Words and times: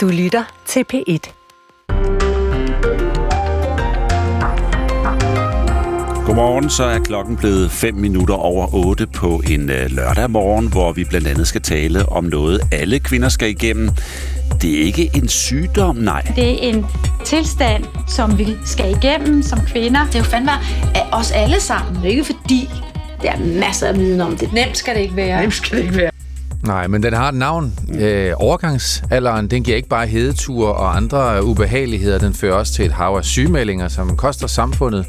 Du 0.00 0.08
lytter 0.08 0.44
til 0.66 0.84
P1. 0.92 1.32
Godmorgen, 6.26 6.70
så 6.70 6.84
er 6.84 6.98
klokken 6.98 7.36
blevet 7.36 7.70
5 7.70 7.94
minutter 7.94 8.34
over 8.34 8.74
8 8.74 9.06
på 9.06 9.42
en 9.50 9.70
øh, 9.70 9.90
lørdag 9.90 10.30
morgen, 10.30 10.68
hvor 10.68 10.92
vi 10.92 11.04
blandt 11.04 11.26
andet 11.26 11.46
skal 11.46 11.62
tale 11.62 12.08
om 12.08 12.24
noget, 12.24 12.60
alle 12.72 12.98
kvinder 12.98 13.28
skal 13.28 13.48
igennem. 13.48 13.90
Det 14.62 14.80
er 14.80 14.84
ikke 14.84 15.10
en 15.14 15.28
sygdom, 15.28 15.96
nej. 15.96 16.32
Det 16.36 16.44
er 16.44 16.68
en 16.68 16.86
tilstand, 17.24 17.84
som 18.08 18.38
vi 18.38 18.46
skal 18.64 18.90
igennem 18.90 19.42
som 19.42 19.58
kvinder. 19.66 20.06
Det 20.06 20.14
er 20.14 20.18
jo 20.18 20.24
fandme 20.24 20.52
af 20.94 21.08
os 21.12 21.30
alle 21.30 21.60
sammen. 21.60 21.94
Det 21.94 22.04
er 22.04 22.10
ikke 22.10 22.24
fordi, 22.24 22.70
der 23.22 23.32
er 23.32 23.38
masser 23.60 23.86
af 23.86 23.98
viden 23.98 24.20
om 24.20 24.36
det. 24.36 24.52
Nemt 24.52 24.76
skal 24.76 24.94
det 24.94 25.00
ikke 25.00 25.16
være. 25.16 25.40
Nemt 25.40 25.54
skal 25.54 25.78
det 25.78 25.84
ikke 25.84 25.96
være. 25.96 26.10
Nej, 26.66 26.86
men 26.86 27.02
den 27.02 27.12
har 27.12 27.28
et 27.28 27.34
navn. 27.34 27.72
Øh, 27.94 28.32
overgangsalderen, 28.36 29.46
den 29.48 29.62
giver 29.62 29.76
ikke 29.76 29.88
bare 29.88 30.06
hedetur 30.06 30.68
og 30.68 30.96
andre 30.96 31.44
ubehageligheder. 31.44 32.18
Den 32.18 32.34
fører 32.34 32.54
også 32.54 32.72
til 32.72 32.84
et 32.84 32.92
hav 32.92 33.14
af 33.16 33.24
sygemeldinger, 33.24 33.88
som 33.88 34.16
koster 34.16 34.46
samfundet 34.46 35.06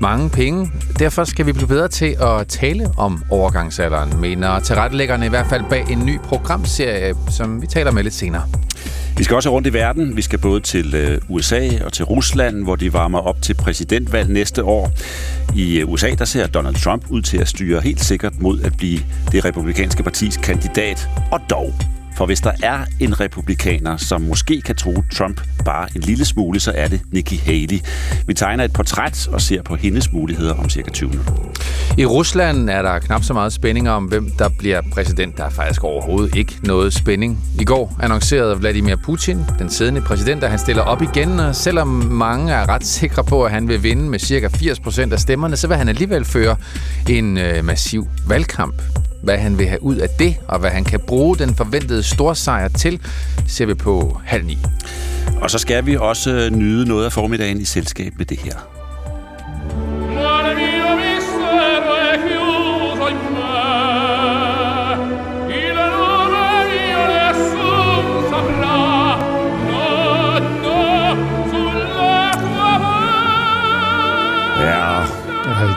mange 0.00 0.30
penge. 0.30 0.70
Derfor 0.98 1.24
skal 1.24 1.46
vi 1.46 1.52
blive 1.52 1.68
bedre 1.68 1.88
til 1.88 2.16
at 2.20 2.46
tale 2.46 2.90
om 2.96 3.22
overgangsalderen, 3.30 4.20
mener 4.20 4.60
tilrettelæggerne 4.60 5.26
i 5.26 5.28
hvert 5.28 5.46
fald 5.46 5.62
bag 5.70 5.84
en 5.90 6.06
ny 6.06 6.18
programserie, 6.20 7.14
som 7.30 7.62
vi 7.62 7.66
taler 7.66 7.90
med 7.90 8.02
lidt 8.02 8.14
senere. 8.14 8.42
Vi 9.18 9.24
skal 9.24 9.36
også 9.36 9.50
rundt 9.50 9.66
i 9.66 9.72
verden. 9.72 10.16
Vi 10.16 10.22
skal 10.22 10.38
både 10.38 10.60
til 10.60 10.94
øh, 10.94 11.18
USA 11.28 11.68
og 11.84 11.92
til 11.92 12.04
Rusland, 12.04 12.64
hvor 12.64 12.76
de 12.76 12.92
varmer 12.92 13.18
op 13.18 13.42
til 13.42 13.54
præsidentvalg 13.54 14.30
næste 14.30 14.64
år. 14.64 14.90
I 15.54 15.78
øh, 15.78 15.88
USA 15.88 16.10
der 16.10 16.24
ser 16.24 16.46
Donald 16.46 16.74
Trump 16.74 17.04
ud 17.10 17.22
til 17.22 17.38
at 17.38 17.48
styre 17.48 17.80
helt 17.80 18.00
sikkert 18.00 18.40
mod 18.40 18.60
at 18.60 18.76
blive 18.76 18.98
det 19.32 19.44
republikanske 19.44 20.02
partis 20.02 20.36
kandidat. 20.36 21.08
Og 21.32 21.40
dog, 21.50 21.74
for 22.16 22.26
hvis 22.26 22.40
der 22.40 22.52
er 22.62 22.78
en 23.00 23.20
republikaner, 23.20 23.96
som 23.96 24.20
måske 24.20 24.60
kan 24.60 24.76
tro 24.76 25.02
Trump 25.12 25.40
bare 25.64 25.88
en 25.94 26.00
lille 26.00 26.24
smule, 26.24 26.60
så 26.60 26.72
er 26.74 26.88
det 26.88 27.00
Nikki 27.12 27.36
Haley. 27.36 27.80
Vi 28.26 28.34
tegner 28.34 28.64
et 28.64 28.72
portræt 28.72 29.28
og 29.28 29.40
ser 29.40 29.62
på 29.62 29.76
hendes 29.76 30.12
muligheder 30.12 30.54
om 30.54 30.68
cirka 30.70 30.90
20 30.90 31.08
minutter. 31.08 31.32
I 31.98 32.04
Rusland 32.04 32.70
er 32.70 32.82
der 32.82 32.98
knap 32.98 33.22
så 33.22 33.32
meget 33.32 33.52
spænding 33.52 33.90
om, 33.90 34.04
hvem 34.04 34.30
der 34.38 34.48
bliver 34.58 34.80
præsident. 34.92 35.36
Der 35.36 35.44
er 35.44 35.50
faktisk 35.50 35.84
overhovedet 35.84 36.34
ikke 36.34 36.58
noget 36.62 36.94
spænding. 36.94 37.38
I 37.60 37.64
går 37.64 37.96
annoncerede 38.02 38.58
Vladimir 38.58 38.96
Putin, 38.96 39.38
den 39.58 39.70
siddende 39.70 40.00
præsident, 40.00 40.44
at 40.44 40.50
han 40.50 40.58
stiller 40.58 40.82
op 40.82 41.02
igen, 41.02 41.40
og 41.40 41.56
selvom 41.56 41.88
mange 42.10 42.52
er 42.52 42.68
ret 42.68 42.86
sikre 42.86 43.24
på, 43.24 43.44
at 43.44 43.50
han 43.50 43.68
vil 43.68 43.82
vinde 43.82 44.10
med 44.10 44.18
cirka 44.18 44.48
80 44.48 44.80
procent 44.80 45.12
af 45.12 45.20
stemmerne, 45.20 45.56
så 45.56 45.68
vil 45.68 45.76
han 45.76 45.88
alligevel 45.88 46.24
føre 46.24 46.56
en 47.08 47.38
øh, 47.38 47.64
massiv 47.64 48.08
valgkamp. 48.28 48.82
Hvad 49.24 49.38
han 49.38 49.58
vil 49.58 49.66
have 49.66 49.82
ud 49.82 49.96
af 49.96 50.08
det, 50.18 50.36
og 50.48 50.58
hvad 50.58 50.70
han 50.70 50.84
kan 50.84 51.00
bruge 51.00 51.36
den 51.36 51.54
forventede 51.54 52.02
storsejr 52.02 52.68
til, 52.68 53.00
ser 53.46 53.66
vi 53.66 53.74
på 53.74 54.20
halv 54.24 54.44
ni. 54.44 54.58
Og 55.40 55.50
så 55.50 55.58
skal 55.58 55.86
vi 55.86 55.96
også 55.96 56.50
nyde 56.52 56.88
noget 56.88 57.04
af 57.04 57.12
formiddagen 57.12 57.60
i 57.60 57.64
selskab 57.64 58.12
med 58.18 58.26
det 58.26 58.38
her. 58.38 58.56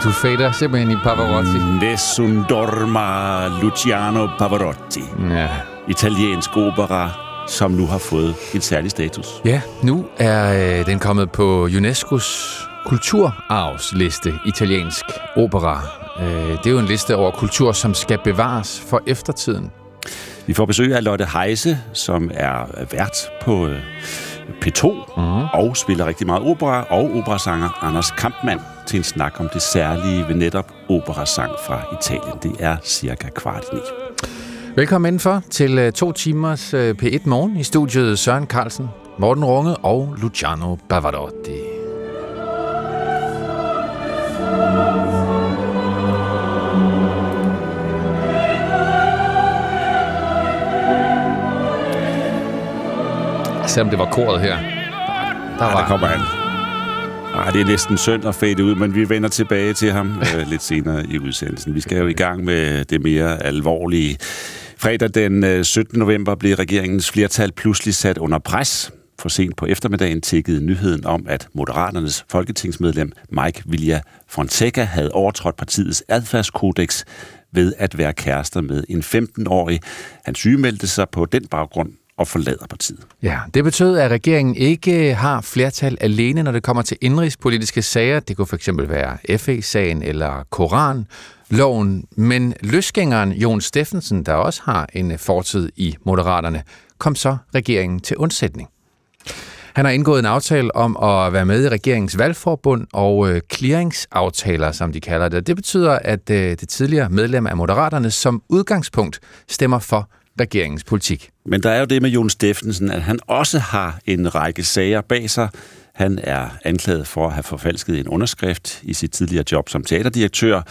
Du 0.03 0.11
fader 0.11 0.51
simpelthen 0.51 0.91
i 0.91 0.95
Pavarotti. 1.03 1.85
Nessun 1.85 2.45
dorma 2.49 3.47
Luciano 3.61 4.27
Pavarotti. 4.39 5.03
Ja. 5.31 5.47
Italiensk 5.87 6.57
opera, 6.57 7.11
som 7.47 7.71
nu 7.71 7.87
har 7.87 7.97
fået 7.97 8.35
en 8.53 8.61
særlig 8.61 8.91
status. 8.91 9.27
Ja, 9.45 9.61
nu 9.83 10.05
er 10.17 10.79
øh, 10.79 10.85
den 10.85 10.99
kommet 10.99 11.31
på 11.31 11.67
UNESCO's 11.67 12.67
kulturarvsliste, 12.85 14.33
italiensk 14.45 15.05
opera. 15.35 15.81
Øh, 16.19 16.57
det 16.57 16.67
er 16.67 16.71
jo 16.71 16.79
en 16.79 16.85
liste 16.85 17.15
over 17.15 17.31
kultur, 17.31 17.71
som 17.71 17.93
skal 17.93 18.19
bevares 18.23 18.83
for 18.89 19.01
eftertiden. 19.07 19.71
Vi 20.47 20.53
får 20.53 20.65
besøg 20.65 20.95
af 20.95 21.03
Lotte 21.03 21.25
Heise, 21.33 21.79
som 21.93 22.31
er 22.33 22.85
vært 22.91 23.17
på 23.41 23.67
øh, 23.67 23.79
P2 24.65 24.87
mm. 25.17 25.43
og 25.53 25.77
spiller 25.77 26.05
rigtig 26.05 26.27
meget 26.27 26.43
opera, 26.43 26.85
og 26.89 27.11
operasanger 27.15 27.83
Anders 27.83 28.11
Kampmann 28.11 28.61
til 28.87 28.97
en 28.97 29.03
snak 29.03 29.39
om 29.39 29.49
det 29.53 29.61
særlige 29.61 30.27
ved 30.27 30.35
netop 30.35 30.71
operasang 30.89 31.51
fra 31.67 31.97
Italien. 31.99 32.37
Det 32.43 32.55
er 32.59 32.77
cirka 32.83 33.29
kvart 33.29 33.63
i 33.71 33.75
ni. 33.75 33.81
Velkommen 34.75 35.09
indenfor 35.09 35.43
til 35.49 35.77
øh, 35.77 35.91
to 35.91 36.11
timers 36.11 36.73
øh, 36.73 36.95
P1 37.01 37.21
Morgen 37.25 37.57
i 37.57 37.63
studiet 37.63 38.19
Søren 38.19 38.45
Carlsen, 38.45 38.89
Morten 39.19 39.45
Runge 39.45 39.75
og 39.75 40.15
Luciano 40.21 40.75
Pavarotti. 40.89 41.77
Selvom 53.77 53.89
det 53.89 53.99
var 53.99 54.11
koret 54.11 54.41
her. 54.41 54.55
Der 54.55 55.65
Ja, 55.65 55.71
var 55.71 55.81
der 55.81 55.87
kommer 55.87 56.07
han. 56.07 56.19
Ej, 57.35 57.51
det 57.51 57.61
er 57.61 57.65
næsten 57.65 57.97
synd 57.97 58.25
at 58.25 58.35
fade 58.35 58.63
ud, 58.63 58.75
men 58.75 58.95
vi 58.95 59.09
vender 59.09 59.29
tilbage 59.29 59.73
til 59.73 59.91
ham 59.91 60.21
øh, 60.35 60.47
lidt 60.47 60.63
senere 60.63 61.05
i 61.05 61.19
udsendelsen. 61.19 61.75
Vi 61.75 61.81
skal 61.81 61.97
jo 61.97 62.07
i 62.07 62.13
gang 62.13 62.43
med 62.43 62.85
det 62.85 63.01
mere 63.01 63.43
alvorlige. 63.43 64.17
Fredag 64.77 65.09
den 65.13 65.43
øh, 65.43 65.63
17. 65.63 65.99
november 65.99 66.35
blev 66.35 66.55
regeringens 66.55 67.11
flertal 67.11 67.51
pludselig 67.51 67.95
sat 67.95 68.17
under 68.17 68.39
pres. 68.39 68.91
For 69.19 69.29
sent 69.29 69.57
på 69.57 69.65
eftermiddagen 69.65 70.21
tikkede 70.21 70.65
nyheden 70.65 71.05
om, 71.05 71.25
at 71.29 71.47
Moderaternes 71.53 72.25
folketingsmedlem 72.29 73.11
Mike 73.29 73.63
Vilja 73.65 74.01
Fonseca 74.27 74.83
havde 74.83 75.11
overtrådt 75.11 75.55
partiets 75.55 76.03
adfærdskodex 76.07 77.03
ved 77.53 77.73
at 77.77 77.97
være 77.97 78.13
kærester 78.13 78.61
med 78.61 78.83
en 78.89 79.01
15-årig. 79.01 79.79
Han 80.25 80.35
sygemeldte 80.35 80.87
sig 80.87 81.09
på 81.09 81.25
den 81.25 81.47
baggrund 81.47 81.89
og 82.17 82.27
forlader 82.27 82.67
partiet. 82.69 82.99
Ja, 83.23 83.39
det 83.53 83.63
betød, 83.63 83.97
at 83.97 84.11
regeringen 84.11 84.55
ikke 84.55 85.13
har 85.13 85.41
flertal 85.41 85.97
alene, 86.01 86.43
når 86.43 86.51
det 86.51 86.63
kommer 86.63 86.83
til 86.83 86.97
indrigspolitiske 87.01 87.81
sager. 87.81 88.19
Det 88.19 88.37
kunne 88.37 88.47
fx 88.47 88.69
være 88.73 89.37
FE-sagen 89.37 90.03
eller 90.03 90.43
Koran-loven. 90.49 92.03
Men 92.15 92.53
løsgængeren 92.61 93.31
Jon 93.31 93.61
Steffensen, 93.61 94.23
der 94.23 94.33
også 94.33 94.61
har 94.63 94.89
en 94.93 95.19
fortid 95.19 95.69
i 95.75 95.95
Moderaterne, 96.05 96.63
kom 96.97 97.15
så 97.15 97.37
regeringen 97.55 97.99
til 97.99 98.17
undsætning. 98.17 98.69
Han 99.73 99.85
har 99.85 99.91
indgået 99.91 100.19
en 100.19 100.25
aftale 100.25 100.75
om 100.75 100.97
at 100.97 101.33
være 101.33 101.45
med 101.45 101.65
i 101.65 101.69
regeringens 101.69 102.17
valgforbund 102.17 102.87
og 102.93 103.29
øh, 103.29 103.41
clearingsaftaler, 103.53 104.71
som 104.71 104.91
de 104.91 105.01
kalder 105.01 105.29
det. 105.29 105.47
Det 105.47 105.55
betyder, 105.55 105.91
at 105.91 106.29
øh, 106.29 106.49
det 106.49 106.69
tidligere 106.69 107.09
medlem 107.09 107.47
af 107.47 107.57
Moderaterne 107.57 108.11
som 108.11 108.41
udgangspunkt 108.49 109.19
stemmer 109.47 109.79
for 109.79 110.09
regeringens 110.39 110.83
politik. 110.83 111.29
Men 111.45 111.63
der 111.63 111.69
er 111.69 111.79
jo 111.79 111.85
det 111.85 112.01
med 112.01 112.09
Jon 112.09 112.29
Steffensen, 112.29 112.91
at 112.91 113.01
han 113.01 113.19
også 113.27 113.59
har 113.59 113.99
en 114.05 114.35
række 114.35 114.63
sager 114.63 115.01
bag 115.01 115.29
sig. 115.29 115.49
Han 115.93 116.19
er 116.23 116.49
anklaget 116.63 117.07
for 117.07 117.27
at 117.27 117.33
have 117.33 117.43
forfalsket 117.43 117.99
en 117.99 118.07
underskrift 118.07 118.79
i 118.83 118.93
sit 118.93 119.11
tidligere 119.11 119.43
job 119.51 119.69
som 119.69 119.83
teaterdirektør, 119.83 120.61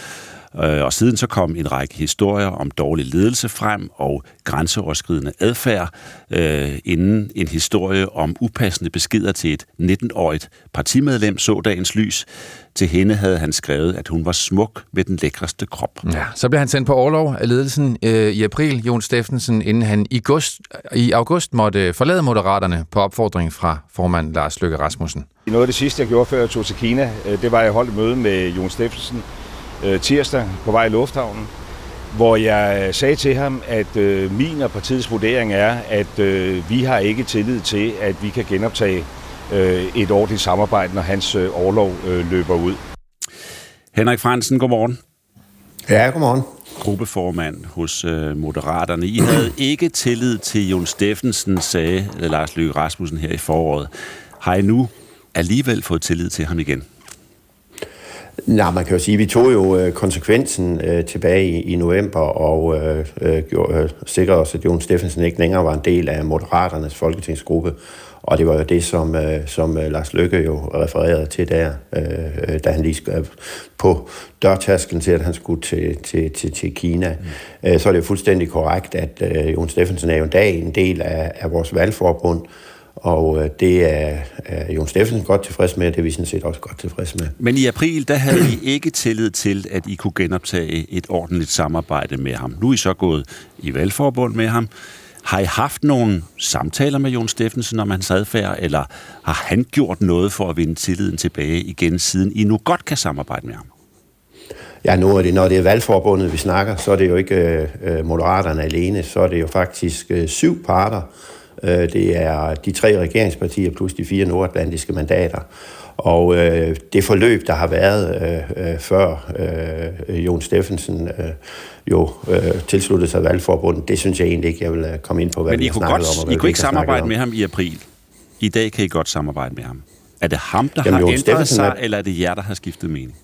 og 0.56 0.93
siden 0.93 1.17
så 1.17 1.27
kom 1.27 1.56
en 1.56 1.72
række 1.72 1.94
historier 1.94 2.47
om 2.47 2.71
dårlig 2.71 3.06
ledelse 3.06 3.49
frem 3.49 3.91
og 3.94 4.22
grænseoverskridende 4.44 5.33
adfærd, 5.41 5.94
øh, 6.31 6.78
inden 6.84 7.31
en 7.34 7.49
historie 7.49 8.12
om 8.12 8.37
upassende 8.41 8.91
beskeder 8.91 9.33
til 9.33 9.53
et 9.53 9.66
19-årigt 9.81 10.49
partimedlem 10.72 11.39
så 11.39 11.61
dagens 11.61 11.95
lys. 11.95 12.27
Til 12.75 12.89
hende 12.89 13.15
havde 13.15 13.39
han 13.39 13.53
skrevet, 13.53 13.95
at 13.95 14.09
hun 14.09 14.25
var 14.25 14.33
smuk 14.33 14.83
med 14.93 15.05
den 15.05 15.19
lækreste 15.22 15.66
krop. 15.66 15.91
Ja, 16.12 16.25
så 16.34 16.49
blev 16.49 16.59
han 16.59 16.69
sendt 16.69 16.87
på 16.87 16.95
overlov 16.95 17.37
af 17.41 17.49
ledelsen 17.49 17.97
øh, 18.03 18.33
i 18.33 18.43
april, 18.43 18.84
Jon 18.87 19.03
Steffensen, 19.03 19.62
inden 19.62 19.83
han 19.83 20.06
i, 20.11 20.16
august, 20.16 20.61
i 20.95 21.12
august 21.12 21.55
måtte 21.55 21.93
forlade 21.93 22.22
Moderaterne 22.22 22.84
på 22.91 23.01
opfordring 23.01 23.53
fra 23.53 23.78
formand 23.92 24.34
Lars 24.34 24.60
Løkke 24.60 24.77
Rasmussen. 24.77 25.25
Noget 25.47 25.63
af 25.63 25.66
det 25.66 25.75
sidste, 25.75 26.03
jeg 26.03 26.09
gjorde, 26.09 26.27
før 26.27 26.39
jeg 26.39 26.51
tog 26.51 26.66
til 26.66 26.77
Kina, 26.77 27.10
øh, 27.27 27.42
det 27.42 27.53
var, 27.53 27.59
at 27.59 27.65
jeg 27.65 27.72
holdt 27.72 27.91
et 27.91 27.97
møde 27.97 28.16
med 28.16 28.48
Jon 28.48 28.71
Steffensen 28.71 29.22
øh, 29.84 30.01
tirsdag 30.01 30.45
på 30.65 30.71
vej 30.73 30.84
i 30.87 30.89
lufthavnen, 30.89 31.47
hvor 32.17 32.37
jeg 32.37 32.95
sagde 32.95 33.17
til 33.17 33.34
ham, 33.34 33.63
at 33.69 33.97
øh, 33.97 34.33
min 34.39 34.63
og 34.63 34.71
partiets 34.71 35.11
vurdering 35.11 35.53
er, 35.53 35.77
at 35.89 36.19
øh, 36.19 36.71
vi 36.71 36.83
har 36.83 36.99
ikke 36.99 37.25
tillid 37.25 37.61
til, 37.61 37.93
at 38.01 38.23
vi 38.23 38.28
kan 38.28 38.45
genoptage 38.49 39.05
øh, 39.53 39.97
et 39.97 40.11
ordentligt 40.11 40.41
samarbejde, 40.43 40.95
når 40.95 41.03
hans 41.03 41.34
øh, 41.34 41.51
overlov 41.63 41.93
øh, 42.07 42.31
løber 42.31 42.55
ud. 42.55 42.75
Henrik 43.95 44.19
Fransen, 44.19 44.59
godmorgen. 44.59 44.99
Ja, 45.91 46.11
godmorgen. 46.13 46.43
gruppeformand 46.79 47.65
hos 47.65 48.05
øh, 48.05 48.37
Moderaterne. 48.37 49.07
I 49.07 49.19
havde 49.19 49.53
ikke 49.71 49.89
tillid 49.89 50.39
til 50.39 50.69
Jon 50.69 50.87
Steffensen, 50.87 51.61
sagde 51.61 52.09
Lars 52.19 52.57
Løkke 52.57 52.72
Rasmussen 52.72 53.19
her 53.19 53.33
i 53.33 53.37
foråret. 53.37 53.89
Har 54.41 54.55
I 54.55 54.63
nu 54.63 54.89
alligevel 55.34 55.83
fået 55.83 56.03
tillid 56.03 56.31
til 56.31 56.45
ham 56.45 56.59
igen? 56.59 56.84
Nej, 58.44 58.71
man 58.71 58.84
kan 58.84 58.92
jo 58.92 58.98
sige, 58.98 59.15
at 59.15 59.18
vi 59.18 59.27
tog 59.27 59.53
jo 59.53 59.78
øh, 59.78 59.92
konsekvensen 59.92 60.80
øh, 60.80 61.04
tilbage 61.04 61.48
i, 61.48 61.72
i 61.72 61.77
november 61.77 62.21
og 62.21 62.77
øh, 62.77 63.06
øh, 63.21 63.42
øh, 63.71 63.88
sikrede 64.06 64.41
os, 64.41 64.54
at 64.54 64.65
Jon 64.65 64.80
Steffensen 64.80 65.24
ikke 65.24 65.38
længere 65.38 65.65
var 65.65 65.74
en 65.74 65.80
del 65.84 66.09
af 66.09 66.24
Moderaternes 66.24 66.94
folketingsgruppe. 66.94 67.74
Og 68.22 68.38
det 68.38 68.47
var 68.47 68.54
jo 68.54 68.62
det, 68.62 68.84
som, 68.84 69.15
øh, 69.15 69.47
som 69.47 69.78
øh, 69.78 69.91
Lars 69.91 70.15
Lykke 70.15 70.38
jo 70.38 70.71
refererede 70.74 71.27
til 71.27 71.48
der, 71.48 71.71
øh, 71.97 72.59
da 72.65 72.71
han 72.71 72.83
lige 72.83 72.94
skrev 72.94 73.27
på 73.78 74.09
dørtasken 74.42 75.00
til, 75.00 75.10
at 75.10 75.21
han 75.21 75.34
skulle 75.34 75.62
til, 75.62 75.97
til, 75.97 76.30
til, 76.30 76.53
til 76.53 76.74
Kina. 76.74 77.16
Mm. 77.62 77.78
så 77.78 77.88
er 77.88 77.92
det 77.92 77.98
jo 77.98 78.04
fuldstændig 78.04 78.48
korrekt, 78.48 78.94
at 78.94 79.22
øh, 79.22 79.53
Jon 79.53 79.68
Steffensen 79.68 80.10
er 80.10 80.16
jo 80.16 80.24
en 80.24 80.30
dag 80.30 80.59
en 80.59 80.71
del 80.71 81.03
af, 81.03 81.33
af 81.34 81.53
vores 81.53 81.74
valgforbund, 81.74 82.41
og 82.97 83.45
øh, 83.45 83.51
det 83.60 83.84
er, 83.84 84.19
er 84.45 84.72
Jon 84.72 84.89
Steffensen 84.89 85.27
godt 85.27 85.43
tilfreds 85.43 85.77
med, 85.77 85.87
og 85.87 85.93
det 85.93 85.98
er 85.98 86.03
vi 86.03 86.10
sådan 86.10 86.27
set 86.27 86.45
også 86.45 86.60
godt 86.60 86.78
tilfreds 86.78 87.15
med. 87.15 87.27
Men 87.39 87.57
i 87.57 87.66
april, 87.66 88.09
der 88.09 88.15
havde 88.15 88.41
I 88.53 88.59
ikke 88.63 88.91
tillid 88.91 89.31
til, 89.31 89.66
at 89.71 89.87
I 89.87 89.95
kunne 89.95 90.13
genoptage 90.16 90.87
et 90.91 91.07
ordentligt 91.09 91.51
samarbejde 91.51 92.16
med 92.16 92.34
ham. 92.34 92.54
Nu 92.60 92.69
er 92.69 92.75
I 92.75 92.77
så 92.77 92.95
gået 92.95 93.28
i 93.59 93.75
valgforbund 93.75 94.34
med 94.34 94.48
ham. 94.48 94.69
Har 95.25 95.39
I 95.39 95.45
haft 95.45 95.84
nogle 95.84 96.22
samtaler 96.39 96.98
med 96.98 97.10
Jon 97.10 97.28
Steffensen 97.28 97.81
om 97.81 97.91
hans 97.91 98.10
adfærd, 98.10 98.57
eller 98.59 98.84
har 99.22 99.45
han 99.47 99.66
gjort 99.71 100.01
noget 100.01 100.33
for 100.33 100.51
at 100.51 100.57
vinde 100.57 100.75
tilliden 100.75 101.16
tilbage 101.16 101.60
igen, 101.60 101.98
siden 101.98 102.33
I 102.33 102.45
nu 102.45 102.59
godt 102.65 102.84
kan 102.84 102.97
samarbejde 102.97 103.47
med 103.47 103.54
ham? 103.54 103.66
Ja, 104.84 104.97
nu 104.97 105.16
er 105.16 105.22
det, 105.22 105.34
når 105.34 105.48
det 105.48 105.59
er 105.59 105.63
valgforbundet, 105.63 106.33
vi 106.33 106.37
snakker, 106.37 106.77
så 106.77 106.93
er 106.93 106.97
det 106.97 107.09
jo 107.09 107.16
ikke 107.16 107.34
øh, 107.34 107.69
øh 107.83 108.07
moderaterne 108.07 108.63
alene, 108.63 109.03
så 109.03 109.21
er 109.21 109.27
det 109.27 109.41
jo 109.41 109.47
faktisk 109.47 110.07
øh, 110.10 110.28
syv 110.28 110.65
parter, 110.65 111.03
det 111.63 112.17
er 112.17 112.55
de 112.55 112.71
tre 112.71 112.99
regeringspartier 112.99 113.71
plus 113.71 113.95
de 113.95 114.05
fire 114.05 114.27
nordatlantiske 114.27 114.93
mandater. 114.93 115.39
Og 115.97 116.37
øh, 116.37 116.77
det 116.93 117.05
forløb, 117.05 117.47
der 117.47 117.53
har 117.53 117.67
været 117.67 118.23
øh, 118.57 118.73
øh, 118.73 118.79
før 118.79 119.33
øh, 120.09 120.27
Jon 120.27 120.41
Steffensen 120.43 121.09
øh, 121.09 121.25
jo 121.91 122.11
øh, 122.29 122.61
tilsluttede 122.69 123.11
sig 123.11 123.25
valgforbundet, 123.25 123.89
det 123.89 123.99
synes 123.99 124.21
jeg 124.21 124.29
egentlig 124.29 124.49
ikke, 124.49 124.65
jeg 124.65 124.73
vil 124.73 124.85
øh, 124.85 124.99
komme 124.99 125.23
ind 125.23 125.33
på, 125.33 125.43
hvad 125.43 125.53
Men 125.53 125.63
I 125.63 125.69
kunne, 125.69 125.87
godt, 125.87 126.03
om, 126.25 126.31
I 126.31 126.35
kunne 126.35 126.49
ikke 126.49 126.61
samarbejde 126.61 127.07
med 127.07 127.17
ham 127.17 127.33
i 127.33 127.43
april. 127.43 127.79
I 128.41 128.49
dag 128.49 128.73
kan 128.73 128.85
I 128.85 128.89
godt 128.89 129.09
samarbejde 129.09 129.55
med 129.55 129.65
ham. 129.65 129.83
Er 130.21 130.29
det 130.29 130.39
ham, 130.39 130.69
der 130.69 130.83
Jamen, 130.85 130.95
har 130.95 131.01
Jon 131.01 131.13
ændret 131.13 131.49
sig, 131.49 131.67
er... 131.67 131.73
eller 131.73 131.99
er 131.99 132.03
det 132.03 132.21
jer, 132.21 132.35
der 132.35 132.43
har 132.43 132.55
skiftet 132.55 132.91
mening? 132.91 133.15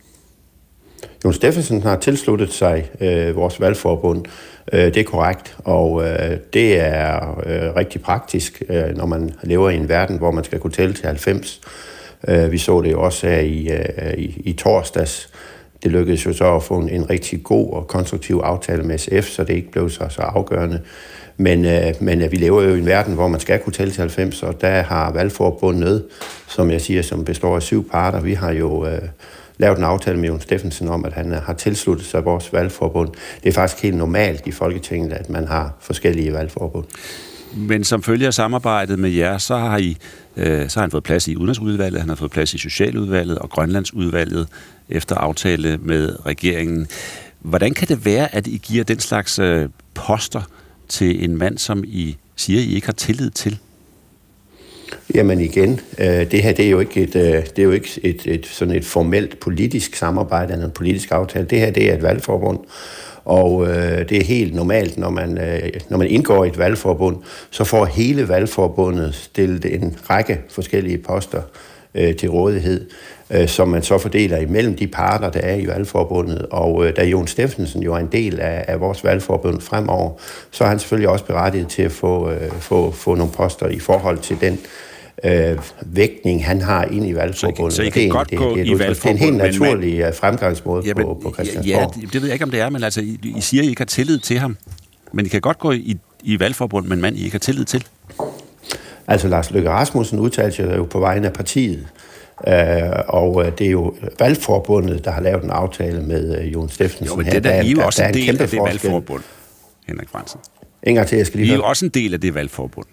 Jon 1.25 1.33
Steffensen 1.33 1.83
har 1.83 1.97
tilsluttet 1.97 2.53
sig 2.53 2.91
øh, 3.01 3.37
vores 3.37 3.61
valgforbund. 3.61 4.25
Øh, 4.73 4.85
det 4.85 4.97
er 4.97 5.05
korrekt, 5.05 5.57
og 5.59 6.05
øh, 6.05 6.37
det 6.53 6.81
er 6.81 7.41
øh, 7.47 7.77
rigtig 7.77 8.01
praktisk, 8.01 8.63
øh, 8.69 8.97
når 8.97 9.07
man 9.07 9.31
lever 9.43 9.71
i 9.71 9.77
en 9.77 9.89
verden, 9.89 10.19
hvor 10.19 10.31
man 10.31 10.45
skal 10.45 10.59
kunne 10.59 10.73
tælle 10.73 10.95
til 10.95 11.07
90. 11.07 11.61
Øh, 12.29 12.53
vi 12.53 12.59
så 12.59 12.81
det 12.81 12.91
jo 12.93 13.03
også 13.03 13.27
her 13.27 13.39
i, 13.39 13.71
øh, 13.73 14.15
i, 14.19 14.43
i 14.45 14.53
torsdags. 14.53 15.29
Det 15.83 15.91
lykkedes 15.91 16.27
jo 16.27 16.33
så 16.33 16.55
at 16.55 16.63
få 16.63 16.79
en, 16.79 16.89
en 16.89 17.11
rigtig 17.11 17.43
god 17.43 17.73
og 17.73 17.87
konstruktiv 17.87 18.41
aftale 18.45 18.83
med 18.83 18.99
SF, 18.99 19.29
så 19.29 19.45
det 19.45 19.55
ikke 19.55 19.71
blev 19.71 19.91
så, 19.91 20.07
så 20.09 20.23
afgørende. 20.23 20.81
Men, 21.37 21.65
øh, 21.65 21.95
men 22.01 22.23
øh, 22.23 22.33
vi 22.33 22.37
lever 22.37 22.63
jo 22.63 22.75
i 22.75 22.79
en 22.79 22.87
verden, 22.87 23.15
hvor 23.15 23.29
man 23.29 23.41
skal 23.41 23.59
kunne 23.59 23.73
tælle 23.73 23.93
til 23.93 24.01
90, 24.01 24.43
og 24.43 24.61
der 24.61 24.83
har 24.83 25.13
valgforbundet, 25.13 26.05
som 26.49 26.71
jeg 26.71 26.81
siger, 26.81 27.03
som 27.03 27.25
består 27.25 27.57
af 27.57 27.63
syv 27.63 27.91
parter. 27.91 28.21
Vi 28.21 28.35
har 28.35 28.53
jo... 28.53 28.87
Øh, 28.87 29.03
lavet 29.63 29.79
en 29.79 29.85
aftale 29.85 30.19
med 30.19 30.29
Jon 30.29 30.41
Steffensen 30.41 30.89
om, 30.89 31.05
at 31.05 31.13
han 31.13 31.33
øh, 31.33 31.43
har 31.43 31.53
tilsluttet 31.53 32.07
sig 32.07 32.25
vores 32.25 32.53
valgforbund. 32.53 33.09
Det 33.43 33.49
er 33.49 33.53
faktisk 33.53 33.83
helt 33.83 33.97
normalt 33.97 34.47
i 34.47 34.51
Folketinget, 34.51 35.13
at 35.13 35.31
man 35.31 35.49
har 35.49 35.75
forskellige 35.81 36.33
valgforbund. 36.33 36.85
Men 37.57 37.85
som 37.85 38.03
følge 38.03 38.27
af 38.27 38.35
samarbejdet 38.35 38.99
med 38.99 39.11
jer, 39.11 39.39
så 39.39 39.57
har, 39.57 39.79
I, 39.79 39.97
øh, 40.37 40.69
så 40.69 40.79
har 40.79 40.83
han 40.83 40.91
fået 40.91 41.05
plads 41.05 41.29
i 41.29 41.37
Udenrigsudvalget, 41.37 42.01
han 42.01 42.09
har 42.09 42.17
fået 42.17 42.31
plads 42.31 42.55
i 42.55 42.59
Socialudvalget 42.59 43.39
og 43.39 43.51
Grønlandsudvalget 43.51 44.49
efter 44.89 45.17
aftale 45.17 45.79
med 45.79 46.27
regeringen. 46.27 46.87
Hvordan 47.41 47.75
kan 47.75 47.89
det 47.89 48.05
være, 48.05 48.35
at 48.35 48.47
I 48.47 48.61
giver 48.63 48.85
den 48.85 49.01
slags 49.01 49.39
øh, 49.39 49.69
poster 49.95 50.43
til 50.89 51.25
en 51.25 51.37
mand, 51.37 51.59
som 51.59 51.85
I 51.87 52.17
siger, 52.37 52.61
I 52.61 52.75
ikke 52.75 52.87
har 52.87 52.93
tillid 52.93 53.31
til? 53.31 53.59
Jamen 55.15 55.41
igen, 55.41 55.81
øh, 55.99 56.07
det 56.07 56.43
her 56.43 56.53
det 56.53 56.67
er 56.67 56.71
jo 56.71 56.81
ikke 56.81 57.03
et, 57.03 57.17
øh, 57.17 57.47
det 57.47 57.59
er 57.59 57.63
jo 57.63 57.71
ikke 57.71 58.01
et, 58.03 58.27
et, 58.27 58.47
sådan 58.47 58.75
et 58.75 58.85
formelt 58.85 59.41
politisk 59.41 59.97
samarbejde 59.97 60.53
eller 60.53 60.65
en 60.65 60.73
politisk 60.73 61.13
aftale. 61.13 61.47
Det 61.47 61.59
her 61.59 61.71
det 61.71 61.91
er 61.91 61.95
et 61.95 62.03
valgforbund, 62.03 62.59
og 63.25 63.69
øh, 63.69 64.09
det 64.09 64.13
er 64.13 64.25
helt 64.25 64.55
normalt, 64.55 64.99
når 64.99 65.11
man, 65.11 65.39
øh, 65.39 65.71
når 65.89 65.99
man 65.99 66.07
indgår 66.07 66.45
i 66.45 66.49
et 66.49 66.59
valgforbund, 66.59 67.17
så 67.51 67.65
får 67.65 67.85
hele 67.85 68.29
valgforbundet 68.29 69.15
stillet 69.15 69.65
en 69.65 69.97
række 70.11 70.41
forskellige 70.51 70.99
poster 70.99 71.43
øh, 71.95 72.17
til 72.17 72.31
rådighed, 72.31 72.87
øh, 73.33 73.49
som 73.49 73.69
man 73.69 73.83
så 73.83 73.99
fordeler 73.99 74.37
imellem 74.37 74.77
de 74.77 74.87
parter, 74.87 75.31
der 75.31 75.41
er 75.41 75.55
i 75.55 75.67
valgforbundet. 75.67 76.47
Og 76.51 76.87
øh, 76.87 76.97
da 76.97 77.05
Jon 77.05 77.27
Steffensen 77.27 77.83
jo 77.83 77.95
er 77.95 77.99
en 77.99 78.09
del 78.13 78.41
af, 78.41 78.65
af 78.69 78.81
vores 78.81 79.05
valgforbund 79.05 79.61
fremover, 79.61 80.11
så 80.51 80.65
er 80.65 80.69
han 80.69 80.79
selvfølgelig 80.79 81.09
også 81.09 81.25
berettiget 81.25 81.69
til 81.69 81.83
at 81.83 81.93
få, 81.93 82.31
øh, 82.31 82.53
få, 82.61 82.91
få 82.91 83.15
nogle 83.15 83.33
poster 83.33 83.69
i 83.69 83.79
forhold 83.79 84.19
til 84.19 84.37
den 84.41 84.59
øh, 85.25 85.59
vægtning, 85.87 86.47
han 86.47 86.61
har 86.61 86.85
ind 86.85 87.07
i 87.07 87.15
valgforbundet. 87.15 87.77
Så 87.77 87.83
I, 87.83 87.85
så 87.85 87.89
I 87.89 87.91
kan 87.91 88.03
det, 88.03 88.11
godt 88.11 88.31
det, 88.31 88.39
gå 88.39 88.57
det, 88.57 88.67
det, 88.67 88.67
i 88.67 88.79
valgforbundet? 88.79 89.21
Det 89.21 89.29
er 89.29 89.33
en 89.33 89.41
helt 89.41 89.61
naturlig 89.61 89.97
men, 89.97 90.07
øh, 90.07 90.15
fremgangsmåde 90.15 90.87
ja, 90.87 90.95
men, 90.95 91.05
på, 91.05 91.21
på 91.23 91.33
Christiansborg. 91.33 91.95
Ja, 91.97 92.01
det, 92.01 92.13
det 92.13 92.23
ved 92.23 92.29
jeg 92.29 92.33
ikke, 92.35 92.45
om 92.45 92.51
det 92.51 92.61
er, 92.61 92.71
men 92.71 92.85
altså, 92.85 93.01
I, 93.01 93.19
I 93.37 93.41
siger, 93.41 93.63
I 93.63 93.67
ikke 93.67 93.81
har 93.81 93.87
tillid 93.87 94.19
til 94.19 94.39
ham. 94.39 94.57
Men 95.13 95.27
I 95.27 95.29
kan 95.29 95.41
godt 95.41 95.59
gå 95.59 95.73
i, 95.73 95.97
i 96.23 96.41
valgforbundet 96.41 96.89
med 96.89 96.97
en 96.97 97.03
mand, 97.03 97.17
I 97.17 97.25
ikke 97.25 97.35
har 97.35 97.39
tillid 97.39 97.65
til. 97.65 97.85
Altså, 99.07 99.29
Lars 99.29 99.51
Løkke 99.51 99.71
Rasmussen 99.71 100.19
udtalte 100.19 100.57
sig 100.57 100.77
jo 100.77 100.85
på 100.85 101.01
vegne 101.01 101.27
af 101.27 101.33
partiet. 101.33 101.87
Uh, 102.47 102.53
og 103.09 103.47
øh, 103.47 103.53
det 103.59 103.67
er 103.67 103.71
jo 103.71 103.95
valgforbundet, 104.19 105.05
der 105.05 105.11
har 105.11 105.21
lavet 105.21 105.45
en 105.45 105.51
aftale 105.51 106.03
med 106.03 106.39
uh, 106.39 106.53
Jon 106.53 106.69
Steffensen. 106.69 107.07
Jo, 107.07 107.17
men 107.17 107.27
det 107.27 107.33
der, 107.33 107.41
der, 107.41 107.51
er 107.51 107.63
jo 107.63 107.81
også 107.85 108.05
en 108.05 108.15
del 108.15 108.43
af 108.43 108.49
det 108.49 108.61
valgforbund, 108.63 109.23
Henrik 109.87 110.09
Fransen. 110.09 110.41
En 110.83 110.95
gang 110.95 111.09
til, 111.09 111.17
jeg 111.17 111.27
skal 111.27 111.41
lige 111.41 111.49
I 111.49 111.53
er 111.53 111.57
jo 111.57 111.65
også 111.65 111.85
en 111.85 111.91
del 111.91 112.15
af 112.15 112.21
det 112.21 112.35
valgforbund. 112.35 112.87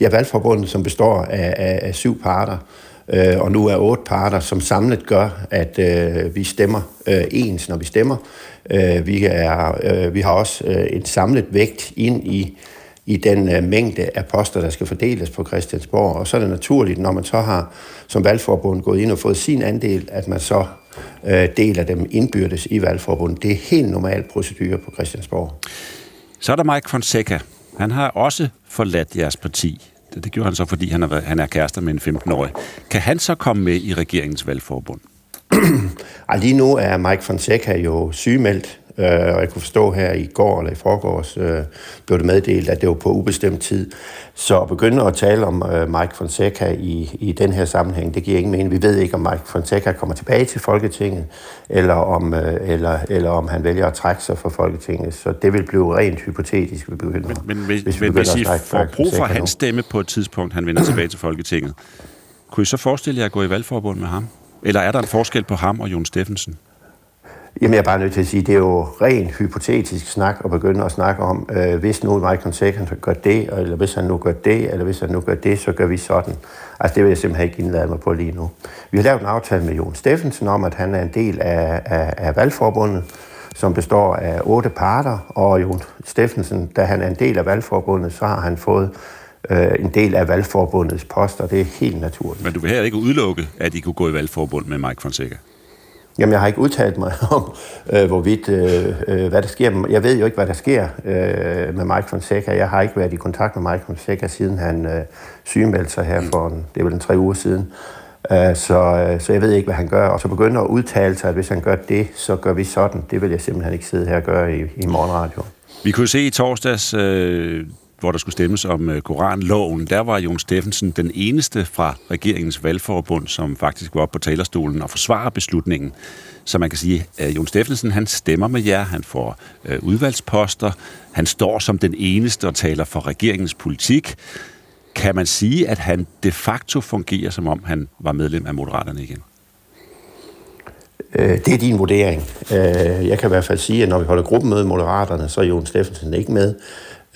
Ja, 0.00 0.08
valgforbundet, 0.08 0.68
som 0.68 0.82
består 0.82 1.22
af, 1.22 1.54
af, 1.56 1.78
af 1.82 1.94
syv 1.94 2.22
parter, 2.22 2.58
øh, 3.08 3.40
og 3.40 3.52
nu 3.52 3.66
er 3.66 3.76
otte 3.76 4.02
parter, 4.06 4.40
som 4.40 4.60
samlet 4.60 5.06
gør, 5.06 5.46
at 5.50 5.78
øh, 5.78 6.36
vi 6.36 6.44
stemmer 6.44 6.80
øh, 7.06 7.24
ens, 7.30 7.68
når 7.68 7.76
vi 7.76 7.84
stemmer. 7.84 8.16
Øh, 8.70 9.06
vi, 9.06 9.24
er, 9.24 9.78
øh, 9.82 10.14
vi 10.14 10.20
har 10.20 10.32
også 10.32 10.64
øh, 10.66 10.74
et 10.74 11.08
samlet 11.08 11.46
vægt 11.50 11.92
ind 11.96 12.26
i, 12.26 12.58
i 13.06 13.16
den 13.16 13.48
øh, 13.48 13.64
mængde 13.64 14.10
af 14.14 14.26
poster, 14.26 14.60
der 14.60 14.70
skal 14.70 14.86
fordeles 14.86 15.30
på 15.30 15.44
Christiansborg. 15.44 16.16
Og 16.16 16.26
så 16.26 16.36
er 16.36 16.40
det 16.40 16.50
naturligt, 16.50 16.98
når 16.98 17.12
man 17.12 17.24
så 17.24 17.40
har 17.40 17.72
som 18.06 18.24
valgforbund 18.24 18.82
gået 18.82 19.00
ind 19.00 19.12
og 19.12 19.18
fået 19.18 19.36
sin 19.36 19.62
andel, 19.62 20.08
at 20.12 20.28
man 20.28 20.40
så 20.40 20.66
øh, 21.26 21.48
deler 21.56 21.82
dem 21.82 22.06
indbyrdes 22.10 22.66
i 22.70 22.82
valgforbundet. 22.82 23.42
Det 23.42 23.50
er 23.50 23.56
helt 23.56 23.88
normal 23.88 24.24
procedure 24.32 24.78
på 24.78 24.90
Christiansborg. 24.94 25.54
Så 26.40 26.52
er 26.52 26.56
der 26.56 26.74
Mike 26.74 26.90
Fonseca, 26.90 27.38
han 27.78 27.90
har 27.90 28.08
også 28.08 28.48
forladt 28.68 29.16
jeres 29.16 29.36
parti. 29.36 29.80
Det, 30.14 30.24
det 30.24 30.32
gjorde 30.32 30.44
han 30.44 30.54
så, 30.54 30.64
fordi 30.64 30.88
han 30.88 31.02
er, 31.02 31.20
han 31.20 31.38
er 31.38 31.46
kærester 31.46 31.80
med 31.80 31.92
en 31.92 32.16
15-årig. 32.16 32.52
Kan 32.90 33.00
han 33.00 33.18
så 33.18 33.34
komme 33.34 33.62
med 33.62 33.74
i 33.74 33.94
regeringens 33.94 34.46
valgforbund? 34.46 35.00
lige 36.40 36.54
nu 36.54 36.76
er 36.76 36.96
Mike 36.96 37.22
Fonseca 37.22 37.78
jo 37.78 38.12
sygemeldt 38.12 38.80
Øh, 38.98 39.34
og 39.34 39.40
jeg 39.40 39.48
kunne 39.50 39.62
forstå 39.62 39.90
her 39.90 40.12
i 40.12 40.26
går 40.34 40.60
eller 40.60 40.72
i 40.72 40.74
forgårs, 40.74 41.36
øh, 41.36 41.58
blev 42.06 42.18
det 42.18 42.26
meddelt, 42.26 42.68
at 42.68 42.80
det 42.80 42.88
var 42.88 42.94
på 42.94 43.10
ubestemt 43.10 43.60
tid. 43.60 43.90
Så 44.34 44.60
at 44.60 44.68
begynde 44.68 45.02
at 45.02 45.14
tale 45.14 45.46
om 45.46 45.62
øh, 45.72 45.88
Mike 45.88 46.14
Fonseca 46.14 46.76
i, 46.78 47.16
i 47.20 47.32
den 47.32 47.52
her 47.52 47.64
sammenhæng, 47.64 48.14
det 48.14 48.22
giver 48.22 48.38
ingen 48.38 48.50
mening. 48.50 48.70
Vi 48.70 48.82
ved 48.82 48.96
ikke, 48.96 49.14
om 49.14 49.20
Mike 49.20 49.42
Fonseca 49.44 49.92
kommer 49.92 50.14
tilbage 50.14 50.44
til 50.44 50.60
Folketinget, 50.60 51.24
eller 51.68 51.94
om, 51.94 52.34
øh, 52.34 52.70
eller, 52.70 52.98
eller 53.08 53.30
om 53.30 53.48
han 53.48 53.64
vælger 53.64 53.86
at 53.86 53.94
trække 53.94 54.22
sig 54.22 54.38
fra 54.38 54.48
Folketinget. 54.48 55.14
Så 55.14 55.32
det 55.42 55.52
vil 55.52 55.62
blive 55.66 55.96
rent 55.96 56.20
hypotetisk, 56.20 56.90
vi 56.90 56.96
begynder, 56.96 57.28
men, 57.28 57.36
men, 57.44 57.56
hvis, 57.56 57.82
hvis, 57.82 58.00
vi 58.00 58.08
hvis 58.08 58.34
I 58.34 58.44
får 58.44 58.86
brug 58.92 59.12
for 59.16 59.24
hans 59.24 59.50
stemme 59.50 59.82
på 59.90 60.00
et 60.00 60.06
tidspunkt, 60.06 60.54
han 60.54 60.66
vender 60.66 60.84
tilbage 60.84 61.08
til 61.08 61.18
Folketinget, 61.18 61.74
kunne 62.50 62.62
I 62.62 62.64
så 62.64 62.76
forestille 62.76 63.18
jer 63.18 63.26
at 63.26 63.32
gå 63.32 63.42
i 63.42 63.50
valgforbund 63.50 63.98
med 63.98 64.08
ham? 64.08 64.28
Eller 64.62 64.80
er 64.80 64.92
der 64.92 64.98
en 64.98 65.06
forskel 65.06 65.44
på 65.44 65.54
ham 65.54 65.80
og 65.80 65.88
Jon 65.88 66.04
Steffensen? 66.04 66.58
Jamen, 67.60 67.74
jeg 67.74 67.78
er 67.78 67.84
bare 67.84 67.98
nødt 67.98 68.12
til 68.12 68.20
at 68.20 68.26
sige, 68.26 68.40
at 68.40 68.46
det 68.46 68.52
er 68.52 68.58
jo 68.58 68.82
rent 68.82 69.32
hypotetisk 69.32 70.06
snak 70.06 70.40
at 70.44 70.50
begynde 70.50 70.84
at 70.84 70.92
snakke 70.92 71.22
om, 71.22 71.48
øh, 71.52 71.74
hvis 71.80 72.04
nu 72.04 72.18
Michael 72.18 72.54
Sagan 72.54 72.88
gør 73.00 73.12
det, 73.12 73.48
eller 73.52 73.76
hvis 73.76 73.94
han 73.94 74.04
nu 74.04 74.16
gør 74.16 74.32
det, 74.32 74.72
eller 74.72 74.84
hvis 74.84 75.00
han 75.00 75.10
nu 75.10 75.20
gør 75.20 75.34
det, 75.34 75.58
så 75.58 75.72
gør 75.72 75.86
vi 75.86 75.96
sådan. 75.96 76.34
Altså, 76.80 76.94
det 76.94 77.02
vil 77.02 77.08
jeg 77.08 77.18
simpelthen 77.18 77.48
ikke 77.48 77.62
indlade 77.62 77.86
mig 77.86 78.00
på 78.00 78.12
lige 78.12 78.32
nu. 78.32 78.50
Vi 78.90 78.98
har 78.98 79.04
lavet 79.04 79.20
en 79.20 79.26
aftale 79.26 79.64
med 79.64 79.74
Jon 79.74 79.94
Steffensen 79.94 80.48
om, 80.48 80.64
at 80.64 80.74
han 80.74 80.94
er 80.94 81.02
en 81.02 81.10
del 81.14 81.40
af, 81.40 81.82
af, 81.84 82.14
af 82.16 82.36
valgforbundet, 82.36 83.04
som 83.54 83.74
består 83.74 84.16
af 84.16 84.40
otte 84.44 84.68
parter, 84.68 85.18
og 85.28 85.62
Jon 85.62 85.82
Steffensen, 86.04 86.66
da 86.66 86.84
han 86.84 87.02
er 87.02 87.08
en 87.08 87.16
del 87.18 87.38
af 87.38 87.46
valgforbundet, 87.46 88.12
så 88.12 88.26
har 88.26 88.40
han 88.40 88.56
fået 88.56 88.90
øh, 89.50 89.68
en 89.78 89.90
del 89.94 90.14
af 90.14 90.28
valgforbundets 90.28 91.04
poster. 91.04 91.46
Det 91.46 91.60
er 91.60 91.64
helt 91.64 92.00
naturligt. 92.00 92.44
Men 92.44 92.52
du 92.52 92.60
vil 92.60 92.70
her 92.70 92.82
ikke 92.82 92.96
udelukke, 92.96 93.48
at 93.60 93.74
I 93.74 93.80
kunne 93.80 93.92
gå 93.92 94.08
i 94.08 94.12
valgforbund 94.12 94.66
med 94.66 94.78
Mike 94.78 95.02
Fonseca? 95.02 95.36
Jamen, 96.18 96.32
jeg 96.32 96.40
har 96.40 96.46
ikke 96.46 96.58
udtalt 96.58 96.98
mig 96.98 97.12
om, 97.36 97.54
øh, 97.92 98.06
hvorvidt, 98.06 98.48
øh, 98.48 98.94
øh, 99.08 99.28
hvad 99.28 99.42
der 99.42 99.48
sker. 99.48 99.86
Jeg 99.90 100.02
ved 100.02 100.18
jo 100.18 100.24
ikke, 100.24 100.34
hvad 100.34 100.46
der 100.46 100.52
sker 100.52 100.88
øh, 101.04 101.76
med 101.76 101.84
Mike 101.84 102.08
Fonseca. 102.08 102.56
Jeg 102.56 102.68
har 102.68 102.82
ikke 102.82 102.96
været 102.96 103.12
i 103.12 103.16
kontakt 103.16 103.56
med 103.56 103.72
Mike 103.72 103.84
Fonseca, 103.86 104.28
siden 104.28 104.58
han 104.58 104.86
øh, 104.86 105.04
sygemeldte 105.44 105.92
sig 105.92 106.04
her 106.04 106.22
for 106.32 106.48
en, 106.48 106.66
det 106.74 106.80
er 106.80 106.84
vel 106.84 106.92
en 106.92 107.00
tre 107.00 107.18
uger 107.18 107.34
siden. 107.34 107.72
Øh, 108.32 108.56
så, 108.56 108.78
øh, 108.78 109.20
så 109.20 109.32
jeg 109.32 109.42
ved 109.42 109.52
ikke, 109.52 109.66
hvad 109.66 109.74
han 109.74 109.88
gør. 109.88 110.08
Og 110.08 110.20
så 110.20 110.28
begynder 110.28 110.60
at 110.60 110.66
udtale 110.66 111.14
sig, 111.14 111.28
at 111.28 111.34
hvis 111.34 111.48
han 111.48 111.60
gør 111.60 111.76
det, 111.76 112.06
så 112.14 112.36
gør 112.36 112.52
vi 112.52 112.64
sådan. 112.64 113.04
Det 113.10 113.22
vil 113.22 113.30
jeg 113.30 113.40
simpelthen 113.40 113.72
ikke 113.72 113.86
sidde 113.86 114.06
her 114.06 114.16
og 114.16 114.22
gøre 114.22 114.56
i, 114.56 114.62
i 114.76 114.86
morgenradio. 114.86 115.42
Vi 115.84 115.90
kunne 115.90 116.08
se 116.08 116.26
i 116.26 116.30
torsdags, 116.30 116.94
øh, 116.94 117.66
hvor 118.00 118.12
der 118.12 118.18
skulle 118.18 118.32
stemmes 118.32 118.64
om 118.64 118.90
øh, 118.90 119.02
Koranloven, 119.02 119.86
der 119.86 120.00
var 120.00 120.18
Jon 120.18 120.38
Steffensen 120.38 120.90
den 120.90 121.10
eneste 121.14 121.64
fra 121.64 121.96
regeringens 122.10 122.64
valgforbund, 122.64 123.28
som 123.28 123.56
faktisk 123.56 123.94
var 123.94 124.00
oppe 124.00 124.12
på 124.12 124.18
talerstolen 124.18 124.82
og 124.82 124.90
forsvarer 124.90 125.30
beslutningen. 125.30 125.92
Så 126.44 126.58
man 126.58 126.70
kan 126.70 126.78
sige, 126.78 127.06
at 127.18 127.30
Jon 127.36 127.46
Steffensen 127.46 127.90
han 127.90 128.06
stemmer 128.06 128.48
med 128.48 128.62
jer, 128.62 128.82
han 128.82 129.04
får 129.04 129.38
øh, 129.64 129.78
udvalgsposter, 129.82 130.70
han 131.12 131.26
står 131.26 131.58
som 131.58 131.78
den 131.78 131.94
eneste 131.98 132.48
og 132.48 132.54
taler 132.54 132.84
for 132.84 133.06
regeringens 133.06 133.54
politik. 133.54 134.14
Kan 134.94 135.14
man 135.14 135.26
sige, 135.26 135.68
at 135.68 135.78
han 135.78 136.06
de 136.22 136.32
facto 136.32 136.80
fungerer, 136.80 137.30
som 137.30 137.48
om 137.48 137.64
han 137.64 137.88
var 137.98 138.12
medlem 138.12 138.46
af 138.46 138.54
Moderaterne 138.54 139.02
igen? 139.02 139.22
Øh, 141.14 141.38
det 141.44 141.54
er 141.54 141.58
din 141.58 141.78
vurdering. 141.78 142.22
Øh, 142.52 143.08
jeg 143.08 143.18
kan 143.18 143.28
i 143.28 143.32
hvert 143.32 143.44
fald 143.44 143.58
sige, 143.58 143.82
at 143.82 143.88
når 143.88 143.98
vi 143.98 144.04
holder 144.04 144.22
gruppemøde 144.22 144.62
i 144.62 144.66
Moderaterne, 144.66 145.28
så 145.28 145.40
er 145.40 145.44
Jon 145.44 145.66
Steffensen 145.66 146.14
ikke 146.14 146.32
med. 146.32 146.54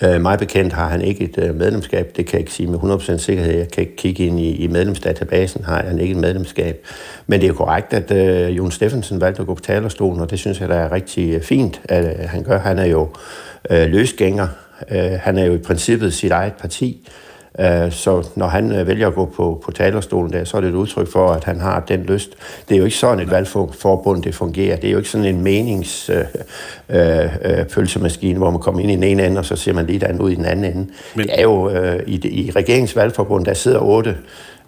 Øh, 0.03 0.21
mig 0.21 0.39
bekendt 0.39 0.73
har 0.73 0.87
han 0.87 1.01
ikke 1.01 1.23
et 1.23 1.37
øh, 1.37 1.55
medlemskab. 1.55 2.13
Det 2.17 2.25
kan 2.25 2.33
jeg 2.33 2.39
ikke 2.39 2.51
sige 2.51 2.67
med 2.67 2.79
100% 2.79 3.17
sikkerhed. 3.17 3.57
Jeg 3.57 3.67
kan 3.67 3.81
ikke 3.81 3.95
kigge 3.95 4.25
ind 4.25 4.39
i, 4.39 4.55
i 4.55 4.67
medlemsdatabasen, 4.67 5.63
har 5.63 5.83
han 5.83 5.99
ikke 5.99 6.11
et 6.11 6.19
medlemskab. 6.19 6.85
Men 7.27 7.41
det 7.41 7.49
er 7.49 7.53
korrekt, 7.53 7.93
at 7.93 8.11
øh, 8.11 8.57
Jon 8.57 8.71
Steffensen 8.71 9.21
valgte 9.21 9.41
at 9.41 9.47
gå 9.47 9.53
på 9.53 9.61
talerstolen, 9.61 10.21
og 10.21 10.29
det 10.31 10.39
synes 10.39 10.61
jeg, 10.61 10.69
der 10.69 10.75
er 10.75 10.91
rigtig 10.91 11.33
øh, 11.33 11.41
fint, 11.41 11.81
at 11.85 12.05
øh, 12.05 12.29
han 12.29 12.43
gør. 12.43 12.59
Han 12.59 12.79
er 12.79 12.85
jo 12.85 13.09
øh, 13.69 13.89
løsgænger. 13.89 14.47
Øh, 14.91 15.11
han 15.21 15.37
er 15.37 15.45
jo 15.45 15.53
i 15.53 15.57
princippet 15.57 16.13
sit 16.13 16.31
eget 16.31 16.53
parti. 16.53 17.07
Øh, 17.07 17.30
så 17.91 18.29
når 18.35 18.47
han 18.47 18.71
øh, 18.71 18.87
vælger 18.87 19.07
at 19.07 19.15
gå 19.15 19.25
på, 19.25 19.61
på 19.65 19.71
talerstolen 19.71 20.33
der, 20.33 20.43
så 20.43 20.57
er 20.57 20.61
det 20.61 20.67
et 20.67 20.75
udtryk 20.75 21.11
for, 21.11 21.31
at 21.31 21.43
han 21.43 21.59
har 21.59 21.79
den 21.79 22.03
lyst. 22.03 22.29
Det 22.69 22.75
er 22.75 22.79
jo 22.79 22.85
ikke 22.85 22.97
sådan 22.97 23.19
et 23.19 23.31
valgforbund, 23.31 24.23
det 24.23 24.35
fungerer. 24.35 24.75
Det 24.75 24.87
er 24.87 24.91
jo 24.91 24.97
ikke 24.97 25.09
sådan 25.09 25.27
en 25.27 25.43
meningspølsemaskine, 25.43 28.31
øh, 28.31 28.35
øh, 28.35 28.37
hvor 28.37 28.49
man 28.49 28.59
kommer 28.59 28.81
ind 28.81 28.91
i 28.91 28.95
den 28.95 29.03
ene 29.03 29.25
ende, 29.25 29.39
og 29.39 29.45
så 29.45 29.55
ser 29.55 29.73
man 29.73 29.85
lige 29.85 29.99
den 29.99 30.19
ud 30.19 30.31
i 30.31 30.35
den 30.35 30.45
anden 30.45 30.65
ende. 30.65 30.87
Men... 31.15 31.25
Det 31.25 31.39
er 31.39 31.41
jo 31.41 31.69
øh, 31.69 31.99
i, 32.07 32.45
i 32.45 32.51
regeringsvalgforbund, 32.51 33.45
der 33.45 33.53
sidder 33.53 33.79
otte 33.79 34.17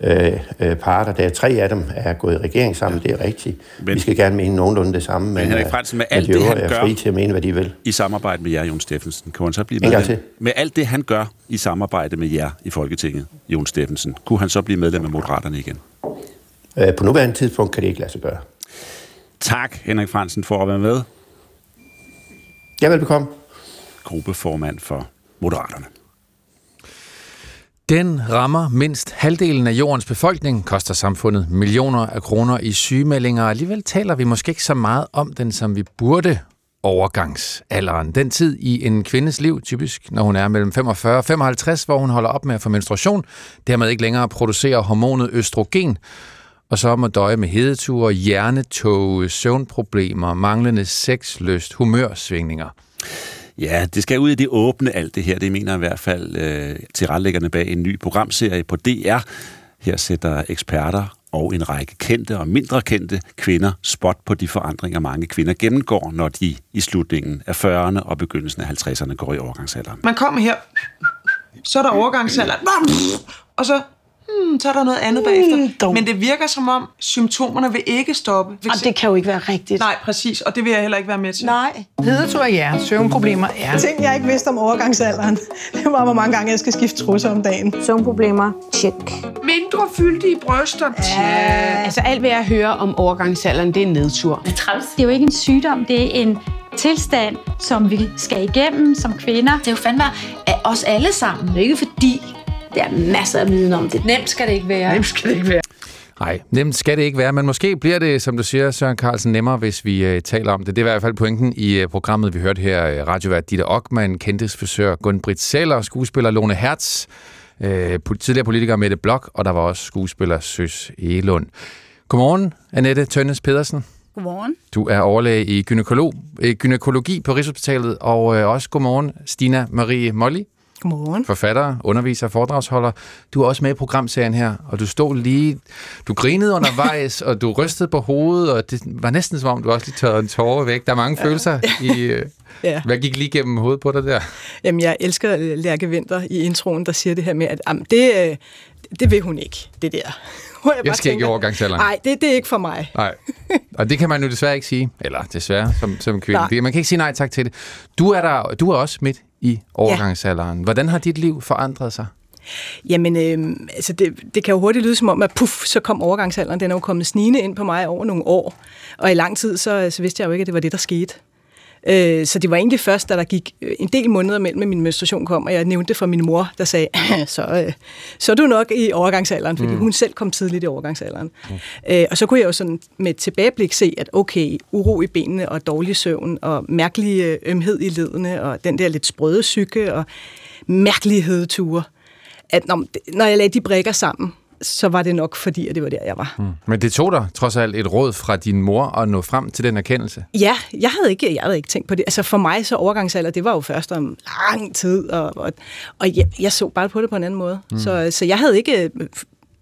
øh, 0.03 0.39
øh, 0.60 0.75
parter. 0.75 1.13
Der 1.13 1.24
er 1.24 1.29
tre 1.29 1.50
af 1.50 1.69
dem 1.69 1.83
er 1.95 2.13
gået 2.13 2.33
i 2.33 2.38
regering 2.38 2.75
sammen, 2.75 3.01
ja. 3.05 3.12
det 3.12 3.22
er 3.22 3.25
rigtigt. 3.25 3.57
Men, 3.79 3.95
vi 3.95 4.00
skal 4.00 4.15
gerne 4.15 4.36
mene 4.36 4.55
nogenlunde 4.55 4.93
det 4.93 5.03
samme, 5.03 5.25
men, 5.25 5.33
men 5.33 5.48
Henrik 5.48 5.67
Fransen, 5.67 5.98
med 5.98 6.05
alt 6.10 6.27
det, 6.27 6.43
han 6.43 6.57
er 6.57 6.67
gør 6.67 6.79
fri 6.79 6.93
til 6.93 7.10
at 7.10 7.15
mene, 7.15 7.31
hvad 7.31 7.41
de 7.41 7.55
vil. 7.55 7.74
i 7.83 7.91
samarbejde 7.91 8.43
med 8.43 8.51
jer, 8.51 8.63
Jon 8.63 8.79
Steffensen, 8.79 9.31
kan 9.31 9.45
han 9.45 9.53
så 9.53 9.63
blive 9.63 9.79
medlem? 9.79 10.17
Med 10.39 10.51
alt 10.55 10.75
det, 10.75 10.86
han 10.86 11.01
gør 11.01 11.25
i 11.50 11.57
samarbejde 11.57 12.15
med 12.15 12.27
jer 12.27 12.50
i 12.63 12.69
Folketinget, 12.69 13.25
Jon 13.50 13.65
Steffensen, 13.65 14.15
kunne 14.25 14.39
han 14.39 14.50
så 14.50 14.62
blive 14.62 14.79
medlem 14.79 15.05
af 15.05 15.12
Moderaterne 15.12 15.60
igen? 15.60 15.77
Øh, 16.77 16.95
på 16.95 17.03
nuværende 17.03 17.36
tidspunkt 17.36 17.74
kan 17.74 17.83
det 17.83 17.88
ikke 17.88 18.00
lade 18.00 18.12
sig 18.12 18.22
gøre. 18.22 18.38
Tak, 19.39 19.77
Henrik 19.83 20.10
Fransen, 20.10 20.43
for 20.43 20.62
at 20.62 20.67
være 20.67 20.79
med. 20.79 21.01
Ja, 22.81 22.89
velbekomme. 22.89 23.27
Gruppeformand 24.03 24.79
for 24.79 25.07
Moderaterne. 25.39 25.86
Den 27.89 28.29
rammer 28.29 28.69
mindst 28.69 29.11
halvdelen 29.11 29.67
af 29.67 29.71
jordens 29.71 30.05
befolkning, 30.05 30.65
koster 30.65 30.93
samfundet 30.93 31.49
millioner 31.49 31.99
af 32.05 32.23
kroner 32.23 32.59
i 32.59 32.71
sygemeldinger. 32.71 33.43
Alligevel 33.43 33.83
taler 33.83 34.15
vi 34.15 34.23
måske 34.23 34.49
ikke 34.49 34.63
så 34.63 34.73
meget 34.73 35.07
om 35.13 35.33
den, 35.33 35.51
som 35.51 35.75
vi 35.75 35.83
burde 35.97 36.39
overgangsalderen. 36.83 38.11
Den 38.11 38.29
tid 38.29 38.57
i 38.59 38.85
en 38.85 39.03
kvindes 39.03 39.41
liv, 39.41 39.61
typisk 39.61 40.11
når 40.11 40.23
hun 40.23 40.35
er 40.35 40.47
mellem 40.47 40.71
45 40.71 41.17
og 41.17 41.25
55, 41.25 41.83
hvor 41.83 41.97
hun 41.97 42.09
holder 42.09 42.29
op 42.29 42.45
med 42.45 42.55
at 42.55 42.61
få 42.61 42.69
menstruation, 42.69 43.25
dermed 43.67 43.89
ikke 43.89 44.01
længere 44.01 44.29
producerer 44.29 44.79
hormonet 44.79 45.29
østrogen, 45.33 45.97
og 46.69 46.79
så 46.79 46.95
må 46.95 47.07
døje 47.07 47.37
med 47.37 47.47
hedeture, 47.47 48.13
hjernetog, 48.13 49.31
søvnproblemer, 49.31 50.33
manglende 50.33 50.85
sexlyst, 50.85 51.73
humørsvingninger. 51.73 52.69
Ja, 53.57 53.86
det 53.93 54.03
skal 54.03 54.19
ud 54.19 54.29
i 54.29 54.36
det 54.36 54.48
åbne 54.50 54.91
alt 54.91 55.15
det 55.15 55.24
her. 55.24 55.39
Det 55.39 55.51
mener 55.51 55.75
i 55.75 55.77
hvert 55.77 56.00
fald 56.00 56.38
øh, 56.38 56.75
tilrettelæggerne 56.93 57.50
bag 57.50 57.67
en 57.67 57.83
ny 57.83 58.00
programserie 58.00 58.63
på 58.63 58.75
DR. 58.75 59.17
Her 59.79 59.98
sætter 59.98 60.43
eksperter 60.50 61.17
og 61.31 61.55
en 61.55 61.69
række 61.69 61.95
kendte 61.98 62.39
og 62.39 62.48
mindre 62.48 62.81
kendte 62.81 63.22
kvinder 63.38 63.72
spot 63.81 64.17
på 64.25 64.33
de 64.33 64.48
forandringer, 64.48 65.00
mange 65.00 65.27
kvinder 65.27 65.53
gennemgår, 65.60 66.12
når 66.13 66.29
de 66.29 66.55
i 66.74 66.81
slutningen 66.81 67.43
af 67.48 67.65
40'erne 67.65 68.00
og 68.00 68.17
begyndelsen 68.17 68.62
af 68.62 68.88
50'erne 68.88 69.13
går 69.13 69.33
i 69.33 69.38
overgangsalderen. 69.38 70.00
Man 70.03 70.15
kommer 70.15 70.41
her, 70.41 70.55
så 71.63 71.79
er 71.79 71.83
der 71.83 71.89
overgangsalderen, 71.89 72.67
og 73.55 73.65
så 73.65 73.81
hmm, 74.49 74.59
så 74.59 74.69
er 74.69 74.73
der 74.73 74.83
noget 74.83 74.97
andet 74.97 75.23
bagefter. 75.23 75.91
Men 75.91 76.07
det 76.07 76.21
virker 76.21 76.47
som 76.47 76.69
om, 76.69 76.87
symptomerne 76.99 77.71
vil 77.71 77.83
ikke 77.85 78.13
stoppe. 78.13 78.57
Og 78.69 78.83
det 78.83 78.95
kan 78.95 79.09
jo 79.09 79.15
ikke 79.15 79.27
være 79.27 79.37
rigtigt. 79.39 79.79
Nej, 79.79 79.95
præcis, 80.03 80.41
og 80.41 80.55
det 80.55 80.63
vil 80.63 80.71
jeg 80.71 80.81
heller 80.81 80.97
ikke 80.97 81.07
være 81.07 81.17
med 81.17 81.33
til. 81.33 81.45
Nej. 81.45 81.83
Hedetur, 82.03 82.45
ja. 82.45 82.73
Søvnproblemer, 82.79 83.47
ja. 83.59 83.77
Ting, 83.77 84.03
jeg 84.03 84.15
ikke 84.15 84.27
vidste 84.27 84.47
om 84.47 84.57
overgangsalderen. 84.57 85.37
Det 85.73 85.91
var, 85.91 86.03
hvor 86.03 86.13
mange 86.13 86.35
gange 86.35 86.51
jeg 86.51 86.59
skal 86.59 86.73
skifte 86.73 87.05
trusser 87.05 87.31
om 87.31 87.41
dagen. 87.43 87.73
Søvnproblemer, 87.83 88.51
check. 88.73 88.95
Mindre 89.23 89.87
fyldige 89.95 90.35
bryster, 90.45 90.91
Ja. 91.17 91.83
Altså 91.83 92.01
alt, 92.05 92.19
hvad 92.19 92.29
jeg 92.29 92.45
hører 92.45 92.69
om 92.69 92.95
overgangsalderen, 92.97 93.71
det 93.71 93.83
er 93.83 93.87
en 93.87 93.93
nedtur. 93.93 94.41
Det 94.45 94.59
er 94.97 95.03
jo 95.03 95.09
ikke 95.09 95.23
en 95.23 95.31
sygdom, 95.31 95.85
det 95.85 96.17
er 96.17 96.21
en 96.21 96.37
tilstand, 96.77 97.35
som 97.59 97.91
vi 97.91 98.09
skal 98.17 98.43
igennem 98.43 98.95
som 98.95 99.13
kvinder. 99.13 99.57
Det 99.57 99.67
er 99.67 99.71
jo 99.71 99.77
fandme 99.77 100.03
af 100.47 100.59
os 100.63 100.83
alle 100.83 101.13
sammen. 101.13 101.47
Det 101.47 101.57
er 101.57 101.61
ikke 101.61 101.77
fordi, 101.77 102.21
der 102.75 102.84
er 102.84 102.92
masser 102.92 103.39
af 103.39 103.48
viden 103.50 103.74
om 103.74 103.89
det. 103.89 104.06
Nemt 104.06 104.30
skal 104.30 104.48
det 104.48 104.53
ikke 104.53 104.68
være. 104.68 104.94
Nemt 104.94 105.06
skal 105.06 105.30
det 105.30 105.36
ikke 105.36 105.50
være. 105.50 105.62
Nej, 106.20 106.39
nemt 106.51 106.75
skal 106.75 106.98
det 106.98 107.03
ikke 107.03 107.18
være, 107.18 107.34
men 107.34 107.46
måske 107.46 107.77
bliver 107.77 108.00
det, 108.00 108.22
som 108.22 108.38
du 108.38 108.44
siger, 108.44 108.72
Søren 108.72 108.98
Carlsen, 108.98 109.32
nemmere, 109.32 109.58
hvis 109.58 109.86
vi 109.86 110.15
uh, 110.15 110.22
taler 110.22 110.51
om 110.51 110.63
det. 110.63 110.75
Det 110.75 110.82
er 110.82 110.86
i 110.86 110.92
hvert 110.92 111.01
fald 111.01 111.13
pointen 111.13 111.53
i 111.58 111.84
uh, 111.84 111.89
programmet, 111.89 112.34
vi 112.34 112.39
hørte 112.39 112.62
her. 112.62 113.01
Uh, 113.01 113.08
radiovært 113.08 113.50
Ditte 113.50 113.65
Ockmann, 113.65 114.20
kendtes 114.20 114.58
frisør 114.58 114.96
Gunn-Britt 115.08 115.39
Seller, 115.39 115.82
skuespiller 115.82 116.32
Lone 116.32 116.56
Hertz, 116.56 117.06
uh, 117.60 117.68
tidligere 118.20 118.46
politiker 118.46 118.75
Mette 118.75 118.98
Blok, 118.98 119.32
og 119.34 119.46
der 119.46 119.51
var 119.51 119.62
også 119.62 119.84
skuespiller 119.84 120.39
Søs 120.39 120.92
Elund. 120.98 121.46
Godmorgen, 122.08 122.53
Annette 122.74 123.06
Tønnes 123.06 123.42
Pedersen. 123.42 123.86
Godmorgen. 124.15 124.56
Du 124.75 124.88
er 124.88 125.00
overlæge 125.00 125.46
i 125.46 125.63
gynekolog, 125.63 126.13
øh, 126.42 126.56
gynækologi 126.56 127.20
på 127.20 127.36
Rigshospitalet, 127.36 127.98
og 128.01 128.36
øh, 128.36 128.48
også 128.48 128.70
godmorgen, 128.70 129.12
Stina 129.25 129.65
Marie 129.72 130.12
Molly. 130.12 130.44
Godmorgen. 130.83 131.25
Forfatter, 131.25 131.75
underviser, 131.83 132.27
foredragsholder. 132.27 132.91
Du 133.33 133.41
er 133.41 133.47
også 133.47 133.63
med 133.63 133.71
i 133.71 133.73
programserien 133.73 134.33
her, 134.33 134.55
og 134.69 134.79
du 134.79 134.87
stod 134.87 135.15
lige... 135.15 135.59
Du 136.07 136.13
grinede 136.13 136.53
undervejs, 136.53 137.21
og 137.21 137.41
du 137.41 137.51
rystede 137.51 137.89
på 137.89 137.99
hovedet, 137.99 138.51
og 138.53 138.71
det 138.71 138.81
var 138.85 139.09
næsten 139.09 139.39
som 139.39 139.49
om, 139.49 139.63
du 139.63 139.71
også 139.71 139.87
lige 139.87 139.95
tørrede 139.97 140.19
en 140.19 140.27
tårer 140.27 140.63
væk. 140.63 140.85
Der 140.85 140.91
er 140.91 140.95
mange 140.95 141.17
følelser 141.17 141.59
i... 141.81 142.01
Øh, 142.01 142.25
Ja. 142.63 142.81
Hvad 142.85 142.97
gik 142.97 143.17
lige 143.17 143.29
gennem 143.29 143.57
hovedet 143.57 143.79
på 143.79 143.91
dig 143.91 144.03
der? 144.03 144.19
Jamen, 144.63 144.81
jeg 144.81 144.97
elsker 144.99 145.35
Lærke 145.55 145.89
Vinter 145.89 146.21
i 146.29 146.39
introen, 146.39 146.85
der 146.85 146.91
siger 146.91 147.15
det 147.15 147.23
her 147.23 147.33
med, 147.33 147.47
at 147.47 147.61
jamen, 147.67 147.85
det, 147.91 148.11
øh, 148.29 148.35
det 148.99 149.11
vil 149.11 149.21
hun 149.21 149.39
ikke, 149.39 149.69
det 149.81 149.91
der. 149.91 150.01
Hvor 150.63 150.73
Jeg 150.73 150.83
bare 150.85 150.95
skal 150.95 151.11
ikke 151.11 151.21
i 151.21 151.23
overgangsalderen. 151.23 151.79
Nej, 151.79 151.99
det, 152.03 152.21
det 152.21 152.29
er 152.29 152.33
ikke 152.33 152.47
for 152.47 152.57
mig. 152.57 152.91
Nej, 152.95 153.15
og 153.79 153.89
det 153.89 153.99
kan 153.99 154.09
man 154.09 154.23
jo 154.23 154.29
desværre 154.29 154.55
ikke 154.55 154.67
sige. 154.67 154.89
Eller 155.01 155.21
desværre, 155.21 155.73
som, 155.79 155.97
som 155.99 156.21
kvinde. 156.21 156.41
Nej. 156.51 156.61
Man 156.61 156.71
kan 156.71 156.79
ikke 156.79 156.87
sige 156.87 156.97
nej 156.97 157.13
tak 157.13 157.31
til 157.31 157.45
det. 157.45 157.53
Du 157.97 158.09
er, 158.09 158.21
der, 158.21 158.55
du 158.59 158.71
er 158.71 158.75
også 158.75 158.97
midt 159.01 159.17
i 159.43 159.59
overgangsalderen. 159.73 160.63
Hvordan 160.63 160.89
har 160.89 160.97
dit 160.97 161.17
liv 161.17 161.41
forandret 161.41 161.93
sig? 161.93 162.05
Jamen, 162.89 163.15
øh, 163.15 163.55
altså 163.75 163.93
det, 163.93 164.13
det 164.35 164.43
kan 164.43 164.51
jo 164.51 164.59
hurtigt 164.59 164.85
lyde 164.85 164.95
som 164.95 165.09
om, 165.09 165.23
at 165.23 165.31
puff, 165.35 165.65
så 165.65 165.79
kom 165.79 166.01
overgangsalderen. 166.01 166.59
Den 166.59 166.71
er 166.71 166.75
jo 166.75 166.79
kommet 166.79 167.07
snigende 167.07 167.39
ind 167.39 167.55
på 167.55 167.63
mig 167.63 167.88
over 167.88 168.05
nogle 168.05 168.27
år. 168.27 168.55
Og 168.97 169.12
i 169.12 169.13
lang 169.13 169.38
tid, 169.38 169.57
så, 169.57 169.89
så 169.89 170.01
vidste 170.01 170.21
jeg 170.21 170.27
jo 170.27 170.31
ikke, 170.31 170.41
at 170.41 170.45
det 170.45 170.53
var 170.53 170.59
det, 170.59 170.71
der 170.71 170.77
skete. 170.77 171.13
Øh, 171.87 172.25
så 172.25 172.39
det 172.39 172.49
var 172.49 172.57
egentlig 172.57 172.79
først, 172.79 173.09
da 173.09 173.15
der 173.15 173.23
gik 173.23 173.55
øh, 173.61 173.75
en 173.79 173.87
del 173.87 174.09
måneder 174.09 174.39
mellem, 174.39 174.61
at 174.61 174.67
min 174.67 174.81
menstruation 174.81 175.25
kom, 175.25 175.45
og 175.45 175.53
jeg 175.53 175.65
nævnte 175.65 175.87
det 175.87 175.97
for 175.97 176.05
min 176.05 176.25
mor, 176.25 176.51
der 176.57 176.63
sagde, 176.63 176.87
så, 177.27 177.41
øh, 177.41 177.73
så 178.19 178.31
er 178.31 178.35
du 178.35 178.47
nok 178.47 178.71
i 178.71 178.91
overgangsalderen, 178.91 179.57
fordi 179.57 179.71
mm. 179.71 179.77
hun 179.77 179.93
selv 179.93 180.13
kom 180.13 180.31
tidligt 180.31 180.63
i 180.63 180.67
overgangsalderen. 180.67 181.31
Mm. 181.49 181.55
Øh, 181.89 182.05
og 182.11 182.17
så 182.17 182.25
kunne 182.25 182.39
jeg 182.39 182.45
jo 182.47 182.51
sådan 182.51 182.79
med 182.97 183.11
et 183.11 183.17
tilbageblik 183.17 183.73
se, 183.73 183.93
at 183.97 184.09
okay, 184.13 184.57
uro 184.71 185.01
i 185.01 185.07
benene 185.07 185.49
og 185.49 185.67
dårlig 185.67 185.95
søvn 185.95 186.39
og 186.41 186.65
mærkelig 186.69 187.21
øh, 187.21 187.37
ømhed 187.45 187.81
i 187.81 187.89
ledene 187.89 188.43
og 188.43 188.63
den 188.63 188.77
der 188.77 188.87
lidt 188.87 189.05
sprøde 189.05 189.41
psyke 189.41 189.93
og 189.93 190.05
mærkelige 190.67 191.21
hedeture, 191.21 191.83
at 192.49 192.67
når, 192.67 192.85
når 193.13 193.25
jeg 193.25 193.37
lagde 193.37 193.53
de 193.53 193.61
brækker 193.61 193.91
sammen, 193.91 194.33
så 194.62 194.88
var 194.88 195.03
det 195.03 195.15
nok 195.15 195.36
fordi, 195.36 195.67
at 195.67 195.75
det 195.75 195.83
var 195.83 195.89
der, 195.89 195.98
jeg 196.05 196.17
var. 196.17 196.36
Mm. 196.38 196.45
Men 196.65 196.81
det 196.81 196.93
tog 196.93 197.12
dig 197.12 197.27
trods 197.33 197.55
alt 197.55 197.75
et 197.75 197.93
råd 197.93 198.13
fra 198.13 198.36
din 198.36 198.62
mor 198.62 198.86
at 198.86 199.10
nå 199.10 199.22
frem 199.22 199.51
til 199.51 199.63
den 199.63 199.77
erkendelse. 199.77 200.25
Ja, 200.33 200.55
jeg 200.74 200.89
havde 200.89 201.12
ikke, 201.12 201.36
jeg 201.36 201.43
havde 201.43 201.57
ikke 201.57 201.69
tænkt 201.69 201.88
på 201.88 201.95
det. 201.95 202.03
Altså 202.07 202.24
for 202.24 202.38
mig 202.38 202.65
så 202.65 202.75
overgangsalder, 202.75 203.29
det 203.29 203.43
var 203.43 203.53
jo 203.53 203.62
først 203.62 203.91
om 203.91 204.17
lang 204.51 204.75
tid, 204.75 205.10
og, 205.10 205.38
og, 205.38 205.51
og 206.00 206.17
jeg, 206.17 206.25
jeg 206.39 206.51
så 206.51 206.69
bare 206.69 206.89
på 206.89 207.01
det 207.01 207.10
på 207.10 207.15
en 207.15 207.24
anden 207.24 207.38
måde. 207.38 207.60
Mm. 207.72 207.79
Så, 207.79 208.12
så 208.12 208.25
jeg 208.25 208.39
havde 208.39 208.57
ikke 208.57 208.89
øh, 208.95 209.07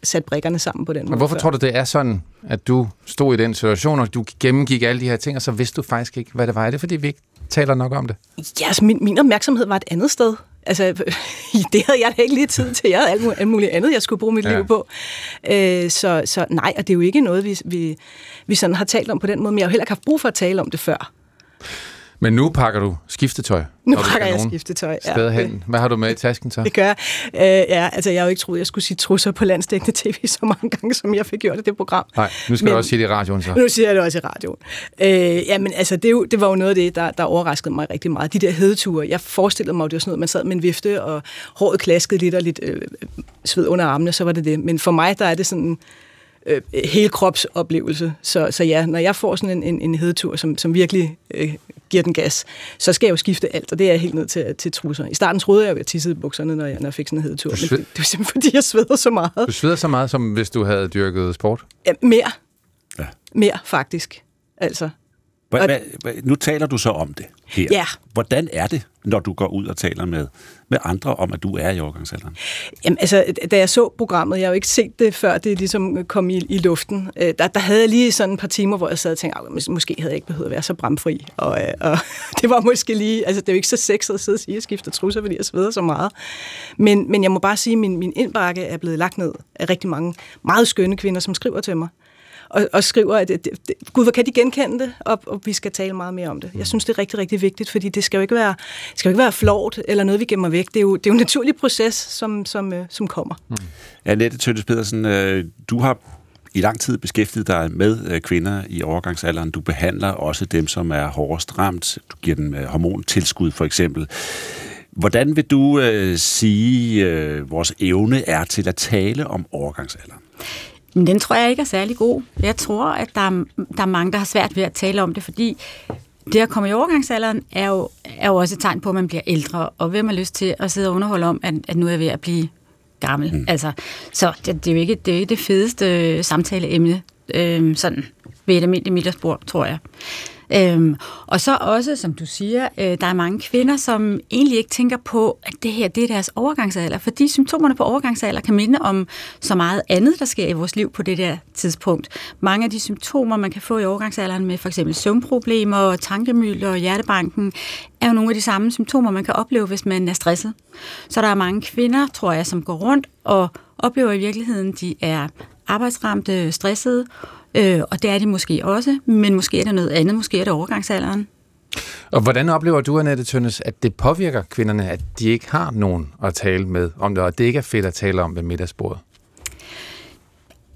sat 0.03 0.25
brikkerne 0.25 0.59
sammen 0.59 0.85
på 0.85 0.93
den 0.93 1.01
måde. 1.01 1.09
Men 1.09 1.17
hvorfor 1.17 1.35
før. 1.35 1.39
tror 1.39 1.49
du, 1.49 1.57
det 1.57 1.75
er 1.75 1.83
sådan, 1.83 2.23
at 2.47 2.67
du 2.67 2.87
stod 3.05 3.33
i 3.33 3.37
den 3.37 3.53
situation, 3.53 3.99
og 3.99 4.13
du 4.13 4.25
gennemgik 4.39 4.83
alle 4.83 5.01
de 5.01 5.09
her 5.09 5.15
ting, 5.15 5.35
og 5.35 5.41
så 5.41 5.51
vidste 5.51 5.75
du 5.75 5.81
faktisk 5.81 6.17
ikke, 6.17 6.31
hvad 6.33 6.47
det 6.47 6.55
var? 6.55 6.65
Er 6.65 6.71
det, 6.71 6.79
fordi 6.79 6.95
vi 6.95 7.07
ikke 7.07 7.19
taler 7.49 7.73
nok 7.73 7.91
om 7.91 8.07
det? 8.07 8.15
Ja, 8.61 8.67
altså 8.67 8.85
min, 8.85 8.97
min 9.01 9.19
opmærksomhed 9.19 9.65
var 9.65 9.75
et 9.75 9.83
andet 9.91 10.11
sted. 10.11 10.35
Altså, 10.65 10.83
det 11.73 11.85
havde 11.85 11.99
jeg 12.05 12.13
da 12.17 12.21
ikke 12.21 12.35
lige 12.35 12.47
tid 12.47 12.73
til. 12.73 12.89
Jeg 12.89 12.99
havde 12.99 13.11
alt 13.11 13.21
muligt, 13.21 13.39
alt 13.39 13.49
muligt 13.49 13.71
andet, 13.71 13.93
jeg 13.93 14.01
skulle 14.01 14.19
bruge 14.19 14.33
mit 14.33 14.45
ja. 14.45 14.55
liv 14.55 14.67
på. 14.67 14.87
Øh, 15.51 15.89
så, 15.89 16.21
så 16.25 16.45
nej, 16.49 16.73
og 16.77 16.87
det 16.87 16.93
er 16.93 16.95
jo 16.95 17.01
ikke 17.01 17.21
noget, 17.21 17.43
vi, 17.43 17.59
vi, 17.65 17.97
vi 18.47 18.55
sådan 18.55 18.75
har 18.75 18.85
talt 18.85 19.09
om 19.09 19.19
på 19.19 19.27
den 19.27 19.43
måde, 19.43 19.51
men 19.51 19.59
jeg 19.59 19.65
har 19.65 19.69
jo 19.69 19.71
heller 19.71 19.83
ikke 19.83 19.91
haft 19.91 20.05
brug 20.05 20.21
for 20.21 20.27
at 20.27 20.33
tale 20.33 20.61
om 20.61 20.71
det 20.71 20.79
før. 20.79 21.11
Men 22.23 22.33
nu 22.33 22.49
pakker 22.49 22.79
du 22.79 22.97
skiftetøj. 23.07 23.63
Nu 23.85 23.95
pakker 23.95 24.27
jeg 24.27 24.39
skiftetøj, 24.39 24.99
ja. 25.05 25.11
Steder 25.11 25.29
hen. 25.29 25.63
Hvad 25.67 25.79
har 25.79 25.87
du 25.87 25.97
med 25.97 26.11
i 26.11 26.13
tasken 26.13 26.51
så? 26.51 26.63
Det 26.63 26.73
gør 26.73 26.85
jeg. 26.85 26.95
Øh, 27.33 27.41
ja, 27.41 27.89
altså 27.93 28.09
jeg 28.09 28.21
har 28.21 28.25
jo 28.25 28.29
ikke 28.29 28.39
troet, 28.39 28.57
jeg 28.57 28.67
skulle 28.67 28.85
sige 28.85 28.97
trusser 28.97 29.31
på 29.31 29.45
landstækkende 29.45 29.91
tv 29.95 30.27
så 30.27 30.39
mange 30.41 30.69
gange, 30.69 30.93
som 30.93 31.15
jeg 31.15 31.25
fik 31.25 31.39
gjort 31.39 31.57
i 31.57 31.61
det 31.61 31.77
program. 31.77 32.05
Nej, 32.15 32.31
nu 32.49 32.55
skal 32.55 32.65
men, 32.65 32.71
du 32.71 32.77
også 32.77 32.89
sige 32.89 32.99
det 32.99 33.05
i 33.05 33.07
radioen 33.07 33.41
så. 33.41 33.53
Nu 33.53 33.67
siger 33.67 33.87
jeg 33.87 33.95
det 33.95 34.03
også 34.03 34.17
i 34.17 34.21
radioen. 34.21 34.57
Øh, 35.01 35.47
ja, 35.47 35.57
men 35.57 35.73
altså 35.75 35.95
det, 35.95 36.31
det 36.31 36.41
var 36.41 36.49
jo 36.49 36.55
noget 36.55 36.69
af 36.69 36.75
det, 36.75 36.95
der, 36.95 37.11
der 37.11 37.23
overraskede 37.23 37.75
mig 37.75 37.89
rigtig 37.89 38.11
meget. 38.11 38.33
De 38.33 38.39
der 38.39 38.51
hedeture, 38.51 39.07
jeg 39.09 39.21
forestillede 39.21 39.77
mig, 39.77 39.85
at 39.85 39.91
det 39.91 39.95
var 39.95 39.99
sådan 39.99 40.09
noget, 40.09 40.19
man 40.19 40.27
sad 40.27 40.43
med 40.43 40.55
en 40.55 40.63
vifte, 40.63 41.03
og 41.03 41.21
håret 41.55 41.79
klaskede 41.79 42.19
lidt 42.19 42.35
og 42.35 42.41
lidt 42.41 42.59
øh, 42.63 42.81
sved 43.45 43.67
under 43.67 43.85
armene, 43.85 44.11
så 44.11 44.23
var 44.23 44.31
det 44.31 44.45
det. 44.45 44.59
Men 44.59 44.79
for 44.79 44.91
mig, 44.91 45.19
der 45.19 45.25
er 45.25 45.35
det 45.35 45.45
sådan 45.45 45.77
øh, 46.45 46.61
hele 46.73 47.09
kropsoplevelse. 47.09 48.13
Så, 48.21 48.47
så 48.51 48.63
ja, 48.63 48.85
når 48.85 48.99
jeg 48.99 49.15
får 49.15 49.35
sådan 49.35 49.57
en, 49.57 49.63
en, 49.63 49.81
en 49.81 49.95
hedetur, 49.95 50.35
som, 50.35 50.57
som 50.57 50.73
virkelig 50.73 51.17
øh, 51.33 51.53
giver 51.89 52.03
den 52.03 52.13
gas, 52.13 52.45
så 52.77 52.93
skal 52.93 53.07
jeg 53.07 53.11
jo 53.11 53.17
skifte 53.17 53.55
alt, 53.55 53.71
og 53.71 53.79
det 53.79 53.91
er 53.91 53.95
helt 53.95 54.13
ned 54.13 54.25
til, 54.25 54.55
til 54.55 54.71
trusser. 54.71 55.05
I 55.05 55.13
starten 55.13 55.39
troede 55.39 55.63
jeg 55.63 55.69
jo, 55.69 55.75
at 55.75 55.77
jeg 55.77 55.87
tissede 55.87 56.15
bukserne, 56.15 56.55
når 56.55 56.65
jeg, 56.65 56.77
når 56.79 56.87
jeg 56.87 56.93
fik 56.93 57.07
sådan 57.07 57.19
en 57.19 57.23
hedetur, 57.23 57.49
men 57.49 57.59
det, 57.59 57.69
det 57.69 57.97
var 57.97 58.03
simpelthen, 58.03 58.41
fordi 58.41 58.55
jeg 58.55 58.63
sveder 58.63 58.95
så 58.95 59.09
meget. 59.09 59.31
Du 59.47 59.51
sveder 59.51 59.75
så 59.75 59.87
meget, 59.87 60.09
som 60.09 60.33
hvis 60.33 60.49
du 60.49 60.63
havde 60.63 60.87
dyrket 60.87 61.35
sport? 61.35 61.61
Ja, 61.85 61.91
mere. 62.01 62.31
Ja. 62.99 63.05
Mere, 63.35 63.57
faktisk. 63.65 64.23
Altså, 64.57 64.89
hva, 65.51 65.65
hva, 65.65 65.79
hva, 66.01 66.13
nu 66.23 66.35
taler 66.35 66.67
du 66.67 66.77
så 66.77 66.89
om 66.89 67.13
det 67.13 67.25
her. 67.45 67.67
Ja. 67.71 67.85
Hvordan 68.13 68.49
er 68.53 68.67
det, 68.67 68.87
når 69.05 69.19
du 69.19 69.33
går 69.33 69.47
ud 69.47 69.65
og 69.65 69.77
taler 69.77 70.05
med, 70.05 70.27
med 70.69 70.77
andre 70.83 71.15
om, 71.15 71.33
at 71.33 71.43
du 71.43 71.57
er 71.57 71.69
i 71.69 71.79
overgangsalderen? 71.79 72.35
Jamen, 72.85 72.97
altså, 73.01 73.25
da 73.51 73.57
jeg 73.57 73.69
så 73.69 73.93
programmet, 73.97 74.39
jeg 74.39 74.45
har 74.45 74.51
jo 74.51 74.55
ikke 74.55 74.67
set 74.67 74.99
det, 74.99 75.15
før 75.15 75.37
det 75.37 75.57
ligesom 75.57 76.05
kom 76.05 76.29
i, 76.29 76.37
i 76.49 76.57
luften, 76.57 77.09
øh, 77.17 77.33
der, 77.39 77.47
der 77.47 77.59
havde 77.59 77.79
jeg 77.79 77.89
lige 77.89 78.11
sådan 78.11 78.33
et 78.33 78.39
par 78.39 78.47
timer, 78.47 78.77
hvor 78.77 78.89
jeg 78.89 78.99
sad 78.99 79.11
og 79.11 79.17
tænkte, 79.17 79.71
måske 79.71 79.95
havde 79.99 80.11
jeg 80.11 80.15
ikke 80.15 80.27
behøvet 80.27 80.45
at 80.45 80.51
være 80.51 80.61
så 80.61 80.73
bramfri. 80.73 81.25
Og, 81.37 81.61
øh, 81.61 81.73
og 81.79 81.97
det 82.41 82.49
var 82.49 82.61
måske 82.61 82.93
lige, 82.93 83.27
altså 83.27 83.41
det 83.41 83.49
er 83.49 83.53
jo 83.53 83.57
ikke 83.57 83.67
så 83.67 83.77
sexet 83.77 84.13
at 84.13 84.19
sidde 84.19 84.35
og 84.35 84.39
sige, 84.39 84.53
at 84.53 84.55
jeg 84.55 84.63
skifter 84.63 84.91
trusser, 84.91 85.21
fordi 85.21 85.37
jeg 85.37 85.45
sveder 85.45 85.71
så 85.71 85.81
meget. 85.81 86.11
Men, 86.77 87.11
men 87.11 87.23
jeg 87.23 87.31
må 87.31 87.39
bare 87.39 87.57
sige, 87.57 87.73
at 87.73 87.77
min, 87.77 87.97
min 87.97 88.13
indbakke 88.15 88.63
er 88.63 88.77
blevet 88.77 88.99
lagt 88.99 89.17
ned 89.17 89.31
af 89.55 89.69
rigtig 89.69 89.89
mange 89.89 90.15
meget 90.45 90.67
skønne 90.67 90.97
kvinder, 90.97 91.21
som 91.21 91.33
skriver 91.33 91.61
til 91.61 91.77
mig 91.77 91.87
og, 92.51 92.69
og 92.73 92.83
skriver, 92.83 93.15
at 93.15 93.27
det, 93.27 93.45
det, 93.45 93.75
gud, 93.93 94.05
hvor 94.05 94.11
kan 94.11 94.25
de 94.25 94.31
genkende 94.31 94.79
det, 94.79 94.93
og, 94.99 95.21
og 95.25 95.41
vi 95.45 95.53
skal 95.53 95.71
tale 95.71 95.93
meget 95.93 96.13
mere 96.13 96.29
om 96.29 96.41
det. 96.41 96.51
Jeg 96.55 96.67
synes, 96.67 96.85
det 96.85 96.93
er 96.93 96.97
rigtig, 96.97 97.19
rigtig 97.19 97.41
vigtigt, 97.41 97.69
fordi 97.69 97.89
det 97.89 98.03
skal 98.03 98.17
jo 98.17 98.21
ikke 98.21 98.35
være, 98.35 98.55
skal 98.95 99.09
jo 99.09 99.11
ikke 99.11 99.23
være 99.23 99.31
flot 99.31 99.79
eller 99.87 100.03
noget, 100.03 100.19
vi 100.19 100.25
gemmer 100.25 100.49
væk. 100.49 100.67
Det 100.67 100.77
er 100.77 100.81
jo, 100.81 100.95
det 100.95 101.05
er 101.05 101.09
jo 101.09 101.13
en 101.13 101.19
naturlig 101.19 101.55
proces, 101.55 101.93
som, 101.93 102.45
som, 102.45 102.73
øh, 102.73 102.85
som 102.89 103.07
kommer. 103.07 103.35
Mm. 103.49 103.55
Annette 104.05 104.37
Tøttes 104.37 104.65
Pedersen, 104.65 105.05
øh, 105.05 105.45
du 105.69 105.79
har 105.79 105.97
i 106.53 106.61
lang 106.61 106.79
tid 106.79 106.97
beskæftiget 106.97 107.47
dig 107.47 107.69
med 107.71 108.11
øh, 108.11 108.21
kvinder 108.21 108.63
i 108.69 108.83
overgangsalderen. 108.83 109.51
Du 109.51 109.61
behandler 109.61 110.09
også 110.09 110.45
dem, 110.45 110.67
som 110.67 110.91
er 110.91 111.07
hårdest 111.07 111.57
ramt. 111.57 111.97
Du 112.11 112.15
giver 112.21 112.35
dem 112.35 112.53
øh, 112.53 112.63
hormontilskud, 112.63 113.51
for 113.51 113.65
eksempel. 113.65 114.07
Hvordan 114.91 115.35
vil 115.35 115.43
du 115.43 115.79
øh, 115.79 116.17
sige, 116.17 117.05
øh, 117.05 117.51
vores 117.51 117.73
evne 117.79 118.29
er 118.29 118.43
til 118.43 118.67
at 118.67 118.75
tale 118.75 119.27
om 119.27 119.45
overgangsalderen? 119.51 120.21
Men 120.93 121.07
den 121.07 121.19
tror 121.19 121.35
jeg 121.35 121.49
ikke 121.49 121.61
er 121.61 121.65
særlig 121.65 121.97
god. 121.97 122.21
Jeg 122.39 122.55
tror, 122.55 122.85
at 122.85 123.15
der 123.15 123.21
er, 123.21 123.29
der 123.77 123.81
er 123.81 123.85
mange, 123.85 124.11
der 124.11 124.17
har 124.17 124.25
svært 124.25 124.55
ved 124.55 124.63
at 124.63 124.73
tale 124.73 125.01
om 125.01 125.13
det, 125.13 125.23
fordi 125.23 125.57
det 126.33 126.39
at 126.39 126.49
komme 126.49 126.69
i 126.69 126.73
overgangsalderen 126.73 127.41
er 127.51 127.67
jo, 127.67 127.89
er 128.05 128.27
jo 128.27 128.35
også 128.35 128.55
et 128.55 128.61
tegn 128.61 128.81
på, 128.81 128.89
at 128.89 128.95
man 128.95 129.07
bliver 129.07 129.21
ældre, 129.27 129.69
og 129.69 129.89
hvem 129.89 130.07
har 130.07 130.15
lyst 130.15 130.35
til 130.35 130.55
at 130.59 130.71
sidde 130.71 130.89
og 130.89 130.95
underholde 130.95 131.25
om, 131.25 131.39
at, 131.43 131.53
at 131.67 131.77
nu 131.77 131.85
er 131.85 131.89
jeg 131.89 131.99
ved 131.99 132.07
at 132.07 132.21
blive 132.21 132.47
gammel. 132.99 133.33
Mm. 133.33 133.45
Altså, 133.47 133.71
så 134.13 134.33
det, 134.45 134.65
det, 134.65 134.71
er 134.71 134.75
jo 134.75 134.81
ikke 134.81 134.95
det, 134.95 135.13
er 135.13 135.15
ikke 135.15 135.29
det 135.29 135.39
fedeste 135.39 136.23
samtaleemne, 136.23 137.01
øh, 137.33 137.75
sådan 137.75 138.05
ved 138.45 138.55
et 138.55 138.61
almindeligt 138.63 138.93
middagsbord, 138.93 139.41
tror 139.47 139.65
jeg. 139.65 139.77
Øhm, 140.53 140.95
og 141.27 141.41
så 141.41 141.57
også, 141.61 141.95
som 141.95 142.13
du 142.13 142.25
siger, 142.25 142.67
øh, 142.77 142.97
der 143.01 143.07
er 143.07 143.13
mange 143.13 143.39
kvinder, 143.39 143.77
som 143.77 144.19
egentlig 144.31 144.57
ikke 144.57 144.69
tænker 144.69 144.97
på, 144.97 145.37
at 145.43 145.53
det 145.63 145.71
her 145.71 145.87
det 145.87 146.03
er 146.03 146.07
deres 146.07 146.29
overgangsalder, 146.35 146.97
fordi 146.97 147.27
symptomerne 147.27 147.75
på 147.75 147.83
overgangsalder 147.83 148.41
kan 148.41 148.53
minde 148.53 148.79
om 148.79 149.07
så 149.39 149.55
meget 149.55 149.81
andet, 149.89 150.19
der 150.19 150.25
sker 150.25 150.47
i 150.47 150.53
vores 150.53 150.75
liv 150.75 150.91
på 150.91 151.03
det 151.03 151.17
der 151.17 151.37
tidspunkt. 151.53 152.09
Mange 152.39 152.63
af 152.65 152.71
de 152.71 152.79
symptomer, 152.79 153.37
man 153.37 153.51
kan 153.51 153.61
få 153.61 153.77
i 153.77 153.85
overgangsalderen 153.85 154.45
med 154.45 154.57
for 154.57 154.67
eksempel 154.67 154.95
søvnproblemer, 154.95 155.95
tankemylder 155.95 156.69
og 156.69 156.77
hjertebanken, 156.77 157.53
er 158.01 158.07
jo 158.07 158.13
nogle 158.13 158.29
af 158.29 158.35
de 158.35 158.41
samme 158.41 158.71
symptomer, 158.71 159.11
man 159.11 159.23
kan 159.23 159.33
opleve, 159.33 159.67
hvis 159.67 159.85
man 159.85 160.09
er 160.09 160.13
stresset. 160.13 160.53
Så 161.09 161.21
der 161.21 161.27
er 161.27 161.35
mange 161.35 161.61
kvinder, 161.61 162.07
tror 162.13 162.31
jeg, 162.31 162.45
som 162.45 162.63
går 162.63 162.75
rundt 162.75 163.07
og 163.23 163.47
oplever 163.77 164.11
i 164.11 164.17
virkeligheden, 164.17 164.71
de 164.71 164.95
er 165.01 165.27
arbejdsramte, 165.67 166.51
stressede, 166.51 167.05
Øh, 167.55 167.81
og 167.91 168.01
det 168.01 168.09
er 168.09 168.19
de 168.19 168.25
måske 168.25 168.61
også, 168.63 168.99
men 169.05 169.35
måske 169.35 169.59
er 169.59 169.63
det 169.63 169.75
noget 169.75 169.89
andet, 169.89 170.15
måske 170.15 170.39
er 170.39 170.43
det 170.43 170.53
overgangsalderen. 170.53 171.27
Og 172.11 172.21
hvordan 172.21 172.49
oplever 172.49 172.81
du, 172.81 172.99
Annette 172.99 173.23
Tønnes, 173.23 173.61
at 173.65 173.83
det 173.83 173.95
påvirker 173.95 174.43
kvinderne, 174.49 174.89
at 174.89 175.01
de 175.19 175.29
ikke 175.29 175.51
har 175.51 175.71
nogen 175.71 176.09
at 176.23 176.33
tale 176.33 176.65
med 176.65 176.89
om 176.99 177.15
det, 177.15 177.23
og 177.23 177.37
det 177.37 177.43
ikke 177.43 177.57
er 177.57 177.63
fedt 177.63 177.85
at 177.85 177.93
tale 177.93 178.21
om 178.21 178.35
ved 178.35 178.43
middagsbordet? 178.43 178.99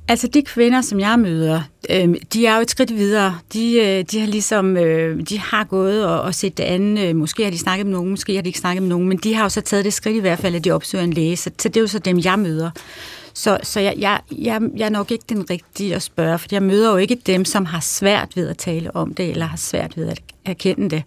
Altså 0.07 0.27
de 0.27 0.41
kvinder, 0.41 0.81
som 0.81 0.99
jeg 0.99 1.19
møder, 1.19 1.61
øh, 1.89 2.15
de 2.33 2.45
er 2.45 2.55
jo 2.55 2.61
et 2.61 2.71
skridt 2.71 2.95
videre. 2.95 3.38
De, 3.53 3.77
øh, 3.79 4.05
de 4.11 4.19
har 4.19 4.27
ligesom, 4.27 4.77
øh, 4.77 5.21
de 5.29 5.39
har 5.39 5.63
gået 5.63 6.05
og, 6.05 6.21
og 6.21 6.35
set 6.35 6.57
det 6.57 6.63
andet. 6.63 7.09
Øh, 7.09 7.15
måske 7.15 7.43
har 7.43 7.51
de 7.51 7.57
snakket 7.57 7.85
med 7.85 7.93
nogen, 7.93 8.09
måske 8.09 8.35
har 8.35 8.41
de 8.41 8.49
ikke 8.49 8.59
snakket 8.59 8.81
med 8.81 8.89
nogen, 8.89 9.09
men 9.09 9.17
de 9.17 9.33
har 9.33 9.43
jo 9.43 9.49
så 9.49 9.61
taget 9.61 9.85
det 9.85 9.93
skridt 9.93 10.15
i 10.15 10.19
hvert 10.19 10.39
fald, 10.39 10.55
at 10.55 10.63
de 10.63 10.71
opsøger 10.71 11.03
en 11.03 11.13
læge. 11.13 11.38
Så, 11.38 11.51
så 11.59 11.69
det 11.69 11.77
er 11.77 11.81
jo 11.81 11.88
så 11.88 11.99
dem, 11.99 12.19
jeg 12.19 12.39
møder. 12.39 12.71
Så, 13.36 13.58
så 13.63 13.80
jeg, 13.80 13.93
jeg, 13.98 14.19
jeg, 14.32 14.62
jeg 14.78 14.86
er 14.86 14.89
nok 14.89 15.12
ikke 15.12 15.26
den 15.30 15.50
rigtige 15.50 15.95
at 15.95 16.02
spørge, 16.02 16.39
for 16.39 16.48
jeg 16.52 16.63
møder 16.63 16.91
jo 16.91 16.98
ikke 16.98 17.15
dem, 17.15 17.45
som 17.45 17.65
har 17.65 17.80
svært 17.80 18.36
ved 18.36 18.50
at 18.50 18.58
tale 18.58 18.95
om 18.95 19.13
det, 19.13 19.30
eller 19.30 19.45
har 19.45 19.58
svært 19.58 19.98
ved 19.98 20.08
at 20.08 20.21
erkende 20.45 20.89
det. 20.89 21.04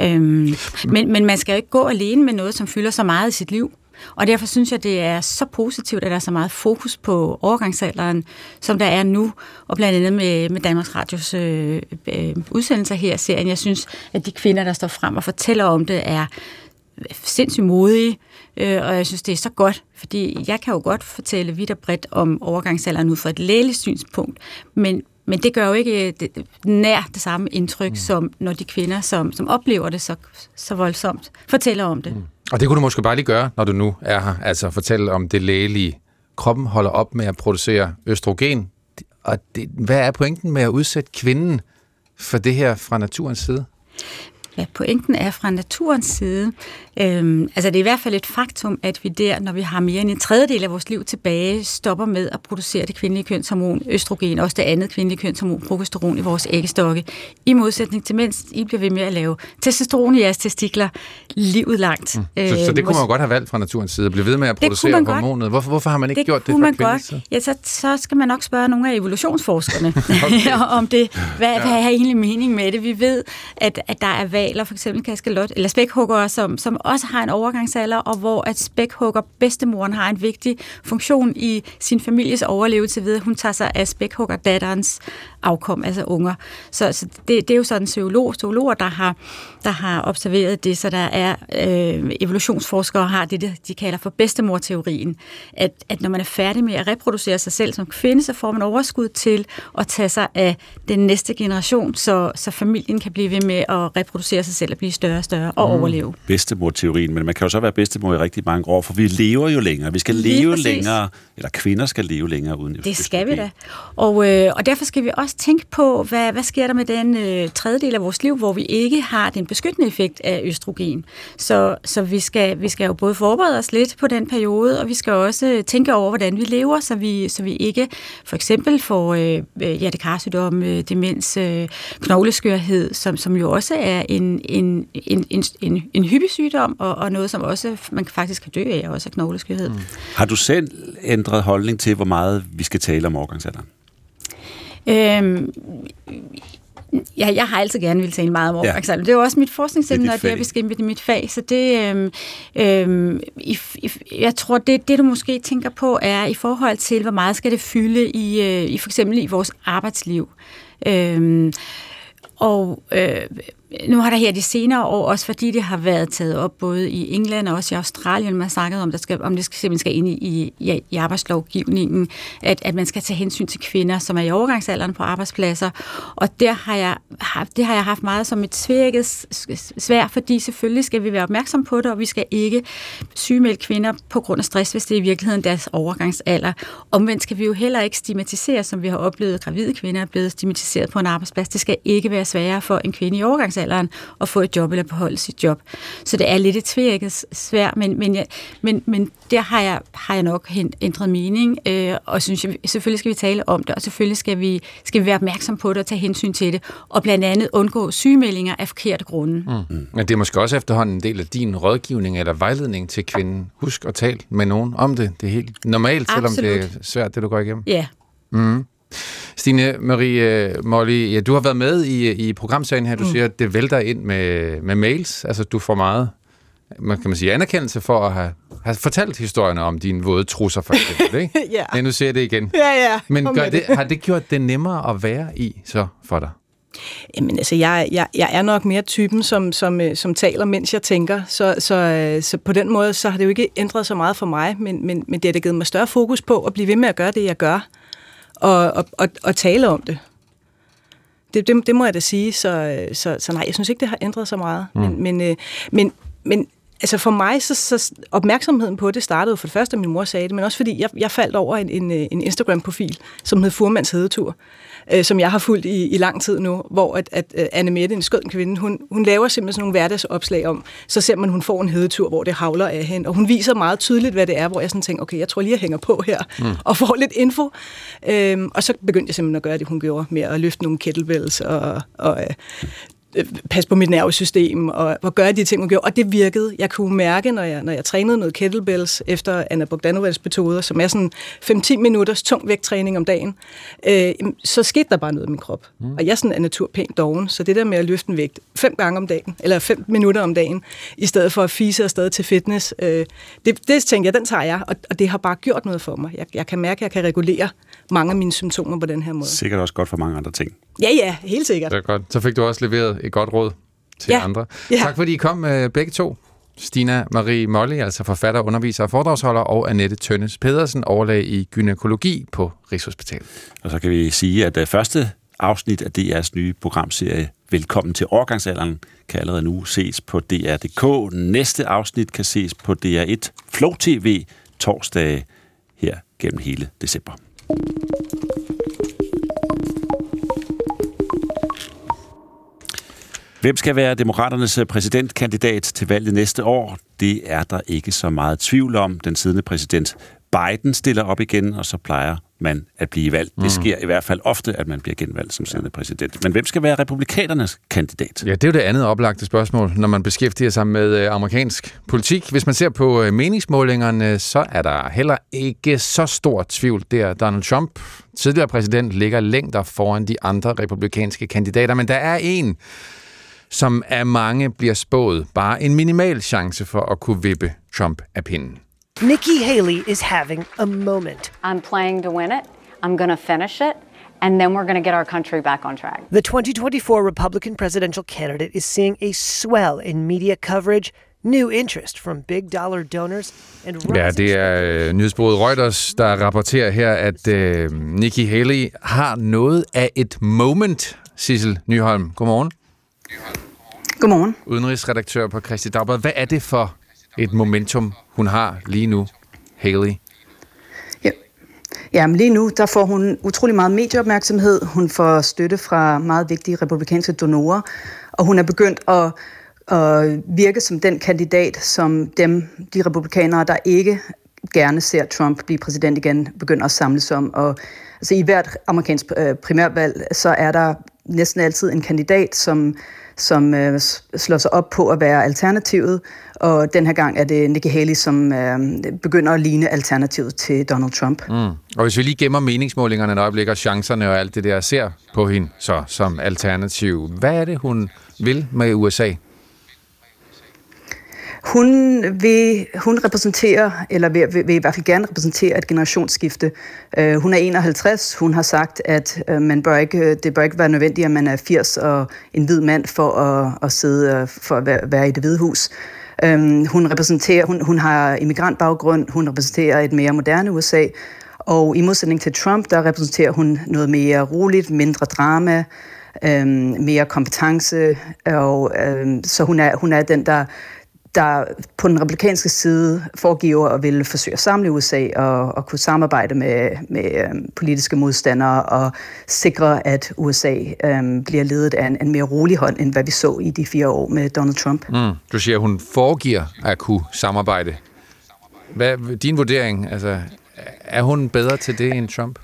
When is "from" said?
391.98-392.22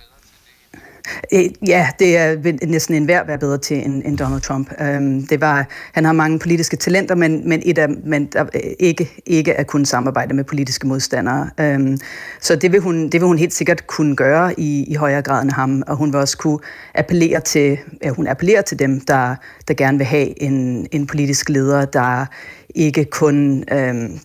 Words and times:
Øh, 1.33 1.45
ja, 1.67 1.89
det 1.99 2.17
er 2.17 2.67
næsten 2.67 2.95
en 2.95 3.09
værd 3.09 3.27
være 3.27 3.39
bedre 3.39 3.59
til 3.59 3.77
end, 3.85 4.03
end 4.05 4.19
Donald 4.19 4.41
Trump. 4.41 4.71
Um, 4.81 5.27
det 5.27 5.41
var, 5.41 5.67
han 5.93 6.05
har 6.05 6.13
mange 6.13 6.39
politiske 6.39 6.77
talenter, 6.77 7.15
men, 7.15 7.49
men, 7.49 7.63
et 7.65 7.79
af, 7.79 7.89
men 7.89 8.27
der, 8.27 8.43
øh, 8.43 8.61
ikke, 8.79 9.23
ikke 9.27 9.55
at 9.55 9.67
kunne 9.67 9.87
samarbejde 9.87 10.35
med 10.35 10.45
politiske 10.45 10.87
modstandere. 10.87 11.51
Um, 11.61 11.99
så 12.41 12.57
det 12.57 12.73
vil, 12.73 12.81
hun, 12.81 13.05
det 13.05 13.21
vil 13.21 13.27
hun 13.27 13.39
helt 13.39 13.55
sikkert 13.55 13.87
kunne 13.87 14.17
gøre 14.17 14.61
i, 14.61 14.85
i 14.89 14.95
højere 14.95 15.23
grad 15.23 15.43
end 15.43 15.51
ham, 15.51 15.83
og 15.87 15.97
hun 15.97 16.13
vil 16.13 16.21
også 16.21 16.39
kunne 16.39 16.59
appellere 16.95 17.41
til, 17.41 17.79
ja, 18.03 18.11
hun 18.11 18.27
appellerer 18.27 18.63
til 18.63 18.79
dem, 18.79 19.01
der, 19.01 19.35
der 19.69 19.75
gerne 19.75 19.99
vil 19.99 20.07
have 20.07 20.43
en, 20.43 20.87
en 20.93 21.07
politisk 21.07 21.49
leder, 21.49 21.85
der 21.85 22.27
ikke 22.75 23.05
kun... 23.05 23.65
Um, 23.91 24.21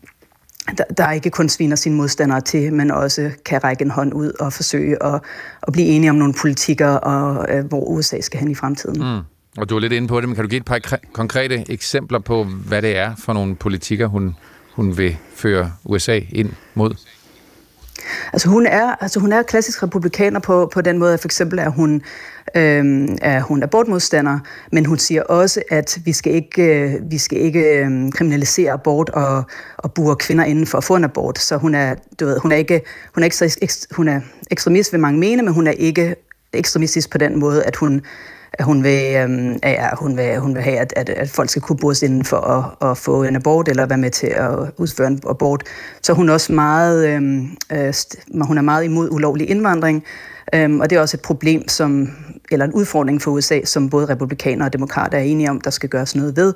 der, 0.77 0.83
der 0.97 1.11
ikke 1.11 1.29
kun 1.29 1.49
sviner 1.49 1.75
sine 1.75 1.95
modstandere 1.95 2.41
til, 2.41 2.73
men 2.73 2.91
også 2.91 3.31
kan 3.45 3.63
række 3.63 3.83
en 3.83 3.91
hånd 3.91 4.13
ud 4.13 4.31
og 4.39 4.53
forsøge 4.53 5.03
at, 5.03 5.21
at 5.67 5.73
blive 5.73 5.87
enige 5.87 6.09
om 6.09 6.15
nogle 6.15 6.33
politikker, 6.33 6.87
og 6.87 7.45
øh, 7.49 7.65
hvor 7.65 7.81
USA 7.81 8.21
skal 8.21 8.39
hen 8.39 8.51
i 8.51 8.55
fremtiden. 8.55 9.15
Mm. 9.15 9.21
Og 9.57 9.69
du 9.69 9.75
er 9.75 9.79
lidt 9.79 9.93
inde 9.93 10.07
på 10.07 10.21
det, 10.21 10.29
men 10.29 10.35
kan 10.35 10.43
du 10.43 10.49
give 10.49 10.59
et 10.59 10.65
par 10.65 10.99
konkrete 11.13 11.71
eksempler 11.71 12.19
på, 12.19 12.43
hvad 12.43 12.81
det 12.81 12.97
er 12.97 13.15
for 13.15 13.33
nogle 13.33 13.55
politikker, 13.55 14.07
hun, 14.07 14.35
hun 14.71 14.97
vil 14.97 15.17
føre 15.35 15.71
USA 15.85 16.19
ind 16.29 16.49
mod? 16.73 16.95
Altså 18.33 18.49
hun 18.49 18.65
er, 18.65 18.95
altså 19.01 19.19
hun 19.19 19.33
er 19.33 19.43
klassisk 19.43 19.83
republikaner 19.83 20.39
på, 20.39 20.69
på 20.73 20.81
den 20.81 20.97
måde, 20.97 21.13
at 21.13 21.19
for 21.19 21.27
eksempel 21.27 21.59
er 21.59 21.69
hun, 21.69 22.01
øh, 22.55 23.07
er 23.21 23.41
hun 23.41 23.63
abortmodstander, 23.63 24.39
men 24.71 24.85
hun 24.85 24.97
siger 24.97 25.23
også, 25.23 25.61
at 25.69 25.99
vi 26.05 26.13
skal 26.13 26.33
ikke, 26.33 26.63
øh, 26.63 27.11
vi 27.11 27.17
skal 27.17 27.37
ikke 27.37 27.59
øh, 27.59 28.11
kriminalisere 28.11 28.71
abort 28.71 29.09
og, 29.09 29.43
og 29.77 29.93
bure 29.93 30.15
kvinder 30.15 30.43
inden 30.43 30.67
for 30.67 30.77
at 30.77 30.83
få 30.83 30.95
en 30.95 31.03
abort. 31.03 31.39
Så 31.39 31.57
hun 31.57 31.75
er, 31.75 31.95
du 32.19 32.25
ved, 32.25 32.39
hun 32.39 32.51
er 32.51 32.55
ikke, 32.55 32.81
hun 33.13 33.23
er 33.23 33.25
ikke 33.25 33.37
så, 33.37 33.87
hun 33.91 34.07
er 34.07 34.21
ekstremist, 34.51 34.93
vil 34.93 35.01
mange 35.01 35.19
mene, 35.19 35.43
men 35.43 35.53
hun 35.53 35.67
er 35.67 35.71
ikke 35.71 36.15
ekstremistisk 36.53 37.09
på 37.11 37.17
den 37.17 37.39
måde, 37.39 37.63
at 37.63 37.75
hun 37.75 38.01
at 38.53 38.65
hun 38.65 38.83
vil, 38.83 39.01
øh, 39.15 39.55
ja, 39.63 39.89
hun 39.95 40.17
vil, 40.17 40.39
hun 40.39 40.55
vil 40.55 40.63
have, 40.63 40.77
at, 40.77 40.93
at, 40.95 41.09
at 41.09 41.29
folk 41.29 41.49
skal 41.49 41.61
kunne 41.61 41.77
bores 41.77 42.03
inden 42.03 42.25
for 42.25 42.37
at, 42.37 42.89
at 42.89 42.97
få 42.97 43.23
en 43.23 43.35
abort, 43.35 43.67
eller 43.67 43.85
være 43.85 43.97
med 43.97 44.09
til 44.09 44.27
at 44.27 44.49
udføre 44.77 45.07
en 45.07 45.19
abort. 45.29 45.63
Så 46.01 46.13
hun 46.13 46.29
er 46.29 46.33
også 46.33 46.53
meget, 46.53 47.07
øhm, 47.07 47.49
øh, 47.71 47.93
øh, 48.33 48.41
hun 48.41 48.57
er 48.57 48.61
meget 48.61 48.83
imod 48.83 49.11
ulovlig 49.11 49.49
indvandring, 49.49 50.03
øh, 50.55 50.75
og 50.75 50.89
det 50.89 50.95
er 50.95 51.01
også 51.01 51.17
et 51.17 51.21
problem, 51.21 51.67
som, 51.67 52.09
eller 52.51 52.65
en 52.65 52.73
udfordring 52.73 53.21
for 53.21 53.31
USA, 53.31 53.59
som 53.65 53.89
både 53.89 54.05
republikanere 54.05 54.67
og 54.67 54.73
demokrater 54.73 55.17
er 55.17 55.21
enige 55.21 55.49
om, 55.49 55.61
der 55.61 55.69
skal 55.69 55.89
gøres 55.89 56.15
noget 56.15 56.37
ved. 56.37 56.53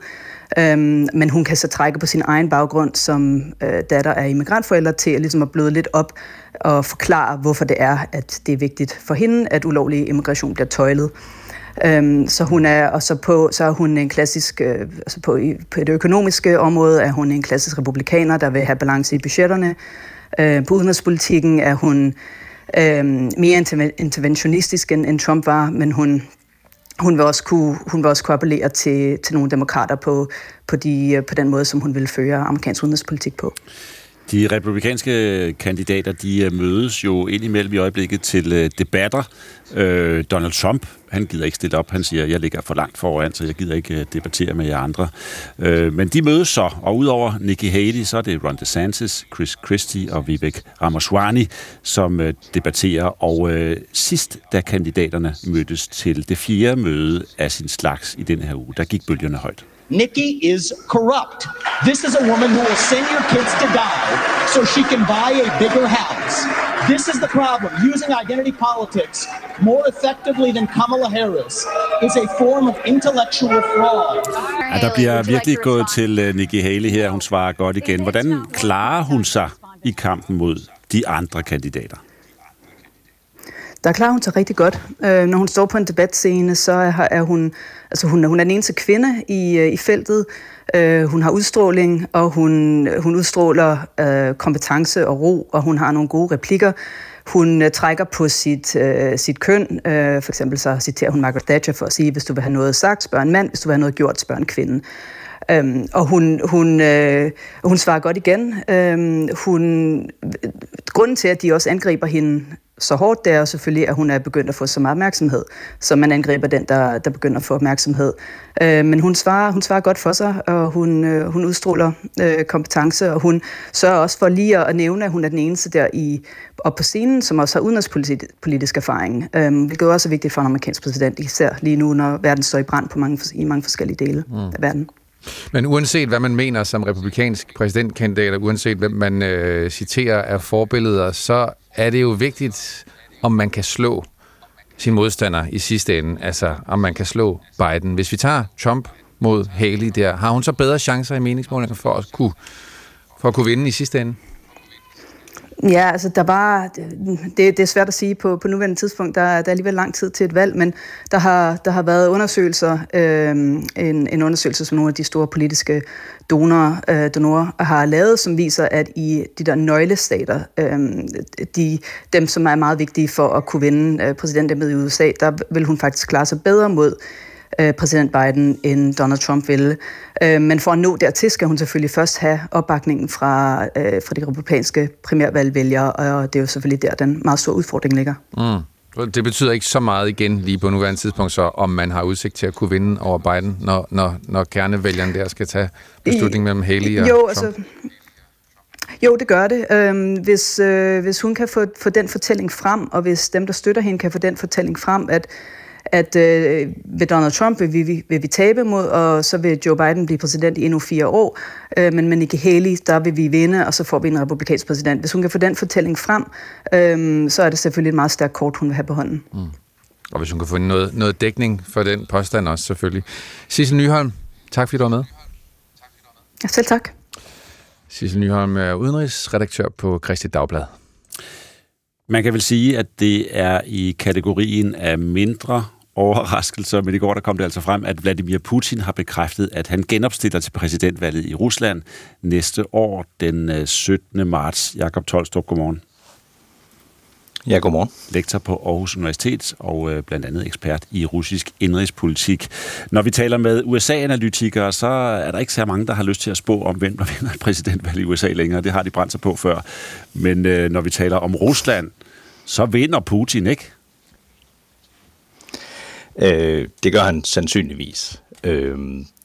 Øhm, 0.60 1.07
men 1.13 1.29
hun 1.29 1.43
kan 1.43 1.57
så 1.57 1.67
trække 1.67 1.99
på 1.99 2.05
sin 2.05 2.21
egen 2.25 2.49
baggrund 2.49 2.95
som 2.95 3.43
øh, 3.63 3.83
datter 3.89 4.13
af 4.13 4.29
immigrantforældre 4.29 4.93
til 4.93 5.12
at, 5.12 5.21
ligesom 5.21 5.41
at 5.41 5.51
bløde 5.51 5.71
lidt 5.71 5.88
op 5.93 6.13
og 6.62 6.86
forklare, 6.86 7.38
hvorfor 7.38 7.65
det 7.65 7.77
er, 7.79 7.97
at 8.12 8.41
det 8.45 8.53
er 8.53 8.57
vigtigt 8.57 8.93
for 8.93 9.13
hende, 9.13 9.47
at 9.51 9.65
ulovlig 9.65 10.10
immigration 10.10 10.53
bliver 10.53 10.67
tøjlet. 10.67 11.12
Øhm, 11.85 12.27
så 12.27 12.43
hun 12.43 12.65
er, 12.65 12.87
og 12.87 13.03
så, 13.03 13.15
på, 13.15 13.49
så 13.51 13.63
er 13.63 13.71
hun 13.71 13.97
en 13.97 14.09
klassisk, 14.09 14.61
øh, 14.61 14.79
altså 14.79 15.19
på, 15.21 15.39
på 15.71 15.79
det 15.79 15.89
økonomiske 15.89 16.59
område 16.59 17.01
er 17.01 17.11
hun 17.11 17.31
en 17.31 17.41
klassisk 17.41 17.77
republikaner, 17.77 18.37
der 18.37 18.49
vil 18.49 18.61
have 18.61 18.75
balance 18.75 19.15
i 19.15 19.19
budgetterne. 19.19 19.75
Øh, 20.39 20.65
på 20.65 20.73
udenrigspolitikken 20.73 21.59
er 21.59 21.73
hun 21.73 22.13
øh, 22.77 23.05
mere 23.37 23.63
interventionistisk 23.97 24.91
end, 24.91 25.05
end 25.05 25.19
Trump 25.19 25.45
var, 25.45 25.69
men 25.69 25.91
hun, 25.91 26.23
hun 26.99 27.17
vil 27.17 27.25
også 27.25 27.43
kunne, 27.43 27.77
hun 27.87 28.03
vil 28.03 28.09
også 28.09 28.23
kunne 28.23 28.33
appellere 28.33 28.69
til, 28.69 29.19
til 29.23 29.33
nogle 29.33 29.49
demokrater 29.49 29.95
på, 29.95 30.29
på, 30.67 30.75
de, 30.75 31.13
øh, 31.13 31.25
på 31.25 31.35
den 31.35 31.49
måde, 31.49 31.65
som 31.65 31.79
hun 31.79 31.95
vil 31.95 32.07
føre 32.07 32.37
amerikansk 32.37 32.83
udenrigspolitik 32.83 33.37
på. 33.37 33.53
De 34.31 34.47
republikanske 34.47 35.53
kandidater, 35.59 36.11
de 36.11 36.43
øh, 36.43 36.53
mødes 36.53 37.03
jo 37.03 37.27
indimellem 37.27 37.73
i 37.73 37.77
øjeblikket 37.77 38.21
til 38.21 38.53
øh, 38.53 38.69
debatter. 38.77 39.23
Øh, 39.73 40.23
Donald 40.31 40.51
Trump, 40.51 40.87
han 41.09 41.25
gider 41.25 41.45
ikke 41.45 41.55
stille 41.55 41.77
op. 41.77 41.91
Han 41.91 42.03
siger, 42.03 42.25
jeg 42.25 42.39
ligger 42.39 42.61
for 42.61 42.75
langt 42.75 42.97
foran, 42.97 43.33
så 43.33 43.45
jeg 43.45 43.55
gider 43.55 43.75
ikke 43.75 43.99
øh, 43.99 44.05
debattere 44.13 44.53
med 44.53 44.65
jer 44.65 44.77
andre. 44.77 45.09
men 45.91 46.07
de 46.07 46.21
mødes 46.21 46.47
så, 46.47 46.69
og 46.81 46.97
udover 46.97 47.33
Nikki 47.39 47.67
Haley, 47.67 48.03
så 48.03 48.17
er 48.17 48.21
det 48.21 48.43
Ron 48.43 48.55
DeSantis, 48.55 49.25
Chris 49.35 49.55
Christie 49.65 50.13
og 50.13 50.27
Vivek 50.27 50.61
Ramaswamy, 50.81 51.45
som 51.83 52.21
debatterer. 52.53 53.23
Og 53.23 53.51
sidst, 53.93 54.39
da 54.51 54.61
kandidaterne 54.61 55.35
mødtes 55.47 55.87
til 55.87 56.29
det 56.29 56.37
fjerde 56.37 56.81
møde 56.81 57.25
af 57.37 57.51
sin 57.51 57.67
slags 57.67 58.15
i 58.19 58.23
den 58.23 58.41
her 58.41 58.55
uge, 58.55 58.73
der 58.77 58.83
gik 58.83 59.01
bølgerne 59.07 59.37
højt. 59.37 59.65
Nikki 59.89 60.39
is 60.41 60.73
corrupt. 60.88 61.47
This 61.86 62.04
is 62.04 62.15
a 62.15 62.23
woman 62.28 62.50
who 62.50 62.60
will 62.60 62.76
send 62.76 63.06
your 63.10 63.21
kids 63.34 63.52
to 63.62 63.67
die 63.67 64.47
so 64.47 64.65
she 64.65 64.84
can 64.84 65.02
buy 65.06 65.32
a 65.47 65.60
bigger 65.60 65.88
house. 65.88 66.36
This 66.91 67.08
is 67.08 67.19
the 67.19 67.28
problem. 67.28 67.71
Using 67.93 68.12
identity 68.23 68.52
politics 68.52 69.28
more 69.62 69.84
effectively 69.88 70.52
than 70.52 70.67
Kamala 70.67 71.10
Harris 71.10 71.65
is 72.02 72.15
a 72.15 72.28
form 72.38 72.67
of 72.67 72.76
intellectual 72.86 73.62
fraud. 73.76 74.23
Ja, 74.73 74.88
der 74.88 74.93
bliver 74.95 75.23
virkelig 75.23 75.58
gået 75.58 75.86
til 75.95 76.30
uh, 76.30 76.36
Nikki 76.36 76.60
Haley 76.60 76.89
her. 76.89 77.10
Hun 77.10 77.21
svarer 77.21 77.54
godt 77.54 77.78
igen. 77.78 78.02
Hvordan 78.02 78.45
klarer 78.54 79.04
hun 79.04 79.23
sig 79.26 79.50
i 79.86 79.91
kampen 79.91 80.38
mod 80.38 80.69
de 80.91 81.08
andre 81.08 81.43
kandidater? 81.43 81.97
Der 83.84 83.91
klarer 83.91 84.12
hun 84.12 84.21
sig 84.21 84.36
rigtig 84.36 84.56
godt. 84.56 84.82
Øh, 85.04 85.26
når 85.26 85.38
hun 85.38 85.47
står 85.47 85.65
på 85.65 85.78
en 85.78 85.86
debatscene, 85.86 86.56
så 86.56 86.93
er 87.12 87.21
hun, 87.21 87.54
altså 87.91 88.08
hun, 88.08 88.23
hun 88.23 88.39
er 88.39 88.43
den 88.43 88.52
eneste 88.52 88.73
kvinde 88.73 89.23
i, 89.28 89.58
øh, 89.58 89.73
i 89.73 89.78
feltet. 89.78 90.26
Øh, 90.76 91.04
hun 91.04 91.21
har 91.21 91.32
udstråling, 91.32 92.06
og 92.13 92.30
hun, 92.30 92.88
hun 93.00 93.15
udstråler 93.15 93.78
øh, 94.00 94.36
kompetence 94.36 95.08
og 95.08 95.21
ro, 95.21 95.41
og 95.41 95.62
hun 95.62 95.78
har 95.78 95.91
nogle 95.91 96.10
gode 96.10 96.34
replikker. 96.34 96.71
Hun 97.28 97.62
øh, 97.62 97.71
trækker 97.71 98.04
på 98.04 98.30
sit, 98.30 98.76
øh, 98.76 99.17
sit 99.17 99.39
køn. 99.39 99.80
Øh, 99.86 100.21
for 100.21 100.32
eksempel 100.32 100.60
så 100.60 100.78
citerer 100.80 101.12
hun 101.12 101.21
Margaret 101.21 101.45
Thatcher 101.45 101.73
for 101.73 101.86
at 101.86 101.93
sige, 101.93 102.12
hvis 102.12 102.26
du 102.26 102.34
vil 102.34 102.43
have 102.43 102.54
noget 102.54 102.76
sagt, 102.76 103.04
spørg 103.04 103.21
en 103.21 103.32
mand. 103.32 103.50
Hvis 103.50 103.60
du 103.60 103.69
vil 103.69 103.73
have 103.73 103.80
noget 103.80 103.95
gjort, 103.95 104.19
spørg 104.19 104.38
en 104.38 104.45
kvinde. 104.45 104.82
Øhm, 105.52 105.88
og 105.93 106.06
hun, 106.06 106.41
hun, 106.50 106.82
øh, 106.82 107.32
hun 107.63 107.78
svarer 107.78 108.00
godt 108.00 108.17
igen. 108.17 108.56
Øhm, 108.69 109.30
hun, 109.45 110.10
grunden 110.93 111.15
til, 111.15 111.28
at 111.28 111.41
de 111.41 111.54
også 111.54 111.69
angriber 111.69 112.08
hende 112.08 112.45
så 112.79 112.95
hårdt, 112.95 113.25
det 113.25 113.33
er 113.33 113.39
jo 113.39 113.45
selvfølgelig, 113.45 113.87
at 113.87 113.95
hun 113.95 114.09
er 114.09 114.19
begyndt 114.19 114.49
at 114.49 114.55
få 114.55 114.67
så 114.67 114.79
meget 114.79 114.93
opmærksomhed, 114.93 115.45
så 115.79 115.95
man 115.95 116.11
angriber 116.11 116.47
den, 116.47 116.65
der, 116.69 116.97
der 116.97 117.09
begynder 117.09 117.37
at 117.37 117.43
få 117.43 117.53
opmærksomhed. 117.53 118.13
Øh, 118.61 118.85
men 118.85 118.99
hun 118.99 119.15
svarer, 119.15 119.51
hun 119.51 119.61
svarer 119.61 119.79
godt 119.79 119.97
for 119.97 120.11
sig, 120.11 120.41
og 120.47 120.71
hun, 120.71 121.03
øh, 121.03 121.27
hun 121.27 121.45
udstråler 121.45 121.91
øh, 122.21 122.43
kompetence, 122.43 123.13
og 123.13 123.21
hun 123.21 123.41
sørger 123.73 123.97
også 123.97 124.17
for 124.17 124.29
lige 124.29 124.57
at 124.57 124.75
nævne, 124.75 125.05
at 125.05 125.11
hun 125.11 125.23
er 125.23 125.29
den 125.29 125.39
eneste 125.39 125.69
der 125.69 125.87
i, 125.93 126.25
op 126.57 126.75
på 126.75 126.83
scenen, 126.83 127.21
som 127.21 127.39
også 127.39 127.59
har 127.59 127.63
udenrigspolitisk 127.63 128.77
erfaring, 128.77 129.29
øh, 129.35 129.65
hvilket 129.65 129.89
også 129.89 130.09
er 130.09 130.11
vigtigt 130.11 130.33
for 130.33 130.41
en 130.41 130.47
amerikansk 130.47 130.83
præsident, 130.83 131.19
især 131.19 131.49
lige 131.61 131.75
nu, 131.75 131.93
når 131.93 132.17
verden 132.17 132.43
står 132.43 132.59
i 132.59 132.63
brand 132.63 132.89
på 132.89 132.99
mange, 132.99 133.19
i 133.35 133.43
mange 133.43 133.63
forskellige 133.63 134.05
dele 134.05 134.23
mm. 134.27 134.35
af 134.35 134.55
verden. 134.59 134.89
Men 135.51 135.65
uanset 135.65 136.08
hvad 136.08 136.19
man 136.19 136.36
mener 136.36 136.63
som 136.63 136.84
republikansk 136.84 137.56
præsidentkandidat, 137.56 138.34
og 138.34 138.41
uanset 138.41 138.77
hvem 138.77 138.91
man 138.91 139.21
øh, 139.21 139.69
citerer 139.69 140.21
af 140.21 140.41
forbilleder, 140.41 141.12
så 141.12 141.49
er 141.75 141.89
det 141.89 142.01
jo 142.01 142.10
vigtigt, 142.10 142.86
om 143.21 143.32
man 143.32 143.49
kan 143.49 143.63
slå 143.63 144.03
sin 144.77 144.93
modstander 144.93 145.45
i 145.51 145.60
sidste 145.60 145.97
ende. 145.97 146.21
Altså, 146.21 146.56
om 146.67 146.80
man 146.80 146.93
kan 146.93 147.06
slå 147.06 147.41
Biden. 147.58 147.95
Hvis 147.95 148.12
vi 148.12 148.17
tager 148.17 148.43
Trump 148.60 148.89
mod 149.19 149.45
Haley 149.45 149.91
der, 149.95 150.15
har 150.15 150.32
hun 150.32 150.43
så 150.43 150.51
bedre 150.51 150.80
chancer 150.80 151.15
i 151.15 151.19
meningsmålinger 151.19 151.75
for 151.75 151.93
at 151.93 152.12
kunne, 152.12 152.32
for 153.19 153.27
at 153.27 153.34
kunne 153.34 153.45
vinde 153.45 153.67
i 153.67 153.71
sidste 153.71 154.01
ende? 154.01 154.15
Ja, 155.63 155.91
altså 155.91 156.10
der 156.10 156.24
var, 156.24 156.67
det, 157.38 157.38
det 157.38 157.60
er 157.60 157.65
svært 157.65 157.88
at 157.88 157.93
sige 157.93 158.15
på, 158.15 158.38
på 158.38 158.48
nuværende 158.48 158.76
tidspunkt, 158.76 159.15
der, 159.15 159.22
der 159.22 159.30
er 159.30 159.52
alligevel 159.52 159.74
lang 159.74 159.93
tid 159.93 160.10
til 160.10 160.26
et 160.26 160.36
valg, 160.36 160.58
men 160.58 160.74
der 161.12 161.17
har, 161.17 161.58
der 161.65 161.72
har 161.72 161.82
været 161.82 162.08
undersøgelser, 162.08 162.80
øh, 162.93 163.30
en, 163.30 164.08
en 164.08 164.24
undersøgelse, 164.24 164.65
som 164.65 164.76
nogle 164.76 164.89
af 164.89 164.93
de 164.93 165.04
store 165.04 165.28
politiske 165.28 165.82
donorer, 166.30 166.76
øh, 166.88 167.10
donorer 167.15 167.63
har 167.63 167.86
lavet, 167.86 168.20
som 168.20 168.38
viser, 168.38 168.67
at 168.72 168.89
i 168.96 169.26
de 169.38 169.43
der 169.43 169.56
nøglestater, 169.56 170.39
øh, 170.58 170.80
de, 171.56 171.80
dem 172.13 172.28
som 172.28 172.48
er 172.48 172.56
meget 172.56 172.80
vigtige 172.80 173.08
for 173.08 173.28
at 173.28 173.46
kunne 173.46 173.62
vinde 173.62 174.04
øh, 174.04 174.15
præsidentembedet 174.15 174.72
i 174.72 174.76
USA, 174.76 175.12
der 175.20 175.32
vil 175.52 175.65
hun 175.65 175.78
faktisk 175.78 176.08
klare 176.08 176.26
sig 176.26 176.43
bedre 176.43 176.70
mod 176.70 176.96
øh, 177.60 177.73
præsident 177.73 178.12
Biden, 178.12 178.60
end 178.63 178.95
Donald 178.95 179.19
Trump 179.19 179.47
ville. 179.47 179.77
Øh, 180.23 180.41
men 180.41 180.60
for 180.60 180.71
at 180.71 180.79
nå 180.79 180.95
dertil, 180.95 181.31
skal 181.31 181.47
hun 181.47 181.57
selvfølgelig 181.57 181.91
først 181.91 182.17
have 182.17 182.39
opbakningen 182.51 183.10
fra, 183.10 183.63
øh, 183.63 184.01
fra 184.07 184.13
de 184.13 184.27
republikanske 184.27 184.89
primærvalgvælgere, 185.03 185.93
og 185.93 186.33
det 186.33 186.39
er 186.39 186.43
jo 186.43 186.47
selvfølgelig 186.47 186.81
der, 186.81 186.95
den 186.95 187.21
meget 187.25 187.39
store 187.39 187.55
udfordring 187.55 187.93
ligger. 187.93 188.13
Mm. 188.38 188.63
Det 189.05 189.23
betyder 189.23 189.51
ikke 189.51 189.65
så 189.65 189.79
meget 189.79 190.10
igen 190.10 190.39
lige 190.39 190.57
på 190.57 190.69
nuværende 190.69 190.99
tidspunkt, 190.99 191.31
så 191.31 191.41
om 191.41 191.69
man 191.69 191.91
har 191.91 192.03
udsigt 192.03 192.36
til 192.36 192.47
at 192.47 192.55
kunne 192.55 192.69
vinde 192.69 193.01
over 193.01 193.17
Biden, 193.17 193.57
når, 193.62 193.88
når, 193.91 194.15
når 194.23 194.43
kernevælgerne 194.43 195.13
der 195.13 195.27
skal 195.27 195.47
tage 195.47 195.69
beslutning 196.03 196.43
mellem 196.43 196.62
Haley 196.62 197.01
og 197.01 197.10
jo, 197.10 197.15
Trump? 197.15 197.29
Altså, 197.29 197.53
jo, 199.03 199.15
det 199.15 199.27
gør 199.27 199.47
det. 199.47 199.65
Øhm, 199.71 200.13
hvis, 200.13 200.60
øh, 200.60 201.03
hvis 201.03 201.21
hun 201.21 201.36
kan 201.36 201.47
få, 201.47 201.65
få 201.79 201.89
den 201.89 202.07
fortælling 202.07 202.51
frem, 202.51 202.88
og 202.91 203.01
hvis 203.01 203.29
dem, 203.29 203.45
der 203.45 203.53
støtter 203.53 203.81
hende, 203.81 203.99
kan 203.99 204.12
få 204.12 204.17
den 204.17 204.38
fortælling 204.38 204.79
frem, 204.79 205.10
at 205.10 205.27
at 205.91 206.15
øh, 206.15 206.67
ved 206.86 207.08
Donald 207.08 207.32
Trump 207.32 207.60
vil 207.60 207.73
vi, 207.73 208.04
vil 208.10 208.21
vi 208.21 208.28
tabe 208.28 208.63
mod, 208.63 208.86
og 208.86 209.26
så 209.26 209.38
vil 209.38 209.60
Joe 209.65 209.78
Biden 209.78 210.06
blive 210.06 210.17
præsident 210.17 210.58
i 210.58 210.65
endnu 210.65 210.80
fire 210.80 211.08
år. 211.08 211.38
Øh, 211.78 211.93
men 211.93 212.10
med 212.10 212.17
Nikki 212.17 212.38
Haley, 212.38 212.78
der 212.88 213.00
vil 213.00 213.17
vi 213.17 213.28
vinde, 213.28 213.67
og 213.67 213.73
så 213.73 213.84
får 213.84 214.00
vi 214.00 214.08
en 214.08 214.21
republikansk 214.21 214.67
præsident. 214.67 215.00
Hvis 215.00 215.12
hun 215.12 215.21
kan 215.21 215.32
få 215.32 215.38
den 215.38 215.56
fortælling 215.56 215.97
frem, 216.00 216.23
øh, 216.73 217.30
så 217.30 217.43
er 217.43 217.50
det 217.50 217.60
selvfølgelig 217.60 217.89
et 217.89 217.95
meget 217.95 218.12
stærkt 218.12 218.34
kort, 218.34 218.58
hun 218.58 218.69
vil 218.69 218.76
have 218.76 218.86
på 218.86 218.93
hånden. 218.93 219.23
Mm. 219.34 219.39
Og 220.12 220.19
hvis 220.19 220.32
hun 220.32 220.39
kan 220.39 220.47
få 220.47 220.58
noget, 220.58 220.93
noget 220.93 221.21
dækning 221.21 221.63
for 221.67 221.84
den 221.84 222.06
påstand 222.10 222.47
også, 222.47 222.65
selvfølgelig. 222.65 223.04
Sissel 223.47 223.78
Nyholm, 223.78 224.12
tak 224.52 224.69
fordi 224.69 224.78
du 224.78 224.84
var 224.84 224.97
med. 224.97 225.04
Ja, 226.43 226.47
selv 226.47 226.65
tak. 226.65 226.89
Sissel 227.89 228.19
Nyholm 228.19 228.58
er 228.58 228.73
udenrigsredaktør 228.73 229.65
på 229.78 230.00
Christi 230.06 230.28
Dagblad. 230.28 230.63
Man 232.10 232.23
kan 232.23 232.34
vel 232.34 232.41
sige, 232.41 232.78
at 232.78 232.86
det 233.00 233.38
er 233.38 233.62
i 233.65 233.95
kategorien 234.00 234.76
af 234.76 234.97
mindre 234.97 235.65
overraskelser, 235.97 236.81
men 236.81 236.95
i 236.95 236.97
går 236.97 237.13
der 237.13 237.21
kom 237.21 237.38
det 237.38 237.43
altså 237.43 237.62
frem, 237.62 237.86
at 237.86 238.03
Vladimir 238.03 238.38
Putin 238.38 238.79
har 238.79 238.91
bekræftet, 238.91 239.49
at 239.53 239.67
han 239.67 239.83
genopstiller 239.88 240.39
til 240.39 240.51
præsidentvalget 240.51 241.25
i 241.25 241.36
Rusland 241.36 241.81
næste 242.21 242.75
år, 242.75 243.05
den 243.19 243.67
17. 243.67 244.19
Øh, 244.19 244.27
marts. 244.27 244.75
Jakob 244.75 245.07
Tolstrup, 245.07 245.45
godmorgen. 245.45 245.81
Ja, 247.47 247.57
godmorgen. 247.57 247.89
Lektor 248.10 248.39
på 248.39 248.62
Aarhus 248.65 248.97
Universitet 248.97 249.55
og 249.60 249.91
øh, 249.91 250.03
blandt 250.03 250.25
andet 250.25 250.47
ekspert 250.47 250.86
i 250.91 251.05
russisk 251.05 251.51
indrigspolitik. 251.60 252.47
Når 252.91 253.01
vi 253.01 253.12
taler 253.12 253.38
med 253.38 253.62
USA-analytikere, 253.65 254.71
så 254.73 254.88
er 254.88 255.31
der 255.31 255.39
ikke 255.39 255.53
så 255.53 255.65
mange, 255.65 255.88
der 255.88 255.93
har 255.93 256.03
lyst 256.03 256.21
til 256.21 256.31
at 256.31 256.38
spå 256.38 256.62
om, 256.62 256.75
hvem 256.75 256.97
der 256.97 257.05
vinder 257.19 257.33
et 257.33 257.39
præsidentvalg 257.39 257.97
i 257.97 258.03
USA 258.03 258.27
længere. 258.27 258.62
Det 258.62 258.71
har 258.71 258.83
de 258.83 258.89
brændt 258.89 259.12
sig 259.12 259.21
på 259.21 259.36
før. 259.36 259.62
Men 260.13 260.45
øh, 260.45 260.71
når 260.71 260.81
vi 260.81 260.89
taler 260.89 261.17
om 261.17 261.36
Rusland, 261.36 261.91
så 262.45 262.65
vinder 262.65 262.99
Putin, 262.99 263.47
ikke? 263.47 263.71
Øh, 266.21 266.67
det 266.84 266.93
gør 266.93 267.01
han 267.01 267.23
sandsynligvis. 267.23 268.21
Øh, 268.43 268.77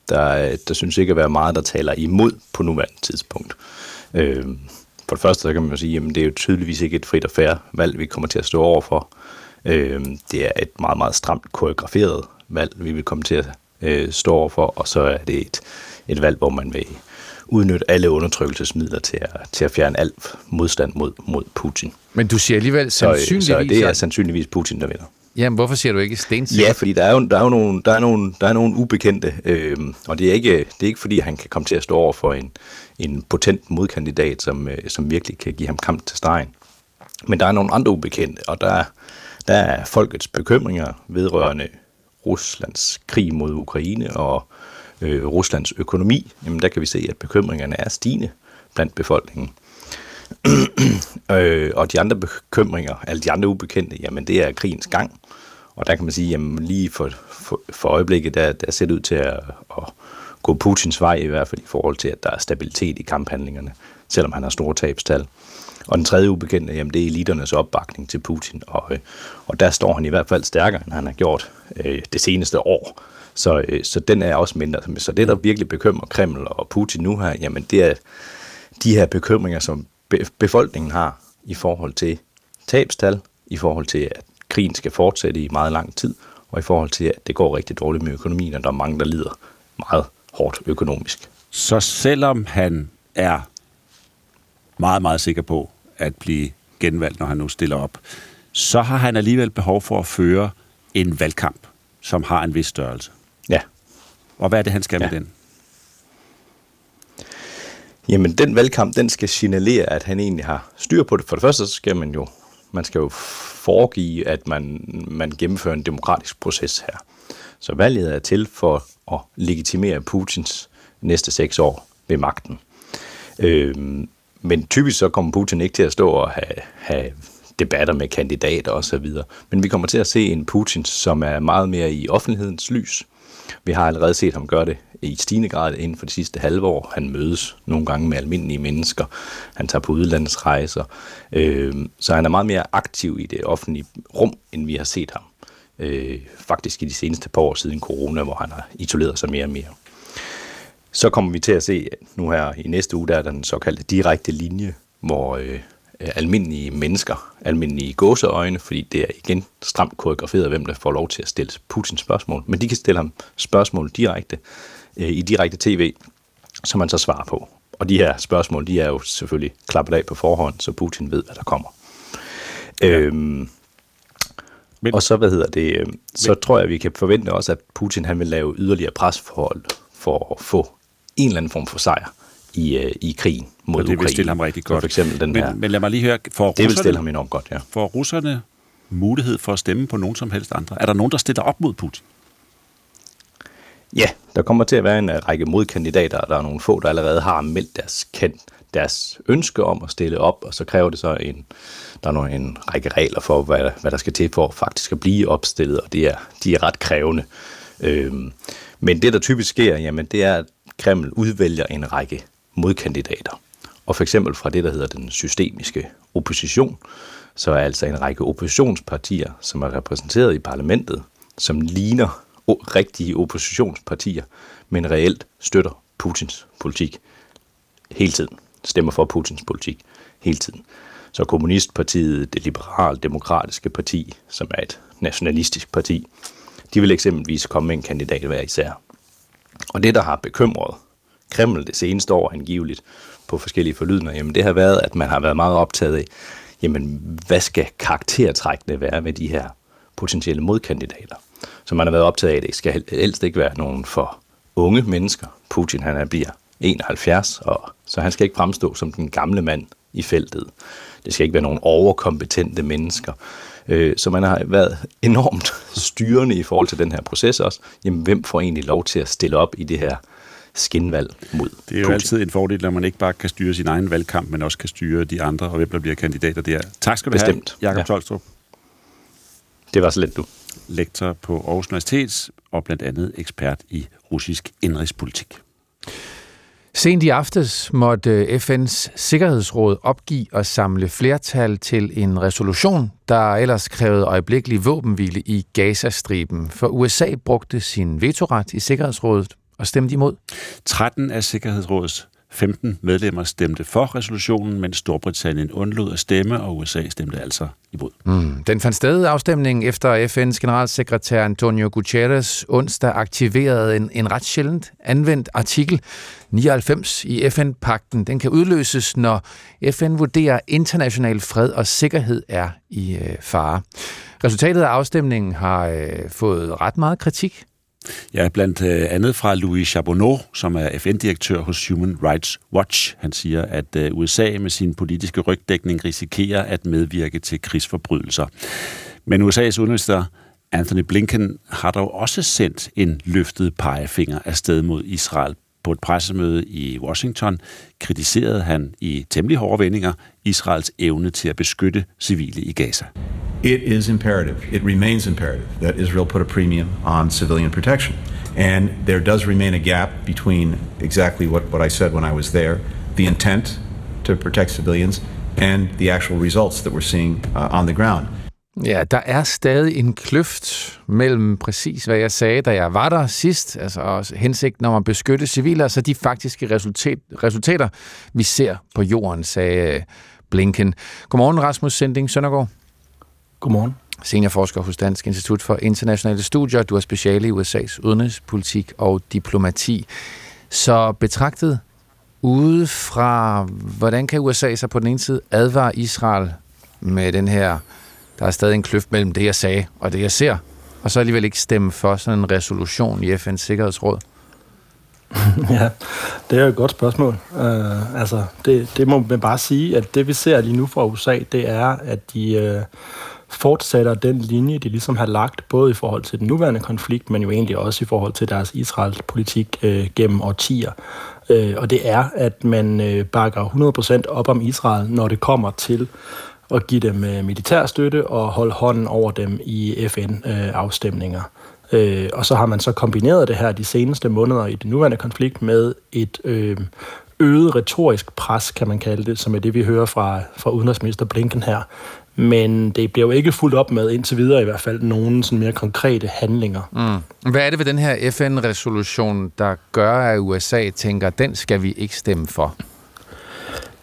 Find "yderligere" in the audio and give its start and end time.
178.58-178.92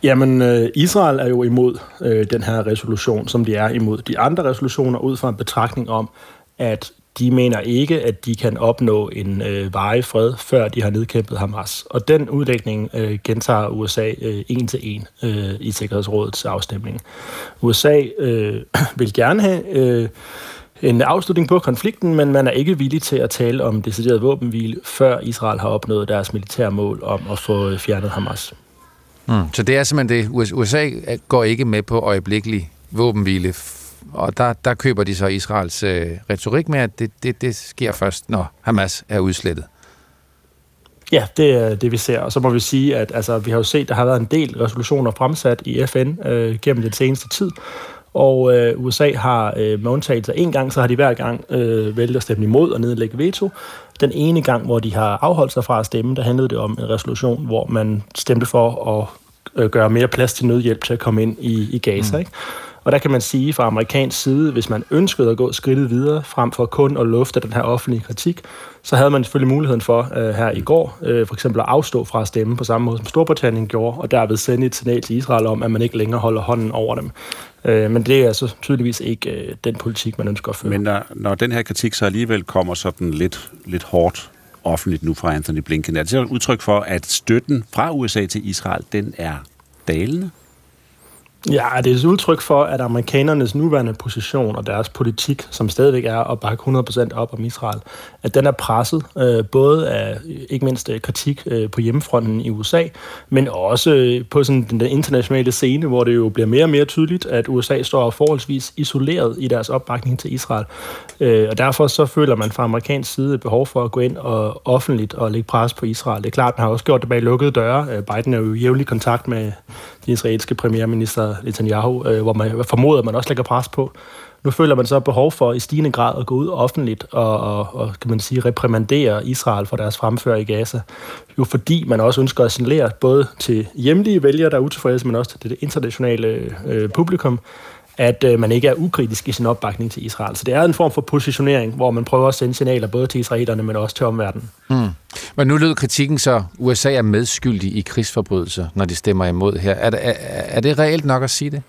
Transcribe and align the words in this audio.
Jamen, 0.04 0.42
øh, 0.42 0.70
Israel 0.76 1.20
er 1.20 1.28
jo 1.28 1.44
imod 1.44 1.78
øh, 2.02 2.26
den 2.32 2.44
her 2.44 2.68
resolution, 2.68 3.28
som 3.28 3.46
de 3.46 3.56
er 3.56 3.70
imod 3.70 3.98
de 3.98 4.20
andre 4.20 4.44
resolutioner, 4.44 5.00
ud 5.00 5.18
fra 5.18 5.30
en 5.30 5.36
betragtning 5.36 5.90
om, 5.90 6.10
at 6.58 6.92
de 7.20 7.32
mener 7.32 7.60
ikke, 7.60 8.02
at 8.02 8.26
de 8.26 8.36
kan 8.36 8.58
opnå 8.58 9.10
en 9.14 9.42
øh, 9.42 9.74
varig 9.74 10.06
fred, 10.06 10.34
før 10.38 10.68
de 10.68 10.84
har 10.84 10.90
nedkæmpet 10.90 11.38
Hamas. 11.38 11.86
Og 11.90 12.08
den 12.08 12.30
udlægning 12.30 12.90
øh, 12.94 13.20
gentager 13.24 13.68
USA 13.68 14.12
øh, 14.22 14.44
en 14.48 14.68
til 14.68 14.80
en 14.84 15.08
øh, 15.24 15.56
i 15.60 15.72
Sikkerhedsrådets 15.72 16.46
afstemning. 16.46 17.02
USA 17.62 18.02
øh, 18.20 18.62
vil 19.00 19.14
gerne 19.14 19.42
have 19.42 19.70
øh, 19.70 20.10
en 20.82 21.02
afslutning 21.02 21.48
på 21.48 21.60
konflikten, 21.60 22.16
men 22.16 22.32
man 22.32 22.48
er 22.48 22.52
ikke 22.52 22.78
villig 22.78 23.02
til 23.02 23.18
at 23.18 23.30
tale 23.30 23.64
om 23.64 23.82
decideret 23.82 24.22
våbenhvile, 24.22 24.76
før 24.84 25.20
Israel 25.20 25.60
har 25.60 25.70
opnået 25.70 26.08
deres 26.08 26.34
militære 26.34 26.72
mål 26.72 27.00
om 27.04 27.22
at 27.32 27.40
få 27.40 27.70
øh, 27.70 27.78
fjernet 27.78 28.10
Hamas. 28.10 28.54
Mm. 29.30 29.54
Så 29.54 29.64
det 29.64 29.78
er 29.78 29.84
simpelthen 29.84 30.24
det. 30.24 30.54
USA 30.54 30.90
går 31.28 31.44
ikke 31.44 31.66
med 31.66 31.84
på 31.84 32.00
øjeblikkelig 32.00 32.72
våbenhvile, 32.92 33.54
og 34.14 34.38
der, 34.38 34.54
der 34.54 34.74
køber 34.74 35.04
de 35.04 35.16
så 35.16 35.28
Israels 35.28 35.84
øh, 35.84 36.08
retorik 36.30 36.70
med, 36.70 36.80
at 36.80 37.00
det, 37.00 37.12
det, 37.24 37.42
det 37.42 37.56
sker 37.56 37.92
først, 37.92 38.30
når 38.30 38.52
Hamas 38.62 39.04
er 39.10 39.20
udslettet. 39.20 39.66
Ja, 41.12 41.28
det 41.38 41.54
er 41.54 41.76
det, 41.76 41.92
vi 41.92 41.98
ser. 41.98 42.20
Og 42.20 42.32
så 42.32 42.40
må 42.40 42.50
vi 42.50 42.60
sige, 42.60 42.98
at 42.98 43.12
altså, 43.16 43.38
vi 43.38 43.52
har 43.52 43.58
jo 43.58 43.64
set, 43.64 43.82
at 43.82 43.88
der 43.88 43.96
har 43.96 44.06
været 44.06 44.20
en 44.20 44.28
del 44.32 44.58
resolutioner 44.58 45.12
fremsat 45.12 45.62
i 45.66 45.86
FN 45.86 46.28
øh, 46.28 46.60
gennem 46.62 46.84
den 46.84 46.94
seneste 46.94 47.30
tid, 47.30 47.52
og 48.20 48.58
øh, 48.58 48.74
USA 48.78 49.12
har 49.16 49.54
øh, 49.58 49.84
med 49.84 49.92
undtagelse 49.92 50.38
en 50.38 50.52
gang, 50.52 50.74
så 50.74 50.80
har 50.80 50.88
de 50.88 50.96
hver 50.96 51.14
gang 51.14 51.46
øh, 51.50 51.98
vælget 51.98 52.16
at 52.16 52.24
stemme 52.24 52.44
imod 52.44 52.72
og 52.72 52.82
nedlægge 52.82 53.18
veto. 53.18 53.50
Den 54.00 54.12
ene 54.12 54.42
gang, 54.42 54.66
hvor 54.66 54.80
de 54.80 54.94
har 54.94 55.20
afholdt 55.22 55.54
sig 55.54 55.64
fra 55.64 55.80
at 55.80 55.86
stemme, 55.86 56.16
der 56.16 56.22
handlede 56.22 56.48
det 56.48 56.58
om 56.58 56.72
en 56.80 56.90
resolution, 56.90 57.46
hvor 57.46 57.66
man 57.70 58.04
stemte 58.16 58.46
for 58.46 58.98
at 59.00 59.08
øh, 59.64 59.70
gøre 59.70 59.90
mere 59.90 60.08
plads 60.08 60.34
til 60.34 60.46
nødhjælp 60.46 60.84
til 60.84 60.94
at 60.94 61.00
komme 61.00 61.22
ind 61.24 61.38
i, 61.40 61.76
i 61.76 61.78
Gaza. 61.78 62.18
Mm. 62.18 62.20
Ikke? 62.20 62.32
Og 62.84 62.92
der 62.92 62.98
kan 62.98 63.12
man 63.12 63.22
sige 63.22 63.54
fra 63.54 63.68
amerikansk 63.68 64.22
side, 64.22 64.52
hvis 64.52 64.70
man 64.70 64.84
ønskede 64.92 65.32
at 65.32 65.38
gå 65.38 65.52
skridtet 65.52 65.90
videre, 65.90 66.24
frem 66.24 66.52
for 66.52 66.66
kun 66.66 66.98
at 66.98 67.08
lufte 67.08 67.40
den 67.40 67.54
her 67.54 67.62
offentlige 67.62 68.02
kritik, 68.02 68.42
så 68.84 68.96
havde 68.96 69.10
man 69.10 69.24
selvfølgelig 69.24 69.54
muligheden 69.56 69.82
for 69.82 70.00
uh, 70.00 70.18
her 70.18 70.52
i 70.52 70.62
går, 70.62 70.98
uh, 71.02 71.08
for 71.08 71.34
eksempel 71.34 71.60
at 71.60 71.66
afstå 71.70 72.04
fra 72.04 72.22
at 72.22 72.28
stemme 72.28 72.58
på 72.58 72.64
samme 72.64 72.86
måde, 72.86 72.98
som 72.98 73.06
Storbritannien 73.06 73.68
gjorde, 73.68 73.98
og 73.98 74.12
derved 74.12 74.38
sende 74.38 74.66
et 74.66 74.76
signal 74.76 75.02
til 75.02 75.18
Israel 75.18 75.48
om, 75.48 75.64
at 75.64 75.72
man 75.72 75.82
ikke 75.82 75.98
længere 75.98 76.20
holder 76.20 76.42
hånden 76.42 76.72
over 76.72 76.96
dem. 76.96 77.12
Uh, 77.64 77.72
men 77.92 78.04
det 78.04 78.24
er 78.24 78.28
altså 78.28 78.56
tydeligvis 78.62 79.00
ikke 79.00 79.46
uh, 79.50 79.56
den 79.64 79.76
politik, 79.76 80.18
man 80.18 80.28
ønsker 80.28 80.50
at 80.50 80.56
føre. 80.56 80.70
Men 80.70 80.82
når, 80.82 81.04
når 81.16 81.36
den 81.36 81.52
her 81.52 81.64
kritik 81.64 81.94
så 81.94 82.06
alligevel 82.06 82.44
kommer 82.44 82.74
sådan 82.74 83.12
lidt, 83.12 83.52
lidt 83.66 83.84
hårdt 83.84 84.32
offentligt 84.64 85.04
nu 85.04 85.14
fra 85.14 85.36
Anthony 85.36 85.60
Blinken, 85.60 85.96
er 85.96 86.04
det 86.04 86.10
så 86.10 86.22
et 86.22 86.28
udtryk 86.28 86.62
for, 86.62 86.80
at 86.80 87.06
støtten 87.06 87.64
fra 87.74 87.92
USA 87.92 88.26
til 88.26 88.50
Israel, 88.50 88.84
den 88.92 89.14
er 89.18 89.36
dalende? 89.88 90.30
Ja, 91.48 91.68
det 91.84 91.92
er 91.92 91.96
et 91.96 92.06
udtryk 92.06 92.42
for, 92.42 92.64
at 92.64 92.82
amerikanernes 92.82 93.56
nuværende 93.56 93.94
position 93.94 94.56
og 94.56 94.68
deres 94.68 94.90
politik, 94.90 95.48
som 95.50 95.70
stadigvæk 95.70 96.06
er 96.06 96.32
at 96.32 96.40
bakke 96.40 96.64
100% 96.64 97.14
op 97.16 97.34
om 97.34 97.46
Israel, 97.46 97.80
at 98.24 98.36
den 98.36 98.46
er 98.46 98.52
presset 98.52 99.06
øh, 99.18 99.46
både 99.46 99.90
af 99.90 100.18
ikke 100.50 100.66
mindst 100.66 100.90
øh, 100.90 101.02
kritik 101.02 101.44
øh, 101.46 101.70
på 101.70 101.82
hjemmefronten 101.82 102.42
i 102.42 102.50
USA, 102.50 102.84
men 103.30 103.48
også 103.48 103.94
øh, 103.94 104.26
på 104.30 104.44
sådan 104.44 104.68
den 104.70 104.82
internationale 104.82 105.52
scene, 105.52 105.88
hvor 105.88 106.04
det 106.04 106.16
jo 106.16 106.30
bliver 106.30 106.48
mere 106.48 106.64
og 106.64 106.70
mere 106.70 106.86
tydeligt, 106.86 107.26
at 107.26 107.48
USA 107.48 107.82
står 107.82 108.10
forholdsvis 108.10 108.74
isoleret 108.78 109.36
i 109.40 109.48
deres 109.48 109.70
opbakning 109.70 110.20
til 110.20 110.34
Israel. 110.34 110.66
Øh, 111.20 111.48
og 111.50 111.58
derfor 111.58 111.88
så 111.88 112.06
føler 112.06 112.36
man 112.36 112.52
fra 112.52 112.64
amerikansk 112.64 113.14
side 113.14 113.38
behov 113.38 113.68
for 113.68 113.84
at 113.84 113.92
gå 113.92 114.00
ind 114.00 114.18
og 114.18 114.62
offentligt 114.66 115.14
og 115.14 115.32
lægge 115.32 115.48
pres 115.48 115.74
på 115.74 115.86
Israel. 115.86 116.24
Det 116.24 116.30
er 116.30 116.32
klart, 116.32 116.54
man 116.58 116.64
har 116.64 116.72
også 116.72 116.86
gjort 116.86 117.02
det 117.02 117.10
bag 117.10 117.22
lukkede 117.22 117.52
døre. 117.52 117.88
Øh, 117.92 118.04
Biden 118.04 118.34
er 118.34 118.38
jo 118.38 118.54
i 118.54 118.60
jævnlig 118.60 118.88
kontakt 118.88 119.28
med 119.28 119.52
den 120.10 120.14
israelske 120.14 120.56
premierminister 120.56 121.36
Netanyahu, 121.44 122.08
øh, 122.08 122.22
hvor 122.22 122.34
man 122.34 122.64
formoder, 122.64 123.00
at 123.00 123.06
man 123.06 123.16
også 123.16 123.30
lægger 123.30 123.44
pres 123.44 123.70
på. 123.70 123.92
Nu 124.44 124.52
føler 124.52 124.76
man 124.76 124.86
så 124.86 125.00
behov 125.00 125.32
for 125.32 125.54
i 125.54 125.60
stigende 125.60 125.92
grad 125.92 126.20
at 126.20 126.26
gå 126.26 126.36
ud 126.36 126.48
offentligt 126.48 127.06
og, 127.12 127.40
og, 127.40 127.76
og 127.76 127.94
kan 128.02 128.10
man 128.10 128.20
sige, 128.20 128.42
reprimandere 128.42 129.26
Israel 129.28 129.66
for 129.66 129.78
deres 129.78 129.98
fremfør 129.98 130.36
i 130.36 130.44
Gaza. 130.44 130.82
Jo 131.38 131.44
fordi 131.44 131.84
man 131.88 132.00
også 132.00 132.22
ønsker 132.22 132.44
at 132.44 132.52
signalere 132.52 132.90
både 133.02 133.28
til 133.40 133.68
hjemlige 133.76 134.24
vælgere, 134.24 134.50
der 134.50 134.56
er 134.56 134.62
utilfredse, 134.62 135.08
men 135.08 135.16
også 135.16 135.38
til 135.40 135.50
det 135.50 135.58
internationale 135.62 136.56
øh, 136.68 136.90
publikum, 136.90 137.40
at 138.00 138.24
øh, 138.24 138.40
man 138.40 138.52
ikke 138.52 138.68
er 138.68 138.74
ukritisk 138.78 139.28
i 139.28 139.32
sin 139.32 139.46
opbakning 139.46 139.92
til 139.92 140.06
Israel. 140.06 140.36
Så 140.36 140.44
det 140.44 140.54
er 140.54 140.62
en 140.62 140.74
form 140.74 140.92
for 140.92 141.02
positionering, 141.02 141.74
hvor 141.76 141.92
man 141.92 142.06
prøver 142.06 142.28
at 142.28 142.36
sende 142.36 142.54
signaler 142.54 142.88
både 142.88 143.08
til 143.08 143.20
israelerne, 143.20 143.64
men 143.64 143.76
også 143.76 143.96
til 143.96 144.06
omverdenen. 144.06 144.50
Mm. 144.70 144.88
Men 145.36 145.48
nu 145.48 145.58
lød 145.58 145.76
kritikken 145.76 146.18
så, 146.18 146.44
USA 146.58 146.94
er 146.94 147.02
medskyldig 147.02 147.78
i 147.78 147.82
krigsforbrydelser, 147.82 148.68
når 148.76 148.86
de 148.86 148.96
stemmer 148.96 149.26
imod 149.26 149.58
her. 149.58 149.74
Er 149.74 149.90
det, 149.90 150.00
er, 150.04 150.14
er 150.30 150.62
det 150.62 150.80
reelt 150.80 151.06
nok 151.06 151.24
at 151.24 151.30
sige 151.30 151.52
det? 151.52 151.62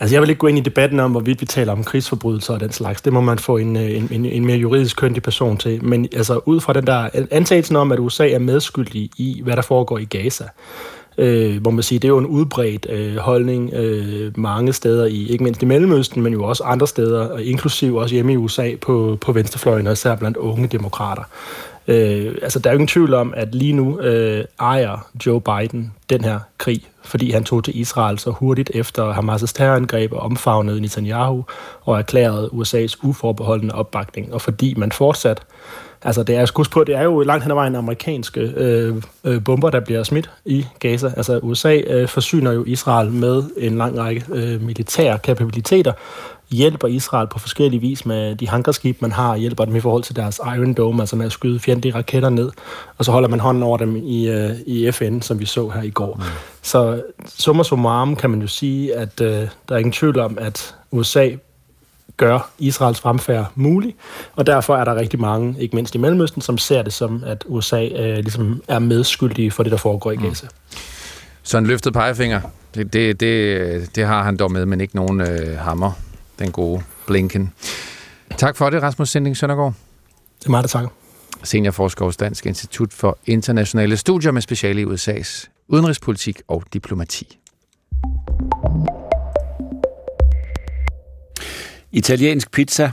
Altså, 0.00 0.14
jeg 0.14 0.22
vil 0.22 0.30
ikke 0.30 0.38
gå 0.38 0.46
ind 0.46 0.58
i 0.58 0.60
debatten 0.60 1.00
om, 1.00 1.10
hvorvidt 1.10 1.40
vi 1.40 1.46
taler 1.46 1.72
om 1.72 1.84
krigsforbrydelser 1.84 2.54
og 2.54 2.60
den 2.60 2.72
slags. 2.72 3.02
Det 3.02 3.12
må 3.12 3.20
man 3.20 3.38
få 3.38 3.56
en, 3.56 3.76
en, 3.76 4.08
en, 4.10 4.26
en 4.26 4.46
mere 4.46 4.56
juridisk 4.56 4.96
køndig 4.96 5.22
person 5.22 5.56
til. 5.56 5.84
Men 5.84 6.08
altså, 6.12 6.40
ud 6.44 6.60
fra 6.60 6.72
den 6.72 6.86
der 6.86 7.08
antagelsen 7.30 7.76
om, 7.76 7.92
at 7.92 7.98
USA 7.98 8.28
er 8.28 8.38
medskyldig 8.38 9.10
i, 9.16 9.40
hvad 9.44 9.56
der 9.56 9.62
foregår 9.62 9.98
i 9.98 10.04
Gaza, 10.04 10.44
øh, 11.18 11.60
hvor 11.62 11.70
man 11.70 11.82
siger, 11.82 12.00
det 12.00 12.08
er 12.08 12.12
jo 12.12 12.18
en 12.18 12.26
udbredt 12.26 12.86
øh, 12.90 13.16
holdning 13.16 13.74
øh, 13.74 14.38
mange 14.38 14.72
steder 14.72 15.06
i, 15.06 15.26
ikke 15.26 15.44
mindst 15.44 15.62
i 15.62 15.64
Mellemøsten, 15.64 16.22
men 16.22 16.32
jo 16.32 16.44
også 16.44 16.64
andre 16.64 16.86
steder, 16.86 17.38
inklusiv 17.38 17.96
også 17.96 18.14
hjemme 18.14 18.32
i 18.32 18.36
USA 18.36 18.70
på, 18.80 19.18
på 19.20 19.32
venstrefløjen, 19.32 19.86
og 19.86 19.92
især 19.92 20.14
blandt 20.16 20.36
unge 20.36 20.66
demokrater. 20.66 21.22
Øh, 21.88 22.34
altså, 22.42 22.58
der 22.58 22.70
er 22.70 22.74
jo 22.74 22.76
ingen 22.76 22.88
tvivl 22.88 23.14
om, 23.14 23.34
at 23.36 23.54
lige 23.54 23.72
nu 23.72 24.00
øh, 24.00 24.44
ejer 24.60 25.08
Joe 25.26 25.40
Biden 25.40 25.92
den 26.10 26.24
her 26.24 26.38
krig, 26.58 26.88
fordi 27.04 27.30
han 27.30 27.44
tog 27.44 27.64
til 27.64 27.80
Israel 27.80 28.18
så 28.18 28.30
hurtigt 28.30 28.70
efter 28.74 29.12
Hamas' 29.12 29.52
terrorangreb 29.54 30.12
og 30.12 30.18
omfavnede 30.18 30.80
Netanyahu 30.80 31.44
og 31.84 31.98
erklærede 31.98 32.50
USA's 32.52 32.96
uforbeholdende 33.02 33.74
opbakning, 33.74 34.34
og 34.34 34.40
fordi 34.40 34.74
man 34.76 34.92
fortsat 34.92 35.42
Altså, 36.02 36.22
det 36.22 36.36
er, 36.36 36.68
på, 36.72 36.84
det 36.84 36.94
er 36.94 37.02
jo 37.02 37.22
langt 37.22 37.44
hen 37.44 37.50
ad 37.50 37.54
vejen 37.54 37.74
amerikanske 37.74 38.40
øh, 38.40 39.02
øh, 39.24 39.44
bomber, 39.44 39.70
der 39.70 39.80
bliver 39.80 40.02
smidt 40.02 40.30
i 40.44 40.66
Gaza. 40.78 41.12
Altså, 41.16 41.38
USA 41.42 41.76
øh, 41.76 42.08
forsyner 42.08 42.52
jo 42.52 42.64
Israel 42.64 43.10
med 43.10 43.42
en 43.56 43.78
lang 43.78 43.98
række 43.98 44.24
øh, 44.32 44.62
militære 44.62 45.18
kapabiliteter, 45.18 45.92
hjælper 46.50 46.88
Israel 46.88 47.26
på 47.26 47.38
forskellige 47.38 47.80
vis 47.80 48.06
med 48.06 48.36
de 48.36 48.48
hangarskib, 48.48 49.02
man 49.02 49.12
har, 49.12 49.36
hjælper 49.36 49.64
dem 49.64 49.76
i 49.76 49.80
forhold 49.80 50.02
til 50.02 50.16
deres 50.16 50.40
Iron 50.56 50.74
Dome, 50.74 51.02
altså 51.02 51.16
med 51.16 51.26
at 51.26 51.32
skyde 51.32 51.60
fjendtlige 51.60 51.94
raketter 51.94 52.30
ned, 52.30 52.50
og 52.98 53.04
så 53.04 53.12
holder 53.12 53.28
man 53.28 53.40
hånden 53.40 53.62
over 53.62 53.78
dem 53.78 53.96
i, 53.96 54.30
uh, 54.30 54.50
i 54.66 54.92
FN, 54.92 55.20
som 55.20 55.40
vi 55.40 55.44
så 55.44 55.68
her 55.68 55.82
i 55.82 55.90
går. 55.90 56.14
Mm. 56.14 56.22
Så 56.62 57.02
summa 57.26 57.62
summarum 57.62 58.16
kan 58.16 58.30
man 58.30 58.40
jo 58.40 58.46
sige, 58.46 58.94
at 58.96 59.20
uh, 59.20 59.26
der 59.26 59.48
er 59.68 59.76
ingen 59.76 59.92
tvivl 59.92 60.18
om, 60.18 60.38
at 60.40 60.74
USA 60.90 61.30
gør 62.16 62.50
Israels 62.58 63.00
fremfærd 63.00 63.46
mulig, 63.54 63.94
og 64.36 64.46
derfor 64.46 64.76
er 64.76 64.84
der 64.84 64.94
rigtig 64.94 65.20
mange, 65.20 65.60
ikke 65.60 65.76
mindst 65.76 65.94
i 65.94 65.98
Mellemøsten, 65.98 66.42
som 66.42 66.58
ser 66.58 66.82
det 66.82 66.92
som, 66.92 67.22
at 67.26 67.44
USA 67.46 67.84
uh, 67.84 68.14
ligesom 68.14 68.62
er 68.68 68.78
medskyldige 68.78 69.50
for 69.50 69.62
det, 69.62 69.72
der 69.72 69.78
foregår 69.78 70.12
i 70.12 70.16
mm. 70.16 70.22
Gaza. 70.22 70.46
Mm. 70.46 70.78
Så 71.42 71.58
en 71.58 71.66
løftet 71.66 71.92
pegefinger, 71.92 72.40
det, 72.74 72.92
det, 72.92 73.20
det, 73.20 73.96
det 73.96 74.06
har 74.06 74.22
han 74.22 74.36
dog 74.36 74.52
med, 74.52 74.66
men 74.66 74.80
ikke 74.80 74.96
nogen 74.96 75.20
øh, 75.20 75.58
hammer 75.58 75.92
den 76.38 76.52
gode 76.52 76.82
Blinken. 77.06 77.52
Tak 78.36 78.56
for 78.56 78.70
det, 78.70 78.82
Rasmus 78.82 79.08
Sinding 79.08 79.36
Søndergaard. 79.36 79.74
Det 80.40 80.46
er 80.46 80.50
meget, 80.50 80.62
der 80.62 80.68
takker. 80.68 80.88
Seniorforsker 81.42 82.04
hos 82.04 82.16
Dansk 82.16 82.46
Institut 82.46 82.92
for 82.92 83.18
Internationale 83.26 83.96
Studier 83.96 84.32
med 84.32 84.42
speciale 84.42 84.80
i 84.80 84.84
USA's 84.84 85.48
udenrigspolitik 85.68 86.42
og 86.48 86.62
diplomati. 86.72 87.38
Italiensk 91.96 92.50
pizza 92.50 92.90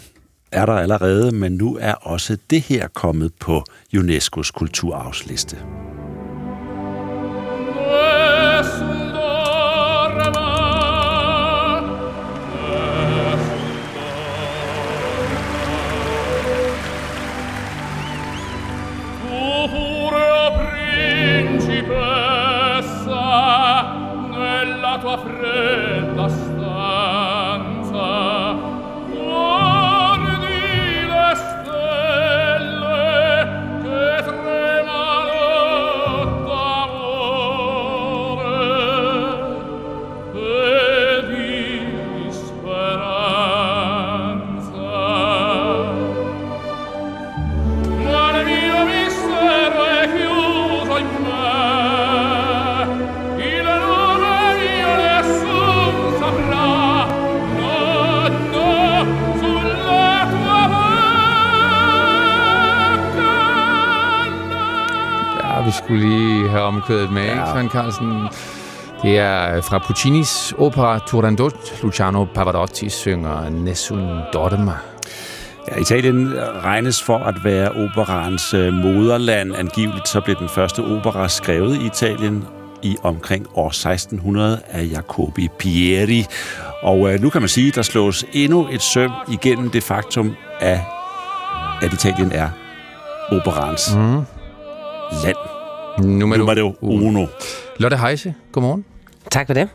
er 0.51 0.65
der 0.65 0.73
allerede, 0.73 1.31
men 1.31 1.51
nu 1.51 1.77
er 1.81 1.93
også 1.93 2.37
det 2.49 2.61
her 2.61 2.87
kommet 2.87 3.31
på 3.39 3.63
UNESCO's 3.95 4.51
kulturarvsliste. 4.51 5.57
Have 66.53 66.63
omkvædet 66.63 67.11
med, 67.11 67.23
ja. 67.23 67.31
ikke, 67.31 67.45
Søren 67.53 67.69
Carlsen? 67.69 68.27
Det 69.01 69.19
er 69.19 69.61
fra 69.61 69.77
Puccinis 69.87 70.53
opera 70.57 70.99
Turandot. 71.07 71.83
Luciano 71.83 72.25
Pavarotti 72.25 72.89
synger 72.89 73.49
Nessun 73.49 74.19
Dorma. 74.33 74.73
Ja, 75.71 75.79
Italien 75.79 76.33
regnes 76.63 77.03
for 77.03 77.17
at 77.17 77.35
være 77.43 77.71
operaens 77.71 78.53
øh, 78.53 78.73
moderland. 78.73 79.55
Angiveligt 79.55 80.07
så 80.07 80.21
blev 80.21 80.35
den 80.35 80.49
første 80.49 80.79
opera 80.79 81.29
skrevet 81.29 81.75
i 81.75 81.85
Italien 81.85 82.47
i 82.83 82.97
omkring 83.03 83.47
år 83.55 83.67
1600 83.67 84.61
af 84.69 84.89
Jacobi 84.91 85.47
Pieri. 85.59 86.25
Og 86.81 87.13
øh, 87.13 87.21
nu 87.21 87.29
kan 87.29 87.41
man 87.41 87.49
sige, 87.49 87.67
at 87.67 87.75
der 87.75 87.81
slås 87.81 88.25
endnu 88.33 88.67
et 88.71 88.81
søm 88.81 89.11
igennem 89.31 89.69
det 89.69 89.83
faktum, 89.83 90.35
at, 90.59 90.79
at 91.81 91.93
Italien 91.93 92.31
er 92.31 92.49
operaens 93.31 93.95
mm. 93.95 94.25
land. 95.23 95.52
Nummer, 95.99 96.37
Numero 96.37 96.75
uno. 96.81 97.25
Lotte 97.77 97.97
Heise, 97.97 98.33
godmorgen. 98.51 98.85
Tak 99.31 99.47
for 99.47 99.53
det. 99.53 99.69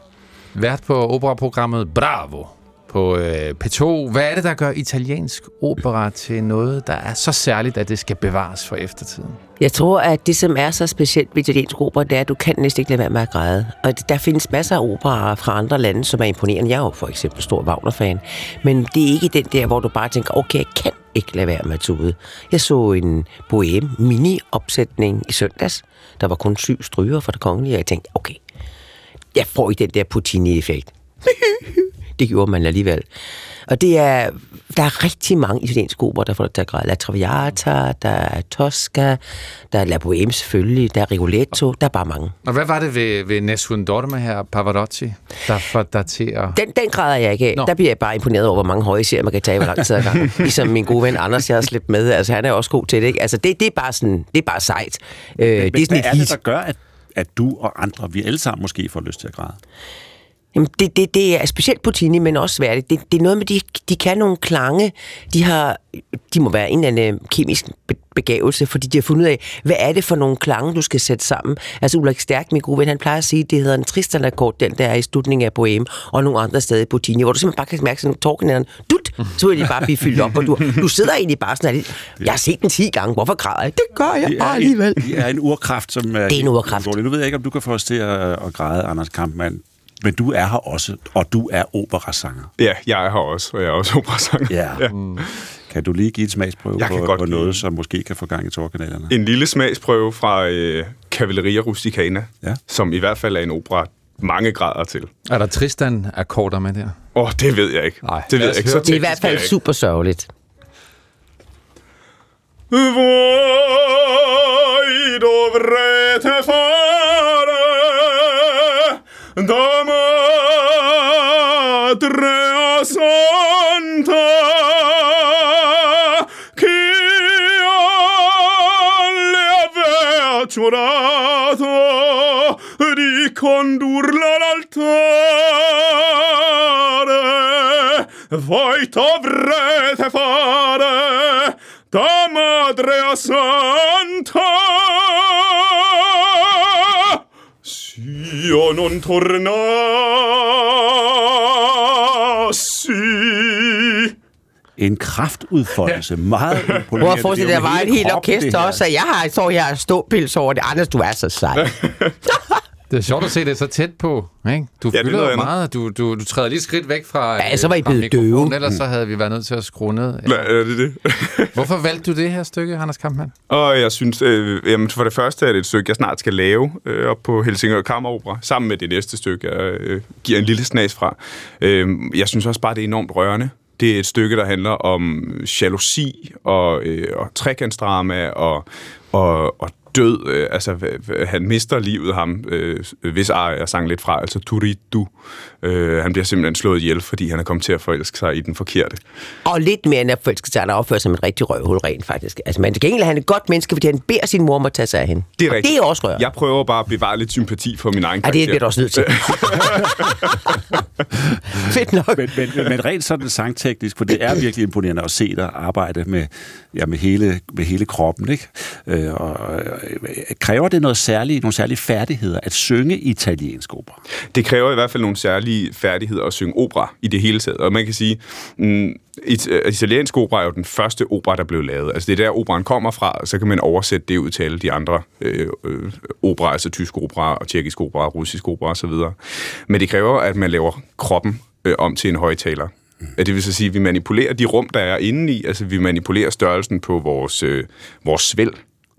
Vært 0.54 0.82
på 0.86 0.94
operaprogrammet 0.94 1.94
Bravo 1.94 2.46
på 2.88 3.16
øh, 3.16 3.54
P2. 3.64 4.10
Hvad 4.10 4.22
er 4.22 4.34
det, 4.34 4.44
der 4.44 4.54
gør 4.54 4.70
italiensk 4.70 5.42
opera 5.62 6.10
til 6.10 6.44
noget, 6.44 6.86
der 6.86 6.92
er 6.92 7.14
så 7.14 7.32
særligt, 7.32 7.78
at 7.78 7.88
det 7.88 7.98
skal 7.98 8.16
bevares 8.16 8.68
for 8.68 8.76
eftertiden? 8.76 9.30
Jeg 9.60 9.72
tror, 9.72 10.00
at 10.00 10.26
det, 10.26 10.36
som 10.36 10.56
er 10.58 10.70
så 10.70 10.86
specielt 10.86 11.28
ved 11.34 11.40
italiensk 11.40 11.80
opera, 11.80 12.04
det 12.04 12.16
er, 12.16 12.20
at 12.20 12.28
du 12.28 12.34
kan 12.34 12.54
næsten 12.58 12.80
ikke 12.80 12.90
lade 12.90 12.98
være 12.98 13.10
med 13.10 13.20
at 13.20 13.30
græde. 13.30 13.66
Og 13.84 14.08
der 14.08 14.18
findes 14.18 14.50
masser 14.50 14.76
af 14.76 14.80
operaer 14.80 15.34
fra 15.34 15.58
andre 15.58 15.78
lande, 15.78 16.04
som 16.04 16.20
er 16.20 16.24
imponerende. 16.24 16.70
Jeg 16.70 16.76
er 16.76 16.80
jo 16.84 16.90
for 16.90 17.06
eksempel 17.06 17.42
stor 17.42 17.62
Wagner-fan. 17.62 18.20
Men 18.64 18.86
det 18.94 19.02
er 19.08 19.12
ikke 19.12 19.28
den 19.28 19.44
der, 19.52 19.66
hvor 19.66 19.80
du 19.80 19.88
bare 19.88 20.08
tænker, 20.08 20.36
okay, 20.36 20.58
jeg 20.58 20.66
kan 20.76 20.92
ikke 21.14 21.36
lade 21.36 21.46
være 21.46 21.60
med 21.64 21.74
at 21.74 21.80
tude. 21.80 22.14
Jeg 22.52 22.60
så 22.60 22.92
en 22.92 23.26
bohem 23.48 23.90
mini-opsætning 23.98 25.22
i 25.28 25.32
søndags. 25.32 25.82
Der 26.20 26.26
var 26.26 26.34
kun 26.34 26.56
syv 26.56 26.82
stryger 26.82 27.20
for 27.20 27.32
det 27.32 27.40
kongelige, 27.40 27.74
og 27.74 27.78
jeg 27.78 27.86
tænkte, 27.86 28.10
okay, 28.14 28.34
jeg 29.36 29.46
får 29.46 29.70
ikke 29.70 29.86
den 29.86 29.90
der 29.94 30.04
Puccini-effekt. 30.04 30.92
det 32.18 32.28
gjorde 32.28 32.50
man 32.50 32.66
alligevel. 32.66 33.02
Og 33.70 33.80
det 33.80 33.98
er, 33.98 34.30
der 34.76 34.82
er 34.82 35.04
rigtig 35.04 35.38
mange 35.38 35.62
italienske 35.62 36.02
opera, 36.02 36.24
der 36.24 36.34
får 36.34 36.48
at 36.58 36.66
græde. 36.66 36.86
La 36.86 36.94
Traviata, 36.94 37.92
der 38.02 38.08
er 38.08 38.40
Tosca, 38.50 39.16
der 39.72 39.78
er 39.78 39.84
La 39.84 39.98
Bohème 40.04 40.30
selvfølgelig, 40.30 40.94
der 40.94 41.00
er 41.00 41.10
Rigoletto, 41.10 41.72
der 41.72 41.86
er 41.86 41.90
bare 41.90 42.04
mange. 42.04 42.30
Og 42.46 42.52
hvad 42.52 42.64
var 42.64 42.80
det 42.80 42.94
ved, 42.94 43.24
ved 43.24 43.40
Nessun 43.40 43.84
Dorma 43.84 44.16
her, 44.16 44.42
Pavarotti, 44.42 45.12
der 45.48 45.58
får 45.58 45.82
dig 45.82 46.06
til 46.06 46.32
at... 46.36 46.48
Den, 46.56 46.66
den 46.76 46.90
græder 46.90 47.16
jeg 47.16 47.32
ikke 47.32 47.46
af. 47.46 47.54
Nå. 47.56 47.64
Der 47.66 47.74
bliver 47.74 47.90
jeg 47.90 47.98
bare 47.98 48.14
imponeret 48.14 48.46
over, 48.46 48.54
hvor 48.54 48.62
mange 48.62 48.84
høje 48.84 49.04
serier 49.04 49.22
man 49.22 49.32
kan 49.32 49.42
tage, 49.42 49.58
hvor 49.58 49.66
lang 49.66 49.86
tid 49.86 49.96
ad 49.96 50.02
gang. 50.02 50.32
ligesom 50.38 50.68
min 50.68 50.84
gode 50.84 51.02
ven 51.02 51.16
Anders, 51.16 51.50
jeg 51.50 51.56
har 51.56 51.62
slæbt 51.62 51.88
med. 51.88 52.10
Altså, 52.10 52.34
han 52.34 52.44
er 52.44 52.52
også 52.52 52.70
god 52.70 52.86
til 52.86 53.02
det, 53.02 53.06
ikke? 53.06 53.22
Altså, 53.22 53.36
det, 53.36 53.60
det 53.60 53.66
er 53.66 53.70
bare 53.76 53.92
sådan, 53.92 54.24
det 54.34 54.38
er 54.38 54.46
bare 54.46 54.60
sejt. 54.60 54.98
Øh, 55.38 55.48
Men, 55.48 55.72
det 55.72 55.80
er 55.80 55.86
sådan 55.86 56.02
hvad 56.02 56.12
et 56.12 56.16
er 56.16 56.20
det, 56.20 56.30
der 56.30 56.36
gør, 56.36 56.58
at, 56.58 56.76
at 57.16 57.26
du 57.36 57.56
og 57.60 57.82
andre, 57.82 58.12
vi 58.12 58.22
alle 58.22 58.38
sammen 58.38 58.62
måske 58.62 58.88
får 58.88 59.00
lyst 59.00 59.20
til 59.20 59.28
at 59.28 59.34
græde? 59.34 59.54
Jamen, 60.54 60.68
det, 60.78 60.96
det, 60.96 61.14
det 61.14 61.40
er 61.40 61.46
specielt 61.46 61.82
Puccini, 61.82 62.18
men 62.18 62.36
også 62.36 62.56
svært. 62.56 62.90
Det, 62.90 63.00
det 63.12 63.18
er 63.18 63.22
noget 63.22 63.38
med, 63.38 63.46
de, 63.46 63.60
de 63.88 63.96
kan 63.96 64.18
nogle 64.18 64.36
klange. 64.36 64.92
De, 65.32 65.42
har, 65.42 65.76
de 66.34 66.40
må 66.40 66.50
være 66.50 66.70
en 66.70 66.84
eller 66.84 67.02
anden 67.06 67.26
kemisk 67.30 67.64
begavelse, 68.14 68.66
fordi 68.66 68.86
de 68.86 68.98
har 68.98 69.02
fundet 69.02 69.24
ud 69.24 69.28
af, 69.28 69.60
hvad 69.64 69.76
er 69.78 69.92
det 69.92 70.04
for 70.04 70.16
nogle 70.16 70.36
klange, 70.36 70.74
du 70.74 70.82
skal 70.82 71.00
sætte 71.00 71.24
sammen. 71.24 71.56
Altså 71.82 71.98
Ulrik 71.98 72.20
Stærk, 72.20 72.52
min 72.52 72.60
gode 72.60 72.78
ven, 72.78 72.88
han 72.88 72.98
plejer 72.98 73.18
at 73.18 73.24
sige, 73.24 73.42
at 73.42 73.50
det 73.50 73.58
hedder 73.58 73.74
en 73.74 73.84
Tristan-akkord, 73.84 74.54
den 74.60 74.74
der 74.78 74.86
er 74.86 74.94
i 74.94 75.02
slutningen 75.02 75.46
af 75.46 75.50
Bohème, 75.58 76.10
og 76.12 76.24
nogle 76.24 76.40
andre 76.40 76.60
steder 76.60 76.82
i 76.82 76.84
Puccini, 76.84 77.22
hvor 77.22 77.32
du 77.32 77.38
simpelthen 77.38 77.56
bare 77.56 77.66
kan 77.66 77.78
mærke 77.84 78.02
sådan 78.02 78.14
en 78.56 78.64
dut, 78.90 79.28
så 79.38 79.48
vil 79.48 79.60
de 79.60 79.66
bare 79.66 79.82
blive 79.84 79.96
fyldt 79.96 80.20
op, 80.20 80.36
og 80.36 80.46
du, 80.46 80.58
du 80.80 80.88
sidder 80.88 81.12
egentlig 81.14 81.38
bare 81.38 81.56
sådan, 81.56 81.76
at 81.78 81.94
jeg 82.20 82.32
har 82.32 82.38
set 82.38 82.62
den 82.62 82.70
10 82.70 82.90
gange, 82.90 83.14
hvorfor 83.14 83.34
græder 83.34 83.62
jeg? 83.62 83.72
Det 83.72 83.84
gør 83.94 84.14
jeg 84.14 84.36
bare 84.38 84.54
alligevel. 84.54 84.94
Det 84.94 85.18
er 85.18 85.26
en 85.26 85.38
urkraft, 85.40 85.92
som 85.92 86.16
er... 86.16 86.28
Det 86.28 86.36
er 86.36 86.40
en 86.40 86.48
urkraft. 86.48 86.86
Nu 86.86 87.10
ved 87.10 87.18
jeg 87.18 87.26
ikke, 87.26 87.36
om 87.36 87.42
du 87.42 87.50
kan 87.50 87.62
få 87.62 87.72
os 87.72 87.84
til 87.84 87.94
at, 87.94 88.32
at 88.32 88.52
græde, 88.52 88.82
Anders 88.82 89.08
Kampmann 89.08 89.60
men 90.04 90.14
du 90.14 90.32
er 90.32 90.46
her 90.46 90.68
også, 90.68 90.96
og 91.14 91.32
du 91.32 91.48
er 91.52 91.76
operasanger. 91.76 92.52
Ja, 92.58 92.72
jeg 92.86 93.06
er 93.06 93.10
her 93.10 93.18
også, 93.18 93.50
og 93.54 93.62
jeg 93.62 93.68
er 93.68 93.72
også 93.72 93.98
operasanger. 93.98 94.46
Ja. 94.50 94.70
ja. 94.80 94.88
Mm. 94.88 95.18
Kan 95.70 95.84
du 95.84 95.92
lige 95.92 96.10
give 96.10 96.24
et 96.24 96.30
smagsprøve 96.30 96.76
jeg 96.78 96.88
på, 96.88 97.16
på 97.18 97.24
noget, 97.24 97.56
som 97.56 97.72
måske 97.72 98.02
kan 98.02 98.16
få 98.16 98.26
gang 98.26 98.46
i 98.46 98.50
tårkanalerne? 98.50 99.08
En 99.10 99.24
lille 99.24 99.46
smagsprøve 99.46 100.12
fra 100.12 100.48
øh, 100.48 100.84
Cavalleria 101.10 101.60
Rusticana, 101.60 102.24
ja. 102.42 102.54
som 102.66 102.92
i 102.92 102.98
hvert 102.98 103.18
fald 103.18 103.36
er 103.36 103.40
en 103.40 103.50
opera, 103.50 103.86
mange 104.18 104.52
grader 104.52 104.84
til. 104.84 105.04
Er 105.30 105.38
der 105.38 105.46
Tristan-akkorder 105.46 106.58
med 106.58 106.72
der? 106.72 106.88
Åh, 107.14 107.22
oh, 107.22 107.30
det 107.40 107.56
ved 107.56 107.72
jeg 107.72 107.84
ikke. 107.84 108.06
Nej, 108.06 108.22
det 108.30 108.38
ved 108.38 108.46
jeg 108.46 108.56
ikke. 108.56 108.70
Så 108.70 108.78
det 108.78 108.90
er 108.90 108.94
i 108.94 108.98
hvert 108.98 109.18
fald 109.20 109.38
super 109.38 109.72
sørgeligt. 109.72 110.28
Voi 112.70 112.78
dovrete 115.20 116.44
fare 116.44 117.46
da 119.46 119.87
madre 121.98 122.84
santa 122.84 124.14
che 126.54 126.66
le 129.32 129.46
aveva 129.66 130.46
giurato 130.46 131.66
di 132.94 133.32
condurla 133.32 134.26
all'altare 134.36 135.28
voi 138.30 138.88
dovrete 138.88 140.10
fare 140.10 141.58
da 141.88 142.28
madre 142.30 143.16
santa. 143.16 144.40
Io 148.44 148.72
non 148.72 149.00
tornassi. 152.52 154.14
En 154.78 154.96
kraftudfoldelse. 154.96 156.16
Meget 156.16 156.58
imponerende. 156.60 156.84
Hvor 156.88 157.14
jeg 157.14 157.18
forestiller, 157.18 157.54
der 157.54 157.60
var 157.60 157.80
et 157.80 157.88
helt 157.94 158.12
orkester 158.12 158.58
også, 158.58 158.84
og 158.84 158.92
jeg 158.92 159.00
har, 159.00 159.28
står 159.28 159.50
her 159.50 159.70
og 159.70 159.78
ståpils 159.78 160.36
over 160.36 160.52
det. 160.52 160.62
Anders, 160.64 160.88
du 160.88 160.98
er 160.98 161.12
så 161.12 161.28
sej. 161.28 161.54
Det 162.90 162.96
er 162.96 163.00
sjovt 163.00 163.24
at 163.24 163.30
se 163.30 163.44
det 163.44 163.58
så 163.58 163.66
tæt 163.66 163.90
på. 163.98 164.28
Ikke? 164.48 164.66
Du 164.82 164.90
ja, 164.94 165.02
fylder 165.02 165.30
jo 165.30 165.36
meget. 165.36 165.74
Du, 165.74 165.88
du, 165.88 166.14
du 166.14 166.24
træder 166.24 166.48
lige 166.48 166.60
skridt 166.60 166.88
væk 166.88 167.06
fra 167.06 167.34
Ja, 167.34 167.56
så 167.56 167.68
var 167.68 167.74
I 167.74 167.82
blevet 167.82 168.12
døve. 168.12 168.54
Ellers 168.54 168.74
så 168.74 168.84
havde 168.84 169.06
vi 169.06 169.18
været 169.18 169.30
nødt 169.30 169.46
til 169.46 169.54
at 169.54 169.64
skrue 169.64 169.94
ned. 169.94 170.14
Ja, 170.28 170.34
er 170.34 170.64
det 170.64 170.78
det? 170.78 170.94
Hvorfor 171.54 171.76
valgte 171.76 172.12
du 172.12 172.16
det 172.16 172.30
her 172.30 172.42
stykke, 172.42 172.76
Anders 172.76 172.96
Kampmann? 172.96 173.32
Og 173.48 173.80
jeg 173.80 173.92
synes, 173.92 174.22
øh, 174.22 174.62
jamen 174.66 174.90
for 174.90 175.04
det 175.04 175.12
første 175.12 175.46
er 175.46 175.52
det 175.52 175.58
et 175.58 175.66
stykke, 175.66 175.90
jeg 175.90 175.96
snart 175.96 176.20
skal 176.20 176.34
lave 176.34 176.70
øh, 176.84 177.10
op 177.10 177.22
på 177.22 177.42
Helsingør 177.42 177.82
Kammeropera, 177.82 178.38
sammen 178.42 178.68
med 178.68 178.76
det 178.76 178.88
næste 178.88 179.16
stykke, 179.16 179.48
jeg 179.48 179.60
øh, 179.80 180.00
giver 180.24 180.38
en 180.38 180.44
lille 180.44 180.64
snas 180.64 180.94
fra. 180.94 181.16
Øh, 181.60 181.88
jeg 182.14 182.28
synes 182.28 182.46
også 182.46 182.60
bare, 182.60 182.74
det 182.74 182.80
er 182.80 182.84
enormt 182.84 183.10
rørende. 183.16 183.50
Det 183.80 183.94
er 183.94 183.98
et 183.98 184.06
stykke, 184.06 184.36
der 184.36 184.44
handler 184.44 184.70
om 184.70 185.32
jalousi 185.62 186.32
og, 186.44 186.82
øh, 186.82 187.06
og 187.16 187.30
trekantsdrama 187.34 188.28
og, 188.28 188.64
og, 189.12 189.62
og 189.62 189.70
død. 189.96 190.26
Øh, 190.26 190.48
altså, 190.50 190.76
han 191.26 191.42
mister 191.42 191.78
livet, 191.78 192.14
ham, 192.14 192.44
øh, 192.48 192.84
hvis 193.12 193.28
jeg 193.28 193.62
sang 193.66 193.88
lidt 193.88 194.00
fra, 194.00 194.20
altså 194.20 194.38
Turidu. 194.38 195.08
Øh, 195.62 196.02
han 196.02 196.12
bliver 196.12 196.24
simpelthen 196.24 196.54
slået 196.54 196.78
ihjel, 196.80 197.00
fordi 197.00 197.28
han 197.28 197.38
er 197.38 197.42
kommet 197.42 197.64
til 197.64 197.72
at 197.72 197.80
forelske 197.80 198.18
sig 198.18 198.36
i 198.36 198.40
den 198.40 198.54
forkerte. 198.54 198.96
Og 199.44 199.60
lidt 199.60 199.86
mere 199.86 200.00
end 200.00 200.10
at 200.10 200.18
forelske 200.22 200.48
sig, 200.50 200.62
han 200.62 200.70
opfører 200.70 201.00
som 201.00 201.12
en 201.12 201.22
rigtig 201.22 201.50
røvhul 201.50 201.76
rent 201.78 202.04
faktisk. 202.04 202.40
Altså, 202.46 202.62
men 202.62 202.74
til 202.74 202.80
gengæld 202.80 203.02
er 203.02 203.06
han 203.06 203.18
et 203.18 203.26
godt 203.26 203.48
menneske, 203.48 203.74
fordi 203.74 203.86
han 203.86 203.98
beder 203.98 204.26
sin 204.26 204.42
mor 204.42 204.54
om 204.54 204.66
at 204.66 204.72
tage 204.72 204.86
sig 204.86 205.00
af 205.00 205.06
hende. 205.06 205.22
Det 205.38 205.46
er, 205.46 205.52
rigtigt. 205.52 205.72
det 205.72 205.78
er 205.78 205.82
også 205.82 206.02
rørende. 206.04 206.24
Jeg 206.24 206.32
prøver 206.32 206.64
bare 206.64 206.80
at 206.80 206.86
bevare 206.86 207.18
lidt 207.18 207.32
sympati 207.32 207.76
for 207.76 207.90
min 207.90 208.04
egen 208.04 208.22
karakter. 208.22 208.40
Ja, 208.40 208.46
det 208.46 208.50
bliver 208.50 208.60
du 208.60 208.66
også 208.66 208.80
nødt 208.80 208.92
til. 208.92 209.04
Fedt 211.76 211.92
nok. 211.92 212.18
Men, 212.18 212.30
men, 212.36 212.50
men 212.68 212.84
rent 212.84 213.04
sådan 213.04 213.28
sangteknisk, 213.28 213.98
for 213.98 214.04
det 214.04 214.24
er 214.24 214.34
virkelig 214.34 214.62
imponerende 214.62 215.02
at 215.02 215.10
se 215.10 215.36
dig 215.36 215.50
arbejde 215.54 216.04
med, 216.04 216.26
ja, 216.74 216.86
med, 216.86 216.98
hele, 216.98 217.40
med 217.52 217.64
hele 217.64 217.86
kroppen. 217.86 218.28
Ikke? 218.28 218.48
Øh, 218.86 219.14
og, 219.14 219.40
kræver 220.40 220.68
det 220.68 220.82
noget 220.82 220.96
særligt, 220.96 221.42
nogle 221.42 221.52
særlige 221.52 221.76
færdigheder 221.76 222.40
at 222.42 222.52
synge 222.52 222.98
italiensk 222.98 223.74
opera? 223.74 224.02
Det 224.34 224.44
kræver 224.44 224.70
i 224.70 224.74
hvert 224.74 224.90
fald 224.90 225.00
nogle 225.00 225.16
særlige 225.16 225.72
færdigheder 225.72 226.24
at 226.24 226.32
synge 226.32 226.56
opera 226.56 226.94
i 227.02 227.08
det 227.08 227.20
hele 227.20 227.40
taget. 227.40 227.58
Og 227.58 227.72
man 227.72 227.84
kan 227.84 227.94
sige, 227.94 228.20
mm, 228.56 228.92
it, 229.26 229.46
italiensk 229.46 230.16
opera 230.16 230.40
er 230.40 230.44
jo 230.44 230.50
den 230.50 230.64
første 230.64 231.04
opera, 231.10 231.36
der 231.36 231.44
blev 231.44 231.62
lavet. 231.62 231.92
Altså 231.94 232.06
det 232.06 232.20
er 232.20 232.24
der, 232.24 232.38
operan 232.38 232.64
kommer 232.64 232.90
fra, 232.90 233.10
og 233.10 233.28
så 233.28 233.38
kan 233.38 233.48
man 233.48 233.60
oversætte 233.60 234.06
det 234.08 234.16
ud 234.16 234.30
til 234.30 234.42
alle 234.42 234.58
de 234.58 234.72
andre 234.72 235.02
øh, 235.20 235.48
øh, 235.64 235.92
opera, 236.22 236.52
altså 236.52 236.70
tysk 236.70 236.96
opera, 236.96 237.34
og 237.34 237.48
tjekkisk 237.48 237.80
opera, 237.80 238.06
russisk 238.06 238.48
opera 238.48 238.70
osv. 238.70 238.92
Men 239.68 239.80
det 239.80 239.88
kræver, 239.88 240.18
at 240.18 240.36
man 240.36 240.50
laver 240.50 240.80
kroppen 240.96 241.40
øh, 241.64 241.74
om 241.78 241.96
til 241.96 242.10
en 242.10 242.16
højtaler. 242.16 242.68
Det 243.16 243.34
vil 243.34 243.42
så 243.42 243.52
sige, 243.52 243.68
at 243.68 243.74
vi 243.74 243.78
manipulerer 243.78 244.32
de 244.32 244.44
rum, 244.44 244.68
der 244.68 244.80
er 244.80 244.96
inde 244.96 245.32
i, 245.32 245.44
altså 245.44 245.64
vi 245.64 245.78
manipulerer 245.78 246.30
størrelsen 246.30 246.80
på 246.80 246.98
vores, 246.98 247.42
øh, 247.42 247.64
vores 248.04 248.22
svæld, 248.22 248.52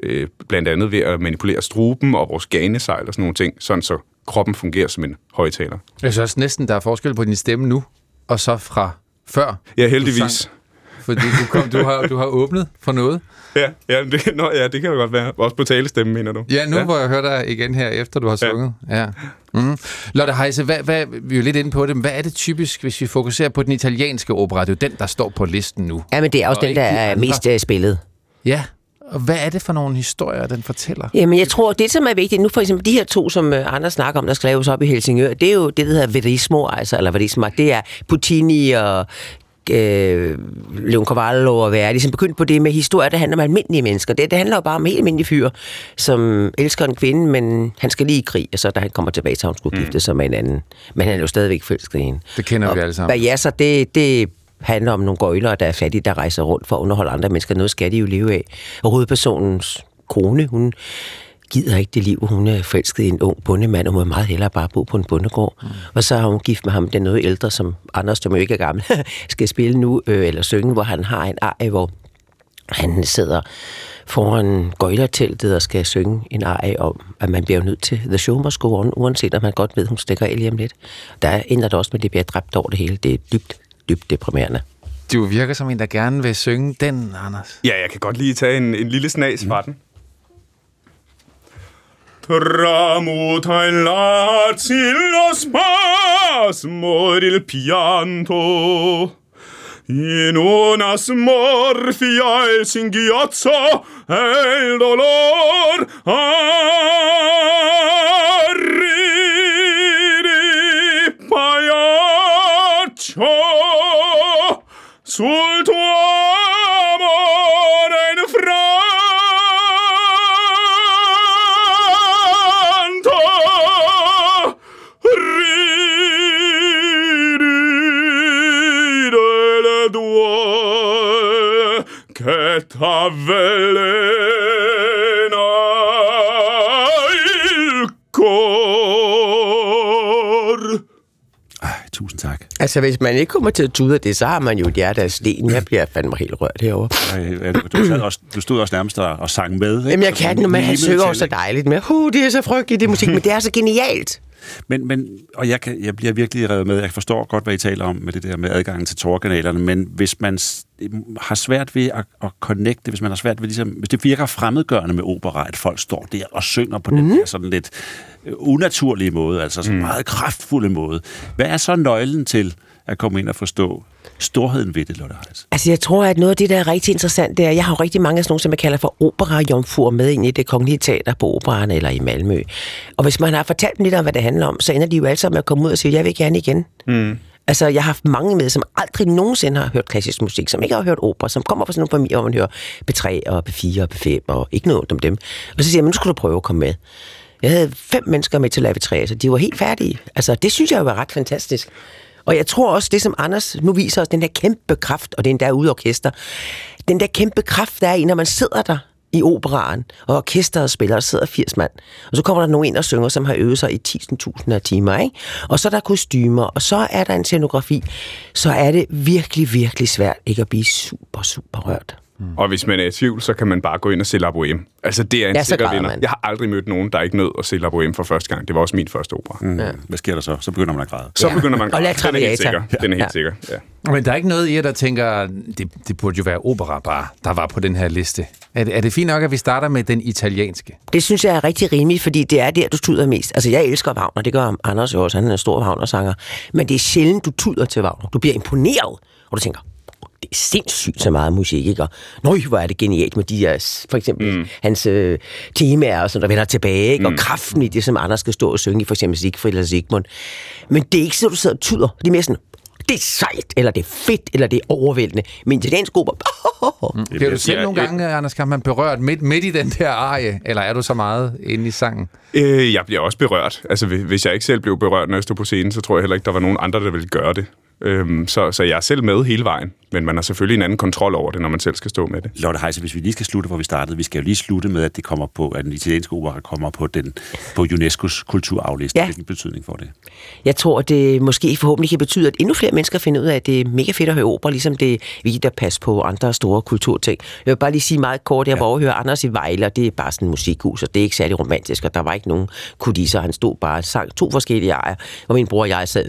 øh, 0.03 0.27
blandt 0.47 0.67
andet 0.67 0.91
ved 0.91 0.99
at 0.99 1.21
manipulere 1.21 1.61
struben 1.61 2.15
og 2.15 2.29
vores 2.29 2.47
ganesejl 2.47 3.07
og 3.07 3.13
sådan 3.13 3.21
nogle 3.21 3.33
ting, 3.33 3.53
sådan 3.59 3.81
så 3.81 3.97
kroppen 4.27 4.55
fungerer 4.55 4.87
som 4.87 5.03
en 5.03 5.15
højtaler. 5.33 5.77
Jeg 6.01 6.13
synes 6.13 6.17
også 6.17 6.39
næsten, 6.39 6.67
der 6.67 6.75
er 6.75 6.79
forskel 6.79 7.15
på 7.15 7.25
din 7.25 7.35
stemme 7.35 7.67
nu, 7.67 7.83
og 8.27 8.39
så 8.39 8.57
fra 8.57 8.91
før. 9.27 9.55
Ja, 9.77 9.87
heldigvis. 9.87 10.51
fordi 10.99 11.21
du, 11.21 11.45
kom, 11.49 11.69
du, 11.69 11.83
har, 11.83 12.07
du 12.07 12.17
har 12.17 12.25
åbnet 12.25 12.67
for 12.81 12.91
noget. 12.91 13.21
Ja, 13.55 13.69
ja, 13.89 14.03
det, 14.03 14.35
nå, 14.35 14.51
ja, 14.53 14.67
det 14.67 14.81
kan 14.81 14.91
jo 14.91 14.95
godt 14.95 15.11
være. 15.11 15.31
Også 15.31 15.55
på 15.55 15.63
talestemme, 15.63 16.13
mener 16.13 16.31
du? 16.31 16.45
Ja, 16.49 16.65
nu 16.65 16.77
ja. 16.77 16.83
hvor 16.83 16.97
jeg 16.97 17.07
hører 17.07 17.21
dig 17.21 17.51
igen 17.51 17.75
her, 17.75 17.89
efter 17.89 18.19
du 18.19 18.27
har 18.27 18.35
sunget. 18.35 18.73
Ja. 18.89 18.99
ja. 18.99 19.07
Mm. 19.53 19.77
Lotte 20.13 20.33
Heise, 20.33 20.63
hvad, 20.63 20.83
hvad, 20.83 21.05
vi 21.21 21.35
er 21.35 21.39
jo 21.39 21.43
lidt 21.43 21.55
inde 21.55 21.71
på 21.71 21.85
det, 21.85 21.95
men 21.95 22.01
hvad 22.01 22.11
er 22.11 22.21
det 22.21 22.33
typisk, 22.33 22.81
hvis 22.81 23.01
vi 23.01 23.07
fokuserer 23.07 23.49
på 23.49 23.63
den 23.63 23.71
italienske 23.71 24.33
opera? 24.33 24.61
Det 24.65 24.69
er 24.69 24.73
jo 24.81 24.89
den, 24.89 24.97
der 24.99 25.05
står 25.05 25.29
på 25.35 25.45
listen 25.45 25.85
nu. 25.85 26.03
Ja, 26.13 26.21
men 26.21 26.31
det 26.31 26.43
er 26.43 26.49
også 26.49 26.61
og 26.61 26.67
den, 26.67 26.75
der 26.75 26.83
er 26.83 27.15
mest 27.15 27.45
uh, 27.45 27.57
spillet. 27.57 27.99
Ja, 28.45 28.63
og 29.11 29.19
hvad 29.19 29.37
er 29.39 29.49
det 29.49 29.61
for 29.61 29.73
nogle 29.73 29.95
historier, 29.95 30.47
den 30.47 30.63
fortæller? 30.63 31.09
Jamen, 31.13 31.39
jeg 31.39 31.47
tror, 31.47 31.73
det 31.73 31.91
som 31.91 32.07
er 32.09 32.13
vigtigt, 32.13 32.41
nu 32.41 32.49
for 32.49 32.61
eksempel 32.61 32.85
de 32.85 32.91
her 32.91 33.03
to, 33.03 33.29
som 33.29 33.47
uh, 33.47 33.73
andre 33.73 33.91
snakker 33.91 34.21
om, 34.21 34.27
der 34.27 34.33
skreves 34.33 34.67
op 34.67 34.81
i 34.81 34.85
Helsingør, 34.85 35.33
det 35.33 35.49
er 35.49 35.53
jo 35.53 35.69
det, 35.69 35.87
der 35.87 35.93
hedder 35.93 36.07
Verismo, 36.07 36.67
altså, 36.67 36.97
eller 36.97 37.11
Verismo, 37.11 37.47
det 37.57 37.73
er 37.73 37.81
Puccini 38.07 38.71
og 38.71 39.05
øh, 39.69 40.37
Leon 40.85 41.05
Cavallo 41.05 41.57
og 41.57 41.71
Verdi, 41.71 41.99
som 41.99 42.11
begyndte 42.11 42.35
på 42.35 42.43
det 42.43 42.61
med 42.61 42.71
historier, 42.71 43.09
der 43.09 43.17
handler 43.17 43.35
om 43.35 43.39
almindelige 43.39 43.81
mennesker. 43.81 44.13
Det, 44.13 44.31
det 44.31 44.37
handler 44.37 44.55
jo 44.55 44.61
bare 44.61 44.75
om 44.75 44.85
helt 44.85 44.97
almindelige 44.97 45.25
fyr, 45.25 45.49
som 45.97 46.51
elsker 46.57 46.85
en 46.85 46.95
kvinde, 46.95 47.27
men 47.27 47.73
han 47.79 47.89
skal 47.89 48.05
lige 48.05 48.19
i 48.19 48.23
krig, 48.25 48.47
og 48.53 48.59
så 48.59 48.71
da 48.71 48.79
han 48.79 48.89
kommer 48.89 49.11
tilbage, 49.11 49.35
så 49.35 49.47
han 49.47 49.57
skulle 49.57 49.77
mm. 49.77 49.83
gifte 49.83 49.99
sig 49.99 50.15
med 50.15 50.25
en 50.25 50.33
anden. 50.33 50.63
Men 50.93 51.07
han 51.07 51.15
er 51.15 51.19
jo 51.19 51.27
stadigvæk 51.27 51.63
forelsket 51.63 51.99
i 51.99 52.03
hende. 52.03 52.19
Det 52.37 52.45
kender 52.45 52.67
og, 52.67 52.75
vi 52.75 52.81
alle 52.81 52.93
sammen. 52.93 53.19
Ja, 53.19 53.37
så 53.37 53.51
det, 53.59 53.95
det 53.95 54.29
handler 54.61 54.91
om 54.91 54.99
nogle 54.99 55.17
gøjlere, 55.17 55.55
der 55.55 55.65
er 55.65 55.71
fattige, 55.71 56.01
der 56.01 56.17
rejser 56.17 56.43
rundt 56.43 56.67
for 56.67 56.75
at 56.75 56.79
underholde 56.79 57.11
andre 57.11 57.29
mennesker. 57.29 57.55
Noget 57.55 57.71
skal 57.71 57.91
de 57.91 57.97
jo 57.97 58.05
leve 58.05 58.33
af. 58.33 58.43
Og 58.83 58.91
hovedpersonens 58.91 59.83
kone, 60.09 60.47
hun 60.47 60.73
gider 61.51 61.77
ikke 61.77 61.91
det 61.93 62.03
liv. 62.03 62.19
Hun 62.21 62.47
er 62.47 62.63
forelsket 62.63 63.03
i 63.03 63.07
en 63.07 63.21
ung 63.21 63.43
bondemand, 63.43 63.87
og 63.87 63.93
hun 63.93 63.99
vil 63.99 64.07
meget 64.07 64.27
hellere 64.27 64.49
bare 64.49 64.69
bo 64.73 64.83
på 64.83 64.97
en 64.97 65.03
bondegård. 65.03 65.53
Mm. 65.61 65.67
Og 65.93 66.03
så 66.03 66.17
har 66.17 66.27
hun 66.27 66.39
gift 66.39 66.65
med 66.65 66.73
ham, 66.73 66.89
den 66.89 67.01
noget 67.01 67.25
ældre, 67.25 67.51
som 67.51 67.75
Anders, 67.93 68.17
som 68.17 68.31
jo 68.31 68.41
ikke 68.41 68.53
er 68.53 68.57
gammel, 68.57 68.83
skal 69.29 69.47
spille 69.47 69.79
nu, 69.79 70.01
øh, 70.07 70.27
eller 70.27 70.41
synge, 70.41 70.73
hvor 70.73 70.83
han 70.83 71.03
har 71.03 71.25
en 71.25 71.37
ej, 71.41 71.69
hvor 71.69 71.89
han 72.69 73.03
sidder 73.03 73.41
foran 74.07 74.73
gøjlerteltet 74.79 75.55
og 75.55 75.61
skal 75.61 75.85
synge 75.85 76.21
en 76.31 76.43
ej 76.43 76.75
om, 76.79 77.01
at 77.19 77.29
man 77.29 77.45
bliver 77.45 77.63
nødt 77.63 77.81
til 77.81 77.97
The 77.97 78.17
Show 78.17 78.43
Must 78.43 78.59
Go 78.59 78.79
On, 78.79 78.91
uanset 78.95 79.33
om 79.33 79.41
man 79.41 79.51
godt 79.51 79.71
ved, 79.75 79.87
hun 79.87 79.97
stikker 79.97 80.25
el 80.25 80.51
om 80.51 80.57
lidt. 80.57 80.73
Der 81.21 81.41
ender 81.47 81.67
det 81.67 81.79
også 81.79 81.89
med, 81.93 81.99
at 81.99 82.03
det 82.03 82.11
bliver 82.11 82.23
dræbt 82.23 82.55
over 82.55 82.69
det 82.69 82.79
hele. 82.79 82.97
Det 82.97 83.13
er 83.13 83.17
dybt, 83.33 83.59
dybt 83.89 84.09
deprimerende. 84.09 84.61
Du 85.13 85.25
virker 85.25 85.53
som 85.53 85.69
en, 85.69 85.79
der 85.79 85.85
gerne 85.85 86.23
vil 86.23 86.35
synge 86.35 86.75
den, 86.79 87.15
Anders. 87.25 87.59
Ja, 87.63 87.81
jeg 87.81 87.89
kan 87.89 87.99
godt 87.99 88.17
lige 88.17 88.33
tage 88.33 88.57
en, 88.57 88.75
en 88.75 88.89
lille 88.89 89.09
snas 89.09 89.45
fra 89.47 89.61
den. 89.61 89.75
Tramuta 92.27 93.67
in 93.67 93.83
lo 93.83 95.33
spasmo 95.33 97.15
il 97.15 97.43
pianto. 97.43 99.11
In 99.87 100.37
una 100.37 100.97
smorfia 100.97 102.59
il 102.59 102.65
singhiozzo 102.65 103.83
e 104.07 104.13
il 104.65 104.77
dolor 104.77 105.87
arrivi 108.43 109.18
soll 115.09 115.63
tu 115.63 115.73
amor 116.91 117.01
eine 118.05 118.25
Franta 118.33 118.79
ridi 126.61 126.69
le 129.65 129.89
due 129.89 131.83
che 132.13 132.67
t'avvele 132.67 133.88
Altså, 142.69 142.79
hvis 142.79 143.01
man 143.01 143.15
ikke 143.15 143.29
kommer 143.29 143.49
til 143.49 143.63
at 143.63 143.71
tude 143.71 143.93
af 143.93 144.01
det, 144.01 144.17
så 144.17 144.25
har 144.25 144.39
man 144.39 144.57
jo 144.57 144.67
et 144.67 144.73
hjerte 144.73 145.01
af 145.01 145.11
sten. 145.11 145.51
Jeg 145.51 145.65
bliver 145.65 145.85
fandme 145.93 146.17
helt 146.19 146.33
rørt 146.41 146.61
herovre. 146.61 146.89
Ej, 147.43 147.51
du, 147.51 147.85
sad 147.85 147.99
også, 147.99 148.19
du 148.35 148.41
stod 148.41 148.59
også 148.59 148.75
nærmest 148.75 148.99
og, 148.99 149.15
og 149.15 149.29
sang 149.29 149.57
med. 149.57 149.77
Ikke? 149.77 149.89
Jamen, 149.89 150.03
jeg 150.03 150.15
kan 150.15 150.37
det, 150.37 150.49
men 150.49 150.63
han 150.63 150.77
synger 150.77 151.03
også 151.03 151.19
så 151.19 151.25
dejligt 151.25 151.67
med. 151.67 151.81
Huh, 151.81 152.13
det 152.13 152.25
er 152.25 152.29
så 152.29 152.41
frygteligt, 152.41 152.79
det 152.79 152.89
musik, 152.89 153.09
men 153.09 153.19
det 153.19 153.31
er 153.31 153.39
så 153.39 153.51
genialt. 153.51 154.21
Men, 154.67 154.87
men, 154.87 155.07
og 155.35 155.49
jeg, 155.49 155.61
kan, 155.61 155.83
jeg 155.83 155.95
bliver 155.95 156.13
virkelig 156.13 156.49
revet 156.49 156.67
med. 156.67 156.81
Jeg 156.81 156.91
forstår 156.91 157.27
godt, 157.27 157.43
hvad 157.43 157.53
I 157.53 157.57
taler 157.57 157.85
om 157.85 157.95
med 157.95 158.13
det 158.13 158.23
der 158.23 158.37
med 158.37 158.49
adgangen 158.49 158.85
til 158.85 158.95
torkanalerne, 158.95 159.59
men 159.59 159.87
hvis 159.91 160.21
man 160.21 160.37
har 161.21 161.35
svært 161.35 161.75
ved 161.75 161.89
at, 161.93 162.05
at 162.23 162.29
connecte, 162.39 162.91
hvis 162.91 163.01
man 163.01 163.11
har 163.11 163.15
svært 163.15 163.41
ved 163.41 163.47
ligesom, 163.47 163.67
hvis 163.67 163.89
det 163.89 164.03
virker 164.03 164.25
fremmedgørende 164.25 164.95
med 164.95 165.03
opera, 165.03 165.47
at 165.47 165.55
folk 165.55 165.79
står 165.79 166.07
der 166.11 166.23
og 166.31 166.43
synger 166.43 166.77
på 166.77 166.91
mm. 166.91 166.97
den 166.97 167.11
her 167.11 167.25
sådan 167.25 167.49
lidt 167.49 167.69
øh, 168.25 168.33
unaturlige 168.37 169.11
måde, 169.11 169.43
altså 169.43 169.61
sådan 169.61 169.75
en 169.75 169.81
mm. 169.81 169.87
meget 169.87 170.05
kraftfulde 170.05 170.69
måde. 170.69 171.01
Hvad 171.35 171.45
er 171.45 171.57
så 171.57 171.75
nøglen 171.75 172.25
til 172.25 172.55
at 172.87 172.97
komme 172.97 173.19
ind 173.19 173.29
og 173.29 173.35
forstå 173.35 173.83
storheden 174.19 174.75
ved 174.75 174.85
det, 174.85 174.97
Lotte 174.97 175.15
Heis? 175.27 175.47
Altså, 175.51 175.69
jeg 175.71 175.79
tror, 175.79 176.05
at 176.05 176.17
noget 176.17 176.29
af 176.29 176.37
det, 176.37 176.49
der 176.49 176.57
er 176.57 176.67
rigtig 176.67 176.91
interessant, 176.91 177.37
det 177.37 177.45
er, 177.45 177.51
jeg 177.51 177.65
har 177.65 177.71
jo 177.71 177.75
rigtig 177.75 178.01
mange 178.01 178.19
af 178.19 178.23
sådan 178.23 178.31
nogle, 178.31 178.41
som 178.41 178.51
jeg 178.51 178.57
kalder 178.57 178.77
for 178.77 178.95
opera 178.99 179.89
med 179.91 180.09
ind 180.09 180.25
i 180.25 180.31
det 180.31 180.45
kongelige 180.45 180.77
teater 180.77 181.13
på 181.13 181.35
operan 181.35 181.71
eller 181.71 181.89
i 181.89 181.99
Malmø. 181.99 182.41
Og 182.97 183.03
hvis 183.03 183.19
man 183.19 183.33
har 183.33 183.43
fortalt 183.43 183.77
dem 183.77 183.83
lidt 183.83 183.95
om, 183.95 184.05
hvad 184.05 184.13
det 184.13 184.23
handler 184.23 184.45
om, 184.45 184.59
så 184.59 184.73
ender 184.73 184.87
de 184.87 184.97
jo 184.97 185.05
alle 185.05 185.17
sammen 185.17 185.35
med 185.35 185.39
at 185.39 185.45
komme 185.45 185.63
ud 185.63 185.71
og 185.71 185.77
sige, 185.77 185.93
jeg 185.93 186.05
vil 186.05 186.15
gerne 186.15 186.37
igen. 186.37 186.65
Mm. 186.87 187.17
Altså, 187.47 187.67
jeg 187.67 187.83
har 187.83 187.89
haft 187.89 188.05
mange 188.05 188.35
med, 188.35 188.49
som 188.49 188.63
aldrig 188.75 189.07
nogensinde 189.07 189.59
har 189.61 189.69
hørt 189.73 189.85
klassisk 189.85 190.21
musik, 190.21 190.49
som 190.49 190.63
ikke 190.63 190.75
har 190.75 190.83
hørt 190.83 190.97
opera, 191.01 191.29
som 191.29 191.43
kommer 191.43 191.65
fra 191.65 191.73
sådan 191.73 191.79
nogle 191.79 191.89
familier, 191.89 192.17
hvor 192.17 192.29
man 192.29 192.33
hører 192.33 192.47
B3 192.91 193.31
og 193.31 193.43
B4 193.49 193.81
og 193.81 193.87
B5 193.93 194.19
og 194.27 194.47
ikke 194.51 194.67
noget 194.67 194.91
om 194.91 194.99
dem. 194.99 195.17
Og 195.57 195.63
så 195.63 195.69
siger 195.69 195.81
jeg, 195.81 195.85
nu 195.85 195.93
skal 195.93 196.09
du 196.09 196.13
prøve 196.13 196.35
at 196.35 196.43
komme 196.43 196.59
med. 196.59 196.73
Jeg 197.41 197.51
havde 197.51 197.71
fem 197.75 198.03
mennesker 198.07 198.39
med 198.39 198.49
til 198.49 198.63
Lave 198.63 198.73
3, 198.73 199.07
så 199.07 199.15
de 199.15 199.31
var 199.31 199.37
helt 199.37 199.57
færdige. 199.57 199.99
Altså, 200.15 200.35
det 200.35 200.51
synes 200.51 200.71
jeg 200.71 200.79
jo 200.79 200.83
var 200.83 200.95
ret 200.95 201.11
fantastisk. 201.11 201.69
Og 202.29 202.35
jeg 202.35 202.47
tror 202.47 202.73
også, 202.73 202.89
det 202.91 203.01
som 203.01 203.13
Anders 203.17 203.55
nu 203.61 203.73
viser 203.73 204.01
os, 204.01 204.07
den 204.07 204.21
der 204.21 204.27
kæmpe 204.27 204.75
kraft, 204.75 205.15
og 205.17 205.23
det 205.23 205.29
er 205.29 205.31
endda 205.31 205.49
ude 205.51 205.69
orkester, 205.69 206.11
den 206.87 206.99
der 206.99 207.07
kæmpe 207.07 207.41
kraft, 207.41 207.81
der 207.81 207.87
er 207.87 207.93
i, 207.93 208.05
når 208.05 208.15
man 208.15 208.25
sidder 208.25 208.61
der 208.61 208.77
i 209.11 209.23
operaren, 209.23 209.85
og 210.07 210.17
orkestret 210.17 210.71
spiller, 210.71 210.95
og 210.95 211.03
sidder 211.03 211.25
80 211.25 211.57
mand. 211.57 211.71
Og 212.11 212.17
så 212.17 212.23
kommer 212.23 212.41
der 212.41 212.47
nogen 212.47 212.65
ind 212.65 212.77
og 212.77 212.85
synger, 212.85 213.09
som 213.09 213.25
har 213.25 213.33
øvet 213.37 213.59
sig 213.59 213.73
i 213.73 213.81
10.000 213.87 214.53
af 214.53 214.61
timer, 214.61 214.97
ikke? 214.97 215.15
Og 215.49 215.59
så 215.59 215.67
er 215.67 215.69
der 215.69 215.79
kostymer, 215.79 216.43
og 216.43 216.61
så 216.61 216.87
er 216.89 217.03
der 217.03 217.15
en 217.15 217.23
scenografi. 217.23 217.83
Så 218.33 218.51
er 218.51 218.71
det 218.71 218.85
virkelig, 218.89 219.53
virkelig 219.53 219.89
svært 219.89 220.17
ikke 220.25 220.41
at 220.41 220.49
blive 220.49 220.65
super, 220.65 221.21
super 221.21 221.59
rørt. 221.59 221.95
Mm. 222.19 222.37
Og 222.37 222.47
hvis 222.47 222.67
man 222.67 222.79
er 222.79 222.83
i 222.83 222.91
tvivl, 222.91 223.21
så 223.21 223.33
kan 223.33 223.47
man 223.47 223.61
bare 223.61 223.77
gå 223.77 223.89
ind 223.89 224.01
og 224.01 224.07
se 224.07 224.17
La 224.17 224.31
Boheme. 224.31 224.59
Altså, 224.83 225.03
det 225.03 225.25
er 225.25 225.29
en 225.29 225.35
ja, 225.35 225.43
sikker 225.43 225.71
vinder. 225.71 225.89
Man. 225.89 226.01
Jeg 226.01 226.09
har 226.09 226.19
aldrig 226.23 226.49
mødt 226.49 226.67
nogen, 226.67 226.89
der 226.89 227.01
ikke 227.01 227.17
nød 227.17 227.31
at 227.39 227.45
se 227.45 227.57
La 227.57 227.69
Boheme 227.69 227.93
for 227.93 228.03
første 228.03 228.35
gang. 228.35 228.47
Det 228.47 228.55
var 228.55 228.61
også 228.61 228.75
min 228.75 228.87
første 228.87 229.13
opera. 229.13 229.37
Mm. 229.41 229.59
Ja. 229.59 229.71
Hvad 229.87 229.97
sker 229.97 230.13
der 230.13 230.21
så? 230.21 230.37
Så 230.39 230.51
begynder 230.51 230.73
man 230.73 230.81
at 230.81 230.89
græde. 230.89 231.11
Så 231.15 231.27
ja. 231.27 231.33
begynder 231.33 231.57
man 231.57 231.65
at 231.65 231.71
græde. 231.71 231.89
Og 231.89 232.13
Den 232.13 232.15
er 232.15 232.27
helt 232.27 232.41
sikker. 232.41 232.61
Ja. 232.71 232.77
Den 232.81 232.93
er 232.93 232.95
helt 232.95 233.05
ja. 233.05 233.09
sikker, 233.11 233.31
ja. 233.49 233.91
Men 233.91 234.05
der 234.05 234.11
er 234.11 234.15
ikke 234.15 234.27
noget 234.27 234.47
i 234.47 234.55
jer, 234.55 234.61
der 234.61 234.71
tænker, 234.71 235.27
det, 235.57 235.71
det 235.87 235.97
burde 235.97 236.17
jo 236.17 236.23
være 236.23 236.37
opera 236.37 236.79
bare, 236.79 237.07
der 237.23 237.33
var 237.33 237.47
på 237.47 237.59
den 237.59 237.75
her 237.75 237.87
liste. 237.87 238.25
Er 238.55 238.63
det, 238.63 238.77
er 238.77 238.81
det 238.81 238.93
fint 238.93 239.07
nok, 239.07 239.23
at 239.23 239.31
vi 239.31 239.37
starter 239.37 239.67
med 239.67 239.83
den 239.83 240.01
italienske? 240.01 240.77
Det 240.93 241.03
synes 241.03 241.25
jeg 241.25 241.35
er 241.35 241.43
rigtig 241.43 241.71
rimeligt, 241.71 242.03
fordi 242.03 242.23
det 242.23 242.39
er 242.39 242.51
der, 242.51 242.67
du 242.67 242.77
tuder 242.77 243.07
mest. 243.07 243.31
Altså, 243.35 243.49
jeg 243.49 243.65
elsker 243.65 243.93
Wagner, 243.93 244.21
det 244.21 244.33
gør 244.33 244.55
Anders 244.63 244.93
jo 244.93 245.03
også, 245.03 245.17
han 245.17 245.27
er 245.27 245.31
en 245.31 245.37
stor 245.37 245.61
Wagner-sanger. 245.61 246.13
Men 246.53 246.67
det 246.67 246.75
er 246.75 246.79
sjældent, 246.79 247.25
du 247.25 247.31
tuder 247.31 247.65
til 247.65 247.81
Wagner. 247.81 248.09
Du 248.13 248.19
bliver 248.19 248.33
imponeret, 248.33 248.99
og 249.29 249.37
du 249.37 249.39
tænker, 249.39 249.59
det 250.21 250.29
er 250.31 250.35
sindssygt 250.35 251.01
så 251.01 251.11
meget 251.11 251.33
musik, 251.33 251.67
ikke? 251.67 251.83
Og 251.83 251.89
nøj, 252.23 252.39
hvor 252.47 252.57
er 252.57 252.67
det 252.67 252.77
genialt 252.77 253.15
med 253.15 253.23
de 253.23 253.37
her, 253.37 253.85
for 253.89 253.97
eksempel 253.97 254.37
mm. 254.37 254.45
hans 254.63 254.85
øh, 254.85 255.19
temaer, 255.55 256.07
som 256.07 256.21
der 256.21 256.27
vender 256.27 256.45
tilbage, 256.45 256.91
ikke? 256.91 257.07
Mm. 257.07 257.13
Og 257.13 257.19
kraften 257.19 257.61
i 257.61 257.67
det, 257.67 257.83
som 257.83 257.97
Anders 257.97 258.19
skal 258.19 258.33
stå 258.33 258.51
og 258.51 258.59
synge 258.59 258.81
i, 258.81 258.85
for 258.85 258.93
eksempel 258.93 259.17
Siegfried 259.17 259.53
eller 259.53 259.65
Sigmund. 259.65 260.05
Men 260.69 260.83
det 260.83 260.99
er 260.99 261.03
ikke 261.03 261.17
så, 261.17 261.27
du 261.27 261.35
sidder 261.35 261.55
og 261.55 261.59
tyder. 261.59 261.87
Det 262.01 262.07
er 262.07 262.11
mere 262.11 262.23
sådan, 262.23 262.41
det 262.89 262.95
er 262.95 262.99
sejt, 262.99 263.53
eller 263.57 263.71
det 263.71 263.81
er 263.81 263.89
fedt, 263.89 264.29
eller 264.33 264.47
det 264.47 264.57
er 264.57 264.65
overvældende. 264.69 265.23
Men 265.45 265.59
italiensk 265.59 265.97
opera... 265.97 266.15
Mm. 266.95 267.05
Bliver 267.09 267.29
du 267.29 267.37
selv 267.37 267.61
nogle 267.61 267.81
gange, 267.81 268.07
Anders 268.07 268.33
Kamp, 268.33 268.63
berørt 268.63 268.99
midt, 268.99 269.21
midt 269.21 269.45
i 269.45 269.51
den 269.51 269.69
der 269.69 269.89
arie, 269.89 270.39
eller 270.45 270.61
er 270.61 270.73
du 270.73 270.81
så 270.81 270.93
meget 270.93 271.37
inde 271.43 271.67
i 271.67 271.71
sangen? 271.71 272.09
Øh, 272.33 272.73
jeg 272.73 272.85
bliver 272.85 273.01
også 273.01 273.17
berørt. 273.17 273.61
Altså, 273.69 273.85
hvis 273.85 274.25
jeg 274.25 274.33
ikke 274.33 274.45
selv 274.45 274.59
blev 274.59 274.79
berørt, 274.79 275.09
når 275.09 275.15
jeg 275.15 275.23
stod 275.23 275.35
på 275.35 275.45
scenen, 275.45 275.71
så 275.71 275.81
tror 275.81 275.97
jeg 275.97 276.01
heller 276.01 276.15
ikke, 276.15 276.25
der 276.25 276.31
var 276.31 276.39
nogen 276.39 276.57
andre, 276.59 276.79
der 276.79 276.91
ville 276.91 277.07
gøre 277.07 277.33
det. 277.33 277.45
Øhm, 277.81 278.27
så, 278.27 278.51
så 278.51 278.63
jeg 278.63 278.75
er 278.75 278.81
selv 278.81 279.03
med 279.03 279.23
hele 279.23 279.43
vejen, 279.43 279.73
men 279.91 280.05
man 280.05 280.15
har 280.15 280.21
selvfølgelig 280.21 280.55
en 280.55 280.61
anden 280.61 280.77
kontrol 280.77 281.15
over 281.15 281.31
det, 281.31 281.41
når 281.41 281.49
man 281.49 281.59
selv 281.59 281.75
skal 281.75 281.89
stå 281.89 282.05
med 282.05 282.21
det. 282.21 282.31
Lotte 282.35 282.59
Heise, 282.59 282.79
hvis 282.79 282.95
vi 282.95 282.99
lige 282.99 283.13
skal 283.13 283.25
slutte, 283.25 283.47
hvor 283.47 283.57
vi 283.57 283.63
startede, 283.63 283.97
vi 283.97 284.03
skal 284.03 284.19
jo 284.19 284.23
lige 284.23 284.35
slutte 284.35 284.69
med, 284.69 284.83
at 284.83 284.95
det 284.95 285.03
kommer 285.03 285.27
på, 285.27 285.49
at 285.49 285.65
den 285.65 285.73
italienske 285.73 286.13
opera 286.13 286.39
kommer 286.39 286.69
på, 286.69 286.87
den, 286.87 287.13
på 287.55 287.65
UNESCO's 287.73 288.23
kulturafliste. 288.27 288.99
Ja. 288.99 289.05
Hvilken 289.05 289.25
betydning 289.25 289.65
får 289.65 289.73
det? 289.73 289.89
Jeg 290.45 290.55
tror, 290.55 290.81
det 290.81 291.21
måske 291.21 291.57
forhåbentlig 291.57 291.89
kan 291.89 291.99
betyde, 291.99 292.27
at 292.27 292.35
endnu 292.39 292.53
flere 292.53 292.71
mennesker 292.71 292.99
finder 292.99 293.21
ud 293.21 293.25
af, 293.25 293.35
at 293.35 293.45
det 293.45 293.61
er 293.61 293.65
mega 293.65 293.91
fedt 293.91 294.09
at 294.09 294.15
høre 294.15 294.25
opera, 294.25 294.51
ligesom 294.51 294.77
det 294.77 294.93
er 294.93 294.97
vigtigt 295.23 295.45
at 295.45 295.53
passe 295.53 295.79
på 295.79 296.01
andre 296.01 296.33
store 296.33 296.61
kulturting. 296.61 297.17
Jeg 297.45 297.51
vil 297.51 297.57
bare 297.57 297.71
lige 297.71 297.81
sige 297.81 297.97
meget 297.97 298.23
kort, 298.23 298.47
jeg 298.47 298.55
ja. 298.55 298.59
var 298.59 298.65
overhøre 298.67 298.93
Anders 298.93 299.23
i 299.23 299.27
Vejle, 299.27 299.65
og 299.65 299.75
det 299.75 299.87
er 299.87 299.91
bare 299.91 300.11
sådan 300.11 300.25
en 300.25 300.29
musikhus, 300.29 300.83
og 300.83 300.93
det 300.93 300.99
er 300.99 301.03
ikke 301.03 301.15
særlig 301.15 301.39
romantisk, 301.39 301.85
og 301.85 301.93
der 301.93 301.99
var 301.99 302.13
ikke 302.13 302.27
nogen 302.27 302.47
kulisser. 302.77 303.21
Han 303.21 303.33
stod 303.33 303.55
bare 303.61 303.77
og 303.77 303.83
sang 303.83 304.15
to 304.15 304.31
forskellige 304.31 304.71
ejer, 304.71 304.95
og 305.27 305.35
min 305.35 305.47
bror 305.47 305.61
og 305.61 305.69
jeg 305.69 305.87
sad, 305.87 306.05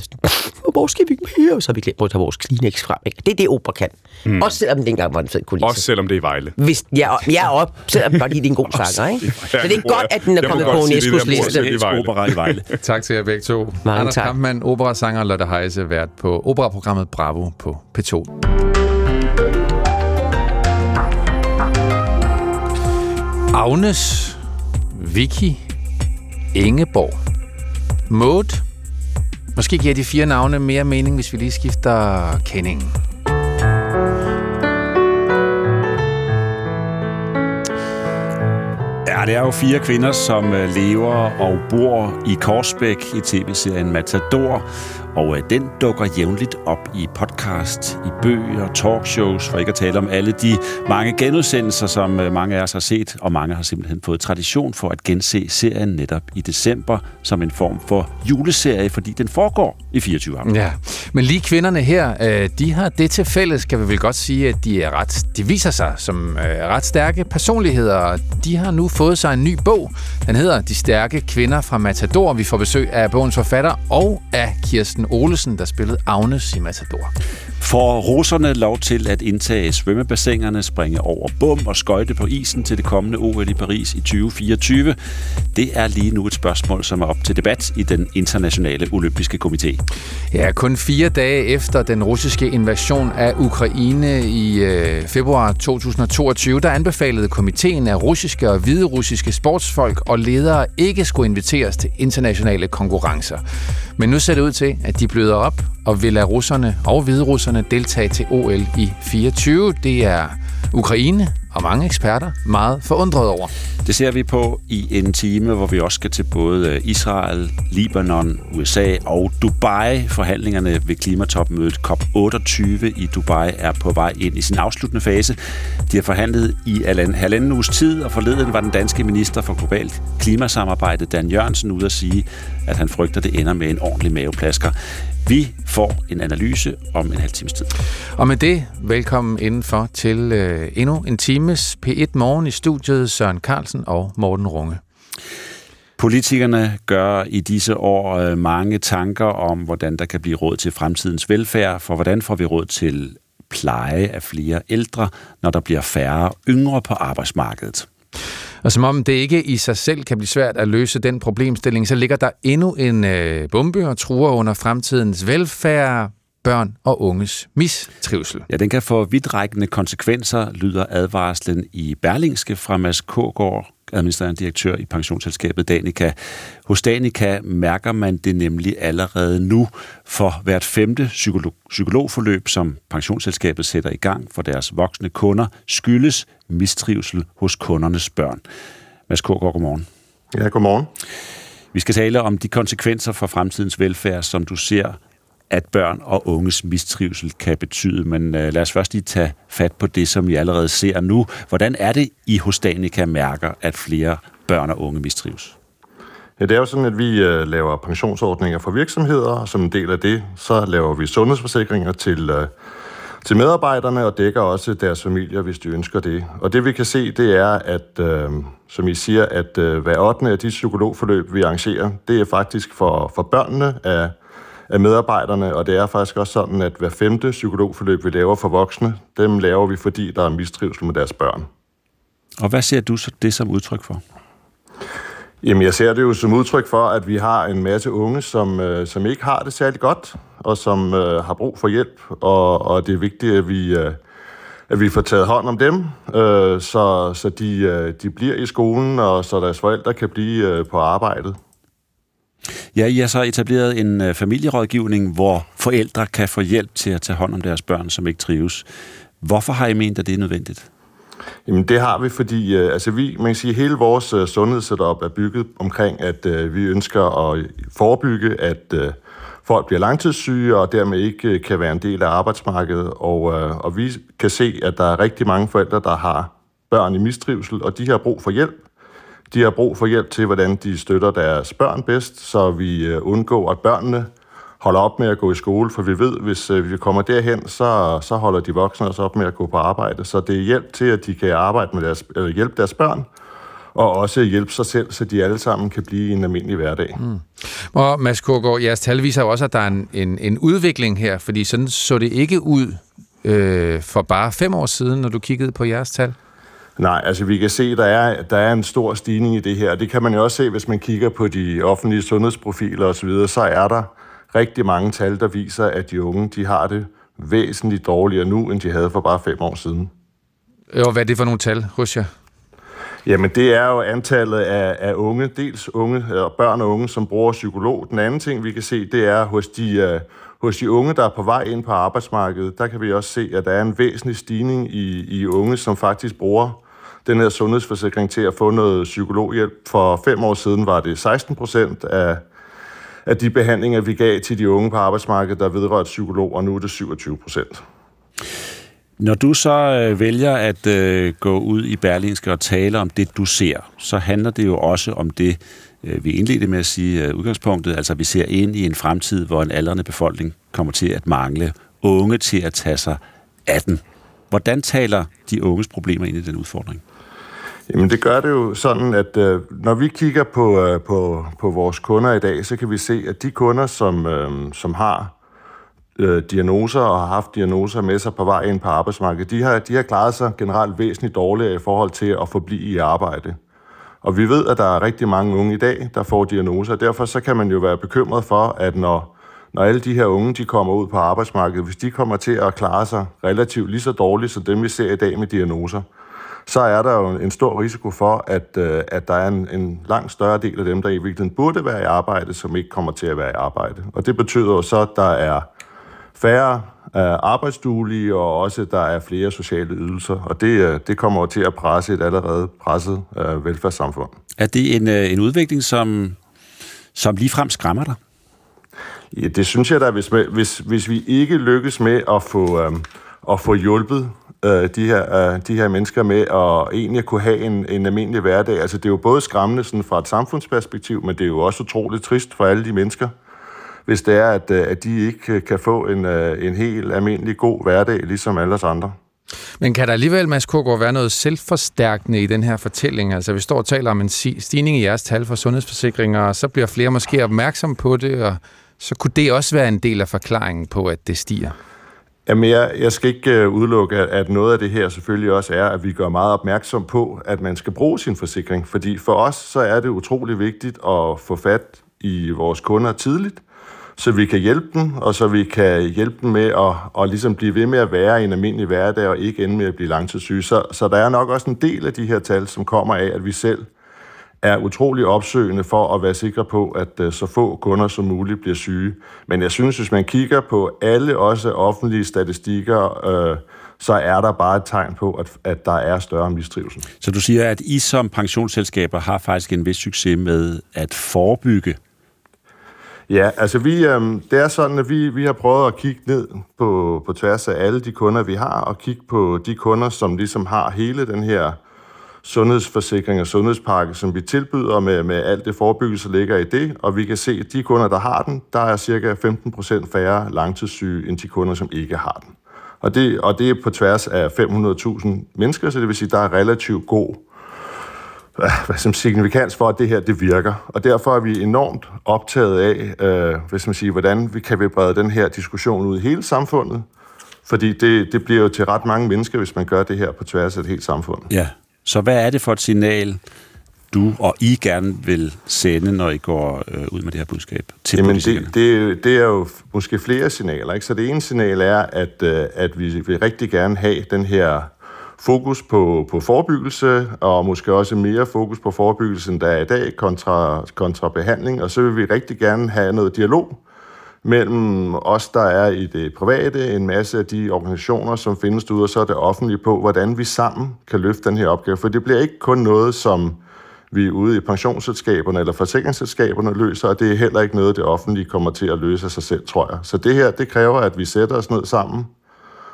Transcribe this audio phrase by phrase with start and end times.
[0.72, 1.16] hvor skal vi
[1.60, 1.64] mere?
[1.64, 2.98] så har vi glemt at tage vores Kleenex frem.
[3.06, 3.18] Ikke?
[3.26, 3.88] Det er det, opera kan.
[4.24, 4.42] Mm.
[4.42, 5.66] Også selvom det ikke engang var en fed kulisse.
[5.66, 6.52] Også selvom det er i Vejle.
[6.56, 9.32] Hvis, ja, ja op, selvom godt lide, det er en god sanger, ikke?
[9.32, 11.86] Så det er godt, at den er kommet på UNESCO's liste.
[11.86, 12.62] Opera i Vejle.
[12.82, 13.74] tak til jer begge to.
[13.84, 14.24] Mange Anders tak.
[14.24, 18.24] Kampmann, operasanger, Lotte Heise, vært på operaprogrammet Bravo på P2.
[23.54, 24.36] Agnes,
[25.00, 25.52] Vicky,
[26.54, 27.12] Ingeborg,
[28.08, 28.69] Maud.
[29.60, 32.92] Måske giver de fire navne mere mening, hvis vi lige skifter kendingen.
[39.06, 43.92] Ja, det er jo fire kvinder, som øh, lever og bor i Korsbæk i tv-serien
[43.92, 44.62] Matador.
[45.16, 49.98] Og øh, den dukker jævnligt op i podcast, i bøger, talkshows, for ikke at tale
[49.98, 50.58] om alle de
[50.88, 54.74] mange genudsendelser, som øh, mange af os har set, og mange har simpelthen fået tradition
[54.74, 59.78] for at gense serien netop i december som en form for juleserie, fordi den foregår
[59.92, 60.54] i 24 aften.
[60.56, 60.72] Ja,
[61.12, 64.48] men lige kvinderne her, øh, de har det til fælles, kan vi vel godt sige,
[64.48, 68.18] at de er ret, de viser sig som øh, ret stærke personligheder.
[68.44, 69.90] De har nu fået sig en ny bog.
[70.26, 72.32] Den hedder De stærke kvinder fra Matador.
[72.32, 77.12] Vi får besøg af bogens forfatter og af Kirsten Olesen, der spillede Agnes i Matador.
[77.60, 82.76] Får russerne lov til at indtage svømmebassinerne, springe over bum og skøjte på isen til
[82.76, 84.94] det kommende OL i Paris i 2024?
[85.56, 89.38] Det er lige nu et spørgsmål, som er op til debat i den internationale olympiske
[89.44, 89.76] komité.
[90.34, 96.70] Ja, kun fire dage efter den russiske invasion af Ukraine i øh, februar 2022, der
[96.70, 103.38] anbefalede komiteen, at russiske og hviderussiske sportsfolk og ledere ikke skulle inviteres til internationale konkurrencer.
[103.96, 107.02] Men nu ser det ud til, at de bløder op og vil lade russerne og
[107.02, 109.72] hviderusserne deltage til OL i 24.
[109.82, 110.28] Det er
[110.72, 113.48] Ukraine og mange eksperter meget forundret over.
[113.86, 117.52] Det ser vi på i en time, hvor vi også skal til både øh, Israel,
[117.70, 120.08] Libanon, USA og Dubai.
[120.08, 122.60] Forhandlingerne ved klimatopmødet COP28
[122.96, 125.36] i Dubai er på vej ind i sin afsluttende fase.
[125.92, 126.82] De har forhandlet i
[127.14, 131.86] halvanden uges tid, og forleden var den danske minister for globalt klimasamarbejde, Dan Jørgensen, ude
[131.86, 132.24] at sige,
[132.66, 134.70] at han frygter, det ender med en ordentlig maveplasker.
[135.30, 137.66] Vi får en analyse om en halv times tid.
[138.18, 143.38] Og med det, velkommen indenfor til øh, endnu en times P1 Morgen i studiet Søren
[143.38, 144.78] Carlsen og Morten Runge.
[145.98, 150.72] Politikerne gør i disse år øh, mange tanker om, hvordan der kan blive råd til
[150.72, 153.16] fremtidens velfærd, for hvordan får vi råd til
[153.50, 155.08] pleje af flere ældre,
[155.42, 157.88] når der bliver færre yngre på arbejdsmarkedet.
[158.62, 161.88] Og som om det ikke i sig selv kan blive svært at løse den problemstilling,
[161.88, 166.10] så ligger der endnu en øh, bombe og truer under fremtidens velfærd,
[166.44, 168.40] børn og unges mistrivsel.
[168.50, 174.76] Ja, den kan få vidtrækkende konsekvenser, lyder advarslen i Berlingske fra Mads Kågaard, administrerende direktør
[174.76, 176.12] i pensionsselskabet Danica.
[176.66, 179.68] Hos Danica mærker man det nemlig allerede nu
[180.04, 186.26] for hvert femte psykolog, psykologforløb, som pensionsselskabet sætter i gang for deres voksne kunder, skyldes
[186.48, 188.40] mistrivsel hos kundernes børn.
[189.08, 189.86] Mads Kågaard, godmorgen.
[190.38, 190.84] Ja, godmorgen.
[191.72, 194.92] Vi skal tale om de konsekvenser for fremtidens velfærd, som du ser
[195.50, 198.08] at børn og unges mistrivsel kan betyde.
[198.08, 201.26] Men øh, lad os først lige tage fat på det, som vi allerede ser nu.
[201.48, 205.56] Hvordan er det, I hos Danica mærker, at flere børn og unge mistrives?
[206.40, 209.72] Ja, det er jo sådan, at vi øh, laver pensionsordninger for virksomheder, og som en
[209.72, 212.46] del af det, så laver vi sundhedsforsikringer til, øh,
[213.24, 216.24] til medarbejderne, og dækker også deres familier, hvis de ønsker det.
[216.40, 218.30] Og det vi kan se, det er, at øh,
[218.68, 220.26] som I siger, at øh, hver 8.
[220.30, 224.10] af de psykologforløb, vi arrangerer, det er faktisk for, for børnene af
[224.70, 228.48] af medarbejderne, og det er faktisk også sådan, at hver femte psykologforløb, vi laver for
[228.48, 231.46] voksne, dem laver vi, fordi der er mistrivsel med deres børn.
[232.42, 234.02] Og hvad ser du så det som udtryk for?
[235.42, 238.60] Jamen, jeg ser det jo som udtryk for, at vi har en masse unge, som,
[238.60, 242.66] øh, som ikke har det særlig godt, og som øh, har brug for hjælp, og,
[242.66, 243.92] og det er vigtigt, at vi, øh,
[244.68, 248.46] at vi får taget hånd om dem, øh, så, så de, øh, de bliver i
[248.46, 251.36] skolen, og så deres forældre kan blive øh, på arbejdet.
[252.76, 257.02] Ja, I har så etableret en øh, familierådgivning, hvor forældre kan få hjælp til at
[257.02, 258.64] tage hånd om deres børn, som ikke trives.
[259.20, 260.70] Hvorfor har I ment, at det er nødvendigt?
[261.48, 265.02] Jamen det har vi, fordi øh, altså vi, man kan sige, hele vores øh, sundhedssetup
[265.02, 268.92] er bygget omkring, at øh, vi ønsker at forebygge, at øh,
[269.44, 272.92] folk bliver langtidssyge og dermed ikke øh, kan være en del af arbejdsmarkedet.
[272.96, 276.32] Og, øh, og vi kan se, at der er rigtig mange forældre, der har
[276.70, 278.69] børn i mistrivsel, og de har brug for hjælp.
[279.34, 282.98] De har brug for hjælp til, hvordan de støtter deres børn bedst, så vi øh,
[283.02, 284.06] undgår, at børnene
[284.58, 287.48] holder op med at gå i skole, for vi ved, hvis øh, vi kommer derhen,
[287.48, 290.04] så, så holder de voksne også op med at gå på arbejde.
[290.04, 293.04] Så det er hjælp til, at de kan arbejde med deres, eller hjælpe deres børn,
[293.74, 296.96] og også hjælpe sig selv, så de alle sammen kan blive i en almindelig hverdag.
[297.00, 297.18] Mm.
[297.72, 300.98] Og Mads Kågaard, jeres tal viser jo også, at der er en, en, en udvikling
[300.98, 302.74] her, fordi sådan så det ikke ud
[303.24, 306.14] øh, for bare fem år siden, når du kiggede på jeres tal.
[306.78, 309.56] Nej, altså vi kan se, at der er, der er en stor stigning i det
[309.56, 309.74] her.
[309.74, 313.40] Det kan man jo også se, hvis man kigger på de offentlige sundhedsprofiler osv., så
[313.40, 313.82] er der
[314.34, 316.86] rigtig mange tal, der viser, at de unge de har det
[317.18, 319.90] væsentligt dårligere nu, end de havde for bare fem år siden.
[320.74, 322.04] Og hvad er det for nogle tal hos jer?
[323.06, 327.06] Jamen, det er jo antallet af, af unge, dels unge, og børn og unge, som
[327.06, 327.86] bruger psykolog.
[327.90, 330.00] Den anden ting, vi kan se, det er hos de, uh,
[330.42, 333.30] hos de unge, der er på vej ind på arbejdsmarkedet, der kan vi også se,
[333.34, 336.64] at der er en væsentlig stigning i, i unge, som faktisk bruger
[337.06, 339.52] den her sundhedsforsikring til at få noget psykologhjælp.
[339.68, 342.16] For fem år siden var det 16 procent af,
[343.06, 346.54] af de behandlinger, vi gav til de unge på arbejdsmarkedet, der vedrørte psykolog, og nu
[346.54, 347.62] er det 27 procent.
[348.98, 353.16] Når du så øh, vælger at øh, gå ud i Berlinske og tale om det,
[353.16, 355.36] du ser, så handler det jo også om det,
[355.84, 359.26] Øh, vi indledte med at sige øh, udgangspunktet, altså vi ser ind i en fremtid,
[359.26, 361.52] hvor en aldrende befolkning kommer til at mangle
[361.82, 362.96] unge til at tage sig
[363.46, 363.80] af den.
[364.30, 366.82] Hvordan taler de unges problemer ind i den udfordring?
[367.74, 371.50] Jamen det gør det jo sådan, at øh, når vi kigger på, øh, på, på
[371.50, 375.14] vores kunder i dag, så kan vi se, at de kunder, som, øh, som har
[375.98, 379.58] øh, diagnoser og har haft diagnoser med sig på vej ind på arbejdsmarkedet, de har,
[379.58, 383.34] de har klaret sig generelt væsentligt dårligere i forhold til at forblive i arbejde.
[384.02, 386.80] Og vi ved, at der er rigtig mange unge i dag, der får diagnoser, og
[386.80, 389.16] derfor så kan man jo være bekymret for, at når,
[389.52, 392.54] når alle de her unge de kommer ud på arbejdsmarkedet, hvis de kommer til at
[392.54, 395.82] klare sig relativt lige så dårligt som dem, vi ser i dag med diagnoser,
[396.46, 399.80] så er der jo en stor risiko for, at, øh, at der er en, en
[399.88, 402.92] langt større del af dem, der i virkeligheden burde være i arbejde, som ikke kommer
[402.92, 403.84] til at være i arbejde.
[403.92, 405.40] Og det betyder jo så, at der er
[406.14, 406.62] færre
[406.98, 410.14] arbejdsduelige, og også der er flere sociale ydelser.
[410.14, 414.08] Og det, øh, det kommer til at presse et allerede presset øh, velfærdssamfund.
[414.38, 416.16] Er det en, øh, en udvikling, som,
[416.94, 417.94] som ligefrem skræmmer dig?
[419.16, 422.72] Ja, det synes jeg da, hvis, hvis, hvis vi ikke lykkes med at få, øh,
[423.30, 424.10] at få hjulpet
[424.44, 428.20] øh, de, her, øh, de her mennesker med at egentlig kunne have en, en almindelig
[428.20, 428.60] hverdag.
[428.60, 431.62] Altså det er jo både skræmmende sådan fra et samfundsperspektiv, men det er jo også
[431.62, 433.08] utroligt trist for alle de mennesker,
[433.84, 437.36] hvis det er, at, øh, at de ikke kan få en, øh, en helt almindelig
[437.36, 438.92] god hverdag, ligesom alle os andre.
[439.60, 443.14] Men kan der alligevel, Mads Kågaard, være noget selvforstærkende i den her fortælling?
[443.14, 446.48] Altså, vi står og taler om en stigning i jeres tal for sundhedsforsikringer, og så
[446.48, 448.36] bliver flere måske opmærksom på det, og
[448.78, 451.50] så kunne det også være en del af forklaringen på, at det stiger.
[452.28, 455.64] Jamen, jeg, jeg skal ikke udelukke, at, at noget af det her selvfølgelig også er,
[455.64, 458.68] at vi gør meget opmærksom på, at man skal bruge sin forsikring.
[458.68, 463.42] Fordi for os, så er det utrolig vigtigt at få fat i vores kunder tidligt,
[464.00, 467.34] så vi kan hjælpe dem, og så vi kan hjælpe dem med at, at ligesom
[467.34, 469.88] blive ved med at være i en almindelig hverdag, og ikke ende med at blive
[469.88, 470.42] langtidssyge.
[470.42, 473.10] Så, så der er nok også en del af de her tal, som kommer af,
[473.14, 473.66] at vi selv
[474.42, 478.40] er utrolig opsøgende for at være sikre på, at øh, så få kunder som muligt
[478.40, 478.94] bliver syge.
[479.26, 483.36] Men jeg synes, hvis man kigger på alle også offentlige statistikker, øh,
[483.78, 486.84] så er der bare et tegn på, at, at der er større mistrivsel.
[487.00, 491.74] Så du siger, at I som pensionsselskaber har faktisk en vis succes med at forebygge
[493.10, 496.28] Ja, altså vi, øh, det er sådan, at vi, vi har prøvet at kigge ned
[496.58, 500.16] på, på tværs af alle de kunder, vi har, og kigge på de kunder, som
[500.16, 501.52] ligesom har hele den her
[502.22, 506.96] sundhedsforsikring og sundhedspakke, som vi tilbyder med, med alt det forebyggelse, ligger i det, og
[506.96, 511.08] vi kan se, at de kunder, der har den, der er cirka 15% færre langtidssyge,
[511.08, 512.36] end de kunder, som ikke har den.
[512.80, 516.12] Og det, og det er på tværs af 500.000 mennesker, så det vil sige, at
[516.12, 517.14] der er relativt god
[518.66, 520.54] hvad som signifikans for, at det her det virker.
[520.68, 524.68] Og derfor er vi enormt optaget af, øh, hvis man siger, hvordan vi kan vi
[524.68, 526.82] brede den her diskussion ud i hele samfundet.
[527.44, 530.24] Fordi det, det bliver jo til ret mange mennesker, hvis man gør det her på
[530.24, 531.22] tværs af et helt samfund.
[531.30, 531.48] Ja,
[531.84, 533.18] så hvad er det for et signal,
[533.94, 537.72] du og I gerne vil sende, når I går øh, ud med det her budskab
[537.84, 540.72] til Jamen det, det, det er jo måske flere signaler.
[540.72, 540.86] Ikke?
[540.86, 544.60] Så det ene signal er, at, øh, at vi vil rigtig gerne have den her
[545.20, 549.64] fokus på, på forebyggelse, og måske også mere fokus på forebyggelse, end der er i
[549.64, 551.62] dag, kontra, kontra behandling.
[551.62, 553.58] Og så vil vi rigtig gerne have noget dialog
[554.22, 558.82] mellem os, der er i det private, en masse af de organisationer, som findes derude,
[558.82, 561.76] og så er det offentlige på, hvordan vi sammen kan løfte den her opgave.
[561.76, 563.36] For det bliver ikke kun noget, som
[563.92, 568.24] vi ude i pensionsselskaberne eller forsikringsselskaberne løser, og det er heller ikke noget, det offentlige
[568.24, 569.78] kommer til at løse af sig selv, tror jeg.
[569.82, 572.06] Så det her, det kræver, at vi sætter os ned sammen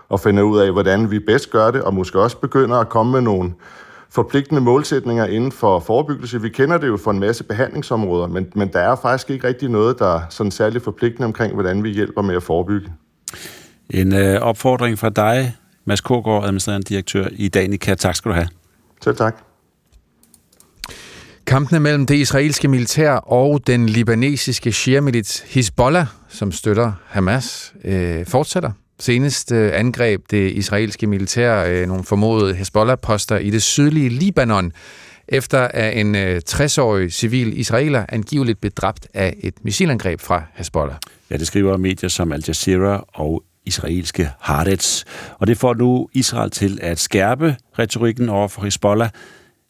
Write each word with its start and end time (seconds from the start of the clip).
og 0.08 0.20
finder 0.20 0.42
ud 0.42 0.58
af, 0.58 0.72
hvordan 0.72 1.10
vi 1.10 1.18
bedst 1.18 1.50
gør 1.50 1.70
det, 1.70 1.82
og 1.82 1.94
måske 1.94 2.20
også 2.20 2.36
begynder 2.36 2.76
at 2.76 2.88
komme 2.88 3.12
med 3.12 3.20
nogle 3.20 3.52
forpligtende 4.10 4.60
målsætninger 4.60 5.26
inden 5.26 5.52
for 5.52 5.80
forebyggelse. 5.80 6.42
Vi 6.42 6.48
kender 6.48 6.78
det 6.78 6.86
jo 6.86 6.96
for 6.96 7.10
en 7.10 7.18
masse 7.18 7.44
behandlingsområder, 7.44 8.26
men, 8.26 8.46
men 8.54 8.72
der 8.72 8.80
er 8.80 8.96
faktisk 8.96 9.30
ikke 9.30 9.48
rigtig 9.48 9.68
noget, 9.68 9.98
der 9.98 10.16
er 10.16 10.20
sådan 10.30 10.50
særligt 10.50 10.84
forpligtende 10.84 11.26
omkring, 11.26 11.54
hvordan 11.54 11.84
vi 11.84 11.90
hjælper 11.90 12.22
med 12.22 12.36
at 12.36 12.42
forebygge. 12.42 12.92
En 13.90 14.14
øh, 14.14 14.40
opfordring 14.40 14.98
fra 14.98 15.10
dig, 15.10 15.56
Mads 15.84 16.00
Kågaard, 16.00 16.44
administrerende 16.44 16.84
direktør 16.84 17.26
i 17.32 17.48
Danica. 17.48 17.94
Tak 17.94 18.14
skal 18.14 18.30
du 18.30 18.34
have. 18.34 18.48
Selv 19.04 19.16
tak. 19.16 19.36
Kampene 21.46 21.80
mellem 21.80 22.06
det 22.06 22.14
israelske 22.14 22.68
militær 22.68 23.12
og 23.12 23.66
den 23.66 23.88
libanesiske 23.88 24.72
shia-milits 24.72 25.44
Hezbollah, 25.46 26.06
som 26.28 26.52
støtter 26.52 26.92
Hamas, 27.06 27.74
øh, 27.84 28.26
fortsætter. 28.26 28.70
Senest 28.98 29.52
øh, 29.52 29.70
angreb 29.74 30.20
det 30.30 30.52
israelske 30.52 31.06
militær 31.06 31.64
øh, 31.64 31.86
nogle 31.88 32.04
formodede 32.04 32.54
Hezbollah-poster 32.54 33.38
i 33.38 33.50
det 33.50 33.62
sydlige 33.62 34.08
Libanon, 34.08 34.72
efter 35.28 35.60
at 35.60 36.00
en 36.00 36.14
øh, 36.14 36.40
60-årig 36.50 37.12
civil 37.12 37.58
israeler 37.60 38.04
angiveligt 38.08 38.60
blev 38.60 38.72
dræbt 38.72 39.08
af 39.14 39.36
et 39.40 39.54
missilangreb 39.62 40.20
fra 40.20 40.42
Hezbollah. 40.54 40.96
Ja, 41.30 41.36
det 41.36 41.46
skriver 41.46 41.76
medier 41.76 42.08
som 42.08 42.32
Al 42.32 42.44
Jazeera 42.48 43.04
og 43.14 43.42
israelske 43.64 44.30
Haaretz. 44.40 45.04
Og 45.38 45.46
det 45.46 45.58
får 45.58 45.74
nu 45.74 46.08
Israel 46.12 46.50
til 46.50 46.78
at 46.82 46.98
skærpe 46.98 47.56
retorikken 47.78 48.28
over 48.28 48.48
for 48.48 48.62
Hezbollah. 48.62 49.08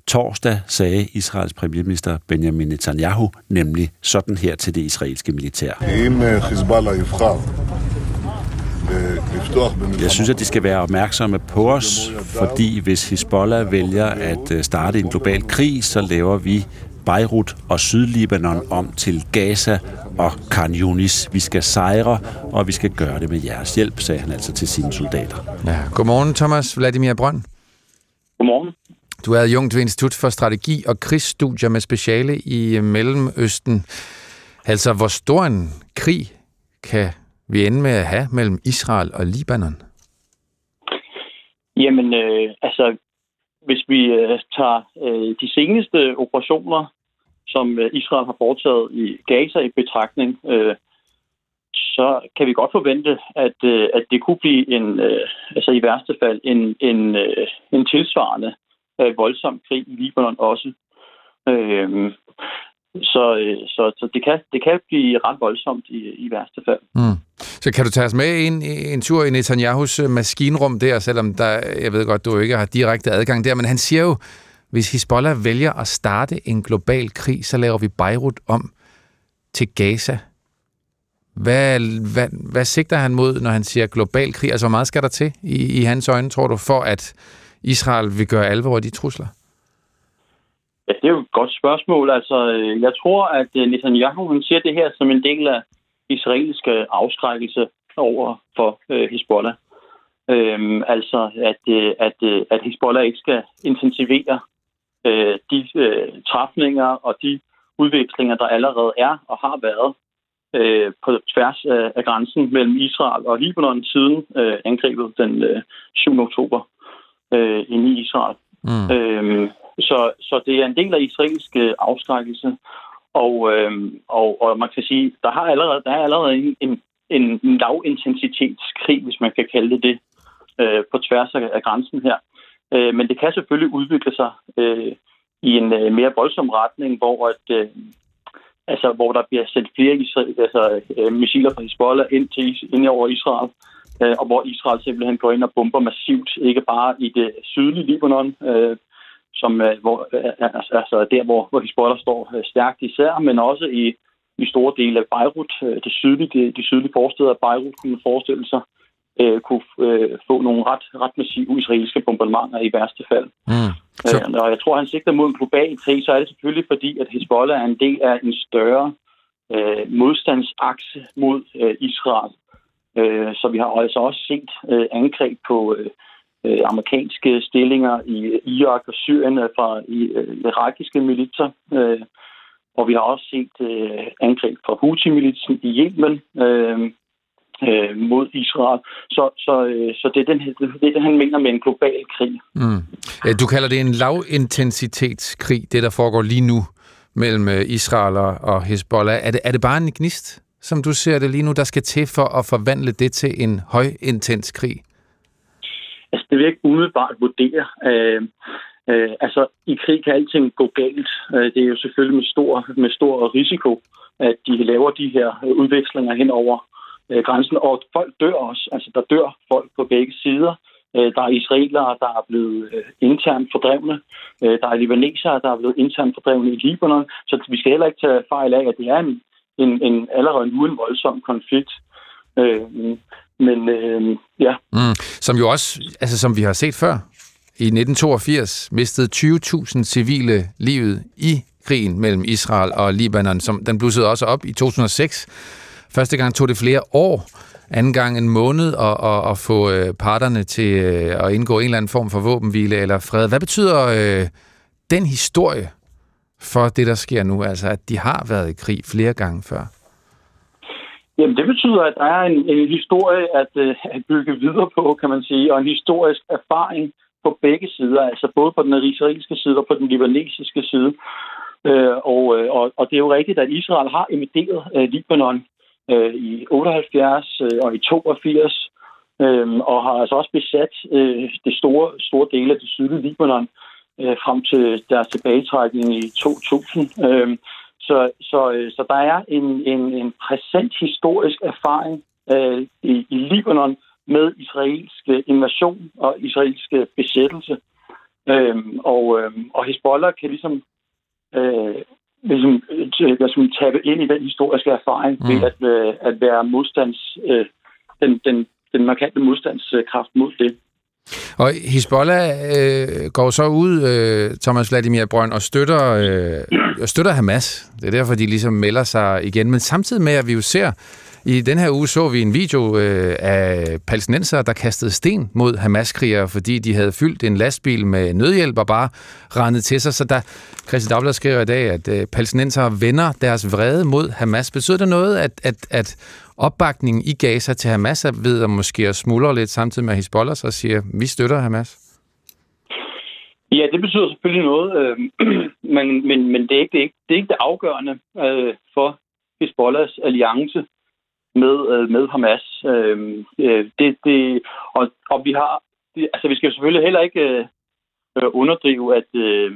Torsdag 0.07 0.61
sagde 0.67 1.05
Israels 1.13 1.55
premierminister 1.55 2.19
Benjamin 2.27 2.69
Netanyahu 2.69 3.31
nemlig 3.49 3.91
sådan 4.03 4.37
her 4.37 4.57
til 4.57 4.75
det 4.75 4.81
israelske 4.81 5.33
militær. 5.33 5.73
Jeg 10.01 10.11
synes, 10.11 10.31
at 10.31 10.39
de 10.39 10.45
skal 10.45 10.63
være 10.63 10.81
opmærksomme 10.81 11.39
på 11.39 11.73
os, 11.73 12.13
fordi 12.19 12.81
hvis 12.81 13.11
Hezbollah 13.11 13.73
vælger 13.73 14.07
at 14.07 14.51
øh, 14.51 14.65
starte 14.65 14.99
en 14.99 15.09
global 15.09 15.43
krig, 15.43 15.85
så 15.85 16.01
laver 16.01 16.37
vi 16.37 16.67
Beirut 17.07 17.57
og 17.69 17.81
Sydlibanon 17.81 18.63
om 18.71 18.93
til 18.93 19.25
Gaza 19.33 19.79
og 20.19 20.33
Khan 20.51 20.75
Yunis. 20.75 21.29
Vi 21.33 21.41
skal 21.41 21.63
sejre, 21.63 22.19
og 22.43 22.67
vi 22.67 22.73
skal 22.73 22.91
gøre 22.91 23.21
det 23.21 23.31
med 23.31 23.41
jeres 23.45 23.75
hjælp, 23.75 24.01
sagde 24.01 24.21
han 24.21 24.33
altså 24.33 24.53
til 24.53 24.69
sine 24.69 24.93
soldater. 24.93 25.37
Ja. 25.67 25.79
Godmorgen, 25.95 26.35
Thomas 26.35 26.77
Vladimir 26.77 27.15
Brønd. 27.15 27.43
Godmorgen. 28.39 28.75
Du 29.27 29.33
er 29.33 29.41
adjunkt 29.41 29.75
ved 29.75 29.83
Institut 29.83 30.15
for 30.15 30.31
Strategi 30.31 30.85
og 30.87 31.01
Krigsstudier 31.01 31.69
med 31.69 31.81
speciale 31.81 32.39
i 32.39 32.81
Mellemøsten. 32.81 33.85
Altså, 34.65 34.93
hvor 34.93 35.09
stor 35.09 35.45
en 35.45 35.73
krig 35.97 36.33
kan 36.83 37.11
vi 37.49 37.67
ender 37.67 37.83
med 37.83 37.97
at 38.03 38.07
have 38.07 38.27
mellem 38.33 38.59
Israel 38.65 39.11
og 39.15 39.27
Libanon? 39.27 39.77
Jamen, 41.77 42.15
øh, 42.15 42.55
altså, 42.63 42.97
hvis 43.67 43.85
vi 43.89 44.05
øh, 44.05 44.39
tager 44.57 44.81
øh, 45.03 45.37
de 45.41 45.49
seneste 45.55 46.17
operationer, 46.17 46.93
som 47.47 47.79
øh, 47.79 47.91
Israel 47.93 48.27
har 48.27 48.37
foretaget 48.39 48.89
i 48.93 49.19
Gaza 49.27 49.59
i 49.59 49.71
betragtning, 49.77 50.39
øh, 50.49 50.77
så 51.75 52.21
kan 52.37 52.47
vi 52.47 52.53
godt 52.53 52.73
forvente, 52.73 53.19
at, 53.37 53.59
øh, 53.65 53.89
at 53.95 54.05
det 54.11 54.23
kunne 54.23 54.37
blive 54.37 54.71
en, 54.77 55.01
øh, 55.01 55.29
altså 55.57 55.71
i 55.71 55.83
værste 55.83 56.15
fald 56.23 56.41
en, 56.45 56.77
en, 56.81 57.17
øh, 57.17 57.47
en 57.73 57.87
tilsvarende 57.87 58.55
øh, 59.01 59.17
voldsom 59.17 59.61
krig 59.69 59.85
i 59.89 59.97
Libanon 59.97 60.37
også. 60.39 60.73
Øh, 61.49 62.13
så, 63.03 63.37
øh, 63.37 63.57
så, 63.67 63.93
så 63.97 64.09
det, 64.15 64.25
kan, 64.25 64.39
det 64.53 64.61
kan 64.65 64.81
blive 64.89 65.21
ret 65.25 65.37
voldsomt 65.41 65.85
i, 65.89 65.99
i 66.25 66.31
værste 66.31 66.61
fald. 66.69 66.83
Mm. 66.95 67.17
Så 67.39 67.73
kan 67.73 67.85
du 67.85 67.91
tage 67.91 68.07
os 68.07 68.15
med 68.15 68.47
en, 68.47 68.63
en 68.63 69.01
tur 69.01 69.25
i 69.25 69.31
Netanyahus 69.31 69.99
øh, 69.99 70.11
maskinrum 70.11 70.79
der, 70.79 70.99
selvom 70.99 71.35
der, 71.35 71.61
jeg 71.83 71.93
ved 71.93 72.07
godt, 72.07 72.25
du 72.25 72.39
ikke 72.39 72.57
har 72.57 72.67
direkte 72.67 73.11
adgang 73.11 73.45
der, 73.45 73.55
men 73.55 73.65
han 73.65 73.79
siger 73.79 74.03
jo, 74.03 74.17
hvis 74.71 74.93
Hezbollah 74.93 75.45
vælger 75.45 75.73
at 75.73 75.89
starte 75.89 76.49
en 76.49 76.63
global 76.63 77.11
krig, 77.11 77.45
så 77.45 77.57
laver 77.57 77.79
vi 77.79 77.89
Beirut 77.89 78.41
om 78.49 78.73
til 79.55 79.69
Gaza. 79.75 80.19
Hvad, 81.35 81.81
hvad, 82.13 82.29
hvad 82.53 82.65
sigter 82.65 82.97
han 82.97 83.15
mod, 83.15 83.41
når 83.41 83.51
han 83.51 83.65
siger 83.65 83.87
global 83.87 84.33
krig? 84.33 84.51
Altså, 84.51 84.67
hvor 84.67 84.71
meget 84.71 84.87
skal 84.87 85.03
der 85.03 85.09
til 85.09 85.33
i, 85.43 85.81
i 85.81 85.83
hans 85.83 86.09
øjne, 86.09 86.31
tror 86.31 86.47
du, 86.47 86.57
for 86.57 86.81
at 86.81 87.15
Israel 87.63 88.19
vil 88.19 88.27
gøre 88.27 88.47
alvor 88.47 88.77
af 88.77 88.83
de 88.83 88.91
trusler? 88.91 89.27
Det 91.03 91.09
er 91.09 91.15
jo 91.17 91.21
et 91.21 91.31
godt 91.33 91.53
spørgsmål. 91.61 92.11
Altså, 92.11 92.53
øh, 92.53 92.83
jeg 92.83 92.93
tror, 93.03 93.25
at 93.25 93.49
øh, 93.57 93.67
Netanyahu 93.71 94.33
han 94.33 94.43
siger 94.43 94.61
det 94.61 94.75
her 94.75 94.91
som 94.99 95.11
en 95.11 95.23
del 95.23 95.49
af 95.49 95.63
israelske 96.09 96.87
afskrækkelse 96.91 97.69
over 97.97 98.37
for 98.57 98.81
øh, 98.89 99.11
Hezbollah. 99.11 99.55
Øhm, 100.31 100.83
altså, 100.89 101.31
at, 101.51 101.63
øh, 101.75 101.95
at, 101.99 102.47
at 102.51 102.61
Hezbollah 102.63 103.05
ikke 103.05 103.19
skal 103.19 103.43
intensivere 103.65 104.39
øh, 105.07 105.39
de 105.51 105.69
øh, 105.75 106.09
træfninger 106.29 106.87
og 106.87 107.17
de 107.23 107.41
udvekslinger, 107.79 108.37
der 108.37 108.47
allerede 108.47 108.93
er 108.99 109.17
og 109.29 109.39
har 109.39 109.59
været 109.63 109.95
øh, 110.55 110.93
på 111.05 111.11
tværs 111.35 111.65
af, 111.65 111.93
af 111.97 112.05
grænsen 112.05 112.53
mellem 112.53 112.77
Israel 112.77 113.27
og 113.27 113.39
Libanon 113.39 113.85
siden 113.85 114.27
øh, 114.37 114.59
angrebet 114.65 115.13
den 115.19 115.43
øh, 115.43 115.63
7. 115.95 116.21
oktober 116.21 116.69
øh, 117.35 117.65
inde 117.69 117.89
i 117.93 118.01
Israel. 118.01 118.37
Mm. 118.63 118.91
Øhm, 118.95 119.51
så, 119.81 120.13
så 120.21 120.41
det 120.47 120.55
er 120.55 120.67
en 120.67 120.77
del 120.77 120.95
af 120.95 121.01
israelsk 121.01 121.57
øh, 121.57 121.75
afskrækkelse. 121.79 122.57
Og, 123.15 123.53
øh, 123.53 123.93
og, 124.09 124.43
og 124.43 124.59
man 124.59 124.69
kan 124.75 124.83
sige, 124.83 125.13
der 125.23 125.31
har 125.31 125.47
allerede, 125.47 125.83
der 125.85 125.91
er 125.91 126.03
allerede 126.03 126.35
en, 126.37 126.57
en, 126.61 126.83
en 127.11 127.59
lavintensitetskrig, 127.59 129.05
hvis 129.05 129.21
man 129.21 129.33
kan 129.37 129.49
kalde 129.53 129.71
det 129.71 129.83
det, 129.83 129.99
øh, 130.61 130.85
på 130.93 130.99
tværs 130.99 131.35
af, 131.35 131.51
af 131.53 131.63
grænsen 131.63 132.03
her. 132.03 132.17
Øh, 132.75 132.95
men 132.95 133.09
det 133.09 133.21
kan 133.21 133.33
selvfølgelig 133.33 133.75
udvikle 133.75 134.15
sig 134.15 134.31
øh, 134.57 134.93
i 135.43 135.51
en 135.57 135.73
øh, 135.73 135.93
mere 135.93 136.13
voldsom 136.17 136.51
retning, 136.51 136.99
hvor 136.99 137.29
at, 137.29 137.57
øh, 137.57 137.69
altså, 138.67 138.93
hvor 138.93 139.13
der 139.13 139.23
bliver 139.29 139.45
sendt 139.47 139.69
flere 139.77 139.93
altså, 140.39 140.81
øh, 140.97 141.13
missiler 141.13 141.51
fra 141.55 141.63
Hezbollah 141.63 142.07
ind, 142.11 142.29
til, 142.29 142.75
ind 142.75 142.89
over 142.89 143.09
Israel, 143.09 143.51
øh, 144.03 144.15
og 144.21 144.27
hvor 144.27 144.43
Israel 144.47 144.83
simpelthen 144.83 145.19
går 145.19 145.33
ind 145.33 145.45
og 145.45 145.53
bomber 145.55 145.81
massivt, 145.81 146.31
ikke 146.37 146.61
bare 146.61 146.95
i 146.99 147.09
det 147.09 147.31
sydlige 147.43 147.87
Libanon, 147.87 148.37
øh, 148.43 148.77
som, 149.37 149.61
øh, 149.61 149.81
hvor, 149.81 150.09
øh, 150.13 150.33
altså, 150.41 151.07
der, 151.11 151.25
hvor, 151.25 151.47
hvor 151.51 151.61
Hezbollah 151.61 151.99
står 151.99 152.31
øh, 152.37 152.45
stærkt 152.45 152.83
især, 152.83 153.19
men 153.19 153.39
også 153.39 153.65
i, 153.65 153.95
i 154.39 154.47
store 154.47 154.73
dele 154.77 154.99
af 155.01 155.07
Beirut, 155.15 155.53
det 155.85 155.93
sydlige, 155.93 156.31
de, 156.35 156.53
de 156.53 156.63
sydlige 156.63 156.93
forsteder 156.93 157.31
af 157.31 157.41
Beirut, 157.45 157.77
kunne 157.77 157.91
man 157.91 158.07
forestille 158.09 158.47
sig, 158.47 158.61
øh, 159.21 159.41
kunne 159.41 159.65
øh, 159.79 160.19
få 160.27 160.41
nogle 160.43 160.63
ret, 160.67 160.85
ret 161.03 161.19
massive 161.19 161.59
israelske 161.59 162.01
bombardementer 162.01 162.61
i 162.61 162.71
værste 162.73 163.05
fald. 163.09 163.29
Mm. 163.47 163.73
Så... 163.95 164.17
Øh, 164.17 164.43
og 164.43 164.51
jeg 164.51 164.61
tror, 164.61 164.77
han 164.77 164.87
sigter 164.87 165.13
mod 165.13 165.27
en 165.29 165.39
global 165.41 165.77
krig, 165.85 166.05
så 166.05 166.13
er 166.13 166.19
det 166.19 166.29
selvfølgelig 166.29 166.65
fordi, 166.73 166.99
at 166.99 167.09
Hezbollah 167.11 167.61
er 167.61 167.65
en 167.65 167.81
del 167.85 167.99
af 168.03 168.21
en 168.23 168.35
større 168.35 168.93
øh, 169.55 169.93
modstandsakse 170.01 171.07
mod 171.17 171.41
øh, 171.61 171.75
Israel. 171.81 172.33
Øh, 172.99 173.35
så 173.35 173.49
vi 173.49 173.59
har 173.59 173.71
altså 173.83 173.99
også 173.99 174.21
set 174.29 174.51
øh, 174.73 174.87
angreb 174.93 175.39
på 175.49 175.75
øh, 175.79 175.91
øh, 176.47 176.61
amerikanske 176.71 177.41
stillinger 177.41 178.01
i 178.07 178.19
Irak 178.45 178.83
og 178.89 178.95
Syrien 178.95 179.39
øh, 179.39 179.49
fra 179.57 179.81
i, 179.89 180.01
øh, 180.19 180.37
irakiske 180.37 181.01
militser. 181.01 181.49
Øh, 181.73 182.01
og 182.79 182.89
vi 182.89 182.93
har 182.93 183.01
også 183.01 183.27
set 183.31 183.55
øh, 183.61 184.07
angreb 184.21 184.57
fra 184.67 184.75
Houthi-militsen 184.83 185.55
i 185.63 185.71
Yemen 185.81 186.15
øh, 186.45 186.79
øh, 187.69 187.97
mod 188.11 188.27
Israel. 188.33 188.81
Så, 189.11 189.25
så, 189.45 189.55
øh, 189.67 189.95
så 189.95 190.11
det 190.15 190.21
er 190.21 190.29
den, 190.33 190.39
det, 190.81 190.89
er 190.89 190.93
det, 190.95 191.03
han 191.03 191.19
mener 191.19 191.39
med 191.39 191.51
en 191.51 191.61
global 191.61 192.01
krig. 192.17 192.41
Mm. 192.55 192.81
Du 193.41 193.47
kalder 193.47 193.69
det 193.69 193.81
en 193.81 193.93
lavintensitetskrig, 193.93 195.73
det 195.73 195.83
der 195.83 195.91
foregår 195.91 196.23
lige 196.23 196.47
nu 196.53 196.61
mellem 197.15 197.49
øh, 197.49 197.63
Israel 197.79 198.17
og 198.53 198.65
Hezbollah. 198.65 199.19
Er 199.27 199.31
det, 199.31 199.41
er 199.45 199.53
det 199.53 199.61
bare 199.61 199.77
en 199.77 199.93
gnist, 199.93 200.43
som 200.61 200.83
du 200.83 200.93
ser 200.93 201.19
det 201.19 201.31
lige 201.31 201.43
nu, 201.43 201.53
der 201.53 201.65
skal 201.65 201.83
til 201.83 202.07
for 202.07 202.39
at 202.39 202.47
forvandle 202.47 202.93
det 202.93 203.13
til 203.13 203.43
en 203.45 203.61
højintens 203.69 204.53
krig? 204.53 204.77
Altså, 206.13 206.27
det 206.31 206.39
vil 206.39 206.45
jeg 206.45 206.53
ikke 206.53 206.65
umiddelbart 206.65 207.15
vurdere. 207.21 207.65
Øh, 207.85 208.23
øh, 208.91 209.11
altså, 209.21 209.47
i 209.67 209.75
krig 209.85 210.05
kan 210.05 210.15
alting 210.15 210.55
gå 210.55 210.67
galt. 210.75 211.09
Øh, 211.35 211.55
det 211.55 211.63
er 211.63 211.73
jo 211.73 211.77
selvfølgelig 211.77 212.17
med 212.17 212.25
stor, 212.25 212.65
med 212.77 212.91
stor 212.91 213.35
risiko, 213.35 213.83
at 214.19 214.37
de 214.47 214.65
laver 214.65 214.91
de 214.91 215.09
her 215.09 215.29
øh, 215.45 215.51
udvekslinger 215.51 216.15
hen 216.15 216.31
over 216.31 216.67
øh, 217.11 217.23
grænsen. 217.25 217.57
Og 217.57 217.83
folk 217.93 218.15
dør 218.21 218.33
også. 218.33 218.69
Altså, 218.73 218.91
der 218.95 219.03
dør 219.11 219.37
folk 219.53 219.71
på 219.77 219.85
begge 219.85 220.13
sider. 220.23 220.55
Øh, 220.97 221.13
der 221.15 221.23
er 221.23 221.29
israelere, 221.29 221.97
der 222.01 222.11
er 222.19 222.25
blevet 222.29 222.69
øh, 222.73 222.85
internt 223.01 223.49
fordrevne. 223.53 224.01
Øh, 224.43 224.59
der 224.61 224.69
er 224.69 224.75
libanesere, 224.75 225.41
der 225.45 225.51
er 225.51 225.59
blevet 225.59 225.79
internt 225.79 226.17
fordrevne 226.17 226.53
i 226.53 226.57
Libanon. 226.57 227.05
Så 227.27 227.45
vi 227.49 227.59
skal 227.59 227.73
heller 227.73 227.87
ikke 227.87 228.01
tage 228.01 228.23
fejl 228.29 228.55
af, 228.55 228.65
at 228.69 228.75
det 228.79 228.89
er 228.89 228.99
en, 228.99 229.23
en, 229.59 229.83
en 229.83 230.09
allerede 230.13 230.47
nu 230.47 230.65
en 230.65 230.77
voldsom 230.77 231.21
konflikt. 231.21 231.73
Øh, 232.39 232.61
men 233.41 233.69
øh, 233.69 234.17
ja. 234.41 234.55
Mm. 234.73 234.95
Som 235.21 235.37
jo 235.37 235.49
også, 235.49 235.81
altså 236.01 236.19
som 236.19 236.37
vi 236.37 236.43
har 236.43 236.53
set 236.53 236.75
før, 236.75 236.99
i 237.59 237.65
1982 237.65 238.69
mistede 238.73 239.09
20.000 239.17 239.83
civile 239.83 240.49
livet 240.59 241.03
i 241.17 241.45
krigen 241.67 242.01
mellem 242.01 242.25
Israel 242.25 242.73
og 242.73 242.95
Libanon. 242.95 243.41
Som, 243.41 243.65
den 243.65 243.79
blussede 243.79 244.11
også 244.11 244.25
op 244.25 244.45
i 244.45 244.53
2006. 244.53 245.27
Første 245.91 246.17
gang 246.17 246.35
tog 246.35 246.49
det 246.49 246.57
flere 246.57 246.81
år, 246.93 247.29
anden 247.71 247.93
gang 247.93 248.19
en 248.19 248.29
måned 248.29 248.75
at, 248.75 248.97
at, 249.03 249.31
at 249.31 249.39
få 249.39 249.71
øh, 249.71 249.95
parterne 249.95 250.45
til 250.45 250.73
øh, 250.75 251.25
at 251.27 251.33
indgå 251.33 251.59
en 251.59 251.65
eller 251.65 251.77
anden 251.77 251.89
form 251.89 252.11
for 252.11 252.21
våbenhvile 252.21 252.77
eller 252.77 252.99
fred. 252.99 253.29
Hvad 253.29 253.41
betyder 253.41 253.87
øh, 253.87 254.29
den 254.91 255.07
historie 255.07 255.71
for 256.41 256.69
det, 256.69 256.87
der 256.87 256.95
sker 256.95 257.23
nu? 257.23 257.43
Altså, 257.43 257.69
at 257.69 257.89
de 257.89 257.99
har 257.99 258.25
været 258.29 258.51
i 258.51 258.53
krig 258.53 258.81
flere 258.85 259.15
gange 259.15 259.43
før? 259.43 259.67
Jamen, 261.19 261.37
det 261.37 261.47
betyder, 261.47 261.83
at 261.83 261.95
der 261.97 262.05
er 262.05 262.23
en, 262.23 262.49
en 262.49 262.69
historie 262.69 263.37
at, 263.37 263.53
øh, 263.55 263.75
at 263.85 264.03
bygge 264.09 264.41
videre 264.41 264.71
på, 264.75 264.97
kan 265.01 265.11
man 265.11 265.23
sige, 265.23 265.53
og 265.53 265.61
en 265.61 265.73
historisk 265.75 266.23
erfaring 266.31 266.93
på 267.25 267.39
begge 267.43 267.69
sider, 267.69 268.03
altså 268.03 268.29
både 268.35 268.53
på 268.53 268.63
den 268.63 268.85
israelske 268.85 269.37
side 269.37 269.59
og 269.59 269.67
på 269.69 269.75
den 269.75 269.89
libanesiske 269.89 270.63
side. 270.63 270.95
Øh, 271.65 271.97
og, 272.15 272.23
øh, 272.39 272.47
og, 272.57 272.73
og 272.77 272.85
det 272.89 272.97
er 272.97 273.05
jo 273.07 273.15
rigtigt, 273.15 273.39
at 273.39 273.51
Israel 273.51 273.89
har 273.89 274.07
invaderet 274.11 274.63
øh, 274.77 274.89
Libanon 274.93 275.45
øh, 275.91 276.15
i 276.15 276.47
78 276.51 277.41
øh, 277.41 277.59
og 277.63 277.75
i 277.75 277.79
82, 277.79 278.71
øh, 279.23 279.49
og 279.71 279.83
har 279.83 279.95
altså 280.03 280.15
også 280.15 280.31
besat 280.33 280.73
øh, 280.93 281.31
det 281.45 281.55
store, 281.61 281.87
store 281.99 282.29
dele 282.33 282.55
af 282.55 282.61
det 282.61 282.69
sydlige 282.69 283.03
Libanon 283.03 283.49
øh, 284.01 284.17
frem 284.25 284.43
til 284.43 284.83
deres 284.91 285.09
tilbagetrækning 285.09 285.95
i 285.95 286.11
2000. 286.11 287.05
Øh, 287.07 287.37
så, 287.87 288.11
så, 288.21 288.51
øh, 288.53 288.73
så 288.73 288.85
der 288.89 288.95
er 288.95 289.25
en, 289.29 289.45
en, 289.45 289.81
en 290.01 290.15
præsent 290.25 290.73
historisk 290.81 291.39
erfaring 291.43 292.03
øh, 292.33 292.67
i, 292.83 293.07
i 293.11 293.19
Libanon 293.31 293.77
med 294.07 294.33
israelsk 294.37 295.09
invasion 295.27 295.91
og 295.99 296.17
israelsk 296.19 296.73
besættelse. 296.97 297.57
Øhm, 298.29 298.81
og, 298.85 299.21
øhm, 299.21 299.51
og 299.55 299.65
Hezbollah 299.65 300.13
kan 300.21 300.31
ligesom, 300.31 300.63
øh, 301.35 301.83
ligesom 302.23 302.63
ligesom 302.99 303.51
tabe 303.61 303.87
ind 303.87 304.03
i 304.03 304.07
den 304.07 304.23
historiske 304.23 304.71
erfaring 304.71 305.19
mm. 305.21 305.29
ved 305.29 305.43
at, 305.51 305.59
øh, 305.73 305.95
at 306.01 306.21
være 306.21 306.45
modstands, 306.45 307.19
øh, 307.25 307.47
den, 308.03 308.21
den, 308.25 308.47
den 308.73 308.85
markante 308.85 309.21
modstandskraft 309.21 310.11
mod 310.15 310.33
det. 310.39 310.57
Og 311.37 311.53
Hezbollah 311.65 312.39
øh, 312.57 313.11
går 313.11 313.31
så 313.31 313.47
ud, 313.47 313.83
øh, 313.83 314.37
Thomas 314.43 314.71
Vladimir 314.71 315.05
Brønd, 315.05 315.33
og 315.33 315.43
støtter, 315.43 315.93
øh, 315.93 316.87
støtter 316.87 317.13
Hamas. 317.13 317.67
Det 317.81 317.87
er 317.87 317.91
derfor, 317.91 318.15
de 318.15 318.27
ligesom 318.27 318.53
melder 318.53 318.85
sig 318.85 319.21
igen. 319.25 319.51
Men 319.51 319.61
samtidig 319.61 320.03
med, 320.03 320.13
at 320.13 320.27
vi 320.27 320.33
jo 320.33 320.41
ser 320.41 320.73
i 321.27 321.41
den 321.41 321.59
her 321.59 321.71
uge 321.71 321.89
så 321.89 322.09
vi 322.09 322.23
en 322.23 322.35
video 322.35 322.79
øh, 322.79 323.17
af 323.19 323.79
palæstinenser, 323.87 324.43
der 324.43 324.53
kastede 324.53 324.91
sten 324.91 325.31
mod 325.33 325.57
Hamas-krigere, 325.57 326.29
fordi 326.29 326.59
de 326.59 326.75
havde 326.75 326.93
fyldt 326.93 327.25
en 327.25 327.37
lastbil 327.37 327.87
med 327.87 328.15
nødhjælp 328.15 328.59
og 328.59 328.67
bare 328.67 328.89
rendet 329.37 329.65
til 329.65 329.81
sig. 329.81 329.95
Så 329.95 330.05
der, 330.05 330.21
Christi 330.69 330.89
Dagblad 330.89 331.13
skriver 331.13 331.41
i 331.41 331.45
dag, 331.45 331.71
at 331.71 331.89
øh, 331.89 332.07
palæstinenser 332.07 332.69
vender 332.69 333.13
deres 333.21 333.53
vrede 333.53 333.85
mod 333.85 334.11
Hamas. 334.11 334.51
Betyder 334.51 334.79
det 334.79 334.89
noget, 334.89 335.17
at, 335.17 335.31
at, 335.43 335.55
at 335.71 335.97
opbakningen 336.39 337.03
i 337.03 337.15
Gaza 337.23 337.55
til 337.55 337.71
Hamas 337.71 338.05
er 338.05 338.13
ved 338.27 338.45
at 338.45 338.51
måske 338.51 338.93
smuldre 338.93 339.35
lidt, 339.35 339.51
samtidig 339.51 339.85
med 339.87 339.93
at 339.93 339.97
Hezbollah 339.97 340.37
så 340.37 340.51
siger, 340.51 340.83
vi 341.01 341.07
støtter 341.07 341.39
Hamas? 341.39 341.87
Ja, 343.53 343.67
det 343.73 343.81
betyder 343.81 344.09
selvfølgelig 344.09 344.45
noget, 344.45 344.71
øh, 344.81 344.99
men, 345.77 346.09
men, 346.09 346.33
men 346.33 346.43
det, 346.49 346.57
er 346.57 346.61
ikke, 346.61 346.73
det, 346.73 346.79
er 346.79 346.83
ikke, 346.83 346.99
det 347.09 347.15
er 347.15 347.19
ikke 347.19 347.29
det 347.29 347.37
afgørende 347.41 347.99
øh, 348.19 348.55
for 348.75 348.99
Hezbollahs 349.41 349.99
alliance 350.05 350.67
med, 351.35 351.57
øh, 351.73 351.91
med 351.91 352.09
Hamas. 352.09 352.63
Øhm, 352.67 353.27
øh, 353.39 353.71
det, 353.79 353.97
det, 354.05 354.43
og, 354.75 354.91
og 355.11 355.25
vi 355.25 355.33
har, 355.33 355.63
det, 355.95 356.09
altså 356.15 356.29
vi 356.29 356.37
skal 356.37 356.53
selvfølgelig 356.53 356.83
heller 356.83 357.01
ikke 357.01 357.21
øh, 357.21 357.47
øh, 358.19 358.31
underdrive, 358.33 358.97
at, 358.97 359.11
øh, 359.15 359.53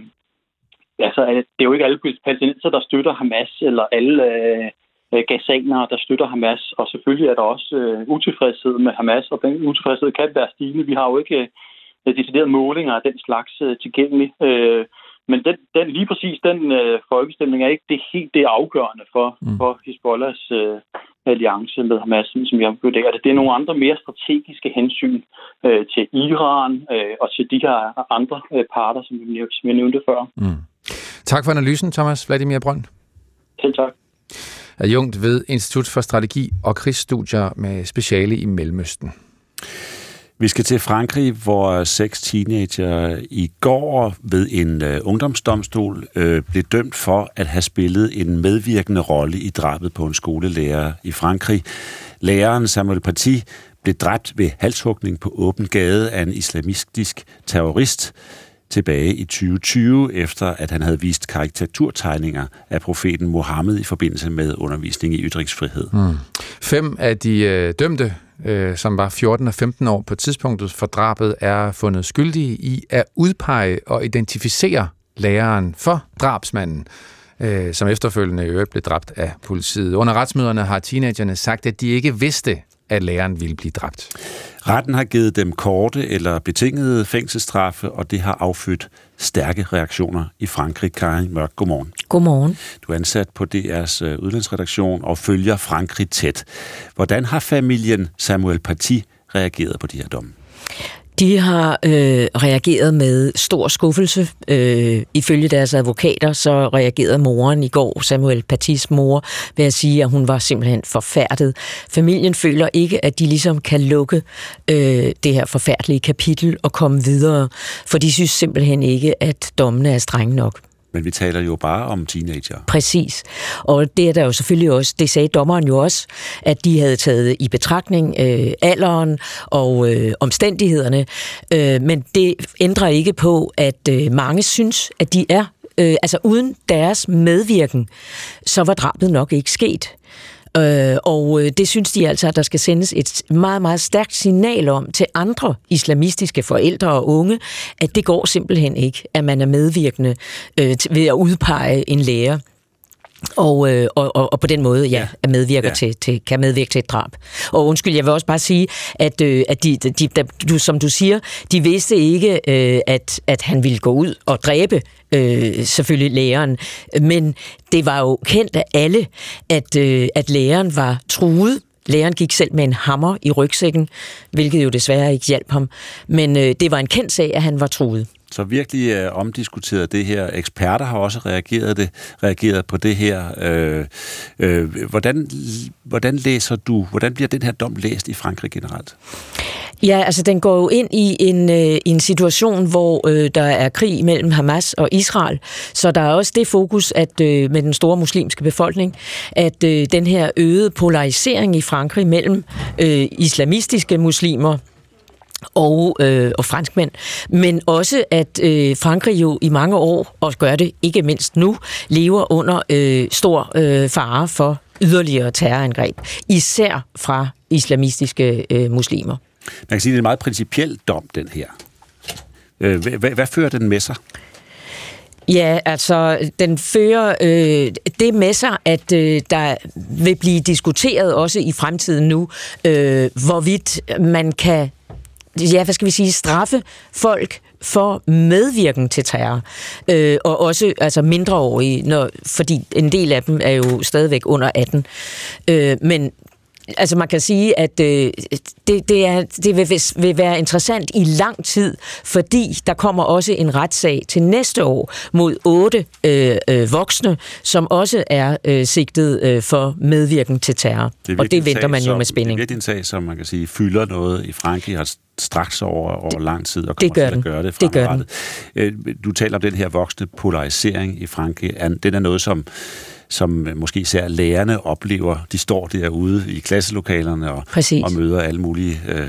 altså, 0.99 1.23
at 1.23 1.45
det 1.57 1.63
er 1.63 1.69
jo 1.69 1.73
ikke 1.73 1.85
alle 1.85 2.01
palæstinenser, 2.25 2.71
der 2.71 2.81
støtter 2.81 3.13
Hamas, 3.13 3.53
eller 3.63 3.87
alle 3.93 4.25
øh, 4.25 4.71
gazanere, 5.29 5.87
der 5.91 5.99
støtter 5.99 6.27
Hamas. 6.27 6.73
Og 6.79 6.87
selvfølgelig 6.87 7.29
er 7.29 7.35
der 7.35 7.43
også 7.43 7.77
øh, 7.77 8.09
utilfredshed 8.09 8.79
med 8.79 8.93
Hamas, 8.93 9.27
og 9.31 9.39
den 9.43 9.67
utilfredshed 9.69 10.13
kan 10.13 10.31
være 10.35 10.49
stigende. 10.55 10.87
Vi 10.87 10.95
har 10.95 11.11
jo 11.11 11.19
ikke 11.19 11.49
øh, 12.07 12.17
deciderede 12.17 12.51
målinger 12.51 12.95
af 12.95 13.03
den 13.05 13.19
slags 13.19 13.53
øh, 13.63 13.77
tilgængelige. 13.83 14.33
Øh, 14.43 14.87
men 15.31 15.45
den, 15.45 15.57
den, 15.75 15.87
lige 15.91 16.07
præcis 16.07 16.39
den 16.49 16.73
øh, 16.73 17.01
folkestemning 17.09 17.63
er 17.63 17.69
ikke 17.69 17.89
det 17.89 18.01
helt 18.13 18.35
det 18.35 18.45
afgørende 18.45 19.05
for, 19.13 19.37
mm. 19.41 19.57
for 19.59 19.81
Hezbollahs 19.87 20.51
øh, 20.51 20.79
alliance 21.27 21.83
med 21.83 21.99
Hamas, 21.99 22.37
som 22.51 22.61
jeg 22.61 22.77
vurderer 22.83 23.11
det. 23.13 23.21
Det 23.25 23.31
er 23.31 23.35
nogle 23.41 23.55
andre 23.59 23.75
mere 23.75 23.97
strategiske 24.03 24.73
hensyn 24.75 25.23
øh, 25.67 25.87
til 25.95 26.09
Iran 26.13 26.73
øh, 26.95 27.15
og 27.21 27.29
til 27.35 27.45
de 27.51 27.59
her 27.65 27.77
andre 28.19 28.41
øh, 28.55 28.65
parter, 28.75 29.03
som 29.03 29.17
jeg, 29.37 29.47
som 29.51 29.69
jeg 29.69 29.77
nævnte 29.77 30.01
før. 30.09 30.21
Mm. 30.37 30.61
Tak 31.25 31.45
for 31.45 31.51
analysen, 31.51 31.93
Thomas 31.93 32.29
Vladimir 32.29 32.59
Brønd. 32.65 32.85
Selv 33.61 33.75
tak. 33.75 33.93
Adjunkt 34.81 35.23
ved 35.23 35.45
Institut 35.49 35.87
for 35.87 36.01
Strategi 36.01 36.53
og 36.63 36.77
Krigsstudier 36.77 37.51
med 37.57 37.85
speciale 37.85 38.37
i 38.37 38.45
Mellemøsten. 38.45 39.13
Vi 40.39 40.49
skal 40.49 40.65
til 40.65 40.79
Frankrig, 40.79 41.33
hvor 41.33 41.85
seks 41.85 42.23
teenager 42.23 43.21
i 43.31 43.51
går 43.61 44.15
ved 44.23 44.49
en 44.51 44.83
uh, 44.83 44.89
ungdomsdomstol 45.03 46.07
uh, 46.17 46.39
blev 46.51 46.63
dømt 46.63 46.95
for 46.95 47.33
at 47.37 47.47
have 47.47 47.63
spillet 47.63 48.21
en 48.21 48.43
medvirkende 48.43 49.01
rolle 49.01 49.39
i 49.39 49.51
drabet 49.51 49.93
på 49.93 50.07
en 50.07 50.15
skolelærer 50.15 50.93
i 51.05 51.13
Frankrig. 51.13 51.63
Læreren 52.21 52.69
Samuel 52.69 53.01
Paty 53.01 53.37
blev 53.83 53.95
dræbt 53.95 54.33
ved 54.37 54.51
halshugning 54.59 55.21
på 55.21 55.33
åben 55.37 55.67
gade 55.67 56.11
af 56.11 56.23
en 56.23 56.33
islamistisk 56.33 57.23
terrorist 57.47 58.13
tilbage 58.71 59.15
i 59.15 59.25
2020, 59.25 60.15
efter 60.15 60.47
at 60.47 60.71
han 60.71 60.83
havde 60.83 61.01
vist 61.01 61.27
karikaturtegninger 61.27 62.47
af 62.71 62.81
profeten 62.81 63.29
Mohammed 63.29 63.79
i 63.79 63.85
forbindelse 63.85 64.31
med 64.31 64.55
undervisning 64.59 65.15
i 65.15 65.23
ytringsfrihed. 65.23 65.89
Mm. 65.93 66.17
Fem 66.63 66.97
af 66.99 67.19
de 67.19 67.41
øh, 67.41 67.75
dømte 67.79 68.15
øh, 68.45 68.77
som 68.77 68.99
var 68.99 69.09
14 69.09 69.49
og 69.49 69.55
15 69.55 69.89
år 69.89 70.03
på 70.07 70.15
tidspunktet 70.15 70.73
for 70.73 70.87
drabet, 70.87 71.35
er 71.41 71.73
fundet 71.73 72.05
skyldige 72.05 72.57
i 72.57 72.85
at 72.91 73.05
udpege 73.17 73.81
og 73.87 74.05
identificere 74.05 74.89
læreren 75.17 75.75
for 75.79 76.05
drabsmanden, 76.21 76.87
øh, 77.41 77.75
som 77.75 77.89
efterfølgende 77.89 78.47
i 78.47 78.49
øvrigt 78.49 78.71
blev 78.71 78.83
dræbt 78.83 79.13
af 79.17 79.33
politiet. 79.43 79.95
Under 79.95 80.15
retsmøderne 80.15 80.65
har 80.65 80.79
teenagerne 80.79 81.37
sagt, 81.37 81.67
at 81.67 81.81
de 81.81 81.89
ikke 81.89 82.19
vidste, 82.19 82.59
at 82.91 83.03
læreren 83.03 83.41
ville 83.41 83.57
blive 83.57 83.71
dræbt. 83.71 84.09
Retten 84.67 84.95
har 84.95 85.05
givet 85.05 85.37
dem 85.37 85.53
korte 85.53 86.09
eller 86.09 86.39
betingede 86.39 87.05
fængselsstraffe, 87.05 87.91
og 87.91 88.11
det 88.11 88.21
har 88.21 88.37
affødt 88.41 88.89
stærke 89.19 89.63
reaktioner 89.63 90.25
i 90.39 90.47
Frankrig. 90.47 90.93
Karin 90.93 91.35
Mørk, 91.35 91.57
godmorgen. 91.57 91.93
Godmorgen. 92.09 92.59
Du 92.83 92.93
er 92.93 92.97
ansat 92.97 93.29
på 93.29 93.47
DR's 93.55 94.05
øh, 94.05 94.19
udlandsredaktion 94.19 95.05
og 95.05 95.19
følger 95.19 95.57
Frankrig 95.57 96.11
tæt. 96.11 96.45
Hvordan 96.95 97.25
har 97.25 97.39
familien 97.39 98.09
Samuel 98.19 98.59
Paty 98.59 98.99
reageret 99.35 99.81
på 99.81 99.87
de 99.87 99.97
her 99.97 100.09
domme? 100.09 100.33
De 101.21 101.39
har 101.39 101.79
øh, 101.85 102.27
reageret 102.35 102.95
med 102.95 103.33
stor 103.35 103.69
skuffelse. 103.69 104.29
Øh, 104.49 105.03
ifølge 105.15 105.49
deres 105.49 105.75
advokater, 105.75 106.33
så 106.33 106.69
reagerede 106.69 107.19
moren 107.19 107.63
i 107.63 107.69
går, 107.69 108.03
Samuel 108.03 108.43
Patis 108.43 108.91
mor, 108.91 109.25
ved 109.57 109.65
at 109.65 109.75
sige, 109.75 110.03
at 110.03 110.11
hun 110.11 110.29
var 110.29 110.39
simpelthen 110.39 110.83
forfærdet. 110.85 111.57
Familien 111.91 112.35
føler 112.35 112.69
ikke, 112.73 113.05
at 113.05 113.19
de 113.19 113.27
ligesom 113.27 113.61
kan 113.61 113.81
lukke 113.81 114.23
øh, 114.71 115.13
det 115.25 115.35
her 115.35 115.45
forfærdelige 115.45 116.01
kapitel 116.01 116.57
og 116.63 116.73
komme 116.73 117.05
videre, 117.05 117.49
for 117.87 117.99
de 117.99 118.13
synes 118.13 118.31
simpelthen 118.31 118.83
ikke, 118.83 119.23
at 119.23 119.53
dommene 119.59 119.89
er 119.89 119.99
strenge 119.99 120.37
nok. 120.37 120.70
Men 120.93 121.05
vi 121.05 121.11
taler 121.11 121.41
jo 121.41 121.57
bare 121.57 121.87
om 121.87 122.07
teenager. 122.07 122.59
Præcis. 122.67 123.23
Og 123.65 123.97
det 123.97 124.09
er 124.09 124.13
der 124.13 124.25
jo 124.25 124.33
selvfølgelig 124.33 124.71
også, 124.71 124.95
det 124.99 125.11
sagde 125.11 125.29
dommeren 125.29 125.67
jo 125.67 125.79
også, 125.79 126.07
at 126.43 126.65
de 126.65 126.81
havde 126.81 126.97
taget 126.97 127.37
i 127.41 127.49
betragtning 127.49 128.15
øh, 128.19 128.53
alderen 128.63 129.19
og 129.47 129.93
øh, 129.93 130.13
omstændighederne. 130.21 131.07
Øh, 131.53 131.83
men 131.83 132.05
det 132.15 132.35
ændrer 132.61 132.89
ikke 132.89 133.13
på, 133.13 133.53
at 133.57 133.89
øh, 133.91 134.13
mange 134.13 134.43
synes, 134.43 134.91
at 134.99 135.13
de 135.13 135.27
er, 135.29 135.45
øh, 135.79 135.97
altså 136.03 136.19
uden 136.25 136.57
deres 136.69 137.09
medvirken, 137.09 137.89
så 138.47 138.63
var 138.63 138.75
drabet 138.75 139.11
nok 139.11 139.33
ikke 139.33 139.51
sket. 139.51 139.89
Øh, 140.57 140.97
og 141.03 141.43
øh, 141.43 141.51
det 141.57 141.69
synes 141.69 141.93
de 141.93 142.09
altså, 142.09 142.29
at 142.29 142.37
der 142.37 142.43
skal 142.43 142.61
sendes 142.61 142.95
et 142.97 143.23
meget, 143.31 143.63
meget 143.63 143.81
stærkt 143.81 144.15
signal 144.15 144.69
om 144.69 144.93
til 144.93 145.07
andre 145.15 145.55
islamistiske 145.69 146.43
forældre 146.43 146.93
og 146.93 147.09
unge, 147.09 147.39
at 147.81 147.95
det 147.95 148.05
går 148.05 148.27
simpelthen 148.27 148.77
ikke, 148.77 149.03
at 149.15 149.25
man 149.25 149.41
er 149.41 149.47
medvirkende 149.47 150.15
øh, 150.61 150.77
ved 150.91 151.07
at 151.07 151.13
udpege 151.13 151.91
en 151.91 152.01
lærer. 152.01 152.39
Og, 153.37 153.73
øh, 153.73 153.89
og, 153.95 154.17
og, 154.17 154.33
og 154.33 154.41
på 154.41 154.47
den 154.47 154.63
måde, 154.63 154.87
ja, 154.87 155.09
ja. 155.25 155.29
medvirker 155.29 155.69
ja. 155.69 155.75
Til, 155.75 155.97
til, 155.97 156.21
kan 156.27 156.41
medvirke 156.41 156.71
til 156.71 156.79
et 156.79 156.91
drab. 156.91 157.11
Og 157.53 157.67
undskyld, 157.67 157.95
jeg 157.95 158.05
vil 158.05 158.13
også 158.13 158.27
bare 158.27 158.39
sige, 158.39 158.67
at, 158.95 159.21
øh, 159.21 159.45
at 159.49 159.65
de, 159.65 159.77
de, 159.77 159.91
de, 159.91 160.25
du, 160.49 160.59
som 160.59 160.79
du 160.79 160.89
siger, 160.89 161.19
de 161.53 161.63
vidste 161.63 161.97
ikke, 161.97 162.41
øh, 162.49 162.81
at, 162.87 163.21
at 163.27 163.43
han 163.43 163.65
ville 163.65 163.79
gå 163.79 163.93
ud 163.93 164.15
og 164.27 164.39
dræbe 164.43 164.83
øh, 165.13 165.65
selvfølgelig 165.65 166.11
læreren. 166.11 166.57
Men 167.01 167.35
det 167.73 167.87
var 167.87 168.01
jo 168.01 168.19
kendt 168.25 168.57
af 168.57 168.65
alle, 168.75 169.07
at, 169.49 169.77
øh, 169.77 170.09
at 170.15 170.31
læreren 170.31 170.77
var 170.77 171.01
truet 171.09 171.61
Læreren 171.87 172.13
gik 172.13 172.33
selv 172.33 172.55
med 172.55 172.65
en 172.65 172.73
hammer 172.73 173.17
i 173.23 173.31
rygsækken, 173.31 173.89
hvilket 174.31 174.65
jo 174.65 174.69
desværre 174.69 175.13
ikke 175.13 175.27
hjalp 175.27 175.51
ham. 175.51 175.69
Men 176.09 176.37
øh, 176.37 176.55
det 176.61 176.71
var 176.71 176.79
en 176.79 176.87
kendt 176.87 177.13
sag, 177.13 177.35
at 177.35 177.43
han 177.43 177.61
var 177.61 177.67
truet. 177.67 178.07
Så 178.33 178.45
virkelig 178.45 178.91
øh, 178.91 179.17
omdiskuteret 179.17 179.93
det 179.93 180.05
her. 180.05 180.31
Eksperter 180.33 180.85
har 180.85 180.99
også 180.99 181.19
reageret, 181.19 181.77
det, 181.77 181.91
reageret 182.23 182.67
på 182.67 182.77
det 182.77 182.97
her. 182.97 183.25
Øh, 183.39 183.87
øh, 184.39 184.85
hvordan, 184.91 185.29
hvordan 185.85 186.17
læser 186.17 186.57
du, 186.57 186.87
hvordan 186.91 187.15
bliver 187.15 187.29
den 187.29 187.43
her 187.43 187.53
dom 187.53 187.77
læst 187.77 188.09
i 188.09 188.15
Frankrig 188.15 188.51
generelt? 188.51 188.97
Ja, 189.83 190.03
altså 190.07 190.23
den 190.23 190.41
går 190.41 190.57
jo 190.57 190.69
ind 190.69 190.89
i 190.93 191.17
en, 191.21 191.51
øh, 191.51 191.79
en 191.87 192.01
situation, 192.01 192.67
hvor 192.67 193.09
øh, 193.09 193.31
der 193.35 193.43
er 193.43 193.69
krig 193.69 194.05
mellem 194.05 194.31
Hamas 194.31 194.73
og 194.73 194.89
Israel. 194.93 195.39
Så 195.75 195.91
der 195.91 196.01
er 196.01 196.13
også 196.13 196.33
det 196.35 196.47
fokus, 196.47 196.93
at 196.97 197.21
øh, 197.21 197.51
med 197.51 197.63
den 197.63 197.73
store 197.73 197.97
muslimske 197.97 198.43
befolkning, 198.45 198.97
at 199.33 199.65
øh, 199.65 199.87
den 199.93 200.07
her 200.07 200.31
øgede 200.37 200.71
polarisering 200.71 201.57
i 201.57 201.61
Frankrig 201.61 202.07
mellem 202.07 202.45
øh, 202.79 203.09
islamistiske 203.13 203.99
muslimer 203.99 204.59
og, 205.55 205.97
øh, 206.01 206.33
og 206.39 206.45
franskmænd, 206.45 206.91
men 207.29 207.61
også 207.67 208.05
at 208.11 208.41
øh, 208.43 208.77
Frankrig 208.77 209.21
jo 209.21 209.39
i 209.43 209.49
mange 209.49 209.77
år, 209.77 210.17
og 210.21 210.35
gør 210.39 210.57
det 210.57 210.73
ikke 210.83 211.03
mindst 211.03 211.37
nu, 211.37 211.57
lever 211.89 212.33
under 212.33 212.63
øh, 212.71 213.09
stor 213.11 213.53
øh, 213.55 213.89
fare 213.89 214.29
for 214.29 214.61
yderligere 214.83 215.31
terrorangreb, 215.31 216.01
især 216.29 216.87
fra 216.97 217.29
islamistiske 217.51 218.47
øh, 218.51 218.71
muslimer. 218.71 219.17
Man 219.61 219.69
kan 219.69 219.81
sige, 219.81 219.91
at 219.91 219.93
det 219.93 219.97
er 219.97 219.99
en 219.99 220.03
meget 220.03 220.19
principiel 220.19 220.79
dom, 220.89 221.05
den 221.15 221.29
her. 221.29 221.47
Øh, 222.61 222.81
hvad, 222.81 223.11
hvad, 223.11 223.27
fører 223.27 223.49
den 223.49 223.69
med 223.69 223.81
sig? 223.81 223.97
Ja, 225.29 225.59
altså, 225.65 226.19
den 226.39 226.59
fører 226.59 227.15
øh, 227.21 227.73
det 228.01 228.15
med 228.15 228.33
sig, 228.33 228.57
at 228.65 228.93
øh, 228.93 229.21
der 229.31 229.55
vil 229.91 230.17
blive 230.17 230.41
diskuteret 230.41 231.15
også 231.15 231.41
i 231.41 231.53
fremtiden 231.53 232.09
nu, 232.09 232.29
øh, 232.65 233.11
hvorvidt 233.27 233.81
man 234.01 234.33
kan, 234.33 234.71
ja, 235.39 235.65
hvad 235.65 235.75
skal 235.75 235.87
vi 235.87 235.91
sige, 235.91 236.13
straffe 236.13 236.63
folk 236.93 237.41
for 237.63 238.03
medvirken 238.07 238.89
til 238.89 239.05
terror, 239.05 239.43
øh, 239.89 240.19
og 240.25 240.41
også 240.41 240.73
altså 240.81 241.03
mindreårige, 241.03 241.83
når, 241.83 242.09
fordi 242.27 242.67
en 242.77 242.93
del 242.93 243.13
af 243.13 243.23
dem 243.23 243.41
er 243.43 243.51
jo 243.51 243.83
stadigvæk 243.83 244.23
under 244.27 244.51
18. 244.55 244.87
Øh, 245.49 245.77
men 245.83 246.13
altså 246.79 246.97
man 246.97 247.09
kan 247.09 247.21
sige, 247.21 247.59
at 247.59 247.81
øh, 247.81 248.11
det, 248.67 248.89
det, 248.89 249.07
er, 249.07 249.25
det 249.45 249.57
vil, 249.57 249.81
vil 249.97 250.19
være 250.19 250.39
interessant 250.39 250.91
i 250.95 251.05
lang 251.05 251.45
tid, 251.45 251.77
fordi 252.05 252.59
der 252.67 252.75
kommer 252.75 253.03
også 253.03 253.33
en 253.33 253.55
retssag 253.55 254.03
til 254.09 254.23
næste 254.23 254.65
år 254.65 254.93
mod 255.13 255.37
otte 255.45 255.85
øh, 256.05 256.37
øh, 256.49 256.73
voksne, 256.73 257.17
som 257.43 257.67
også 257.71 258.05
er 258.07 258.37
øh, 258.45 258.67
sigtet 258.67 259.23
øh, 259.23 259.43
for 259.43 259.75
medvirken 259.79 260.41
til 260.41 260.55
terror. 260.55 260.93
Det 261.07 261.21
og 261.21 261.31
det 261.31 261.45
venter 261.47 261.69
man 261.69 261.81
jo 261.81 261.85
som, 261.85 261.97
med 261.97 262.05
spænding. 262.07 262.39
Det 262.39 262.51
er 262.51 262.55
en 262.55 262.61
sag, 262.61 262.87
som 262.87 263.03
man 263.03 263.17
kan 263.17 263.25
sige 263.25 263.47
fylder 263.47 263.87
noget 263.87 264.27
i 264.27 264.33
Frankrig, 264.33 264.77
har 264.77 264.91
straks 265.19 265.63
over, 265.63 265.91
over 265.91 266.19
lang 266.19 266.47
tid 266.47 266.69
og 266.69 266.81
det 266.81 266.95
kommer 266.95 267.05
gør 267.05 267.11
til 267.11 267.19
at 267.19 267.25
gøre 267.25 267.43
det 267.43 267.61
Det 267.61 267.73
gør 267.73 267.93
den. 267.93 268.05
Øh, 268.57 268.73
Du 269.05 269.13
taler 269.13 269.37
om 269.37 269.41
den 269.41 269.55
her 269.55 269.69
voksne 269.69 270.07
polarisering 270.07 271.03
i 271.03 271.07
Frankrig. 271.07 271.53
Den 271.83 271.95
er 271.95 271.99
noget, 271.99 272.21
som 272.21 272.45
som 273.11 273.49
øh, 273.49 273.57
måske 273.57 273.81
især 273.81 274.09
lærerne 274.09 274.67
oplever. 274.67 275.17
De 275.33 275.39
står 275.39 275.67
derude 275.67 276.25
i 276.29 276.39
klasselokalerne 276.39 277.33
og, 277.33 277.43
Præcis. 277.53 277.85
og 277.85 277.93
møder 277.93 278.21
alle 278.21 278.41
mulige 278.41 278.81
øh, 278.89 279.09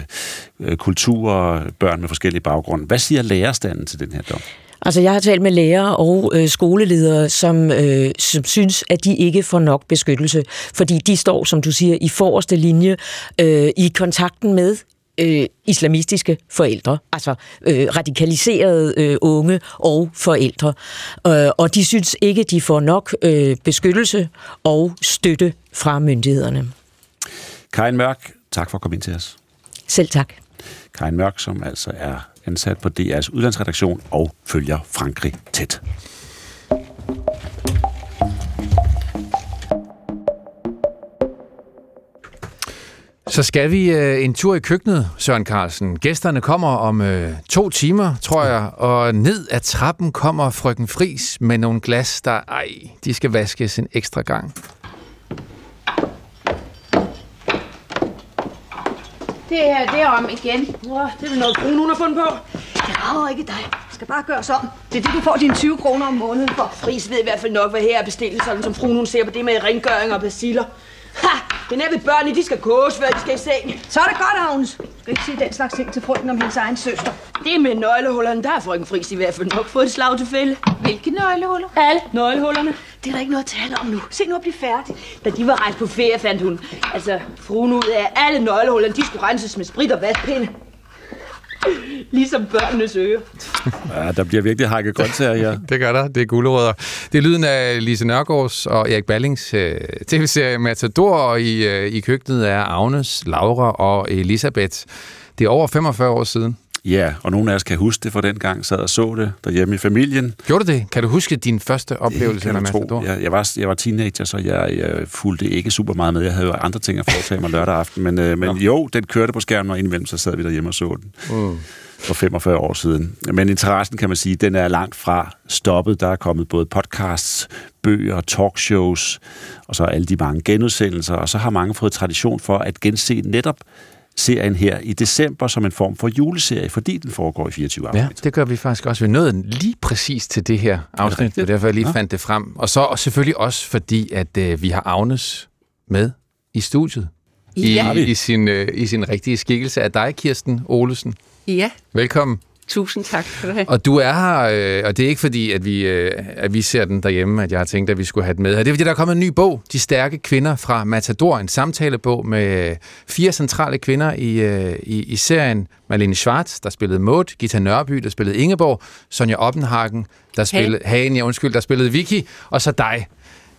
øh, 0.59 0.77
kulturer, 0.77 1.63
børn 1.79 1.99
med 1.99 2.07
forskellige 2.07 2.41
baggrunde. 2.41 2.85
Hvad 2.85 2.99
siger 2.99 3.21
lærerstanden 3.21 3.85
til 3.85 3.99
den 3.99 4.11
her 4.13 4.21
dom? 4.21 4.39
Altså, 4.85 5.01
jeg 5.01 5.13
har 5.13 5.19
talt 5.19 5.41
med 5.41 5.51
lærere 5.51 5.97
og 5.97 6.31
øh, 6.35 6.47
skoleledere, 6.47 7.29
som, 7.29 7.71
øh, 7.71 8.11
som 8.19 8.43
synes, 8.43 8.83
at 8.89 9.03
de 9.03 9.15
ikke 9.15 9.43
får 9.43 9.59
nok 9.59 9.87
beskyttelse, 9.87 10.43
fordi 10.73 10.97
de 10.97 11.17
står, 11.17 11.43
som 11.43 11.61
du 11.61 11.71
siger, 11.71 11.97
i 12.01 12.09
forreste 12.09 12.55
linje 12.55 12.97
øh, 13.41 13.69
i 13.77 13.91
kontakten 13.95 14.53
med 14.53 14.77
øh, 15.21 15.45
islamistiske 15.65 16.37
forældre, 16.49 16.97
altså 17.13 17.35
øh, 17.67 17.87
radikaliserede 17.95 18.93
øh, 18.97 19.17
unge 19.21 19.59
og 19.73 20.09
forældre. 20.13 20.73
Øh, 21.27 21.51
og 21.57 21.75
de 21.75 21.85
synes 21.85 22.15
ikke, 22.21 22.43
de 22.43 22.61
får 22.61 22.79
nok 22.79 23.15
øh, 23.21 23.57
beskyttelse 23.63 24.29
og 24.63 24.91
støtte 25.01 25.53
fra 25.73 25.99
myndighederne. 25.99 26.67
Karin 27.73 27.97
Mørk, 27.97 28.31
tak 28.51 28.69
for 28.69 28.77
at 28.77 28.81
komme 28.81 28.95
ind 28.95 29.01
til 29.01 29.15
os. 29.15 29.37
Selv 29.87 30.07
tak. 30.09 30.33
Karin 30.97 31.15
Mørk, 31.17 31.39
som 31.39 31.63
altså 31.63 31.91
er 31.95 32.29
ansat 32.45 32.77
på 32.77 32.89
DR's 32.99 33.29
udlandsredaktion 33.33 34.01
og 34.11 34.35
følger 34.45 34.79
Frankrig 34.91 35.33
tæt. 35.53 35.81
Så 43.31 43.43
skal 43.43 43.71
vi 43.71 43.91
øh, 43.91 44.23
en 44.23 44.33
tur 44.33 44.55
i 44.55 44.59
køkkenet, 44.59 45.09
Søren 45.17 45.45
Carlsen. 45.45 45.99
Gæsterne 45.99 46.41
kommer 46.41 46.67
om 46.67 47.01
øh, 47.01 47.33
to 47.49 47.69
timer, 47.69 48.15
tror 48.21 48.43
jeg, 48.43 48.69
og 48.77 49.15
ned 49.15 49.47
ad 49.51 49.59
trappen 49.59 50.11
kommer 50.11 50.49
frøken 50.49 50.87
Fris 50.87 51.37
med 51.41 51.57
nogle 51.57 51.81
glas, 51.81 52.21
der, 52.21 52.31
ej, 52.47 52.67
de 53.05 53.13
skal 53.13 53.31
vaskes 53.31 53.79
en 53.79 53.87
ekstra 53.93 54.21
gang. 54.21 54.53
Det 59.49 59.57
her, 59.57 59.91
det 59.91 60.01
er 60.01 60.07
om 60.07 60.29
igen. 60.31 60.75
Åh, 60.89 60.99
det 61.19 61.25
er 61.25 61.29
vel 61.29 61.39
noget 61.39 61.57
Bruno, 61.61 61.77
hun 61.77 61.89
har 61.89 61.95
fundet 61.95 62.17
på. 62.17 62.35
Jeg 62.87 62.95
rager 62.97 63.29
ikke 63.29 63.43
dig. 63.43 63.63
Det 63.71 63.95
skal 63.95 64.07
bare 64.07 64.23
gøres 64.27 64.49
om. 64.49 64.67
Det 64.91 64.97
er 64.97 65.01
det, 65.01 65.11
du 65.13 65.21
får 65.21 65.35
dine 65.39 65.55
20 65.55 65.77
kroner 65.77 66.05
om 66.07 66.13
måneden 66.13 66.49
for. 66.49 66.71
Fris 66.73 67.09
ved 67.09 67.17
i 67.17 67.23
hvert 67.23 67.39
fald 67.39 67.51
nok, 67.51 67.71
hvad 67.71 67.81
her 67.81 67.99
er 67.99 68.05
bestilt, 68.05 68.43
sådan 68.43 68.63
som 68.63 68.73
fruen 68.73 68.95
hun 68.95 69.05
ser 69.05 69.25
på 69.25 69.31
det 69.31 69.45
med 69.45 69.63
rengøring 69.63 70.13
og 70.13 70.21
basiller. 70.21 70.63
Ha! 71.15 71.37
Det 71.69 71.81
er 71.85 71.89
ved 71.91 71.99
børnene, 71.99 72.35
de 72.35 72.43
skal 72.43 72.57
koges, 72.57 72.97
før 72.97 73.07
de 73.07 73.19
skal 73.19 73.35
i 73.35 73.37
seng. 73.37 73.81
Så 73.89 73.99
er 73.99 74.03
det 74.03 74.17
godt, 74.17 74.49
Agnes. 74.49 74.75
Du 74.75 74.85
skal 75.01 75.11
ikke 75.11 75.23
sige 75.25 75.39
den 75.39 75.53
slags 75.53 75.73
ting 75.73 75.93
til 75.93 76.01
frygten 76.01 76.29
om 76.29 76.37
hendes 76.37 76.57
egen 76.57 76.77
søster. 76.77 77.11
Det 77.43 77.61
med 77.61 77.75
nøglehullerne, 77.75 78.43
der 78.43 78.49
har 78.49 78.59
frøken 78.59 78.85
Fris 78.85 79.11
i 79.11 79.15
hvert 79.15 79.33
fald 79.33 79.55
nok 79.55 79.65
fået 79.65 79.85
et 79.85 79.91
slag 79.91 80.17
til 80.17 80.27
fælde. 80.27 80.55
Hvilke 80.81 81.11
nøglehuller? 81.11 81.67
Alle 81.75 82.01
nøglehullerne. 82.13 82.73
Det 83.03 83.09
er 83.09 83.13
der 83.13 83.19
ikke 83.19 83.31
noget 83.31 83.43
at 83.43 83.49
tale 83.49 83.75
om 83.79 83.85
nu. 83.85 84.01
Se 84.09 84.25
nu 84.25 84.35
at 84.35 84.41
blive 84.41 84.53
færdig. 84.53 84.95
Da 85.25 85.29
de 85.29 85.47
var 85.47 85.61
rejst 85.65 85.77
på 85.77 85.87
ferie, 85.87 86.19
fandt 86.19 86.41
hun. 86.41 86.59
Altså, 86.93 87.19
fruen 87.37 87.73
ud 87.73 87.83
af 87.95 88.11
alle 88.15 88.39
nøglehullerne, 88.39 88.93
de 88.93 89.05
skulle 89.05 89.27
renses 89.27 89.57
med 89.57 89.65
sprit 89.65 89.91
og 89.91 90.01
vaskepinde. 90.01 90.47
Ligesom 92.11 92.45
børnenes 92.45 92.95
ører. 92.95 93.19
Ja, 93.95 94.11
der 94.11 94.23
bliver 94.23 94.41
virkelig 94.41 94.69
hakket 94.69 94.95
grøntsager 94.95 95.35
her. 95.35 95.59
Det 95.69 95.79
gør 95.79 95.93
der. 95.93 96.07
Det 96.07 96.21
er 96.21 96.25
gulerødder. 96.25 96.73
Det 97.11 97.17
er 97.17 97.21
lyden 97.21 97.43
af 97.43 97.85
Lise 97.85 98.07
Nørgaards 98.07 98.65
og 98.65 98.91
Erik 98.91 99.05
Ballings 99.05 99.53
øh, 99.53 99.75
tv-serie 100.07 100.57
Matador, 100.57 101.15
og 101.15 101.41
i, 101.41 101.67
øh, 101.67 101.85
i 101.87 101.99
køkkenet 101.99 102.49
er 102.49 102.63
Agnes, 102.63 103.23
Laura 103.25 103.71
og 103.71 104.11
Elisabeth. 104.11 104.77
Det 105.39 105.45
er 105.45 105.49
over 105.49 105.67
45 105.67 106.09
år 106.09 106.23
siden. 106.23 106.57
Ja, 106.85 107.13
og 107.23 107.31
nogle 107.31 107.51
af 107.51 107.55
os 107.55 107.63
kan 107.63 107.77
huske 107.77 108.03
det 108.03 108.11
fra 108.11 108.21
den 108.21 108.39
gang, 108.39 108.65
sad 108.65 108.77
og 108.77 108.89
så 108.89 109.15
det 109.15 109.33
derhjemme 109.43 109.75
i 109.75 109.77
familien. 109.77 110.33
Gjorde 110.45 110.65
du 110.65 110.71
det? 110.71 110.85
Kan 110.91 111.03
du 111.03 111.09
huske 111.09 111.35
din 111.35 111.59
første 111.59 111.97
oplevelse 111.97 112.47
tro. 112.47 112.59
Matador? 112.59 113.03
Jeg, 113.03 113.23
jeg, 113.23 113.31
var, 113.31 113.51
jeg 113.57 113.67
var 113.67 113.73
teenager, 113.73 114.25
så 114.25 114.37
jeg, 114.37 114.73
jeg 114.77 115.07
fulgte 115.07 115.49
ikke 115.49 115.71
super 115.71 115.93
meget 115.93 116.13
med. 116.13 116.21
Jeg 116.21 116.33
havde 116.33 116.47
jo 116.47 116.53
andre 116.53 116.79
ting 116.79 116.99
at 116.99 117.05
foretage 117.11 117.41
mig 117.41 117.49
lørdag 117.49 117.75
aften. 117.75 118.03
Men, 118.03 118.19
øh, 118.19 118.37
men 118.37 118.57
jo, 118.57 118.87
den 118.93 119.03
kørte 119.03 119.33
på 119.33 119.39
skærmen, 119.39 119.71
og 119.71 119.79
indimellem 119.79 120.05
så 120.05 120.17
sad 120.17 120.37
vi 120.37 120.43
derhjemme 120.43 120.69
og 120.69 120.73
så 120.73 120.97
den. 121.01 121.37
Mm. 121.37 121.57
For 121.99 122.13
45 122.13 122.57
år 122.57 122.73
siden. 122.73 123.15
Men 123.33 123.49
interessen, 123.49 123.97
kan 123.97 124.09
man 124.09 124.15
sige, 124.15 124.35
den 124.35 124.55
er 124.55 124.67
langt 124.67 124.95
fra 124.95 125.35
stoppet. 125.47 125.99
Der 125.99 126.07
er 126.07 126.15
kommet 126.15 126.47
både 126.47 126.65
podcasts, 126.65 127.47
bøger, 127.81 128.21
talkshows, 128.21 129.19
og 129.67 129.75
så 129.75 129.83
alle 129.83 130.05
de 130.05 130.15
mange 130.15 130.41
genudsendelser. 130.41 131.13
Og 131.13 131.29
så 131.29 131.37
har 131.37 131.49
mange 131.49 131.73
fået 131.73 131.91
tradition 131.91 132.39
for 132.39 132.57
at 132.57 132.79
gense 132.79 133.21
netop 133.25 133.57
serien 134.15 134.55
her 134.55 134.79
i 134.79 134.93
december 134.93 135.47
som 135.47 135.65
en 135.65 135.71
form 135.71 135.95
for 135.95 136.07
juleserie, 136.07 136.69
fordi 136.69 136.97
den 136.97 137.11
foregår 137.11 137.47
i 137.47 137.51
24 137.51 137.87
afsnit. 137.87 138.01
Ja, 138.03 138.07
det 138.23 138.33
gør 138.33 138.45
vi 138.45 138.55
faktisk 138.55 138.85
også. 138.85 139.05
Vi 139.05 139.11
nåede 139.11 139.41
lige 139.49 139.75
præcis 139.81 140.27
til 140.27 140.47
det 140.47 140.59
her 140.59 140.79
afsnit, 140.93 141.35
det 141.35 141.47
derfor 141.47 141.67
jeg 141.67 141.73
lige 141.73 141.87
Ja. 141.87 141.93
fandt 141.93 142.11
det 142.11 142.19
frem. 142.19 142.55
Og 142.57 142.69
så 142.69 142.79
og 142.79 142.99
selvfølgelig 142.99 143.37
også 143.37 143.67
fordi, 143.67 144.11
at 144.13 144.37
øh, 144.37 144.61
vi 144.61 144.69
har 144.69 144.83
Agnes 144.87 145.49
med 145.87 146.11
i 146.53 146.61
studiet. 146.61 147.07
I, 147.55 147.73
Ja. 147.73 147.91
i, 147.93 148.13
sin, 148.15 148.47
øh, 148.47 148.67
I 148.73 148.85
sin 148.87 149.09
rigtige 149.09 149.37
skikkelse 149.37 149.81
af 149.81 149.91
dig, 149.91 150.15
Kirsten 150.15 150.61
Olesen. 150.65 151.13
Ja, 151.47 151.69
Velkommen. 151.93 152.39
Tusind 152.71 153.03
tak 153.03 153.25
for 153.25 153.47
det. 153.47 153.67
Og 153.67 153.85
du 153.85 153.97
er 153.97 154.13
her, 154.13 154.39
øh, 154.39 154.83
og 154.85 154.97
det 154.97 155.05
er 155.05 155.09
ikke 155.09 155.21
fordi, 155.21 155.51
at 155.51 155.65
vi, 155.65 155.87
øh, 155.87 156.11
at 156.35 156.53
vi 156.53 156.61
ser 156.61 156.85
den 156.85 157.03
derhjemme, 157.03 157.43
at 157.43 157.51
jeg 157.51 157.59
har 157.59 157.65
tænkt, 157.65 157.89
at 157.89 157.97
vi 157.97 158.03
skulle 158.03 158.25
have 158.25 158.33
den 158.33 158.43
med 158.43 158.55
her. 158.55 158.63
Det 158.63 158.71
er 158.71 158.73
fordi, 158.73 158.83
der 158.83 158.91
er 158.91 158.95
kommet 158.95 159.13
en 159.13 159.19
ny 159.19 159.27
bog, 159.27 159.61
De 159.71 159.79
stærke 159.79 160.17
kvinder 160.17 160.55
fra 160.55 160.83
Matador, 160.83 161.37
en 161.37 161.47
samtalebog 161.47 162.27
med 162.27 162.75
fire 163.07 163.31
centrale 163.31 163.77
kvinder 163.77 164.13
i, 164.13 164.39
øh, 164.39 164.75
i, 164.83 165.03
i 165.03 165.15
serien. 165.15 165.67
Malene 165.87 166.15
Schwartz, 166.15 166.59
der 166.59 166.69
spillede 166.69 166.99
Maud, 166.99 167.23
Gita 167.39 167.59
Nørby, 167.59 167.93
der 167.93 168.09
spillede 168.09 168.37
Ingeborg, 168.37 168.81
Sonja 169.09 169.35
Oppenhagen, 169.35 170.05
der 170.35 170.43
spillede 170.43 170.81
Hagen, 170.85 171.15
ja, 171.15 171.21
undskyld, 171.21 171.53
der 171.53 171.59
spillede 171.59 171.91
Vicky, 171.91 172.27
og 172.49 172.61
så 172.61 172.71
dig. 172.71 173.07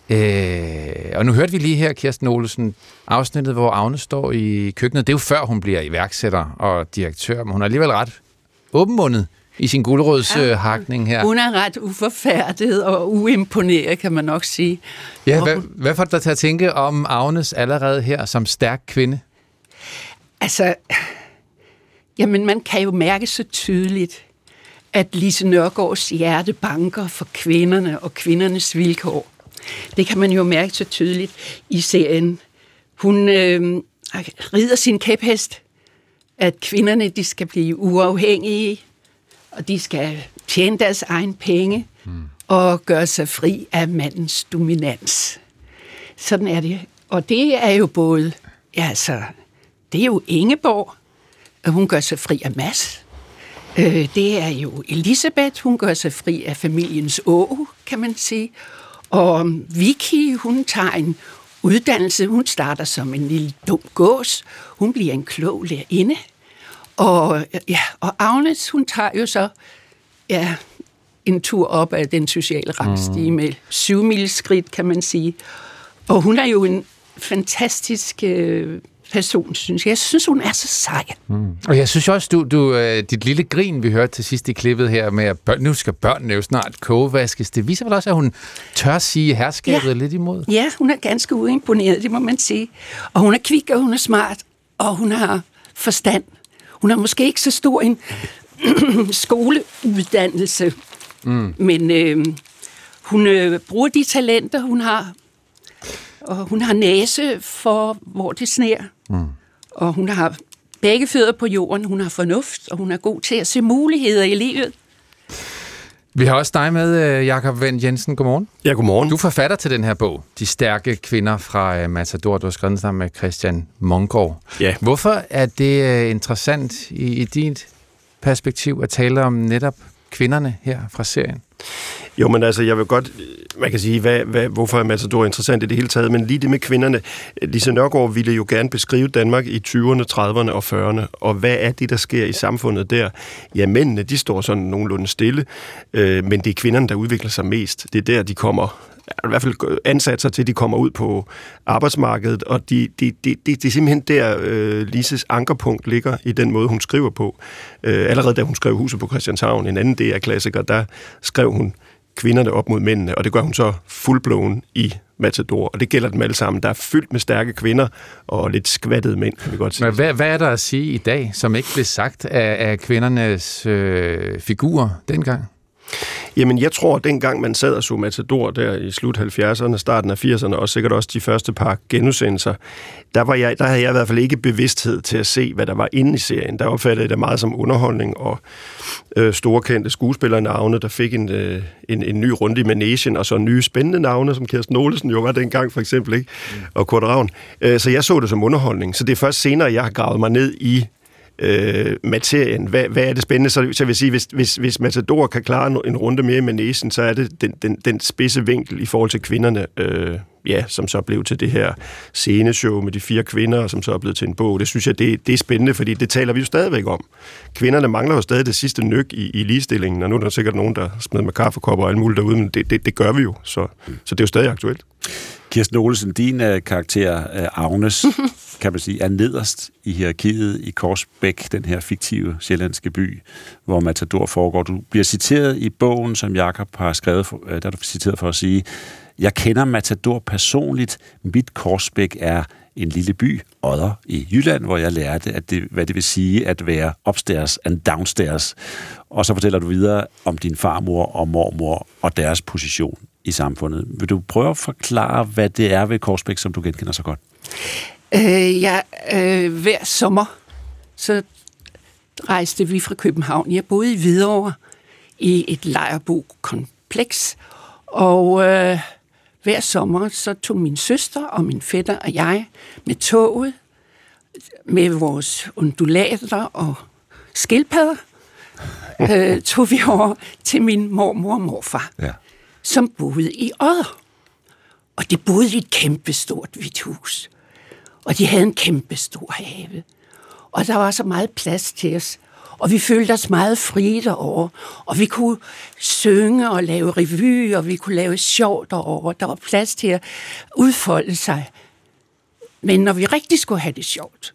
Øh, 0.09 1.15
og 1.15 1.25
nu 1.25 1.33
hørte 1.33 1.51
vi 1.51 1.57
lige 1.57 1.75
her, 1.75 1.93
Kirsten 1.93 2.27
Olsen, 2.27 2.75
afsnittet, 3.07 3.53
hvor 3.53 3.71
Agnes 3.71 4.01
står 4.01 4.31
i 4.31 4.73
køkkenet. 4.75 5.07
Det 5.07 5.13
er 5.13 5.15
jo 5.15 5.17
før, 5.17 5.45
hun 5.45 5.59
bliver 5.59 5.81
iværksætter 5.81 6.55
og 6.59 6.95
direktør, 6.95 7.43
men 7.43 7.51
hun 7.51 7.61
er 7.61 7.65
alligevel 7.65 7.89
ret 7.89 8.19
åbenmundet 8.73 9.27
i 9.59 9.67
sin 9.67 9.83
guldrødshakning 9.83 11.07
her. 11.07 11.23
Hun 11.23 11.37
er 11.39 11.51
ret 11.51 11.77
uforfærdet 11.77 12.83
og 12.83 13.13
uimponeret, 13.13 13.99
kan 13.99 14.11
man 14.11 14.25
nok 14.25 14.43
sige. 14.43 14.79
Ja, 15.27 15.43
hvad, 15.43 15.55
hun- 15.55 15.71
hvad 15.75 15.95
får 15.95 16.03
dig 16.03 16.21
til 16.21 16.29
at 16.29 16.37
tænke 16.37 16.73
om 16.73 17.05
Agnes 17.09 17.53
allerede 17.53 18.01
her 18.01 18.25
som 18.25 18.45
stærk 18.45 18.81
kvinde? 18.87 19.19
Altså, 20.41 20.75
jamen 22.17 22.45
man 22.45 22.61
kan 22.61 22.81
jo 22.81 22.91
mærke 22.91 23.27
så 23.27 23.43
tydeligt, 23.43 24.23
at 24.93 25.07
Lise 25.15 25.47
Nørgaards 25.47 26.09
hjerte 26.09 26.53
banker 26.53 27.07
for 27.07 27.27
kvinderne 27.33 27.99
og 27.99 28.13
kvindernes 28.13 28.77
vilkår. 28.77 29.27
Det 29.97 30.07
kan 30.07 30.17
man 30.17 30.31
jo 30.31 30.43
mærke 30.43 30.73
så 30.73 30.83
tydeligt 30.85 31.31
i 31.69 31.81
serien. 31.81 32.39
Hun 32.95 33.29
øh, 33.29 33.81
rider 34.53 34.75
sin 34.75 34.99
kæphest, 34.99 35.61
at 36.37 36.59
kvinderne 36.59 37.09
de 37.09 37.23
skal 37.23 37.47
blive 37.47 37.77
uafhængige, 37.79 38.81
og 39.51 39.67
de 39.67 39.79
skal 39.79 40.23
tjene 40.47 40.77
deres 40.77 41.01
egen 41.01 41.33
penge 41.33 41.87
mm. 42.05 42.23
og 42.47 42.85
gøre 42.85 43.07
sig 43.07 43.27
fri 43.27 43.67
af 43.71 43.87
mandens 43.87 44.43
dominans. 44.43 45.39
Sådan 46.17 46.47
er 46.47 46.61
det. 46.61 46.79
Og 47.09 47.29
det 47.29 47.63
er 47.63 47.71
jo 47.71 47.87
både, 47.87 48.31
ja, 48.77 48.87
altså, 48.89 49.21
det 49.91 50.01
er 50.01 50.05
jo 50.05 50.21
Ingeborg, 50.27 50.93
Hun 51.67 51.87
gør 51.87 51.99
sig 51.99 52.19
fri 52.19 52.41
af 52.45 52.51
Mads. 52.55 53.05
Øh, 53.77 54.09
det 54.15 54.41
er 54.41 54.47
jo 54.47 54.83
Elisabeth, 54.89 55.63
hun 55.63 55.77
gør 55.77 55.93
sig 55.93 56.13
fri 56.13 56.43
af 56.43 56.57
familiens 56.57 57.21
å, 57.25 57.67
kan 57.85 57.99
man 57.99 58.15
sige. 58.15 58.51
Og 59.09 59.45
Vicky, 59.69 60.37
hun 60.37 60.63
tager 60.63 60.91
en 60.91 61.15
uddannelse. 61.63 62.27
Hun 62.27 62.45
starter 62.45 62.83
som 62.83 63.13
en 63.13 63.27
lille 63.27 63.53
dum 63.67 63.79
gås. 63.93 64.43
Hun 64.67 64.93
bliver 64.93 65.13
en 65.13 65.23
klog 65.23 65.63
lærerinde. 65.63 66.15
Og, 66.97 67.45
ja, 67.67 67.79
og 67.99 68.15
Agnes, 68.19 68.69
hun 68.69 68.85
tager 68.85 69.09
jo 69.19 69.25
så 69.25 69.49
ja, 70.29 70.55
en 71.25 71.41
tur 71.41 71.67
op 71.67 71.93
ad 71.93 72.05
den 72.05 72.27
sociale 72.27 72.71
rangstige 72.71 73.31
mm. 73.31 73.35
med 73.35 73.53
syv 73.69 74.27
skridt, 74.27 74.71
kan 74.71 74.85
man 74.85 75.01
sige. 75.01 75.35
Og 76.07 76.21
hun 76.21 76.39
er 76.39 76.45
jo 76.45 76.63
en 76.63 76.85
fantastisk 77.17 78.23
øh, 78.23 78.81
person, 79.13 79.55
synes 79.55 79.85
jeg. 79.85 79.89
Jeg 79.89 79.97
synes, 79.97 80.25
hun 80.25 80.41
er 80.41 80.51
så 80.51 80.67
sej. 80.67 81.05
Mm. 81.27 81.47
Og 81.67 81.77
jeg 81.77 81.89
synes 81.89 82.07
også, 82.07 82.27
du, 82.31 82.43
du, 82.43 82.75
øh, 82.75 83.03
dit 83.03 83.25
lille 83.25 83.43
grin, 83.43 83.83
vi 83.83 83.91
hørte 83.91 84.11
til 84.11 84.23
sidst 84.23 84.49
i 84.49 84.53
klippet 84.53 84.89
her 84.89 85.09
med, 85.09 85.23
at 85.23 85.39
børn, 85.39 85.61
nu 85.61 85.73
skal 85.73 85.93
børnene 85.93 86.33
jo 86.33 86.41
snart 86.41 86.79
kogevaskes, 86.79 87.51
det 87.51 87.67
viser 87.67 87.85
vel 87.85 87.93
også, 87.93 88.09
at 88.09 88.15
hun 88.15 88.33
tør 88.75 88.99
sige 88.99 89.35
herskabet 89.35 89.87
ja. 89.87 89.93
lidt 89.93 90.13
imod. 90.13 90.43
Ja, 90.51 90.65
hun 90.77 90.89
er 90.89 90.95
ganske 90.95 91.35
uimponeret, 91.35 92.03
det 92.03 92.11
må 92.11 92.19
man 92.19 92.37
sige. 92.37 92.69
Og 93.13 93.21
hun 93.21 93.33
er 93.33 93.37
kvik, 93.43 93.69
og 93.69 93.79
hun 93.79 93.93
er 93.93 93.97
smart, 93.97 94.37
og 94.77 94.95
hun 94.95 95.11
har 95.11 95.41
forstand. 95.75 96.23
Hun 96.71 96.89
har 96.89 96.97
måske 96.97 97.25
ikke 97.25 97.41
så 97.41 97.51
stor 97.51 97.81
en 97.81 97.99
skoleuddannelse, 99.11 100.73
mm. 101.23 101.53
men 101.57 101.91
øh, 101.91 102.25
hun 103.01 103.27
øh, 103.27 103.59
bruger 103.59 103.87
de 103.87 104.03
talenter, 104.03 104.61
hun 104.61 104.81
har. 104.81 105.13
Og 106.27 106.35
hun 106.35 106.61
har 106.61 106.73
næse 106.73 107.41
for, 107.41 107.97
hvor 108.01 108.31
det 108.31 108.47
sner. 108.47 108.77
Mm. 109.09 109.25
Og 109.71 109.93
hun 109.93 110.09
har 110.09 110.37
begge 110.81 111.07
fødder 111.07 111.31
på 111.31 111.45
jorden, 111.45 111.85
hun 111.85 112.01
har 112.01 112.09
fornuft, 112.09 112.69
og 112.71 112.77
hun 112.77 112.91
er 112.91 112.97
god 112.97 113.21
til 113.21 113.35
at 113.35 113.47
se 113.47 113.61
muligheder 113.61 114.23
i 114.23 114.35
livet. 114.35 114.73
Vi 116.15 116.25
har 116.25 116.35
også 116.35 116.51
dig 116.53 116.73
med, 116.73 117.19
øh, 117.19 117.25
Jakob 117.25 117.61
Vendt 117.61 117.83
Jensen. 117.83 118.15
Godmorgen. 118.15 118.47
Ja, 118.65 118.71
godmorgen. 118.71 119.09
Du 119.09 119.15
er 119.15 119.19
forfatter 119.19 119.55
til 119.57 119.71
den 119.71 119.83
her 119.83 119.93
bog, 119.93 120.23
De 120.39 120.45
stærke 120.45 120.95
kvinder 120.95 121.37
fra 121.37 121.77
øh, 121.79 121.89
Matador. 121.89 122.37
Du 122.37 122.45
har 122.45 122.51
skrevet 122.51 122.69
den 122.69 122.77
sammen 122.77 122.99
med 122.99 123.09
Christian 123.17 123.67
Mongård. 123.79 124.39
Ja. 124.59 124.75
Hvorfor 124.81 125.21
er 125.29 125.45
det 125.45 125.83
øh, 125.83 126.09
interessant 126.11 126.91
i, 126.91 127.05
i 127.21 127.25
dit 127.25 127.67
perspektiv 128.21 128.79
at 128.83 128.89
tale 128.89 129.23
om 129.23 129.33
netop 129.33 129.75
kvinderne 130.11 130.57
her 130.61 130.79
fra 130.91 131.03
serien? 131.03 131.41
Jo, 132.17 132.27
men 132.27 132.43
altså, 132.43 132.63
jeg 132.63 132.77
vil 132.77 132.85
godt, 132.85 133.11
man 133.57 133.71
kan 133.71 133.79
sige, 133.79 133.99
hvad, 133.99 134.19
hvad, 134.19 134.47
hvorfor 134.47 134.79
er 134.79 134.83
Matador 134.83 135.25
interessant 135.25 135.63
i 135.63 135.65
det 135.65 135.77
hele 135.77 135.87
taget, 135.87 136.11
men 136.11 136.25
lige 136.25 136.39
det 136.39 136.49
med 136.49 136.59
kvinderne. 136.59 137.01
Lise 137.41 137.71
Nørgaard 137.71 138.13
ville 138.13 138.33
jo 138.33 138.45
gerne 138.49 138.69
beskrive 138.69 139.07
Danmark 139.07 139.47
i 139.47 139.61
20'erne, 139.67 140.03
30'erne 140.13 140.51
og 140.51 140.63
40'erne, 140.63 141.05
og 141.11 141.33
hvad 141.33 141.57
er 141.59 141.71
det, 141.71 141.89
der 141.89 141.95
sker 141.95 142.25
i 142.25 142.33
samfundet 142.33 142.89
der? 142.89 143.09
Ja, 143.55 143.65
mændene, 143.65 144.03
de 144.03 144.17
står 144.17 144.41
sådan 144.41 144.63
nogenlunde 144.63 145.07
stille, 145.07 145.45
øh, 145.93 146.23
men 146.23 146.39
det 146.39 146.49
er 146.49 146.53
kvinderne, 146.53 146.87
der 146.87 146.95
udvikler 146.95 147.29
sig 147.29 147.45
mest. 147.45 147.87
Det 147.93 147.99
er 147.99 148.15
der, 148.15 148.23
de 148.23 148.35
kommer 148.35 148.92
i 149.07 149.27
hvert 149.27 149.41
fald 149.41 149.77
ansat 149.85 150.21
sig 150.21 150.33
til, 150.33 150.43
at 150.43 150.47
de 150.47 150.53
kommer 150.53 150.77
ud 150.77 150.91
på 150.91 151.27
arbejdsmarkedet, 151.65 152.43
og 152.43 152.69
de, 152.69 152.87
de, 152.99 153.11
de, 153.23 153.35
de, 153.45 153.55
det 153.55 153.65
er 153.65 153.71
simpelthen 153.71 153.99
der, 153.99 154.37
øh, 154.39 154.87
Lises 154.87 155.25
ankerpunkt 155.29 155.87
ligger 155.87 156.17
i 156.23 156.31
den 156.31 156.51
måde, 156.51 156.67
hun 156.67 156.81
skriver 156.81 157.09
på. 157.09 157.39
Øh, 157.83 158.09
allerede 158.09 158.33
da 158.33 158.41
hun 158.41 158.55
skrev 158.55 158.77
Huset 158.77 158.99
på 158.99 159.07
Christianshavn, 159.07 159.67
en 159.67 159.77
anden 159.77 159.95
DR-klassiker, 159.95 160.61
der 160.61 160.85
skrev 161.21 161.51
hun 161.51 161.73
kvinderne 162.15 162.51
op 162.51 162.69
mod 162.69 162.79
mændene, 162.79 163.17
og 163.17 163.23
det 163.23 163.31
gør 163.31 163.41
hun 163.41 163.53
så 163.53 163.73
fuldblåen 163.87 164.63
i 164.75 164.93
Matador, 165.17 165.67
og 165.67 165.79
det 165.79 165.89
gælder 165.89 166.09
dem 166.09 166.21
alle 166.21 166.35
sammen. 166.35 166.63
Der 166.63 166.69
er 166.69 166.73
fyldt 166.73 167.11
med 167.11 167.19
stærke 167.19 167.53
kvinder 167.53 167.87
og 168.27 168.51
lidt 168.51 168.67
skvattede 168.67 169.17
mænd, 169.17 169.33
kan 169.33 169.51
vi 169.51 169.57
godt 169.57 169.75
sige. 169.75 169.85
Men 169.85 169.95
hvad, 169.95 170.13
hvad 170.13 170.27
er 170.27 170.37
der 170.37 170.49
at 170.49 170.59
sige 170.59 170.85
i 170.85 170.97
dag, 170.97 171.31
som 171.33 171.55
ikke 171.55 171.67
blev 171.73 171.85
sagt 171.85 172.25
af, 172.25 172.69
af 172.69 172.79
kvindernes 172.79 173.65
øh, 173.65 174.39
figurer 174.39 174.89
dengang? 175.07 175.45
Jamen, 176.37 176.59
jeg 176.59 176.71
tror, 176.71 176.95
at 176.95 177.03
dengang 177.03 177.41
man 177.41 177.55
sad 177.55 177.73
og 177.73 177.83
så 177.83 177.95
Matador 177.95 178.51
der 178.51 178.75
i 178.75 178.91
slut 178.91 179.17
70'erne, 179.17 179.77
starten 179.77 180.11
af 180.11 180.25
80'erne, 180.25 180.55
og 180.55 180.69
sikkert 180.69 180.91
også 180.91 181.09
de 181.13 181.21
første 181.21 181.53
par 181.53 181.77
genudsendelser, 181.89 182.53
der, 183.15 183.21
var 183.21 183.35
jeg, 183.35 183.55
der 183.57 183.65
havde 183.65 183.81
jeg 183.81 183.89
i 183.89 183.91
hvert 183.91 184.07
fald 184.07 184.19
ikke 184.19 184.37
bevidsthed 184.37 185.01
til 185.01 185.17
at 185.17 185.27
se, 185.27 185.53
hvad 185.53 185.65
der 185.65 185.73
var 185.73 185.89
inde 185.93 186.13
i 186.13 186.17
serien. 186.17 186.59
Der 186.59 186.65
opfattede 186.65 187.01
jeg 187.01 187.09
det 187.09 187.19
meget 187.19 187.39
som 187.39 187.59
underholdning 187.59 188.17
og 188.17 188.39
øh, 189.17 189.33
store 189.33 189.89
skuespillernavne, 189.89 190.79
der 190.79 190.87
fik 190.87 191.13
en, 191.13 191.29
øh, 191.29 191.63
en, 191.89 192.03
en 192.03 192.21
ny 192.21 192.29
runde 192.41 192.61
i 192.61 192.63
Manesien, 192.63 193.17
og 193.17 193.25
så 193.25 193.37
nye 193.37 193.61
spændende 193.61 193.99
navne, 193.99 194.35
som 194.35 194.45
Kirsten 194.45 194.75
Olesen 194.75 195.09
jo 195.09 195.21
var 195.21 195.31
dengang 195.31 195.71
for 195.71 195.79
eksempel, 195.79 196.13
ikke? 196.13 196.29
og 196.73 196.87
Kurt 196.87 197.03
Ravn. 197.03 197.29
Øh, 197.61 197.79
så 197.79 197.89
jeg 197.89 198.03
så 198.03 198.19
det 198.19 198.29
som 198.29 198.43
underholdning. 198.43 198.95
Så 198.95 199.03
det 199.03 199.11
er 199.11 199.15
først 199.15 199.41
senere, 199.41 199.73
jeg 199.73 199.83
har 199.83 199.91
gravet 199.91 200.19
mig 200.19 200.29
ned 200.29 200.53
i 200.61 200.85
øh, 201.39 201.95
materien. 202.03 202.67
Hvad, 202.67 202.83
hvad 202.89 203.03
er 203.03 203.13
det 203.13 203.23
spændende? 203.23 203.49
Så, 203.49 203.67
så 203.71 203.83
jeg 203.83 203.87
vil 203.87 203.95
sige, 203.95 204.09
hvis, 204.09 204.27
hvis, 204.33 204.55
hvis 204.55 204.79
Matador 204.79 205.27
kan 205.27 205.43
klare 205.43 205.67
en, 205.67 205.81
en 205.85 205.97
runde 205.97 206.23
mere 206.23 206.41
med 206.41 206.53
næsen, 206.53 206.91
så 206.91 207.01
er 207.01 207.13
det 207.13 207.41
den, 207.41 207.53
den, 207.61 207.75
den 207.85 207.99
spidse 207.99 208.45
vinkel 208.45 208.81
i 208.81 208.85
forhold 208.85 209.09
til 209.09 209.21
kvinderne, 209.21 209.65
øh, 209.77 210.19
ja, 210.45 210.63
som 210.67 210.87
så 210.87 211.01
blev 211.01 211.23
til 211.23 211.39
det 211.39 211.51
her 211.51 211.73
sceneshow 212.13 212.81
med 212.81 212.91
de 212.91 212.99
fire 212.99 213.23
kvinder, 213.23 213.67
som 213.67 213.81
så 213.81 213.93
er 213.93 213.97
blevet 213.97 214.17
til 214.17 214.27
en 214.27 214.35
bog. 214.35 214.59
Det 214.59 214.67
synes 214.67 214.87
jeg, 214.87 214.99
det, 214.99 215.27
det 215.27 215.33
er 215.33 215.37
spændende, 215.37 215.73
fordi 215.73 215.93
det 215.93 216.09
taler 216.09 216.33
vi 216.33 216.39
jo 216.39 216.45
stadigvæk 216.45 216.87
om. 216.87 217.05
Kvinderne 217.55 217.87
mangler 217.87 218.15
jo 218.15 218.21
stadig 218.21 218.45
det 218.45 218.55
sidste 218.55 218.83
nyk 218.85 219.13
i, 219.13 219.29
i 219.29 219.43
ligestillingen, 219.43 220.03
og 220.03 220.09
nu 220.09 220.15
er 220.15 220.19
der 220.19 220.29
sikkert 220.29 220.55
nogen, 220.55 220.75
der 220.75 220.89
smider 220.99 221.23
med 221.23 221.33
kaffekopper 221.33 221.83
og 221.83 221.89
alt 221.89 221.99
muligt 221.99 222.17
derude, 222.17 222.37
men 222.37 222.47
det, 222.47 222.69
det, 222.69 222.85
det 222.85 222.95
gør 222.95 223.11
vi 223.11 223.21
jo, 223.21 223.35
så, 223.43 223.67
så 224.05 224.15
det 224.15 224.19
er 224.19 224.23
jo 224.23 224.27
stadig 224.27 224.49
aktuelt. 224.49 224.81
Kirsten 225.51 225.77
Olsen, 225.77 226.13
din 226.13 226.41
uh, 226.41 226.57
karakter, 226.65 227.17
uh, 227.17 227.65
Agnes, 227.65 228.05
kan 228.61 228.71
man 228.73 228.79
sige, 228.79 229.01
er 229.01 229.07
nederst 229.07 229.71
i 229.83 229.91
hierarkiet 229.91 230.61
i 230.61 230.71
Korsbæk, 230.71 231.51
den 231.51 231.65
her 231.65 231.79
fiktive 231.79 232.37
sjællandske 232.39 232.91
by, 232.91 233.21
hvor 233.65 233.79
Matador 233.79 234.25
foregår. 234.25 234.63
Du 234.63 234.81
bliver 234.89 235.03
citeret 235.03 235.57
i 235.57 235.69
bogen, 235.69 236.15
som 236.15 236.35
Jakob 236.35 236.75
har 236.75 236.93
skrevet, 236.93 237.25
for, 237.25 237.37
uh, 237.37 237.49
der 237.49 237.65
er 237.65 237.69
du 237.69 237.77
citeret 237.77 238.19
for 238.19 238.29
at 238.29 238.35
sige, 238.35 238.63
jeg 239.19 239.33
kender 239.33 239.65
Matador 239.65 240.19
personligt. 240.19 240.97
Mit 241.23 241.53
Korsbæk 241.53 242.17
er 242.19 242.43
en 242.75 242.89
lille 242.89 243.13
by, 243.13 243.41
Odder, 243.61 243.91
i 244.05 244.27
Jylland, 244.31 244.65
hvor 244.65 244.77
jeg 244.77 244.91
lærte, 244.91 245.31
at 245.31 245.49
det, 245.49 245.63
hvad 245.71 245.85
det 245.85 245.95
vil 245.95 246.03
sige 246.03 246.47
at 246.47 246.65
være 246.65 246.93
upstairs 247.09 247.57
and 247.57 247.81
downstairs. 247.81 248.55
Og 249.09 249.25
så 249.25 249.33
fortæller 249.33 249.59
du 249.59 249.67
videre 249.67 250.05
om 250.25 250.37
din 250.37 250.55
farmor 250.55 251.05
og 251.05 251.27
mormor 251.27 251.87
og 252.01 252.17
deres 252.17 252.41
position 252.41 252.97
i 253.23 253.31
samfundet. 253.31 253.85
Vil 253.87 254.09
du 254.09 254.19
prøve 254.27 254.49
at 254.49 254.57
forklare, 254.57 255.23
hvad 255.23 255.49
det 255.49 255.73
er 255.73 255.85
ved 255.85 255.99
Korsbæk, 255.99 256.37
som 256.37 256.53
du 256.53 256.61
genkender 256.61 256.93
så 256.93 257.03
godt? 257.03 257.19
Øh, 258.13 258.61
ja, 258.61 258.81
øh, 259.13 259.53
hver 259.53 259.83
sommer, 259.83 260.25
så 260.95 261.21
rejste 262.29 262.67
vi 262.67 262.79
fra 262.79 262.95
København. 262.95 263.51
Jeg 263.51 263.65
boede 263.65 263.93
i 263.93 263.97
Hvidovre 263.97 264.53
i 265.19 265.45
et 265.47 265.65
lejerbo-kompleks, 265.65 267.37
og 267.87 268.43
øh, 268.43 268.79
hver 269.43 269.59
sommer 269.59 270.09
så 270.09 270.33
tog 270.33 270.57
min 270.57 270.77
søster 270.77 271.25
og 271.25 271.43
min 271.43 271.61
fætter 271.61 271.97
og 271.99 272.13
jeg 272.13 272.47
med 272.85 272.95
toget, 272.95 273.53
med 274.65 274.89
vores 274.89 275.49
undulater 275.55 276.43
og 276.43 276.75
skildpadder, 277.33 277.95
øh, 279.11 279.41
tog 279.41 279.71
vi 279.71 279.79
over 279.87 280.15
til 280.43 280.61
min 280.61 280.91
mormor 280.91 281.33
og 281.33 281.41
morfar. 281.41 281.91
Ja 282.01 282.11
som 282.63 282.87
boede 282.87 283.33
i 283.33 283.51
Odder. 283.59 283.97
Og 284.95 285.11
de 285.11 285.17
boede 285.17 285.55
i 285.55 285.57
et 285.57 285.69
kæmpestort 285.69 286.49
hvidt 286.53 286.81
hus. 286.81 287.29
Og 288.05 288.17
de 288.17 288.27
havde 288.27 288.43
en 288.43 288.53
kæmpestor 288.53 289.31
have. 289.31 289.83
Og 290.51 290.67
der 290.67 290.75
var 290.75 290.91
så 290.91 291.03
meget 291.03 291.29
plads 291.31 291.73
til 291.73 291.95
os. 291.95 292.19
Og 292.59 292.71
vi 292.71 292.79
følte 292.79 293.11
os 293.11 293.29
meget 293.29 293.57
frie 293.57 294.01
derovre. 294.01 294.49
Og 294.85 294.99
vi 294.99 295.05
kunne 295.05 295.37
synge 295.79 296.49
og 296.49 296.63
lave 296.63 296.91
revy, 296.91 297.55
og 297.55 297.67
vi 297.67 297.75
kunne 297.75 297.95
lave 297.95 298.17
sjov 298.17 298.65
derovre. 298.69 299.13
Der 299.19 299.25
var 299.25 299.35
plads 299.35 299.75
til 299.75 299.87
at 299.87 300.03
udfolde 300.55 301.15
sig. 301.15 301.51
Men 302.61 302.79
når 302.79 302.93
vi 302.93 303.05
rigtig 303.05 303.39
skulle 303.39 303.61
have 303.61 303.73
det 303.73 303.85
sjovt, 303.85 304.33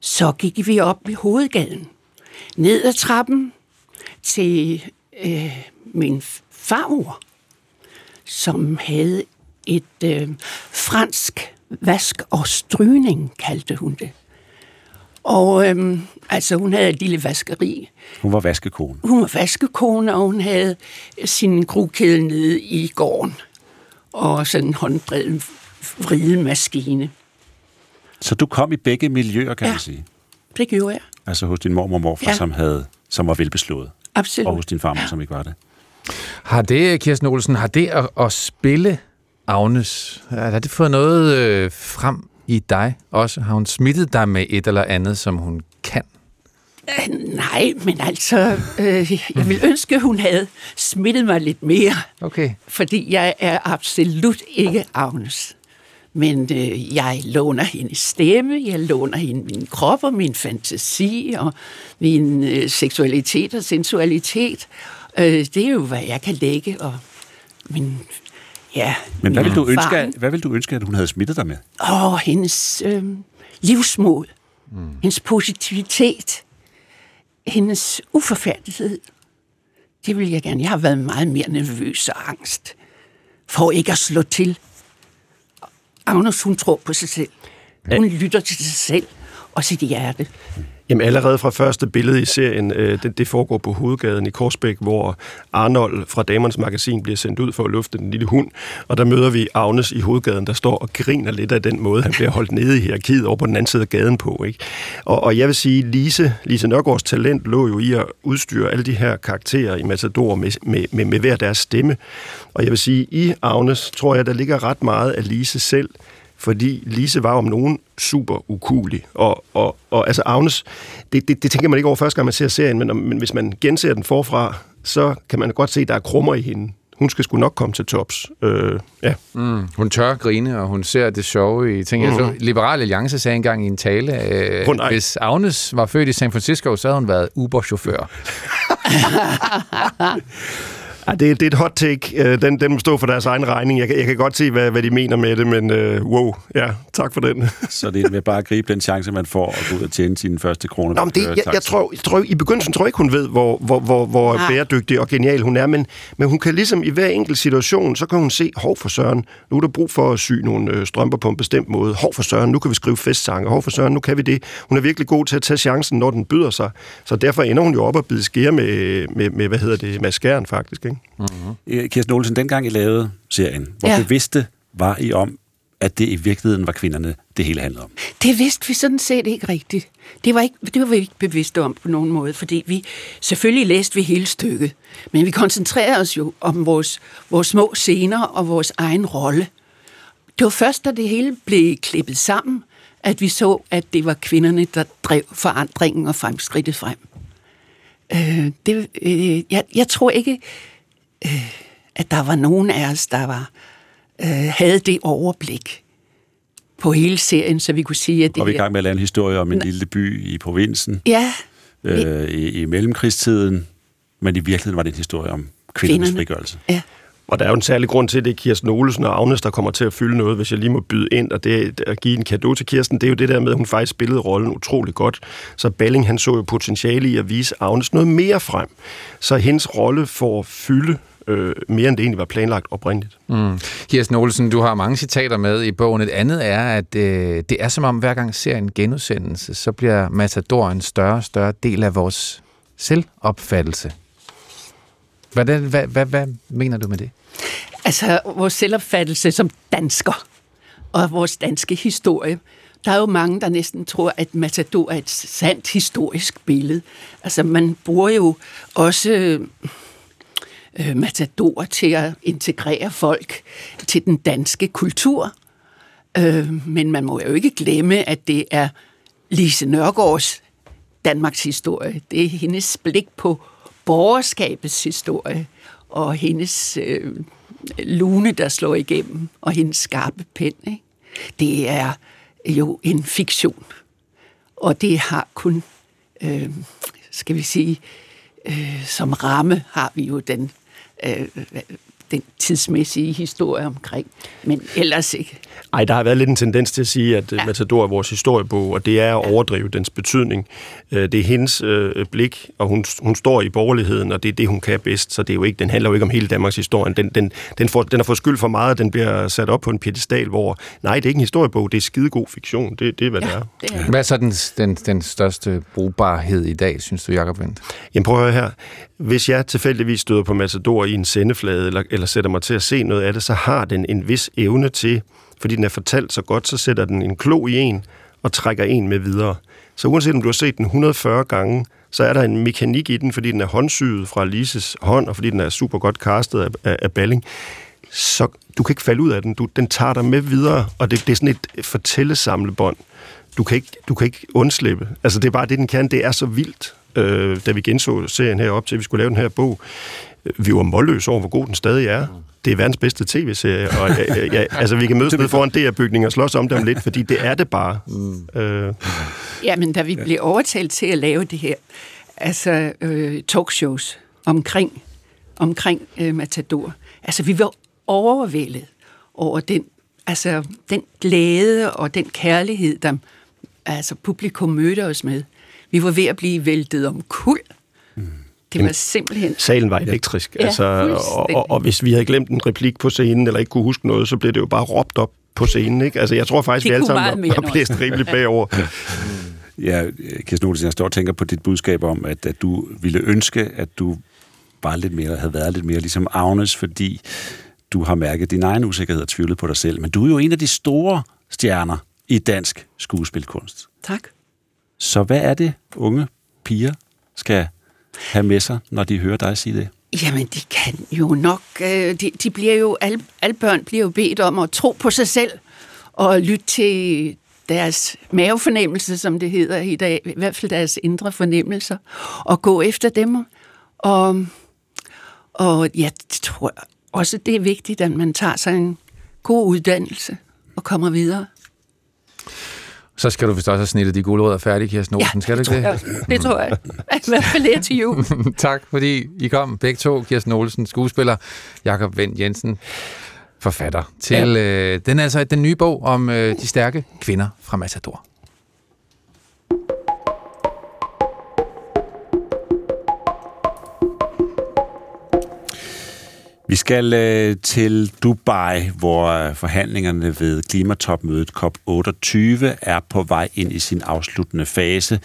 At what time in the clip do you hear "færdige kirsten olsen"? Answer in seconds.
434.38-435.22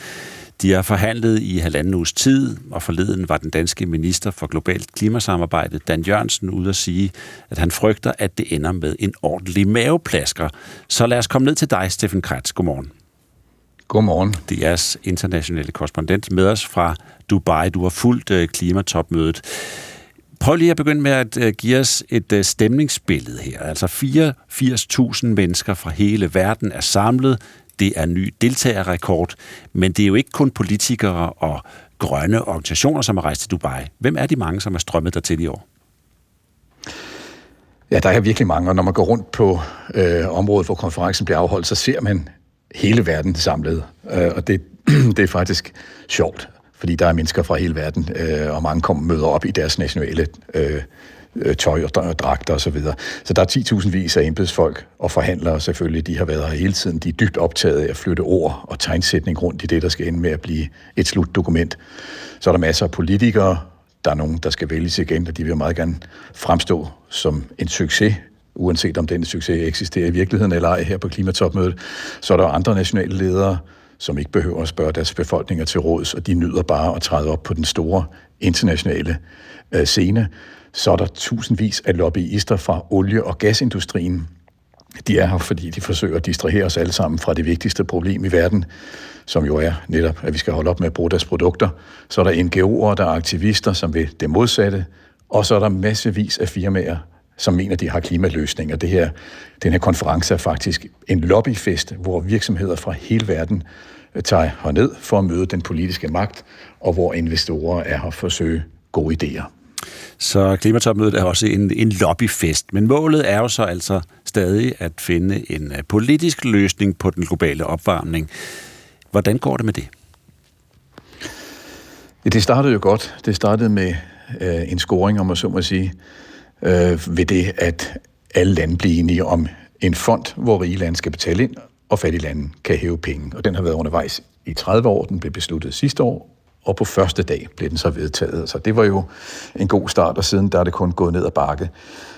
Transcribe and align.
De 0.61 0.71
har 0.71 0.81
forhandlet 0.81 1.41
i 1.41 1.57
halvanden 1.57 1.93
uges 1.93 2.13
tid, 2.13 2.57
og 2.71 2.83
forleden 2.83 3.29
var 3.29 3.37
den 3.37 3.49
danske 3.49 3.85
minister 3.85 4.31
for 4.31 4.47
globalt 4.47 4.93
klimasamarbejde, 4.93 5.79
Dan 5.87 6.01
Jørgensen, 6.01 6.49
ude 6.49 6.69
at 6.69 6.75
sige, 6.75 7.11
at 7.49 7.57
han 7.57 7.71
frygter, 7.71 8.11
at 8.17 8.37
det 8.37 8.53
ender 8.53 8.71
med 8.71 8.95
en 8.99 9.13
ordentlig 9.21 9.67
maveplasker. 9.67 10.49
Så 10.87 11.07
lad 11.07 11.17
os 11.17 11.27
komme 11.27 11.45
ned 11.45 11.55
til 11.55 11.69
dig, 11.69 11.91
Steffen 11.91 12.21
Kretz. 12.21 12.51
Godmorgen. 12.51 12.91
Godmorgen. 13.87 14.35
Det 14.49 14.57
er 14.57 14.67
jeres 14.67 14.97
internationale 15.03 15.71
korrespondent 15.71 16.31
med 16.31 16.45
os 16.45 16.65
fra 16.65 16.95
Dubai. 17.29 17.69
Du 17.69 17.83
har 17.83 17.89
fulgt 17.89 18.31
øh, 18.31 18.47
klimatopmødet. 18.47 19.41
Prøv 20.39 20.55
lige 20.55 20.71
at 20.71 20.77
begynde 20.77 21.01
med 21.01 21.11
at 21.11 21.37
øh, 21.37 21.53
give 21.57 21.79
os 21.79 22.03
et 22.09 22.31
øh, 22.31 22.43
stemningsbillede 22.43 23.41
her. 23.41 23.59
Altså 23.59 23.85
84.000 23.85 25.27
mennesker 25.27 25.73
fra 25.73 25.89
hele 25.89 26.33
verden 26.33 26.71
er 26.71 26.81
samlet. 26.81 27.41
Det 27.79 27.93
er 27.95 28.05
ny 28.05 28.33
deltagerrekord. 28.41 29.33
Men 29.73 29.91
det 29.91 30.03
er 30.03 30.07
jo 30.07 30.15
ikke 30.15 30.31
kun 30.31 30.51
politikere 30.51 31.29
og 31.29 31.61
grønne 31.99 32.47
organisationer, 32.47 33.01
som 33.01 33.17
har 33.17 33.25
rejst 33.25 33.41
til 33.41 33.51
Dubai. 33.51 33.83
Hvem 33.99 34.15
er 34.17 34.25
de 34.25 34.35
mange, 34.35 34.61
som 34.61 34.75
er 34.75 34.79
strømmet 34.79 35.13
dertil 35.13 35.41
i 35.41 35.47
år? 35.47 35.67
Ja, 37.91 37.99
der 37.99 38.09
er 38.09 38.19
virkelig 38.19 38.47
mange, 38.47 38.69
og 38.69 38.75
når 38.75 38.83
man 38.83 38.93
går 38.93 39.03
rundt 39.03 39.31
på 39.31 39.59
øh, 39.93 40.37
området, 40.37 40.67
hvor 40.67 40.75
konferencen 40.75 41.25
bliver 41.25 41.37
afholdt, 41.37 41.67
så 41.67 41.75
ser 41.75 42.01
man 42.01 42.29
hele 42.75 43.05
verden 43.05 43.35
samlet. 43.35 43.83
Øh, 44.11 44.31
og 44.35 44.47
det, 44.47 44.61
det 45.17 45.19
er 45.19 45.27
faktisk 45.27 45.73
sjovt, 46.09 46.49
fordi 46.79 46.95
der 46.95 47.05
er 47.05 47.13
mennesker 47.13 47.43
fra 47.43 47.55
hele 47.55 47.75
verden, 47.75 48.09
øh, 48.15 48.55
og 48.55 48.63
mange 48.63 48.81
kommer 48.81 49.03
møder 49.03 49.25
op 49.25 49.45
i 49.45 49.51
deres 49.51 49.79
nationale 49.79 50.27
øh, 50.53 50.81
øh 51.35 51.55
tøj 51.55 51.83
og 51.83 52.19
dragter 52.19 52.53
osv. 52.53 52.59
Så, 52.59 52.69
videre. 52.69 52.95
så 53.23 53.33
der 53.33 53.41
er 53.41 53.79
10.000 53.81 53.89
vis 53.89 54.17
af 54.17 54.23
embedsfolk 54.23 54.85
og 54.99 55.11
forhandlere 55.11 55.61
selvfølgelig, 55.61 56.07
de 56.07 56.17
har 56.17 56.25
været 56.25 56.49
her 56.49 56.57
hele 56.57 56.73
tiden. 56.73 56.97
De 56.97 57.09
er 57.09 57.13
dybt 57.13 57.37
optaget 57.37 57.79
af 57.79 57.89
at 57.89 57.97
flytte 57.97 58.21
ord 58.21 58.65
og 58.67 58.79
tegnsætning 58.79 59.43
rundt 59.43 59.63
i 59.63 59.65
det, 59.65 59.81
der 59.81 59.89
skal 59.89 60.07
ende 60.07 60.19
med 60.19 60.29
at 60.29 60.41
blive 60.41 60.67
et 60.95 61.07
slutdokument. 61.07 61.77
Så 62.39 62.49
er 62.49 62.51
der 62.51 62.59
masser 62.59 62.85
af 62.85 62.91
politikere, 62.91 63.59
der 64.05 64.11
er 64.11 64.15
nogen, 64.15 64.37
der 64.37 64.49
skal 64.49 64.69
vælges 64.69 64.99
igen, 64.99 65.27
og 65.27 65.37
de 65.37 65.43
vil 65.43 65.57
meget 65.57 65.75
gerne 65.75 65.95
fremstå 66.33 66.87
som 67.09 67.43
en 67.57 67.67
succes, 67.67 68.15
uanset 68.55 68.97
om 68.97 69.07
den 69.07 69.25
succes 69.25 69.67
eksisterer 69.67 70.07
i 70.07 70.11
virkeligheden 70.11 70.51
eller 70.51 70.69
ej 70.69 70.83
her 70.83 70.97
på 70.97 71.07
klimatopmødet. 71.07 71.77
Så 72.21 72.33
er 72.33 72.37
der 72.37 72.47
andre 72.47 72.75
nationale 72.75 73.17
ledere, 73.17 73.57
som 73.99 74.17
ikke 74.17 74.31
behøver 74.31 74.61
at 74.61 74.67
spørge 74.67 74.91
deres 74.91 75.13
befolkninger 75.13 75.65
til 75.65 75.79
råds, 75.79 76.13
og 76.13 76.27
de 76.27 76.33
nyder 76.33 76.61
bare 76.61 76.95
at 76.95 77.01
træde 77.01 77.27
op 77.29 77.43
på 77.43 77.53
den 77.53 77.65
store 77.65 78.05
internationale 78.39 79.17
øh, 79.71 79.85
scene. 79.85 80.27
Så 80.73 80.91
er 80.91 80.95
der 80.95 81.05
tusindvis 81.05 81.81
af 81.85 81.97
lobbyister 81.97 82.55
fra 82.55 82.85
olie- 82.89 83.23
og 83.23 83.37
gasindustrien. 83.37 84.27
De 85.07 85.19
er 85.19 85.27
her, 85.27 85.37
fordi 85.37 85.69
de 85.69 85.81
forsøger 85.81 86.15
at 86.15 86.25
distrahere 86.25 86.65
os 86.65 86.77
alle 86.77 86.93
sammen 86.93 87.19
fra 87.19 87.33
det 87.33 87.45
vigtigste 87.45 87.83
problem 87.83 88.25
i 88.25 88.31
verden, 88.31 88.65
som 89.25 89.45
jo 89.45 89.55
er 89.55 89.73
netop, 89.87 90.19
at 90.23 90.33
vi 90.33 90.37
skal 90.37 90.53
holde 90.53 90.69
op 90.69 90.79
med 90.79 90.87
at 90.87 90.93
bruge 90.93 91.09
deres 91.09 91.25
produkter. 91.25 91.69
Så 92.09 92.21
er 92.21 92.25
der 92.25 92.31
NGO'er, 92.31 92.95
der 92.95 93.03
er 93.03 93.15
aktivister, 93.15 93.73
som 93.73 93.93
vil 93.93 94.09
det 94.19 94.29
modsatte, 94.29 94.85
og 95.29 95.45
så 95.45 95.55
er 95.55 95.59
der 95.59 95.69
massevis 95.69 96.37
af 96.37 96.49
firmaer, 96.49 96.97
som 97.39 97.53
mener, 97.53 97.75
de 97.75 97.89
har 97.89 97.99
klimaløsninger. 97.99 98.75
Det 98.75 98.89
her, 98.89 99.09
den 99.63 99.71
her 99.71 99.79
konference 99.79 100.33
er 100.33 100.37
faktisk 100.37 100.85
en 101.07 101.19
lobbyfest, 101.19 101.91
hvor 101.91 102.19
virksomheder 102.19 102.75
fra 102.75 102.91
hele 102.91 103.27
verden 103.27 103.63
øh, 104.15 104.23
tager 104.23 104.49
herned 104.63 104.91
for 104.99 105.19
at 105.19 105.25
møde 105.25 105.45
den 105.45 105.61
politiske 105.61 106.07
magt, 106.07 106.43
og 106.79 106.93
hvor 106.93 107.13
investorer 107.13 107.83
er 107.83 107.97
her 107.97 108.09
for 108.09 108.27
at 108.27 108.33
søge 108.33 108.63
gode 108.91 109.17
idéer. 109.23 109.43
Så 110.17 110.55
klimatopmødet 110.55 111.19
er 111.19 111.23
også 111.23 111.47
en, 111.47 111.71
en 111.75 111.89
lobbyfest. 111.89 112.73
Men 112.73 112.87
målet 112.87 113.31
er 113.31 113.37
jo 113.37 113.47
så 113.47 113.63
altså 113.63 114.01
stadig 114.25 114.73
at 114.79 114.91
finde 114.99 115.51
en 115.51 115.71
øh, 115.71 115.83
politisk 115.87 116.45
løsning 116.45 116.97
på 116.97 117.09
den 117.09 117.25
globale 117.25 117.65
opvarmning. 117.65 118.29
Hvordan 119.11 119.37
går 119.37 119.57
det 119.57 119.65
med 119.65 119.73
det? 119.73 119.87
Ja, 122.25 122.29
det 122.29 122.43
startede 122.43 122.73
jo 122.73 122.79
godt. 122.81 123.15
Det 123.25 123.35
startede 123.35 123.69
med 123.69 123.95
øh, 124.41 124.71
en 124.71 124.79
scoring, 124.79 125.19
om 125.19 125.25
man 125.25 125.35
så 125.35 125.49
må 125.49 125.61
sige, 125.61 125.93
øh, 126.61 127.17
ved 127.17 127.25
det, 127.25 127.53
at 127.57 127.97
alle 128.35 128.53
lande 128.53 128.77
bliver 128.77 128.99
enige 128.99 129.25
om 129.25 129.47
en 129.81 129.95
fond, 129.95 130.23
hvor 130.35 130.61
rige 130.61 130.77
lande 130.77 130.97
skal 130.97 131.11
betale 131.11 131.43
ind, 131.43 131.55
og 131.89 131.99
fattige 131.99 132.21
lande 132.21 132.49
kan 132.63 132.77
hæve 132.77 132.97
penge. 132.97 133.31
Og 133.37 133.45
den 133.45 133.55
har 133.55 133.61
været 133.61 133.73
undervejs 133.73 134.23
i 134.45 134.53
30 134.53 134.89
år. 134.89 135.05
Den 135.05 135.19
blev 135.19 135.31
besluttet 135.31 135.73
sidste 135.73 136.03
år, 136.03 136.35
og 136.65 136.75
på 136.75 136.85
første 136.85 137.23
dag 137.23 137.47
blev 137.57 137.69
den 137.69 137.77
så 137.77 137.89
vedtaget. 137.89 138.49
Så 138.49 138.57
det 138.57 138.75
var 138.75 138.83
jo 138.83 139.03
en 139.55 139.67
god 139.67 139.89
start, 139.89 140.17
og 140.17 140.25
siden 140.25 140.49
der 140.49 140.59
er 140.59 140.63
det 140.63 140.73
kun 140.73 140.91
gået 140.91 141.13
ned 141.13 141.25
ad 141.25 141.31
bakke. 141.31 141.69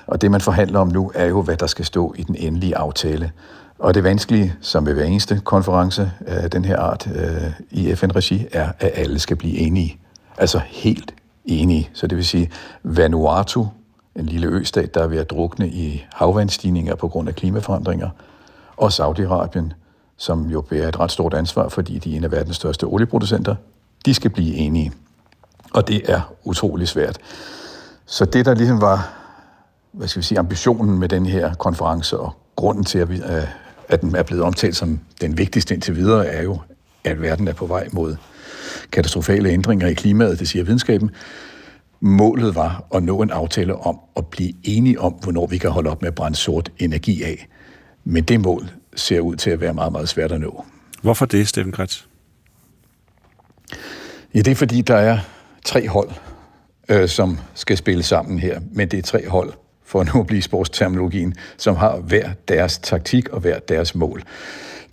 Og 0.07 0.21
det, 0.21 0.31
man 0.31 0.41
forhandler 0.41 0.79
om 0.79 0.87
nu, 0.87 1.11
er 1.15 1.25
jo, 1.25 1.41
hvad 1.41 1.57
der 1.57 1.67
skal 1.67 1.85
stå 1.85 2.13
i 2.17 2.23
den 2.23 2.35
endelige 2.35 2.77
aftale. 2.77 3.31
Og 3.79 3.93
det 3.93 4.03
vanskelige, 4.03 4.53
som 4.61 4.85
ved 4.85 4.93
hver 4.93 5.03
eneste 5.03 5.41
konference 5.43 6.11
af 6.27 6.51
den 6.51 6.65
her 6.65 6.79
art 6.79 7.09
øh, 7.15 7.51
i 7.71 7.95
FN-regi, 7.95 8.47
er, 8.51 8.71
at 8.79 8.91
alle 8.93 9.19
skal 9.19 9.37
blive 9.37 9.57
enige. 9.57 9.97
Altså 10.37 10.61
helt 10.67 11.13
enige. 11.45 11.89
Så 11.93 12.07
det 12.07 12.17
vil 12.17 12.25
sige, 12.25 12.51
Vanuatu, 12.83 13.67
en 14.15 14.25
lille 14.25 14.47
østat, 14.47 14.93
der 14.93 15.03
er 15.03 15.07
ved 15.07 15.17
at 15.17 15.29
drukne 15.29 15.69
i 15.69 16.05
havvandstigninger 16.13 16.95
på 16.95 17.07
grund 17.07 17.29
af 17.29 17.35
klimaforandringer, 17.35 18.09
og 18.77 18.87
Saudi-Arabien, 18.87 19.73
som 20.17 20.49
jo 20.49 20.61
bærer 20.61 20.87
et 20.87 20.99
ret 20.99 21.11
stort 21.11 21.33
ansvar, 21.33 21.69
fordi 21.69 21.99
de 21.99 22.13
er 22.13 22.17
en 22.17 22.23
af 22.23 22.31
verdens 22.31 22.55
største 22.55 22.83
olieproducenter, 22.83 23.55
de 24.05 24.13
skal 24.13 24.31
blive 24.31 24.55
enige. 24.55 24.91
Og 25.73 25.87
det 25.87 26.11
er 26.11 26.33
utrolig 26.43 26.87
svært. 26.87 27.17
Så 28.05 28.25
det, 28.25 28.45
der 28.45 28.53
ligesom 28.53 28.81
var 28.81 29.21
hvad 29.91 30.07
skal 30.07 30.19
vi 30.19 30.25
sige, 30.25 30.39
ambitionen 30.39 30.99
med 30.99 31.09
den 31.09 31.25
her 31.25 31.53
konference, 31.53 32.17
og 32.17 32.33
grunden 32.55 32.83
til, 32.83 32.99
at, 32.99 33.09
vi, 33.09 33.15
øh, 33.15 33.47
at 33.87 34.01
den 34.01 34.15
er 34.15 34.23
blevet 34.23 34.43
omtalt 34.43 34.75
som 34.75 34.99
den 35.21 35.37
vigtigste 35.37 35.73
indtil 35.73 35.95
videre, 35.95 36.25
er 36.25 36.43
jo, 36.43 36.59
at 37.03 37.21
verden 37.21 37.47
er 37.47 37.53
på 37.53 37.65
vej 37.65 37.87
mod 37.91 38.15
katastrofale 38.91 39.49
ændringer 39.49 39.87
i 39.87 39.93
klimaet, 39.93 40.39
det 40.39 40.47
siger 40.49 40.63
videnskaben. 40.63 41.11
Målet 42.03 42.55
var 42.55 42.87
at 42.95 43.03
nå 43.03 43.21
en 43.21 43.31
aftale 43.31 43.75
om 43.75 43.99
at 44.15 44.27
blive 44.27 44.53
enige 44.63 44.99
om, 44.99 45.13
hvornår 45.13 45.47
vi 45.47 45.57
kan 45.57 45.69
holde 45.69 45.89
op 45.89 46.01
med 46.01 46.07
at 46.07 46.15
brænde 46.15 46.37
sort 46.37 46.71
energi 46.77 47.23
af. 47.23 47.47
Men 48.03 48.23
det 48.23 48.39
mål 48.39 48.69
ser 48.95 49.19
ud 49.19 49.35
til 49.35 49.49
at 49.49 49.61
være 49.61 49.73
meget, 49.73 49.91
meget 49.91 50.09
svært 50.09 50.31
at 50.31 50.41
nå. 50.41 50.65
Hvorfor 51.01 51.25
det, 51.25 51.47
Steffen 51.47 51.71
Kretz? 51.71 52.01
Ja, 54.33 54.39
det 54.39 54.51
er 54.51 54.55
fordi, 54.55 54.81
der 54.81 54.95
er 54.95 55.19
tre 55.65 55.87
hold, 55.87 56.09
øh, 56.89 57.07
som 57.07 57.39
skal 57.53 57.77
spille 57.77 58.03
sammen 58.03 58.39
her. 58.39 58.59
Men 58.71 58.87
det 58.87 58.97
er 58.97 59.03
tre 59.03 59.27
hold, 59.27 59.53
for 59.85 60.01
at 60.01 60.13
nu 60.15 60.23
blive 60.23 60.41
sportsterminologien, 60.41 61.33
som 61.57 61.75
har 61.75 61.97
hver 61.97 62.29
deres 62.47 62.77
taktik 62.77 63.29
og 63.29 63.39
hver 63.39 63.59
deres 63.59 63.95
mål. 63.95 64.23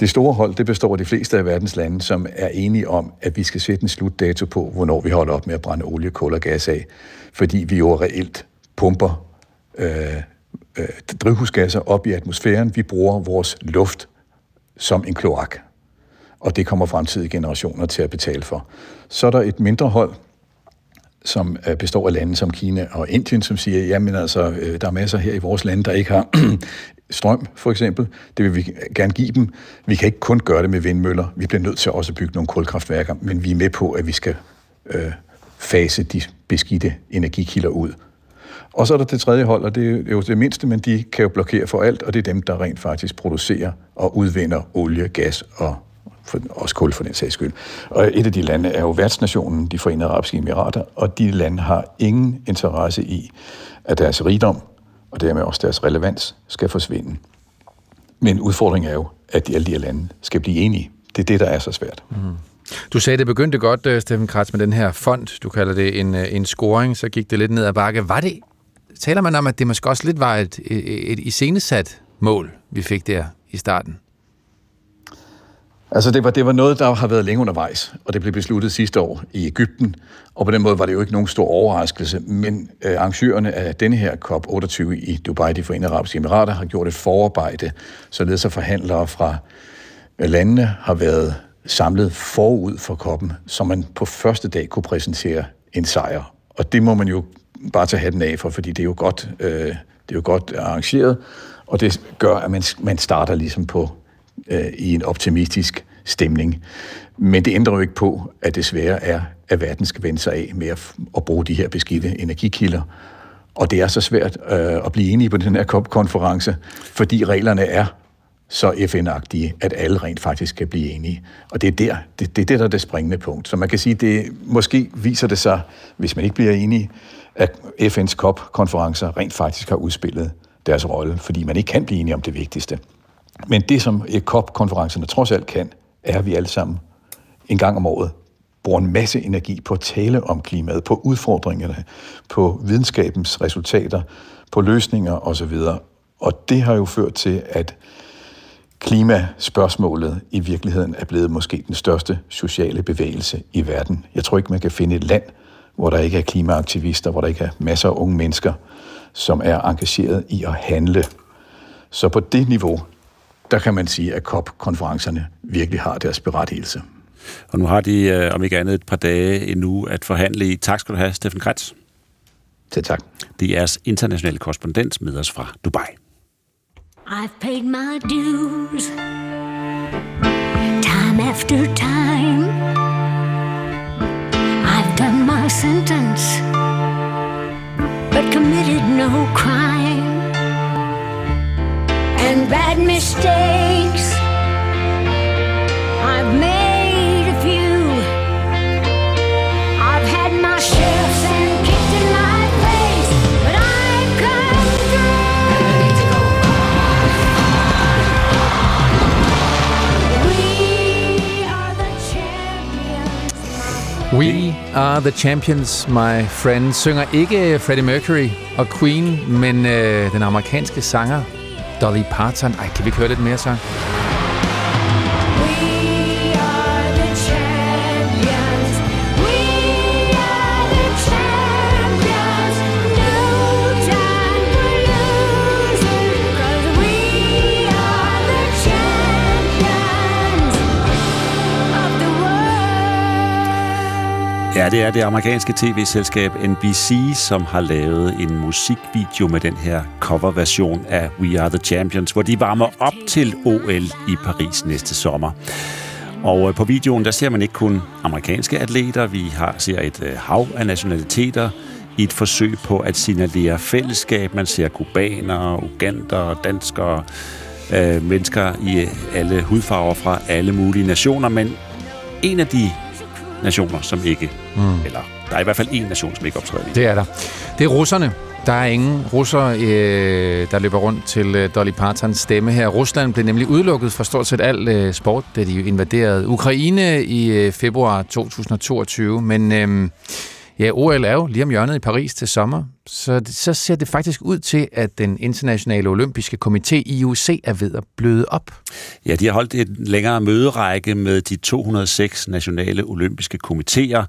Det 0.00 0.10
store 0.10 0.32
hold, 0.32 0.54
det 0.54 0.66
består 0.66 0.92
af 0.92 0.98
de 0.98 1.04
fleste 1.04 1.38
af 1.38 1.44
verdens 1.44 1.76
lande, 1.76 2.02
som 2.02 2.26
er 2.32 2.48
enige 2.48 2.88
om, 2.88 3.12
at 3.22 3.36
vi 3.36 3.42
skal 3.42 3.60
sætte 3.60 3.82
en 3.82 3.88
slutdato 3.88 4.46
på, 4.46 4.70
hvornår 4.74 5.00
vi 5.00 5.10
holder 5.10 5.34
op 5.34 5.46
med 5.46 5.54
at 5.54 5.62
brænde 5.62 5.84
olie, 5.84 6.10
kul 6.10 6.34
og 6.34 6.40
gas 6.40 6.68
af, 6.68 6.86
fordi 7.32 7.58
vi 7.58 7.76
jo 7.76 8.00
reelt 8.00 8.46
pumper 8.76 9.26
øh, 9.78 10.16
øh, 10.78 10.88
drivhusgasser 11.20 11.80
op 11.88 12.06
i 12.06 12.12
atmosfæren. 12.12 12.76
Vi 12.76 12.82
bruger 12.82 13.18
vores 13.18 13.56
luft 13.62 14.08
som 14.76 15.04
en 15.06 15.14
kloak, 15.14 15.56
og 16.40 16.56
det 16.56 16.66
kommer 16.66 16.86
fremtidige 16.86 17.28
generationer 17.28 17.86
til 17.86 18.02
at 18.02 18.10
betale 18.10 18.42
for. 18.42 18.66
Så 19.08 19.26
er 19.26 19.30
der 19.30 19.40
et 19.40 19.60
mindre 19.60 19.88
hold, 19.88 20.12
som 21.24 21.56
øh, 21.68 21.76
består 21.76 22.06
af 22.06 22.12
lande 22.12 22.36
som 22.36 22.50
Kina 22.50 22.86
og 22.92 23.08
Indien, 23.08 23.42
som 23.42 23.56
siger, 23.56 23.86
jamen 23.86 24.14
altså, 24.14 24.50
øh, 24.50 24.80
der 24.80 24.86
er 24.86 24.90
masser 24.92 25.18
her 25.18 25.32
i 25.32 25.38
vores 25.38 25.64
lande, 25.64 25.82
der 25.82 25.92
ikke 25.92 26.10
har 26.10 26.28
strøm, 27.10 27.46
for 27.54 27.70
eksempel. 27.70 28.08
Det 28.36 28.44
vil 28.44 28.56
vi 28.56 28.72
gerne 28.94 29.12
give 29.12 29.28
dem. 29.28 29.48
Vi 29.86 29.94
kan 29.94 30.06
ikke 30.06 30.20
kun 30.20 30.40
gøre 30.40 30.62
det 30.62 30.70
med 30.70 30.80
vindmøller. 30.80 31.32
Vi 31.36 31.46
bliver 31.46 31.62
nødt 31.62 31.78
til 31.78 31.92
også 31.92 32.12
at 32.12 32.16
bygge 32.16 32.32
nogle 32.34 32.46
kulkraftværker, 32.46 33.14
men 33.20 33.44
vi 33.44 33.50
er 33.50 33.54
med 33.54 33.70
på, 33.70 33.90
at 33.90 34.06
vi 34.06 34.12
skal 34.12 34.36
øh, 34.86 35.12
fase 35.58 36.02
de 36.02 36.22
beskidte 36.48 36.94
energikilder 37.10 37.68
ud. 37.68 37.92
Og 38.72 38.86
så 38.86 38.94
er 38.94 38.98
der 38.98 39.04
det 39.04 39.20
tredje 39.20 39.44
hold, 39.44 39.64
og 39.64 39.74
det 39.74 40.08
er 40.08 40.10
jo 40.10 40.20
det 40.20 40.38
mindste, 40.38 40.66
men 40.66 40.78
de 40.78 41.04
kan 41.12 41.22
jo 41.22 41.28
blokere 41.28 41.66
for 41.66 41.82
alt, 41.82 42.02
og 42.02 42.14
det 42.14 42.28
er 42.28 42.32
dem, 42.32 42.42
der 42.42 42.60
rent 42.60 42.80
faktisk 42.80 43.16
producerer 43.16 43.72
og 43.96 44.16
udvinder 44.16 44.62
olie, 44.74 45.08
gas 45.08 45.44
og 45.56 45.76
for, 46.24 46.40
også 46.50 46.74
kul 46.74 46.92
for 46.92 47.04
den 47.04 47.14
sags 47.14 47.34
skyld. 47.34 47.52
Og 47.90 48.10
et 48.14 48.26
af 48.26 48.32
de 48.32 48.42
lande 48.42 48.68
er 48.68 48.80
jo 48.80 48.90
værtsnationen, 48.90 49.66
de 49.66 49.78
forenede 49.78 50.08
arabiske 50.08 50.36
emirater, 50.36 50.82
og 50.96 51.18
de 51.18 51.30
lande 51.30 51.62
har 51.62 51.94
ingen 51.98 52.42
interesse 52.46 53.02
i, 53.02 53.30
at 53.84 53.98
deres 53.98 54.24
rigdom, 54.24 54.62
og 55.10 55.20
dermed 55.20 55.42
også 55.42 55.60
deres 55.62 55.84
relevans, 55.84 56.36
skal 56.48 56.68
forsvinde. 56.68 57.16
Men 58.20 58.40
udfordringen 58.40 58.90
er 58.90 58.94
jo, 58.94 59.08
at 59.28 59.46
de, 59.46 59.54
alle 59.54 59.66
de 59.66 59.70
her 59.70 59.78
lande 59.78 60.08
skal 60.22 60.40
blive 60.40 60.56
enige. 60.56 60.90
Det 61.16 61.22
er 61.22 61.26
det, 61.26 61.40
der 61.40 61.46
er 61.46 61.58
så 61.58 61.72
svært. 61.72 62.02
Mm. 62.10 62.16
Du 62.92 63.00
sagde, 63.00 63.16
det 63.16 63.26
begyndte 63.26 63.58
godt, 63.58 63.86
øh, 63.86 64.00
Steffen 64.00 64.26
Kratz, 64.26 64.52
med 64.52 64.60
den 64.60 64.72
her 64.72 64.92
fond. 64.92 65.40
Du 65.42 65.48
kalder 65.48 65.74
det 65.74 66.00
en, 66.00 66.14
øh, 66.14 66.26
en 66.30 66.44
scoring, 66.44 66.96
så 66.96 67.08
gik 67.08 67.30
det 67.30 67.38
lidt 67.38 67.50
ned 67.50 67.64
ad 67.64 67.72
bakke. 67.72 68.08
Var 68.08 68.20
det, 68.20 68.40
taler 69.00 69.20
man 69.20 69.34
om, 69.34 69.46
at 69.46 69.58
det 69.58 69.66
måske 69.66 69.88
også 69.88 70.04
lidt 70.06 70.20
var 70.20 70.36
et, 70.36 70.58
et, 70.64 71.12
et 71.12 71.18
iscenesat 71.18 72.00
mål, 72.20 72.50
vi 72.70 72.82
fik 72.82 73.06
der 73.06 73.24
i 73.50 73.56
starten? 73.56 73.98
Altså 75.90 76.10
det 76.10 76.24
var, 76.24 76.30
det 76.30 76.46
var 76.46 76.52
noget, 76.52 76.78
der 76.78 76.94
har 76.94 77.06
været 77.06 77.24
længe 77.24 77.40
undervejs, 77.40 77.94
og 78.04 78.12
det 78.12 78.20
blev 78.20 78.32
besluttet 78.32 78.72
sidste 78.72 79.00
år 79.00 79.22
i 79.32 79.46
Ægypten, 79.46 79.94
og 80.34 80.44
på 80.44 80.50
den 80.50 80.62
måde 80.62 80.78
var 80.78 80.86
det 80.86 80.92
jo 80.92 81.00
ikke 81.00 81.12
nogen 81.12 81.28
stor 81.28 81.46
overraskelse, 81.46 82.20
men 82.20 82.70
øh, 82.84 82.96
arrangørerne 82.96 83.52
af 83.52 83.74
denne 83.74 83.96
her 83.96 84.16
COP28 84.24 84.82
i 84.92 85.16
Dubai, 85.26 85.52
de 85.52 85.62
forenede 85.62 85.92
arabiske 85.92 86.16
emirater, 86.16 86.52
har 86.52 86.64
gjort 86.64 86.88
et 86.88 86.94
forarbejde, 86.94 87.70
således 88.10 88.44
at 88.44 88.52
forhandlere 88.52 89.06
fra 89.06 89.36
øh, 90.18 90.30
landene 90.30 90.64
har 90.80 90.94
været 90.94 91.34
samlet 91.66 92.12
forud 92.12 92.78
for 92.78 92.94
koppen, 92.94 93.32
så 93.46 93.64
man 93.64 93.84
på 93.94 94.04
første 94.04 94.48
dag 94.48 94.68
kunne 94.68 94.82
præsentere 94.82 95.44
en 95.72 95.84
sejr. 95.84 96.34
Og 96.50 96.72
det 96.72 96.82
må 96.82 96.94
man 96.94 97.08
jo 97.08 97.24
bare 97.72 97.86
tage 97.86 98.00
hatten 98.00 98.22
af 98.22 98.38
for, 98.38 98.50
fordi 98.50 98.70
det 98.70 98.78
er 98.78 98.84
jo 98.84 98.94
godt, 98.96 99.28
øh, 99.40 99.50
det 99.50 99.74
er 100.08 100.14
jo 100.14 100.22
godt 100.24 100.54
arrangeret, 100.58 101.16
og 101.66 101.80
det 101.80 102.00
gør, 102.18 102.36
at 102.36 102.50
man, 102.50 102.62
man 102.78 102.98
starter 102.98 103.34
ligesom 103.34 103.66
på 103.66 103.90
øh, 104.50 104.66
i 104.78 104.94
en 104.94 105.02
optimistisk 105.02 105.84
stemning. 106.04 106.62
Men 107.18 107.44
det 107.44 107.54
ændrer 107.54 107.74
jo 107.74 107.80
ikke 107.80 107.94
på, 107.94 108.32
at 108.42 108.54
desværre 108.54 109.04
er, 109.04 109.20
at 109.48 109.60
verden 109.60 109.86
skal 109.86 110.02
vende 110.02 110.18
sig 110.18 110.32
af 110.32 110.52
med 110.54 110.66
at, 110.66 110.92
at 111.16 111.24
bruge 111.24 111.44
de 111.44 111.54
her 111.54 111.68
beskidte 111.68 112.20
energikilder. 112.20 112.82
Og 113.54 113.70
det 113.70 113.80
er 113.80 113.86
så 113.86 114.00
svært 114.00 114.38
øh, 114.50 114.86
at 114.86 114.92
blive 114.92 115.10
enige 115.10 115.30
på 115.30 115.36
den 115.36 115.54
her 115.54 115.64
COP-konference, 115.64 116.56
fordi 116.82 117.24
reglerne 117.24 117.62
er 117.62 117.86
så 118.48 118.72
FN-agtige, 118.88 119.54
at 119.60 119.74
alle 119.76 119.98
rent 119.98 120.20
faktisk 120.20 120.56
kan 120.56 120.68
blive 120.68 120.90
enige. 120.90 121.22
Og 121.50 121.60
det 121.62 121.66
er 121.66 121.72
der, 121.72 121.96
det, 122.18 122.36
det 122.36 122.42
er 122.42 122.46
det, 122.46 122.58
der 122.58 122.64
er 122.64 122.68
det 122.68 122.80
springende 122.80 123.18
punkt. 123.18 123.48
Så 123.48 123.56
man 123.56 123.68
kan 123.68 123.78
sige, 123.78 123.94
det 123.94 124.26
måske 124.42 124.90
viser 124.94 125.26
det 125.26 125.38
sig, 125.38 125.60
hvis 125.96 126.16
man 126.16 126.24
ikke 126.24 126.34
bliver 126.34 126.52
enige, 126.52 126.90
at 127.34 127.50
FN's 127.82 128.14
COP-konferencer 128.14 129.16
rent 129.16 129.32
faktisk 129.32 129.68
har 129.68 129.76
udspillet 129.76 130.30
deres 130.66 130.88
rolle, 130.88 131.18
fordi 131.18 131.44
man 131.44 131.56
ikke 131.56 131.66
kan 131.66 131.84
blive 131.84 132.00
enige 132.00 132.14
om 132.14 132.22
det 132.22 132.34
vigtigste. 132.34 132.78
Men 133.46 133.62
det, 133.68 133.82
som 133.82 134.04
eh, 134.08 134.20
COP-konferencerne 134.20 135.06
trods 135.06 135.32
alt 135.32 135.46
kan, 135.46 135.72
er, 136.02 136.18
at 136.18 136.26
vi 136.26 136.34
alle 136.34 136.48
sammen 136.48 136.80
en 137.48 137.58
gang 137.58 137.76
om 137.76 137.86
året 137.86 138.10
bruger 138.62 138.80
en 138.80 138.92
masse 138.92 139.20
energi 139.20 139.60
på 139.60 139.74
at 139.74 139.80
tale 139.80 140.24
om 140.24 140.40
klimaet, 140.40 140.84
på 140.84 141.00
udfordringerne, 141.04 141.84
på 142.28 142.60
videnskabens 142.64 143.40
resultater, 143.40 144.02
på 144.52 144.60
løsninger 144.60 145.28
osv. 145.28 145.52
Og 146.20 146.48
det 146.48 146.62
har 146.62 146.74
jo 146.74 146.84
ført 146.84 147.14
til, 147.14 147.42
at 147.50 147.76
klimaspørgsmålet 148.78 150.20
i 150.30 150.40
virkeligheden 150.40 150.94
er 150.98 151.04
blevet 151.04 151.30
måske 151.30 151.64
den 151.66 151.74
største 151.74 152.18
sociale 152.28 152.82
bevægelse 152.82 153.42
i 153.52 153.66
verden. 153.66 154.04
Jeg 154.14 154.24
tror 154.24 154.38
ikke, 154.38 154.52
man 154.52 154.60
kan 154.60 154.70
finde 154.70 154.96
et 154.96 155.04
land, 155.04 155.22
hvor 155.76 155.90
der 155.90 155.98
ikke 155.98 156.18
er 156.18 156.22
klimaaktivister, 156.22 157.10
hvor 157.10 157.20
der 157.20 157.28
ikke 157.28 157.44
er 157.44 157.50
masser 157.58 157.88
af 157.88 157.94
unge 157.96 158.16
mennesker, 158.16 158.52
som 159.12 159.40
er 159.44 159.60
engageret 159.60 160.24
i 160.28 160.44
at 160.44 160.54
handle. 160.54 161.04
Så 161.90 162.08
på 162.08 162.20
det 162.20 162.48
niveau, 162.48 162.80
der 163.50 163.58
kan 163.58 163.74
man 163.74 163.86
sige, 163.86 164.14
at 164.14 164.22
COP-konferencerne 164.22 165.26
virkelig 165.42 165.80
har 165.80 165.98
deres 165.98 166.20
berettigelse. 166.20 166.82
Og 167.48 167.58
nu 167.58 167.66
har 167.66 167.80
de, 167.80 168.02
øh, 168.02 168.34
om 168.34 168.44
ikke 168.44 168.58
andet, 168.58 168.74
et 168.74 168.86
par 168.86 168.96
dage 168.96 169.46
endnu 169.46 169.84
at 169.84 170.04
forhandle 170.04 170.48
i. 170.48 170.56
Tak 170.56 170.80
skal 170.80 170.94
du 170.94 170.98
have, 170.98 171.12
Steffen 171.12 171.40
Kretz. 171.40 171.72
Til 172.70 172.82
tak. 172.82 173.00
Det 173.40 173.50
er 173.50 173.56
jeres 173.56 173.78
internationale 173.84 174.38
korrespondent 174.38 175.00
med 175.00 175.16
os 175.16 175.30
fra 175.30 175.52
Dubai. 175.64 175.86
I've 177.06 177.40
paid 177.40 177.62
my 177.62 177.98
dues 178.02 178.84
time 180.82 181.20
after 181.20 181.74
time. 181.74 182.44
I've 184.74 184.96
done 184.96 185.26
my 185.26 185.48
sentence, 185.48 186.40
but 188.12 188.32
committed 188.32 188.82
no 189.00 189.26
crime. 189.34 190.17
And 192.30 192.46
bad 192.50 192.78
mistakes, 192.78 194.12
I've 196.12 196.34
made 196.34 197.26
a 197.34 197.36
few. 197.40 197.76
I've 199.80 200.06
had 200.16 200.32
my 200.42 200.58
shifts 200.58 201.24
and 201.24 201.66
kicked 201.66 201.92
in 202.00 202.06
my 202.12 202.40
face, 202.64 203.10
but 203.44 203.54
I've 203.56 204.12
come 204.24 204.58
We 214.18 214.30
are 214.74 215.00
the 215.00 215.12
champions, 215.12 215.88
my 215.88 216.24
friend. 216.24 216.74
Synger 216.74 217.04
ikke 217.12 217.58
Freddie 217.58 217.84
Mercury 217.84 218.28
og 218.58 218.68
Queen, 218.68 219.32
men 219.40 219.66
øh, 219.66 220.12
den 220.12 220.22
amerikanske 220.22 220.82
sanger 220.82 221.22
Dolly 221.80 222.02
Parton. 222.10 222.54
Ej, 222.58 222.68
kan 222.74 222.84
vi 222.84 222.88
ikke 222.88 222.98
høre 222.98 223.08
lidt 223.08 223.20
mere 223.20 223.38
så? 223.38 223.56
Ja, 244.68 244.76
det 244.76 244.82
er 244.82 244.90
det 244.90 245.00
amerikanske 245.00 245.52
tv-selskab 245.56 246.32
NBC, 246.44 246.92
som 247.14 247.44
har 247.44 247.60
lavet 247.60 248.20
en 248.20 248.36
musikvideo 248.36 249.28
med 249.28 249.40
den 249.40 249.56
her 249.56 249.82
coverversion 250.00 250.86
af 250.88 251.10
We 251.20 251.40
Are 251.40 251.50
The 251.50 251.58
Champions, 251.58 252.10
hvor 252.10 252.22
de 252.22 252.40
varmer 252.40 252.66
op 252.78 252.92
til 253.06 253.34
OL 253.44 253.84
i 254.08 254.16
Paris 254.24 254.64
næste 254.64 254.94
sommer. 254.94 255.30
Og 256.24 256.48
øh, 256.48 256.54
på 256.54 256.64
videoen, 256.64 257.04
der 257.04 257.10
ser 257.10 257.30
man 257.30 257.42
ikke 257.42 257.54
kun 257.54 257.82
amerikanske 258.04 258.58
atleter, 258.58 259.06
vi 259.06 259.22
har 259.22 259.54
ser 259.58 259.80
et 259.80 260.02
øh, 260.02 260.12
hav 260.16 260.46
af 260.56 260.66
nationaliteter 260.66 261.50
i 261.96 262.02
et 262.02 262.12
forsøg 262.12 262.54
på 262.64 262.78
at 262.78 262.96
signalere 262.96 263.58
fællesskab. 263.58 264.34
Man 264.34 264.46
ser 264.46 264.68
kubanere, 264.68 265.62
ugander, 265.62 266.34
danskere, 266.44 267.04
øh, 267.74 268.02
mennesker 268.02 268.52
i 268.62 268.86
alle 269.14 269.42
hudfarver 269.42 269.94
fra 269.94 270.20
alle 270.28 270.52
mulige 270.52 270.86
nationer, 270.86 271.28
men 271.28 271.56
en 272.22 272.40
af 272.40 272.46
de 272.46 272.70
nationer, 273.42 273.80
som 273.80 274.00
ikke, 274.04 274.30
Mm. 274.56 274.62
eller 274.84 275.00
der 275.30 275.36
er 275.36 275.40
i 275.40 275.44
hvert 275.44 275.56
fald 275.56 275.68
en 275.72 275.82
nation, 275.82 276.14
som 276.16 276.26
ikke 276.26 276.38
optræder 276.38 276.64
lige. 276.64 276.74
Det 276.74 276.86
er 276.86 276.94
der. 276.94 277.04
Det 277.58 277.64
er 277.64 277.68
russerne. 277.68 278.12
Der 278.46 278.52
er 278.52 278.66
ingen 278.66 279.04
russer, 279.12 279.40
øh, 279.60 280.46
der 280.50 280.58
løber 280.58 280.78
rundt 280.78 281.06
til 281.06 281.34
øh, 281.34 281.50
Dolly 281.54 281.70
Partons 281.70 282.18
stemme 282.18 282.52
her. 282.52 282.68
Rusland 282.68 283.14
blev 283.14 283.24
nemlig 283.26 283.46
udelukket 283.46 283.92
fra 283.92 284.04
stort 284.04 284.26
set 284.26 284.40
al 284.40 284.68
øh, 284.68 284.94
sport, 284.94 285.24
da 285.36 285.44
de 285.44 285.62
invaderede 285.62 286.28
Ukraine 286.28 287.04
i 287.04 287.30
øh, 287.30 287.52
februar 287.52 288.02
2022. 288.02 289.22
Men 289.22 289.52
øh, 289.52 289.88
ja, 290.58 290.70
OL 290.72 291.04
er 291.04 291.12
jo 291.12 291.26
lige 291.26 291.42
om 291.42 291.50
hjørnet 291.50 291.76
i 291.76 291.78
Paris 291.78 292.14
til 292.14 292.28
sommer, 292.28 292.64
så, 292.86 293.20
så 293.26 293.54
ser 293.54 293.76
det 293.76 293.88
faktisk 293.88 294.22
ud 294.22 294.38
til, 294.38 294.68
at 294.72 294.98
den 294.98 295.18
internationale 295.20 295.88
olympiske 295.88 296.38
komité, 296.46 296.74
IOC, 296.74 297.28
er 297.44 297.52
ved 297.52 297.74
at 297.74 297.84
bløde 297.96 298.24
op. 298.28 298.50
Ja, 299.06 299.14
de 299.14 299.26
har 299.26 299.32
holdt 299.32 299.54
et 299.54 299.88
længere 299.88 300.20
møderække 300.20 300.94
med 300.94 301.20
de 301.20 301.36
206 301.36 302.28
nationale 302.28 302.84
olympiske 302.84 303.38
komiteer 303.38 304.04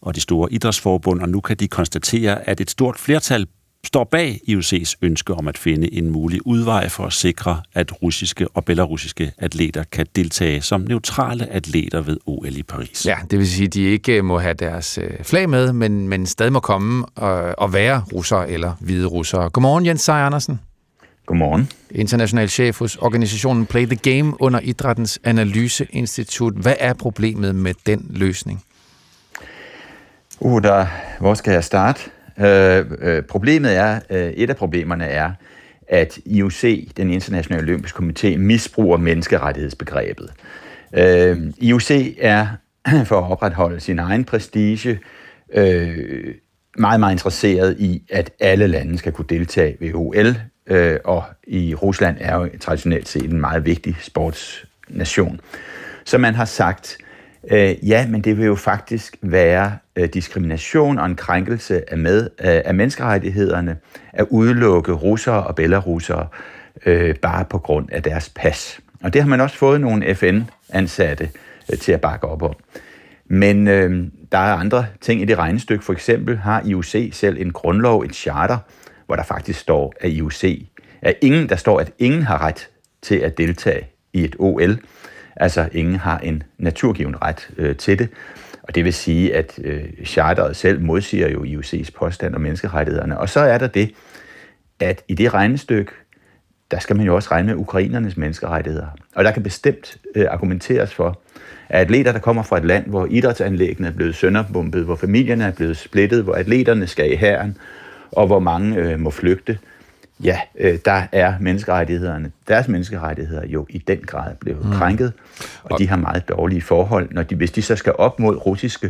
og 0.00 0.14
de 0.14 0.20
store 0.20 0.52
idrætsforbund, 0.52 1.20
og 1.20 1.28
nu 1.28 1.40
kan 1.40 1.56
de 1.56 1.68
konstatere, 1.68 2.48
at 2.48 2.60
et 2.60 2.70
stort 2.70 2.98
flertal 2.98 3.46
står 3.86 4.04
bag 4.04 4.40
IOC's 4.48 4.94
ønske 5.02 5.34
om 5.34 5.48
at 5.48 5.58
finde 5.58 5.94
en 5.94 6.10
mulig 6.10 6.46
udvej 6.46 6.88
for 6.88 7.06
at 7.06 7.12
sikre, 7.12 7.62
at 7.74 8.02
russiske 8.02 8.48
og 8.48 8.64
belarusiske 8.64 9.32
atleter 9.38 9.84
kan 9.92 10.06
deltage 10.16 10.62
som 10.62 10.80
neutrale 10.80 11.46
atleter 11.46 12.00
ved 12.00 12.16
OL 12.26 12.56
i 12.56 12.62
Paris. 12.62 13.06
Ja, 13.06 13.16
det 13.30 13.38
vil 13.38 13.48
sige, 13.48 13.66
at 13.66 13.74
de 13.74 13.82
ikke 13.82 14.22
må 14.22 14.38
have 14.38 14.54
deres 14.54 14.98
øh, 14.98 15.10
flag 15.22 15.48
med, 15.48 15.72
men, 15.72 16.08
men 16.08 16.26
stadig 16.26 16.52
må 16.52 16.60
komme 16.60 17.06
og, 17.06 17.54
og 17.58 17.72
være 17.72 18.04
russere 18.12 18.50
eller 18.50 18.72
hvide 18.80 19.06
russere. 19.06 19.50
Godmorgen, 19.50 19.86
Jens 19.86 20.00
Seier 20.00 20.18
Andersen. 20.18 20.60
Godmorgen. 21.26 21.70
International 21.90 22.48
chef 22.48 22.78
hos 22.78 22.96
organisationen 22.96 23.66
Play 23.66 23.86
the 23.86 23.96
Game 23.96 24.42
under 24.42 24.60
Idrættens 24.60 25.20
Analyseinstitut. 25.24 26.54
Hvad 26.54 26.74
er 26.78 26.92
problemet 26.92 27.54
med 27.54 27.74
den 27.86 28.06
løsning? 28.10 28.64
Uh, 30.40 30.62
der, 30.62 30.86
hvor 31.20 31.34
skal 31.34 31.52
jeg 31.52 31.64
starte? 31.64 32.00
Øh, 32.40 32.84
øh, 33.00 33.22
problemet 33.22 33.76
er, 33.76 34.00
øh, 34.10 34.28
et 34.28 34.50
af 34.50 34.56
problemerne 34.56 35.04
er, 35.04 35.32
at 35.88 36.18
IOC, 36.26 36.88
den 36.96 37.10
internationale 37.10 37.62
olympiske 37.62 37.98
komité, 37.98 38.36
misbruger 38.36 38.96
menneskerettighedsbegrebet. 38.96 40.30
Øh, 40.94 41.38
IOC 41.58 41.90
er, 42.18 42.46
for 43.08 43.18
at 43.18 43.30
opretholde 43.30 43.80
sin 43.80 43.98
egen 43.98 44.24
prestige, 44.24 45.00
øh, 45.54 46.34
meget, 46.78 47.00
meget 47.00 47.12
interesseret 47.12 47.76
i, 47.78 48.02
at 48.10 48.30
alle 48.40 48.66
lande 48.66 48.98
skal 48.98 49.12
kunne 49.12 49.26
deltage 49.28 49.76
ved 49.80 49.94
OL, 49.94 50.36
øh, 50.66 50.98
og 51.04 51.24
i 51.46 51.74
Rusland 51.74 52.16
er 52.20 52.36
jo 52.36 52.48
traditionelt 52.60 53.08
set 53.08 53.30
en 53.30 53.40
meget 53.40 53.66
vigtig 53.66 53.96
sportsnation. 54.00 55.40
Så 56.04 56.18
man 56.18 56.34
har 56.34 56.44
sagt, 56.44 56.96
øh, 57.00 57.04
Øh, 57.50 57.88
ja, 57.88 58.06
men 58.08 58.20
det 58.20 58.38
vil 58.38 58.46
jo 58.46 58.54
faktisk 58.54 59.16
være 59.22 59.78
øh, 59.96 60.08
diskrimination 60.08 60.98
og 60.98 61.06
en 61.06 61.16
krænkelse 61.16 61.90
af, 61.92 61.98
med, 61.98 62.22
øh, 62.22 62.28
af 62.64 62.74
menneskerettighederne 62.74 63.76
at 64.12 64.26
udelukke 64.30 64.92
russere 64.92 65.46
og 65.46 65.54
belarusere 65.54 66.26
øh, 66.86 67.16
bare 67.16 67.44
på 67.44 67.58
grund 67.58 67.88
af 67.92 68.02
deres 68.02 68.32
pas. 68.34 68.80
Og 69.02 69.12
det 69.12 69.22
har 69.22 69.28
man 69.28 69.40
også 69.40 69.56
fået 69.56 69.80
nogle 69.80 70.14
FN-ansatte 70.14 71.30
øh, 71.72 71.78
til 71.78 71.92
at 71.92 72.00
bakke 72.00 72.26
op 72.26 72.42
om. 72.42 72.54
Men 73.26 73.68
øh, 73.68 74.06
der 74.32 74.38
er 74.38 74.54
andre 74.54 74.86
ting 75.00 75.22
i 75.22 75.24
det 75.24 75.38
regnestykke. 75.38 75.84
For 75.84 75.92
eksempel 75.92 76.36
har 76.36 76.62
IOC 76.64 77.10
selv 77.12 77.40
en 77.40 77.52
grundlov, 77.52 78.02
et 78.02 78.14
charter, 78.14 78.58
hvor 79.06 79.16
der 79.16 79.22
faktisk 79.22 79.60
står, 79.60 79.94
at 80.00 80.10
IOC, 80.10 80.44
at 81.02 81.14
ingen, 81.20 81.48
der 81.48 81.56
står, 81.56 81.80
at 81.80 81.92
ingen 81.98 82.22
har 82.22 82.42
ret 82.42 82.68
til 83.02 83.16
at 83.16 83.38
deltage 83.38 83.86
i 84.12 84.24
et 84.24 84.36
OL. 84.38 84.78
Altså 85.36 85.68
ingen 85.72 85.96
har 85.96 86.18
en 86.18 86.42
naturgiven 86.58 87.22
ret 87.22 87.48
øh, 87.56 87.76
til 87.76 87.98
det. 87.98 88.08
Og 88.62 88.74
det 88.74 88.84
vil 88.84 88.92
sige, 88.92 89.36
at 89.36 89.58
øh, 89.64 89.84
charteret 90.04 90.56
selv 90.56 90.80
modsiger 90.80 91.28
jo 91.28 91.44
IUC's 91.44 91.90
påstand 91.98 92.34
om 92.34 92.40
menneskerettighederne. 92.40 93.18
Og 93.18 93.28
så 93.28 93.40
er 93.40 93.58
der 93.58 93.66
det, 93.66 93.94
at 94.80 95.02
i 95.08 95.14
det 95.14 95.34
regnestykke, 95.34 95.92
der 96.70 96.78
skal 96.78 96.96
man 96.96 97.06
jo 97.06 97.14
også 97.14 97.28
regne 97.32 97.46
med 97.46 97.54
ukrainernes 97.54 98.16
menneskerettigheder. 98.16 98.86
Og 99.14 99.24
der 99.24 99.30
kan 99.30 99.42
bestemt 99.42 99.96
øh, 100.14 100.26
argumenteres 100.30 100.94
for, 100.94 101.20
at 101.68 101.80
atleter, 101.80 102.12
der 102.12 102.18
kommer 102.18 102.42
fra 102.42 102.58
et 102.58 102.64
land, 102.64 102.86
hvor 102.86 103.06
idrætsanlæggene 103.10 103.88
er 103.88 103.92
blevet 103.92 104.14
sønderbumpet, 104.14 104.84
hvor 104.84 104.96
familierne 104.96 105.44
er 105.44 105.52
blevet 105.52 105.76
splittet, 105.76 106.22
hvor 106.22 106.34
atleterne 106.34 106.86
skal 106.86 107.12
i 107.12 107.16
hæren, 107.16 107.56
og 108.12 108.26
hvor 108.26 108.38
mange 108.38 108.76
øh, 108.76 109.00
må 109.00 109.10
flygte, 109.10 109.58
ja, 110.22 110.40
øh, 110.58 110.78
der 110.84 111.02
er 111.12 111.34
menneskerettighederne, 111.40 112.30
deres 112.48 112.68
menneskerettigheder 112.68 113.46
jo 113.46 113.66
i 113.70 113.78
den 113.78 113.98
grad 113.98 114.34
blevet 114.40 114.64
Mm. 114.64 114.72
krænket, 114.72 115.12
og 115.64 115.78
de 115.78 115.88
har 115.88 115.96
meget 115.96 116.28
dårlige 116.28 116.62
forhold. 116.62 117.08
Når 117.12 117.22
de, 117.22 117.34
hvis 117.36 117.50
de 117.50 117.62
så 117.62 117.76
skal 117.76 117.92
op 117.98 118.20
mod 118.20 118.46
russiske 118.46 118.86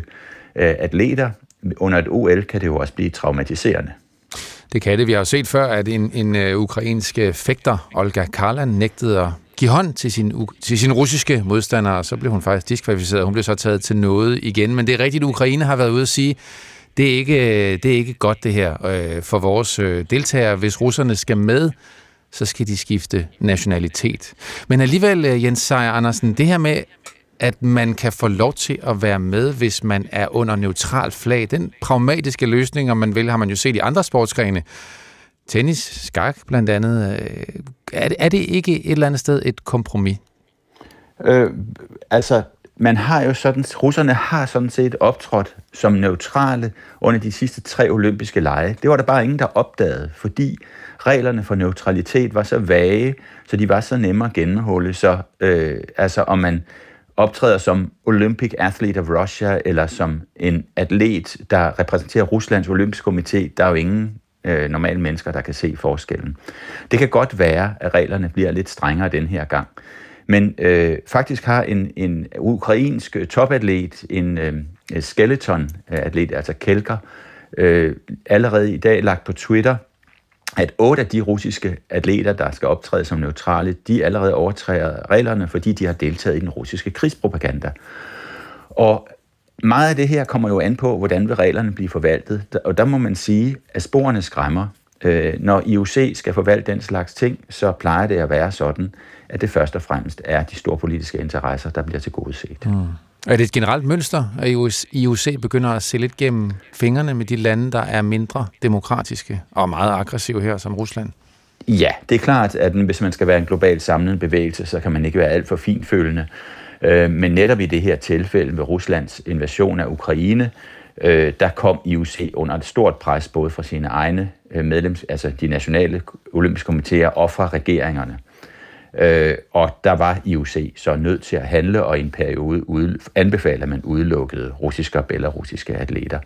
øh, 0.56 0.74
atleter 0.78 1.30
under 1.76 1.98
et 1.98 2.06
OL, 2.08 2.42
kan 2.42 2.60
det 2.60 2.66
jo 2.66 2.76
også 2.76 2.92
blive 2.92 3.10
traumatiserende. 3.10 3.92
Det 4.72 4.82
kan 4.82 4.98
det. 4.98 5.06
Vi 5.06 5.12
har 5.12 5.18
jo 5.18 5.24
set 5.24 5.46
før, 5.48 5.66
at 5.66 5.88
en, 5.88 6.10
en 6.14 6.54
uh, 6.54 6.62
ukrainsk 6.62 7.18
øh, 7.18 7.32
fægter, 7.34 7.88
Olga 7.94 8.24
Karlan, 8.32 8.68
nægtede 8.68 9.20
at 9.20 9.28
give 9.56 9.70
hånd 9.70 9.94
til 9.94 10.12
sin, 10.12 10.32
u- 10.32 10.60
til 10.62 10.78
sin 10.78 10.92
russiske 10.92 11.42
modstandere, 11.44 11.94
og 11.98 12.04
så 12.04 12.16
blev 12.16 12.32
hun 12.32 12.42
faktisk 12.42 12.68
diskvalificeret. 12.68 13.24
Hun 13.24 13.32
blev 13.32 13.42
så 13.42 13.54
taget 13.54 13.80
til 13.82 13.96
noget 13.96 14.38
igen. 14.42 14.74
Men 14.74 14.86
det 14.86 14.94
er 14.94 15.00
rigtigt, 15.00 15.24
at 15.24 15.28
Ukraine 15.28 15.64
har 15.64 15.76
været 15.76 15.90
ude 15.90 16.02
at 16.02 16.08
sige, 16.08 16.36
det 16.96 17.14
er 17.14 17.18
ikke, 17.18 17.72
øh, 17.72 17.78
det 17.82 17.92
er 17.92 17.96
ikke 17.96 18.14
godt 18.14 18.44
det 18.44 18.52
her 18.52 18.86
øh, 18.86 19.22
for 19.22 19.38
vores 19.38 19.78
øh, 19.78 20.04
deltagere. 20.10 20.56
Hvis 20.56 20.80
russerne 20.80 21.16
skal 21.16 21.36
med, 21.36 21.70
så 22.32 22.46
skal 22.46 22.66
de 22.66 22.76
skifte 22.76 23.28
nationalitet. 23.40 24.34
Men 24.68 24.80
alligevel, 24.80 25.24
øh, 25.24 25.44
Jens 25.44 25.60
Seier 25.60 25.92
Andersen, 25.92 26.32
det 26.32 26.46
her 26.46 26.58
med, 26.58 26.82
at 27.40 27.62
man 27.62 27.94
kan 27.94 28.12
få 28.12 28.28
lov 28.28 28.52
til 28.52 28.78
at 28.82 29.02
være 29.02 29.18
med, 29.18 29.52
hvis 29.52 29.84
man 29.84 30.08
er 30.12 30.36
under 30.36 30.56
neutral 30.56 31.10
flag, 31.10 31.48
den 31.50 31.72
pragmatiske 31.80 32.46
løsning, 32.46 32.90
om 32.90 32.96
man 32.96 33.14
vil, 33.14 33.30
har 33.30 33.36
man 33.36 33.50
jo 33.50 33.56
set 33.56 33.76
i 33.76 33.78
andre 33.78 34.04
sportsgrene. 34.04 34.62
Tennis, 35.48 35.78
skak 35.78 36.36
blandt 36.46 36.70
andet. 36.70 37.20
Øh, 37.20 37.44
Er 37.92 38.08
det, 38.08 38.16
er 38.20 38.28
det 38.28 38.38
ikke 38.38 38.86
et 38.86 38.92
eller 38.92 39.06
andet 39.06 39.20
sted 39.20 39.42
et 39.44 39.64
kompromis? 39.64 40.16
Øh, 41.24 41.50
altså, 42.10 42.42
man 42.76 42.96
har 42.96 43.22
jo 43.22 43.34
sådan, 43.34 43.64
russerne 43.82 44.12
har 44.12 44.46
sådan 44.46 44.70
set 44.70 44.96
optrådt 45.00 45.56
som 45.72 45.92
neutrale 45.92 46.72
under 47.00 47.20
de 47.20 47.32
sidste 47.32 47.60
tre 47.60 47.90
olympiske 47.90 48.40
lege. 48.40 48.76
Det 48.82 48.90
var 48.90 48.96
der 48.96 49.04
bare 49.04 49.24
ingen, 49.24 49.38
der 49.38 49.44
opdagede, 49.44 50.10
fordi 50.14 50.56
reglerne 50.98 51.42
for 51.42 51.54
neutralitet 51.54 52.34
var 52.34 52.42
så 52.42 52.58
vage, 52.58 53.14
så 53.48 53.56
de 53.56 53.68
var 53.68 53.80
så 53.80 53.96
nemme 53.96 54.24
at 54.24 54.32
gennemholde. 54.32 54.94
Så 54.94 55.18
øh, 55.40 55.80
altså, 55.96 56.22
om 56.22 56.38
man 56.38 56.64
optræder 57.16 57.58
som 57.58 57.92
Olympic 58.06 58.52
Athlete 58.58 58.98
of 58.98 59.10
Russia, 59.10 59.60
eller 59.64 59.86
som 59.86 60.22
en 60.36 60.64
atlet, 60.76 61.36
der 61.50 61.78
repræsenterer 61.78 62.24
Ruslands 62.24 62.68
olympiske 62.68 63.10
komité, 63.10 63.54
der 63.56 63.64
er 63.64 63.68
jo 63.68 63.74
ingen 63.74 64.20
øh, 64.44 64.70
normale 64.70 65.00
mennesker, 65.00 65.32
der 65.32 65.40
kan 65.40 65.54
se 65.54 65.76
forskellen. 65.76 66.36
Det 66.90 66.98
kan 66.98 67.08
godt 67.08 67.38
være, 67.38 67.74
at 67.80 67.94
reglerne 67.94 68.28
bliver 68.28 68.50
lidt 68.50 68.68
strengere 68.68 69.08
den 69.08 69.26
her 69.26 69.44
gang. 69.44 69.68
Men 70.26 70.54
øh, 70.58 70.98
faktisk 71.06 71.44
har 71.44 71.62
en, 71.62 71.90
en 71.96 72.26
ukrainsk 72.38 73.16
øh, 73.16 73.26
topatlet, 73.26 74.04
en 74.10 74.38
øh, 74.38 74.54
skeleton-atlet, 75.00 76.30
øh, 76.30 76.36
altså 76.36 76.52
kælker, 76.52 76.96
øh, 77.58 77.96
allerede 78.26 78.74
i 78.74 78.76
dag 78.76 79.02
lagt 79.02 79.24
på 79.24 79.32
Twitter, 79.32 79.76
at 80.56 80.72
otte 80.78 81.02
af 81.02 81.08
de 81.08 81.20
russiske 81.20 81.76
atleter, 81.90 82.32
der 82.32 82.50
skal 82.50 82.68
optræde 82.68 83.04
som 83.04 83.18
neutrale, 83.18 83.76
de 83.86 84.04
allerede 84.04 84.34
overtræder 84.34 85.10
reglerne, 85.10 85.48
fordi 85.48 85.72
de 85.72 85.86
har 85.86 85.92
deltaget 85.92 86.36
i 86.36 86.40
den 86.40 86.48
russiske 86.48 86.90
krigspropaganda. 86.90 87.72
Og 88.70 89.08
meget 89.62 89.90
af 89.90 89.96
det 89.96 90.08
her 90.08 90.24
kommer 90.24 90.48
jo 90.48 90.60
an 90.60 90.76
på, 90.76 90.98
hvordan 90.98 91.28
vil 91.28 91.36
reglerne 91.36 91.72
blive 91.72 91.88
forvaltet. 91.88 92.58
Og 92.64 92.78
der 92.78 92.84
må 92.84 92.98
man 92.98 93.14
sige, 93.14 93.56
at 93.74 93.82
sporene 93.82 94.22
skræmmer. 94.22 94.68
Øh, 95.04 95.34
Når 95.40 95.62
IOC 95.66 95.98
skal 96.14 96.34
forvalte 96.34 96.72
den 96.72 96.80
slags 96.80 97.14
ting, 97.14 97.38
så 97.50 97.72
plejer 97.72 98.06
det 98.06 98.16
at 98.16 98.30
være 98.30 98.52
sådan, 98.52 98.94
at 99.28 99.40
det 99.40 99.50
først 99.50 99.76
og 99.76 99.82
fremmest 99.82 100.22
er 100.24 100.42
de 100.42 100.56
store 100.56 100.76
politiske 100.78 101.18
interesser, 101.18 101.70
der 101.70 101.82
bliver 101.82 102.00
tilgodeset. 102.00 102.66
Mm. 102.66 102.86
Er 103.26 103.36
det 103.36 103.44
et 103.44 103.52
generelt 103.52 103.84
mønster, 103.84 104.24
at 104.38 104.48
IOC 104.92 105.40
begynder 105.42 105.70
at 105.70 105.82
se 105.82 105.98
lidt 105.98 106.16
gennem 106.16 106.50
fingrene 106.72 107.14
med 107.14 107.24
de 107.24 107.36
lande, 107.36 107.72
der 107.72 107.80
er 107.82 108.02
mindre 108.02 108.46
demokratiske 108.62 109.42
og 109.50 109.68
meget 109.68 109.92
aggressive 109.92 110.42
her, 110.42 110.56
som 110.56 110.74
Rusland? 110.74 111.10
Ja, 111.68 111.90
det 112.08 112.14
er 112.14 112.18
klart, 112.18 112.54
at 112.54 112.72
hvis 112.72 113.00
man 113.00 113.12
skal 113.12 113.26
være 113.26 113.38
en 113.38 113.44
globalt 113.46 113.82
samlet 113.82 114.18
bevægelse, 114.18 114.66
så 114.66 114.80
kan 114.80 114.92
man 114.92 115.04
ikke 115.04 115.18
være 115.18 115.28
alt 115.28 115.48
for 115.48 115.56
finfølende. 115.56 116.26
Øh, 116.82 117.10
Men 117.10 117.32
netop 117.32 117.60
i 117.60 117.66
det 117.66 117.82
her 117.82 117.96
tilfælde 117.96 118.52
med 118.52 118.68
Ruslands 118.68 119.20
invasion 119.26 119.80
af 119.80 119.86
Ukraine, 119.86 120.50
øh, 121.00 121.32
der 121.40 121.48
kom 121.48 121.80
IOC 121.84 122.30
under 122.34 122.54
et 122.54 122.64
stort 122.64 122.96
pres, 122.96 123.28
både 123.28 123.50
fra 123.50 123.62
sine 123.62 123.88
egne 123.88 124.30
Øh, 124.54 124.64
medlems, 124.64 125.04
altså 125.08 125.32
de 125.40 125.46
nationale 125.46 126.02
olympiske 126.32 126.66
komiteer 126.66 127.08
og 127.08 127.30
fra 127.30 127.48
regeringerne. 127.48 128.18
Øh, 128.98 129.34
og 129.52 129.70
der 129.84 129.92
var 129.92 130.20
IOC 130.24 130.56
så 130.76 130.96
nødt 130.96 131.22
til 131.22 131.36
at 131.36 131.46
handle, 131.46 131.84
og 131.84 131.98
i 131.98 132.00
en 132.00 132.10
periode 132.10 132.68
ude, 132.68 132.98
anbefalede 133.14 133.62
at 133.62 133.68
man 133.68 133.80
udelukkede 133.84 134.52
russiske 134.52 134.98
og 134.98 135.06
belarusiske 135.06 135.74
atleter. 135.74 136.18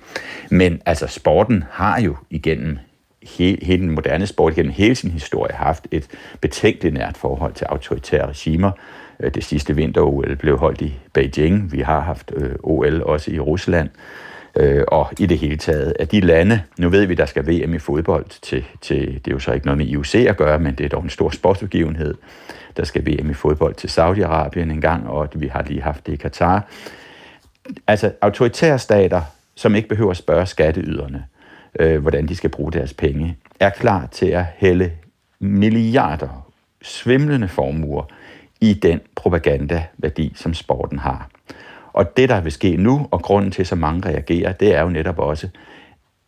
Men 0.50 0.82
altså, 0.86 1.06
sporten 1.06 1.64
har 1.70 2.00
jo 2.00 2.16
igennem 2.30 2.78
hele, 3.22 3.58
hele 3.62 3.82
den 3.82 3.90
moderne 3.90 4.26
sport 4.26 4.54
gennem 4.54 4.72
hele 4.72 4.94
sin 4.94 5.10
historie 5.10 5.54
haft 5.54 5.86
et 5.90 6.06
betænkeligt 6.40 6.94
nært 6.94 7.16
forhold 7.16 7.52
til 7.54 7.64
autoritære 7.64 8.26
regimer. 8.26 8.70
Øh, 9.20 9.34
det 9.34 9.44
sidste 9.44 9.76
vinter-OL 9.76 10.36
blev 10.36 10.58
holdt 10.58 10.80
i 10.80 10.98
Beijing. 11.12 11.72
Vi 11.72 11.80
har 11.80 12.00
haft 12.00 12.32
øh, 12.36 12.54
OL 12.62 13.02
også 13.02 13.30
i 13.30 13.38
Rusland. 13.38 13.88
Øh, 14.58 14.84
og 14.88 15.12
i 15.18 15.26
det 15.26 15.38
hele 15.38 15.56
taget, 15.56 15.94
at 15.98 16.12
de 16.12 16.20
lande, 16.20 16.62
nu 16.78 16.88
ved 16.88 17.06
vi, 17.06 17.14
der 17.14 17.26
skal 17.26 17.46
VM 17.46 17.74
i 17.74 17.78
fodbold 17.78 18.26
til, 18.42 18.64
til, 18.80 19.00
det 19.24 19.30
er 19.30 19.34
jo 19.34 19.38
så 19.38 19.52
ikke 19.52 19.66
noget 19.66 19.78
med 19.78 19.86
IOC 19.86 20.14
at 20.14 20.36
gøre, 20.36 20.58
men 20.58 20.74
det 20.74 20.84
er 20.84 20.88
dog 20.88 21.02
en 21.02 21.10
stor 21.10 21.30
sportsbegivenhed. 21.30 22.14
Der 22.76 22.84
skal 22.84 23.06
VM 23.06 23.30
i 23.30 23.34
fodbold 23.34 23.74
til 23.74 23.88
Saudi-Arabien 23.88 24.70
en 24.70 24.80
gang, 24.80 25.08
og 25.08 25.28
vi 25.34 25.46
har 25.46 25.62
lige 25.62 25.82
haft 25.82 26.06
det 26.06 26.12
i 26.12 26.16
Katar. 26.16 26.66
Altså 27.86 28.12
autoritære 28.20 28.78
stater, 28.78 29.22
som 29.54 29.74
ikke 29.74 29.88
behøver 29.88 30.10
at 30.10 30.16
spørge 30.16 30.46
skatteyderne, 30.46 31.24
øh, 31.80 32.00
hvordan 32.00 32.26
de 32.26 32.36
skal 32.36 32.50
bruge 32.50 32.72
deres 32.72 32.94
penge, 32.94 33.36
er 33.60 33.70
klar 33.70 34.06
til 34.06 34.26
at 34.26 34.44
hælde 34.56 34.92
milliarder, 35.40 36.52
svimlende 36.82 37.48
formuer 37.48 38.04
i 38.60 38.74
den 38.74 39.00
propagandaværdi, 39.14 40.32
som 40.36 40.54
sporten 40.54 40.98
har. 40.98 41.28
Og 41.98 42.16
det, 42.16 42.28
der 42.28 42.40
vil 42.40 42.52
ske 42.52 42.76
nu, 42.76 43.08
og 43.10 43.22
grunden 43.22 43.50
til, 43.50 43.62
at 43.62 43.66
så 43.66 43.74
mange 43.74 44.08
reagerer, 44.08 44.52
det 44.52 44.74
er 44.74 44.82
jo 44.82 44.88
netop 44.88 45.18
også, 45.18 45.48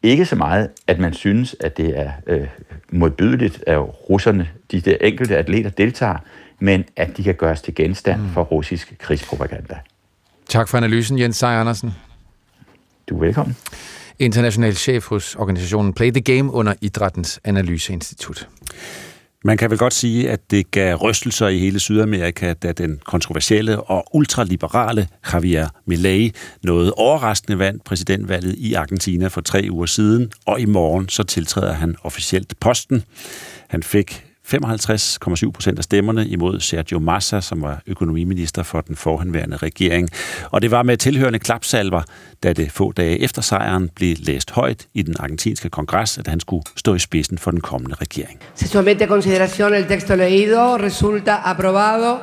ikke 0.03 0.27
så 0.27 0.37
meget, 0.37 0.71
at 0.87 0.99
man 0.99 1.15
synes, 1.15 1.57
at 1.61 1.77
det 1.77 1.99
er 1.99 2.11
øh, 2.27 2.47
modbydeligt, 2.93 3.65
at 3.67 4.11
russerne, 4.11 4.49
de 4.71 4.81
der 4.81 4.97
enkelte 5.01 5.37
atleter 5.37 5.71
deltager, 5.71 6.17
men 6.59 6.85
at 6.97 7.17
de 7.17 7.23
kan 7.23 7.35
gøres 7.35 7.61
til 7.61 7.75
genstand 7.75 8.21
for 8.35 8.43
russisk 8.43 8.95
krigspropaganda. 8.99 9.79
Tak 10.49 10.69
for 10.69 10.79
analysen, 10.79 11.19
Jens 11.19 11.37
Seier 11.37 11.61
Andersen. 11.61 11.95
Du 13.09 13.17
er 13.17 13.21
velkommen. 13.21 13.57
International 14.19 14.75
chef 14.75 15.09
hos 15.09 15.35
organisationen 15.35 15.93
Play 15.93 16.11
the 16.11 16.21
Game 16.21 16.53
under 16.53 16.75
Idrættens 16.81 17.41
Analyseinstitut. 17.45 18.49
Man 19.45 19.57
kan 19.57 19.71
vel 19.71 19.79
godt 19.79 19.95
sige, 19.95 20.31
at 20.31 20.51
det 20.51 20.71
gav 20.71 20.97
rystelser 20.97 21.49
i 21.49 21.59
hele 21.59 21.81
Sydamerika, 21.81 22.53
da 22.53 22.73
den 22.73 23.01
kontroversielle 23.05 23.81
og 23.81 24.05
ultraliberale 24.12 25.09
Javier 25.33 25.69
Milei 25.87 26.33
nåede 26.62 26.93
overraskende 26.93 27.59
vandt 27.59 27.85
præsidentvalget 27.85 28.55
i 28.59 28.75
Argentina 28.75 29.29
for 29.29 29.41
tre 29.41 29.69
uger 29.71 29.87
siden, 29.87 30.33
og 30.47 30.61
i 30.61 30.65
morgen 30.65 31.09
så 31.09 31.23
tiltræder 31.23 31.73
han 31.73 31.97
officielt 32.03 32.61
posten. 32.61 33.03
Han 33.69 33.83
fik 33.83 34.30
55,7 34.55 35.51
procent 35.51 35.79
af 35.79 35.85
stemmerne 35.85 36.27
imod 36.27 36.61
Sergio 36.61 36.99
Massa, 36.99 37.41
som 37.41 37.63
var 37.63 37.83
økonomiminister 37.87 38.63
for 38.63 38.81
den 38.81 38.97
forhenværende 38.97 39.57
regering. 39.57 40.09
Og 40.51 40.63
det 40.63 40.71
var 40.71 40.83
med 40.83 40.97
tilhørende 40.97 41.39
klapsalver, 41.39 42.03
da 42.43 42.53
det 42.53 42.73
få 42.73 42.93
dage 42.93 43.19
efter 43.19 43.43
sejren 43.43 43.89
blev 43.97 44.17
læst 44.19 44.51
højt 44.51 44.87
i 44.95 45.03
den 45.03 45.15
argentinske 45.19 45.69
kongres, 45.69 46.19
at 46.19 46.27
han 46.27 46.41
skulle 46.41 46.65
stå 46.77 46.95
i 46.95 46.99
spidsen 46.99 47.39
for 47.39 47.51
den 47.51 47.61
kommende 47.61 47.97
regering. 48.01 48.41
Se 48.55 48.69
somete 48.69 49.05
a 49.05 49.07
consideración 49.07 49.75
el 49.75 49.87
texto 49.87 50.17
leído, 50.17 50.77
resulta 50.79 51.35
aprobado. 51.35 52.19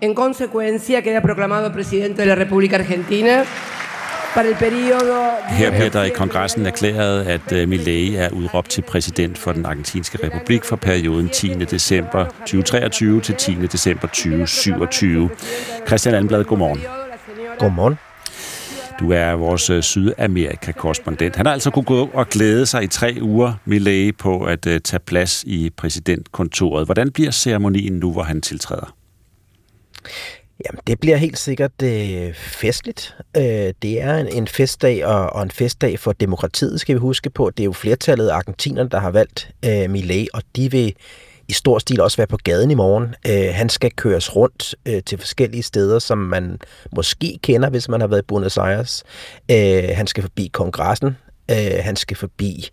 En 0.00 0.14
consecuencia, 0.14 1.02
queda 1.02 1.20
proclamado 1.20 1.72
presidente 1.72 2.22
de 2.22 2.26
la 2.26 2.34
República 2.34 2.76
Argentina. 2.76 3.44
Her 5.48 5.70
bliver 5.70 5.90
der 5.90 6.02
i 6.02 6.08
kongressen 6.08 6.66
erklæret, 6.66 7.24
at 7.24 7.52
øh, 7.52 7.68
Milei 7.68 8.14
er 8.14 8.30
udråbt 8.30 8.70
til 8.70 8.82
præsident 8.82 9.38
for 9.38 9.52
den 9.52 9.66
argentinske 9.66 10.18
republik 10.26 10.64
for 10.64 10.76
perioden 10.76 11.28
10. 11.28 11.54
december 11.54 12.24
2023 12.24 13.20
til 13.20 13.34
10. 13.34 13.54
december 13.54 14.06
2027. 14.06 15.30
Christian 15.86 16.14
Anblad, 16.14 16.44
godmorgen. 16.44 16.80
Godmorgen. 17.58 17.98
Du 19.00 19.12
er 19.12 19.32
vores 19.32 19.70
øh, 19.70 19.82
Sydamerika-korrespondent. 19.82 21.36
Han 21.36 21.46
har 21.46 21.52
altså 21.52 21.70
kunne 21.70 21.84
gå 21.84 22.10
og 22.14 22.28
glæde 22.28 22.66
sig 22.66 22.82
i 22.82 22.86
tre 22.86 23.18
uger, 23.20 23.52
Milei, 23.64 24.12
på 24.12 24.44
at 24.44 24.66
uh, 24.66 24.72
tage 24.84 25.00
plads 25.00 25.44
i 25.46 25.70
præsidentkontoret. 25.76 26.86
Hvordan 26.86 27.10
bliver 27.10 27.30
ceremonien 27.30 27.92
nu, 27.92 28.12
hvor 28.12 28.22
han 28.22 28.40
tiltræder? 28.40 28.94
Jamen, 30.66 30.80
det 30.86 31.00
bliver 31.00 31.16
helt 31.16 31.38
sikkert 31.38 31.82
øh, 31.82 32.34
festligt. 32.34 33.16
Øh, 33.36 33.72
det 33.82 34.02
er 34.02 34.16
en, 34.16 34.28
en 34.28 34.48
festdag, 34.48 35.06
og, 35.06 35.32
og 35.32 35.42
en 35.42 35.50
festdag 35.50 35.98
for 35.98 36.12
demokratiet, 36.12 36.80
skal 36.80 36.94
vi 36.94 36.98
huske 36.98 37.30
på. 37.30 37.50
Det 37.50 37.62
er 37.62 37.64
jo 37.64 37.72
flertallet 37.72 38.28
af 38.28 38.34
argentinerne, 38.34 38.90
der 38.90 38.98
har 38.98 39.10
valgt 39.10 39.50
øh, 39.64 39.90
Millet, 39.90 40.28
og 40.34 40.42
de 40.56 40.70
vil 40.70 40.94
i 41.48 41.52
stor 41.52 41.78
stil 41.78 42.00
også 42.00 42.16
være 42.16 42.26
på 42.26 42.36
gaden 42.36 42.70
i 42.70 42.74
morgen. 42.74 43.14
Øh, 43.26 43.54
han 43.54 43.68
skal 43.68 43.90
køres 43.90 44.36
rundt 44.36 44.74
øh, 44.86 45.02
til 45.02 45.18
forskellige 45.18 45.62
steder, 45.62 45.98
som 45.98 46.18
man 46.18 46.58
måske 46.96 47.38
kender, 47.42 47.70
hvis 47.70 47.88
man 47.88 48.00
har 48.00 48.08
været 48.08 48.22
i 48.22 48.26
Buenos 48.28 48.58
Aires. 48.58 49.04
Øh, 49.50 49.84
han 49.94 50.06
skal 50.06 50.22
forbi 50.22 50.50
kongressen. 50.52 51.16
Øh, 51.50 51.78
han 51.80 51.96
skal 51.96 52.16
forbi 52.16 52.68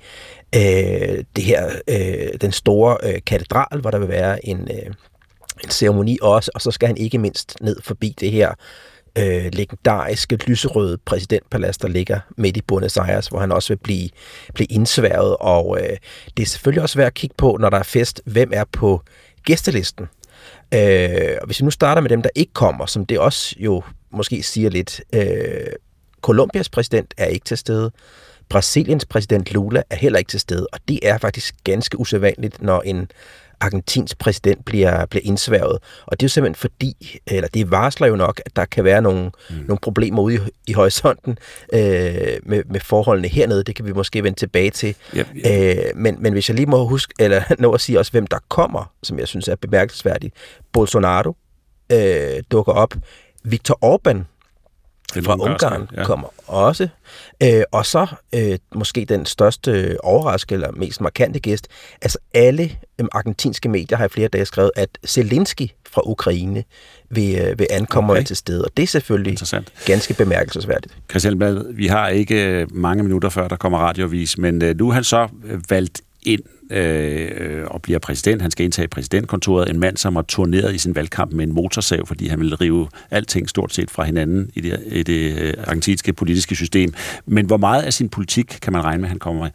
øh, 0.56 1.24
det 1.36 1.44
her, 1.44 1.70
øh, 1.88 2.40
den 2.42 2.52
store 2.52 2.98
øh, 3.04 3.20
katedral, 3.26 3.82
hvor 3.82 3.92
der 3.92 4.00
vil 4.00 4.10
være 4.10 4.46
en... 4.46 4.68
Øh, 4.72 4.94
en 5.64 5.70
ceremoni 5.70 6.18
også, 6.22 6.52
og 6.56 6.62
så 6.62 6.72
skal 6.72 6.88
han 6.88 6.98
ikke 6.98 7.18
mindst 7.18 7.58
ned 7.62 7.82
forbi 7.82 8.16
det 8.20 8.32
her 8.32 8.54
øh, 9.18 9.50
legendariske 9.54 10.36
lyserøde 10.36 10.98
præsidentpalads, 11.06 11.78
der 11.78 11.88
ligger 11.88 12.20
midt 12.38 12.58
i 12.58 12.62
Buenos 12.62 12.98
Aires, 12.98 13.28
hvor 13.28 13.40
han 13.40 13.52
også 13.52 13.70
vil 13.70 13.78
blive, 13.78 14.10
blive 14.54 14.68
indsværget, 14.68 15.36
og 15.40 15.78
øh, 15.82 15.98
det 16.38 16.44
er 16.44 16.48
selvfølgelig 16.48 16.82
også 16.82 16.98
værd 16.98 17.08
at 17.08 17.14
kigge 17.14 17.36
på, 17.38 17.58
når 17.60 17.70
der 17.70 17.78
er 17.78 17.84
fest, 17.84 18.22
hvem 18.26 18.52
er 18.54 18.64
på 18.72 19.02
gæstelisten. 19.44 20.06
Øh, 20.74 21.38
og 21.42 21.46
hvis 21.46 21.60
vi 21.60 21.66
nu 21.66 21.72
starter 21.72 22.02
med 22.02 22.10
dem, 22.10 22.22
der 22.22 22.30
ikke 22.36 22.54
kommer, 22.54 22.86
som 22.86 23.06
det 23.06 23.20
også 23.20 23.56
jo 23.60 23.84
måske 24.12 24.44
siger 24.44 24.70
lidt, 24.70 25.02
øh, 25.14 25.68
Colombias 26.22 26.70
præsident 26.70 27.14
er 27.18 27.26
ikke 27.26 27.46
til 27.46 27.58
stede, 27.58 27.92
Brasiliens 28.50 29.06
præsident 29.06 29.54
Lula 29.54 29.84
er 29.90 29.96
heller 29.96 30.20
ikke 30.20 30.30
til 30.30 30.40
stede, 30.40 30.68
og 30.74 30.80
det 30.88 31.00
er 31.04 31.18
faktisk 31.18 31.56
ganske 31.64 32.00
usædvanligt, 32.00 32.62
når 32.62 32.82
en 32.82 33.12
argentinsk 33.60 34.18
præsident 34.18 34.66
bliver, 34.66 35.06
bliver 35.06 35.22
indsværget. 35.26 35.80
Og 36.06 36.20
det 36.20 36.24
er 36.24 36.26
jo 36.26 36.30
simpelthen 36.30 36.56
fordi, 36.56 37.20
eller 37.28 37.48
det 37.48 37.72
varsler 37.72 38.08
jo 38.08 38.16
nok, 38.16 38.42
at 38.46 38.56
der 38.56 38.66
kan 38.66 38.84
være 38.84 39.02
nogle, 39.02 39.32
mm. 39.50 39.56
nogle 39.56 39.80
problemer 39.82 40.22
ude 40.22 40.36
i, 40.36 40.40
i 40.68 40.74
horisonten 40.74 41.38
øh, 41.74 41.80
med, 42.44 42.64
med 42.70 42.80
forholdene 42.80 43.28
hernede. 43.28 43.64
Det 43.64 43.76
kan 43.76 43.86
vi 43.86 43.94
måske 43.94 44.24
vende 44.24 44.40
tilbage 44.40 44.70
til. 44.70 44.96
Ja, 45.16 45.24
Øh, 45.46 45.96
men, 45.96 46.16
men 46.20 46.34
hvis 46.34 46.50
jeg 46.50 46.56
lige 46.56 46.66
må 46.66 46.86
huske, 46.86 47.14
eller 47.20 47.44
nå 47.60 47.72
at 47.72 47.82
sige 47.82 48.00
også, 48.00 48.12
hvem 48.12 48.28
der 48.28 48.38
kommer, 48.50 48.92
som 49.04 49.20
jeg 49.20 49.28
synes 49.28 49.48
er 49.48 49.56
bemærkelsesværdigt. 49.56 50.34
Bolsonaro 50.74 51.36
øh, 51.92 52.44
dukker 52.52 52.74
op. 52.74 52.94
Viktor 53.44 53.78
Orbán 53.86 54.37
fra 55.14 55.36
Ungarn 55.40 55.90
ja. 55.96 56.04
kommer 56.04 56.28
også. 56.48 56.88
Øh, 57.44 57.64
og 57.72 57.86
så 57.86 58.08
øh, 58.36 58.58
måske 58.76 59.06
den 59.06 59.26
største 59.26 59.98
overraskelse 60.04 60.54
eller 60.54 60.72
mest 60.72 61.02
markante 61.02 61.40
gæst. 61.40 61.68
Altså 62.02 62.18
alle 62.34 62.64
øh, 63.00 63.08
argentinske 63.12 63.70
medier 63.70 63.98
har 63.98 64.06
i 64.06 64.10
flere 64.10 64.28
dage 64.28 64.46
skrevet, 64.46 64.72
at 64.76 64.90
Zelensky 65.08 65.70
fra 65.90 66.02
Ukraine 66.06 66.64
vil, 67.10 67.40
øh, 67.40 67.60
vil 67.60 67.68
ankomme 67.72 68.12
okay. 68.12 68.24
til 68.24 68.36
stede. 68.36 68.66
Og 68.66 68.72
det 68.78 68.84
er 68.84 68.88
selvfølgelig 68.88 69.38
ganske 69.86 70.14
bemærkelsesværdigt. 70.14 70.98
Christian 71.10 71.38
Blad, 71.38 71.74
vi 71.74 71.88
har 71.88 72.08
ikke 72.08 72.46
øh, 72.46 72.68
mange 72.72 73.04
minutter 73.04 73.30
før, 73.30 73.48
der 73.48 73.56
kommer 73.56 73.78
radiovis, 73.78 74.38
men 74.38 74.62
øh, 74.62 74.78
nu 74.78 74.90
er 74.90 74.94
han 74.94 75.04
så 75.04 75.28
øh, 75.46 75.60
valgt 75.70 76.02
ind 76.24 76.42
øh, 76.72 77.64
og 77.68 77.82
bliver 77.82 78.00
præsident. 78.00 78.42
Han 78.42 78.52
skal 78.52 78.64
indtage 78.64 78.88
præsidentkontoret. 78.88 79.70
En 79.70 79.80
mand, 79.80 79.98
som 79.98 80.16
har 80.16 80.24
turneret 80.24 80.76
i 80.76 80.78
sin 80.78 80.96
valgkamp 80.96 81.32
med 81.34 81.44
en 81.44 81.54
motorsav, 81.54 82.06
fordi 82.06 82.28
han 82.28 82.40
vil 82.40 82.56
rive 82.56 82.88
alting 83.12 83.50
stort 83.50 83.74
set 83.74 83.92
fra 83.92 84.04
hinanden 84.04 84.50
i 84.54 84.62
det, 84.62 84.84
i 84.86 85.04
det 85.04 85.38
øh, 85.40 85.54
argentinske 85.68 86.14
politiske 86.14 86.56
system. 86.56 86.94
Men 87.26 87.46
hvor 87.46 87.58
meget 87.58 87.84
af 87.84 87.94
sin 87.94 88.10
politik 88.10 88.58
kan 88.62 88.74
man 88.74 88.84
regne 88.84 89.02
med, 89.02 89.06
at 89.08 89.10
han 89.10 89.20
kommer 89.20 89.50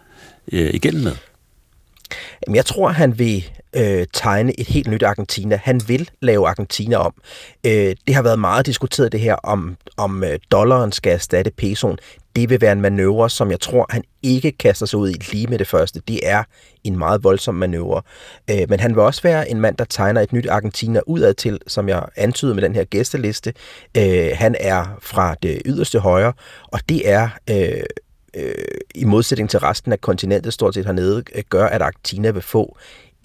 øh, 0.53 0.71
igennem 0.75 1.03
med? 1.03 1.13
Jamen, 2.47 2.57
jeg 2.57 2.67
tror, 2.67 2.89
han 2.89 3.19
vil 3.19 3.51
øh, 3.77 4.07
tegne 4.13 4.61
et 4.61 4.67
helt 4.67 4.89
nyt 4.89 5.03
Argentina. 5.03 5.61
Han 5.63 5.81
vil 5.87 6.11
lave 6.23 6.49
Argentina 6.49 6.97
om. 6.97 7.15
Øh, 7.67 7.97
det 8.07 8.15
har 8.15 8.23
været 8.23 8.39
meget 8.39 8.67
diskuteret 8.67 9.13
det 9.13 9.21
her, 9.21 9.35
om, 9.35 9.77
om 9.97 10.25
øh, 10.25 10.39
dollaren 10.51 10.93
skal 10.93 11.13
erstatte 11.13 11.51
pesoen. 11.51 11.99
Det 12.37 12.51
vil 12.51 12.61
være 12.61 12.73
en 12.73 12.81
manøvre, 12.81 13.31
som 13.31 13.51
jeg 13.51 13.61
tror, 13.61 13.87
han 13.91 14.03
ikke 14.23 14.53
kaster 14.53 14.87
sig 14.87 14.99
ud 14.99 15.11
i 15.11 15.13
lige 15.33 15.47
med 15.47 15.59
det 15.59 15.69
første. 15.69 16.03
Det 16.09 16.21
er 16.23 16.45
en 16.85 16.99
meget 16.99 17.25
voldsom 17.25 17.55
manøvre. 17.55 18.03
Øh, 18.51 18.69
men 18.69 18.81
han 18.81 18.95
vil 18.95 19.03
også 19.03 19.23
være 19.23 19.51
en 19.51 19.61
mand, 19.61 19.77
der 19.77 19.85
tegner 19.85 20.21
et 20.21 20.33
nyt 20.33 20.47
Argentina 20.47 21.01
udad 21.07 21.35
til, 21.35 21.59
som 21.67 21.89
jeg 21.89 22.05
antyder 22.17 22.55
med 22.55 22.63
den 22.63 22.75
her 22.75 22.85
gæsteliste. 22.85 23.53
Øh, 23.97 24.31
han 24.35 24.57
er 24.61 24.99
fra 25.03 25.35
det 25.43 25.63
yderste 25.65 25.99
højre, 25.99 26.33
og 26.73 26.81
det 26.89 27.11
er... 27.11 27.29
Øh, 27.51 27.83
øh, 28.37 28.55
i 28.95 29.05
modsætning 29.05 29.51
til 29.51 29.61
resten 29.61 29.93
af 29.93 30.01
kontinentet 30.01 30.53
stort 30.53 30.75
set 30.75 30.87
hernede, 30.87 31.23
øh, 31.35 31.43
gør, 31.49 31.67
at 31.67 31.83
Argentina 31.83 32.31
vil 32.31 32.43
få 32.43 32.77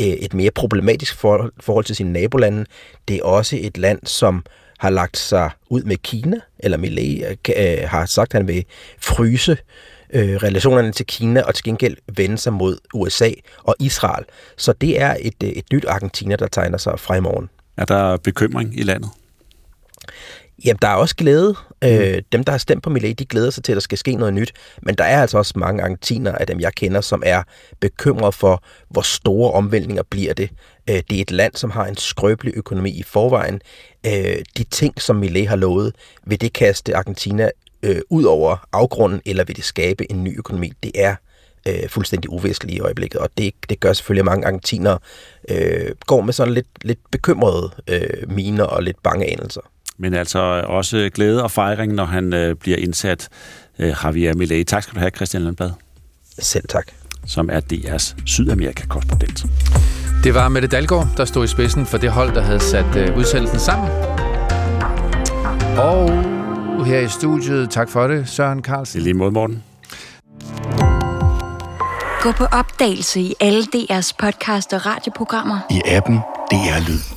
øh, 0.01 0.07
et 0.07 0.34
mere 0.34 0.51
problematisk 0.51 1.15
forhold, 1.15 1.53
forhold 1.59 1.85
til 1.85 1.95
sine 1.95 2.13
nabolande. 2.13 2.65
Det 3.07 3.15
er 3.15 3.23
også 3.23 3.57
et 3.61 3.77
land, 3.77 3.99
som 4.03 4.45
har 4.77 4.89
lagt 4.89 5.17
sig 5.17 5.49
ud 5.69 5.84
med 5.84 5.97
Kina, 5.97 6.39
eller 6.59 6.77
Millet 6.77 7.38
øh, 7.49 7.79
øh 7.81 7.89
har 7.89 8.05
sagt, 8.05 8.35
at 8.35 8.39
han 8.39 8.47
vil 8.47 8.65
fryse 9.01 9.57
øh, 10.13 10.35
relationerne 10.35 10.91
til 10.91 11.05
Kina, 11.05 11.41
og 11.41 11.55
til 11.55 11.63
gengæld 11.63 11.97
vende 12.15 12.38
sig 12.38 12.53
mod 12.53 12.77
USA 12.93 13.29
og 13.63 13.75
Israel. 13.79 14.25
Så 14.57 14.73
det 14.73 15.01
er 15.01 15.17
et, 15.21 15.43
øh, 15.43 15.49
et 15.49 15.65
nyt 15.73 15.85
Argentina, 15.85 16.35
der 16.35 16.47
tegner 16.47 16.77
sig 16.77 16.99
fra 16.99 17.15
i 17.15 17.19
morgen. 17.19 17.49
Er 17.77 17.85
der 17.85 18.17
bekymring 18.17 18.79
i 18.79 18.84
landet? 18.84 19.09
Jamen, 20.65 20.79
der 20.81 20.88
er 20.88 20.95
også 20.95 21.15
glæde. 21.15 21.55
Mm. 21.81 21.88
Øh, 21.88 22.21
dem, 22.31 22.43
der 22.43 22.51
har 22.51 22.57
stemt 22.57 22.84
på 22.84 22.89
Millet, 22.89 23.19
de 23.19 23.25
glæder 23.25 23.49
sig 23.49 23.63
til, 23.63 23.71
at 23.71 23.75
der 23.75 23.81
skal 23.81 23.97
ske 23.97 24.15
noget 24.15 24.34
nyt. 24.34 24.53
Men 24.81 24.95
der 24.95 25.03
er 25.03 25.21
altså 25.21 25.38
også 25.38 25.53
mange 25.55 25.84
argentiner 25.84 26.31
af 26.31 26.47
dem, 26.47 26.59
jeg 26.59 26.73
kender, 26.73 27.01
som 27.01 27.23
er 27.25 27.43
bekymret 27.79 28.34
for, 28.34 28.63
hvor 28.89 29.01
store 29.01 29.51
omvæltninger 29.51 30.03
bliver 30.03 30.34
det. 30.34 30.49
Øh, 30.89 31.01
det 31.09 31.17
er 31.17 31.21
et 31.21 31.31
land, 31.31 31.55
som 31.55 31.71
har 31.71 31.85
en 31.85 31.97
skrøbelig 31.97 32.53
økonomi 32.55 32.89
i 32.89 33.03
forvejen. 33.03 33.61
Øh, 34.05 34.38
de 34.57 34.63
ting, 34.63 35.01
som 35.01 35.15
Millet 35.15 35.47
har 35.47 35.55
lovet, 35.55 35.95
vil 36.25 36.41
det 36.41 36.53
kaste 36.53 36.95
Argentina 36.95 37.49
øh, 37.84 38.01
ud 38.09 38.23
over 38.23 38.67
afgrunden, 38.73 39.21
eller 39.25 39.43
vil 39.43 39.55
det 39.55 39.63
skabe 39.63 40.11
en 40.11 40.23
ny 40.23 40.38
økonomi? 40.38 40.73
Det 40.84 40.91
er 40.95 41.15
øh, 41.67 41.89
fuldstændig 41.89 42.29
uvæsentligt 42.29 42.77
i 42.77 42.79
øjeblikket, 42.79 43.21
og 43.21 43.29
det, 43.38 43.53
det 43.69 43.79
gør 43.79 43.93
selvfølgelig, 43.93 44.21
at 44.21 44.25
mange 44.25 44.45
argentiner 44.45 44.97
øh, 45.49 45.91
går 46.05 46.21
med 46.21 46.34
sådan 46.34 46.53
lidt, 46.53 46.67
lidt 46.81 46.99
bekymrede 47.11 47.71
øh, 47.88 48.31
miner 48.31 48.63
og 48.63 48.84
lidt 48.84 49.03
bange 49.03 49.31
anelser. 49.31 49.61
Men 49.99 50.14
altså 50.14 50.40
også 50.68 51.10
glæde 51.14 51.44
og 51.44 51.52
fejring, 51.52 51.94
når 51.94 52.06
han 52.06 52.34
øh, 52.34 52.56
bliver 52.56 52.78
indsat, 52.78 53.30
øh, 53.80 53.95
Javier 54.03 54.34
Millet. 54.34 54.68
Tak 54.68 54.84
skal 54.84 54.95
du 54.95 54.99
have, 54.99 55.11
Christian 55.15 55.44
Landblad. 55.44 55.72
Selv 56.40 56.68
tak. 56.69 56.88
Som 57.26 57.49
er 57.52 57.60
DR's 57.74 58.15
Sydamerika-korrespondent. 58.26 59.45
Det 60.24 60.34
var 60.34 60.49
Mette 60.49 60.68
Dalgaard, 60.68 61.07
der 61.18 61.26
stod 61.26 61.44
i 61.45 61.48
spidsen 61.48 61.86
for 61.86 61.98
det 61.98 62.11
hold, 62.11 62.36
der 62.36 62.41
havde 62.41 62.60
sat 62.60 62.95
øh, 62.95 63.18
udsendelsen 63.18 63.60
sammen. 63.60 63.90
Og 65.78 66.86
her 66.86 66.99
i 66.99 67.07
studiet, 67.07 67.69
tak 67.69 67.90
for 67.90 68.07
det, 68.07 68.30
Søren 68.30 68.64
Carlsen. 68.64 69.02
I 69.02 69.03
lige 69.03 69.14
måde, 69.14 69.32
Morten. 69.32 69.64
Gå 72.22 72.32
på 72.32 72.45
opdagelse 72.45 73.19
i 73.19 73.34
alle 73.40 73.64
DR's 73.76 74.11
podcast 74.19 74.74
og 74.74 74.86
radioprogrammer. 74.86 75.60
I 75.69 75.82
appen 75.86 76.18
DR 76.52 76.90
Lyd. 76.90 77.16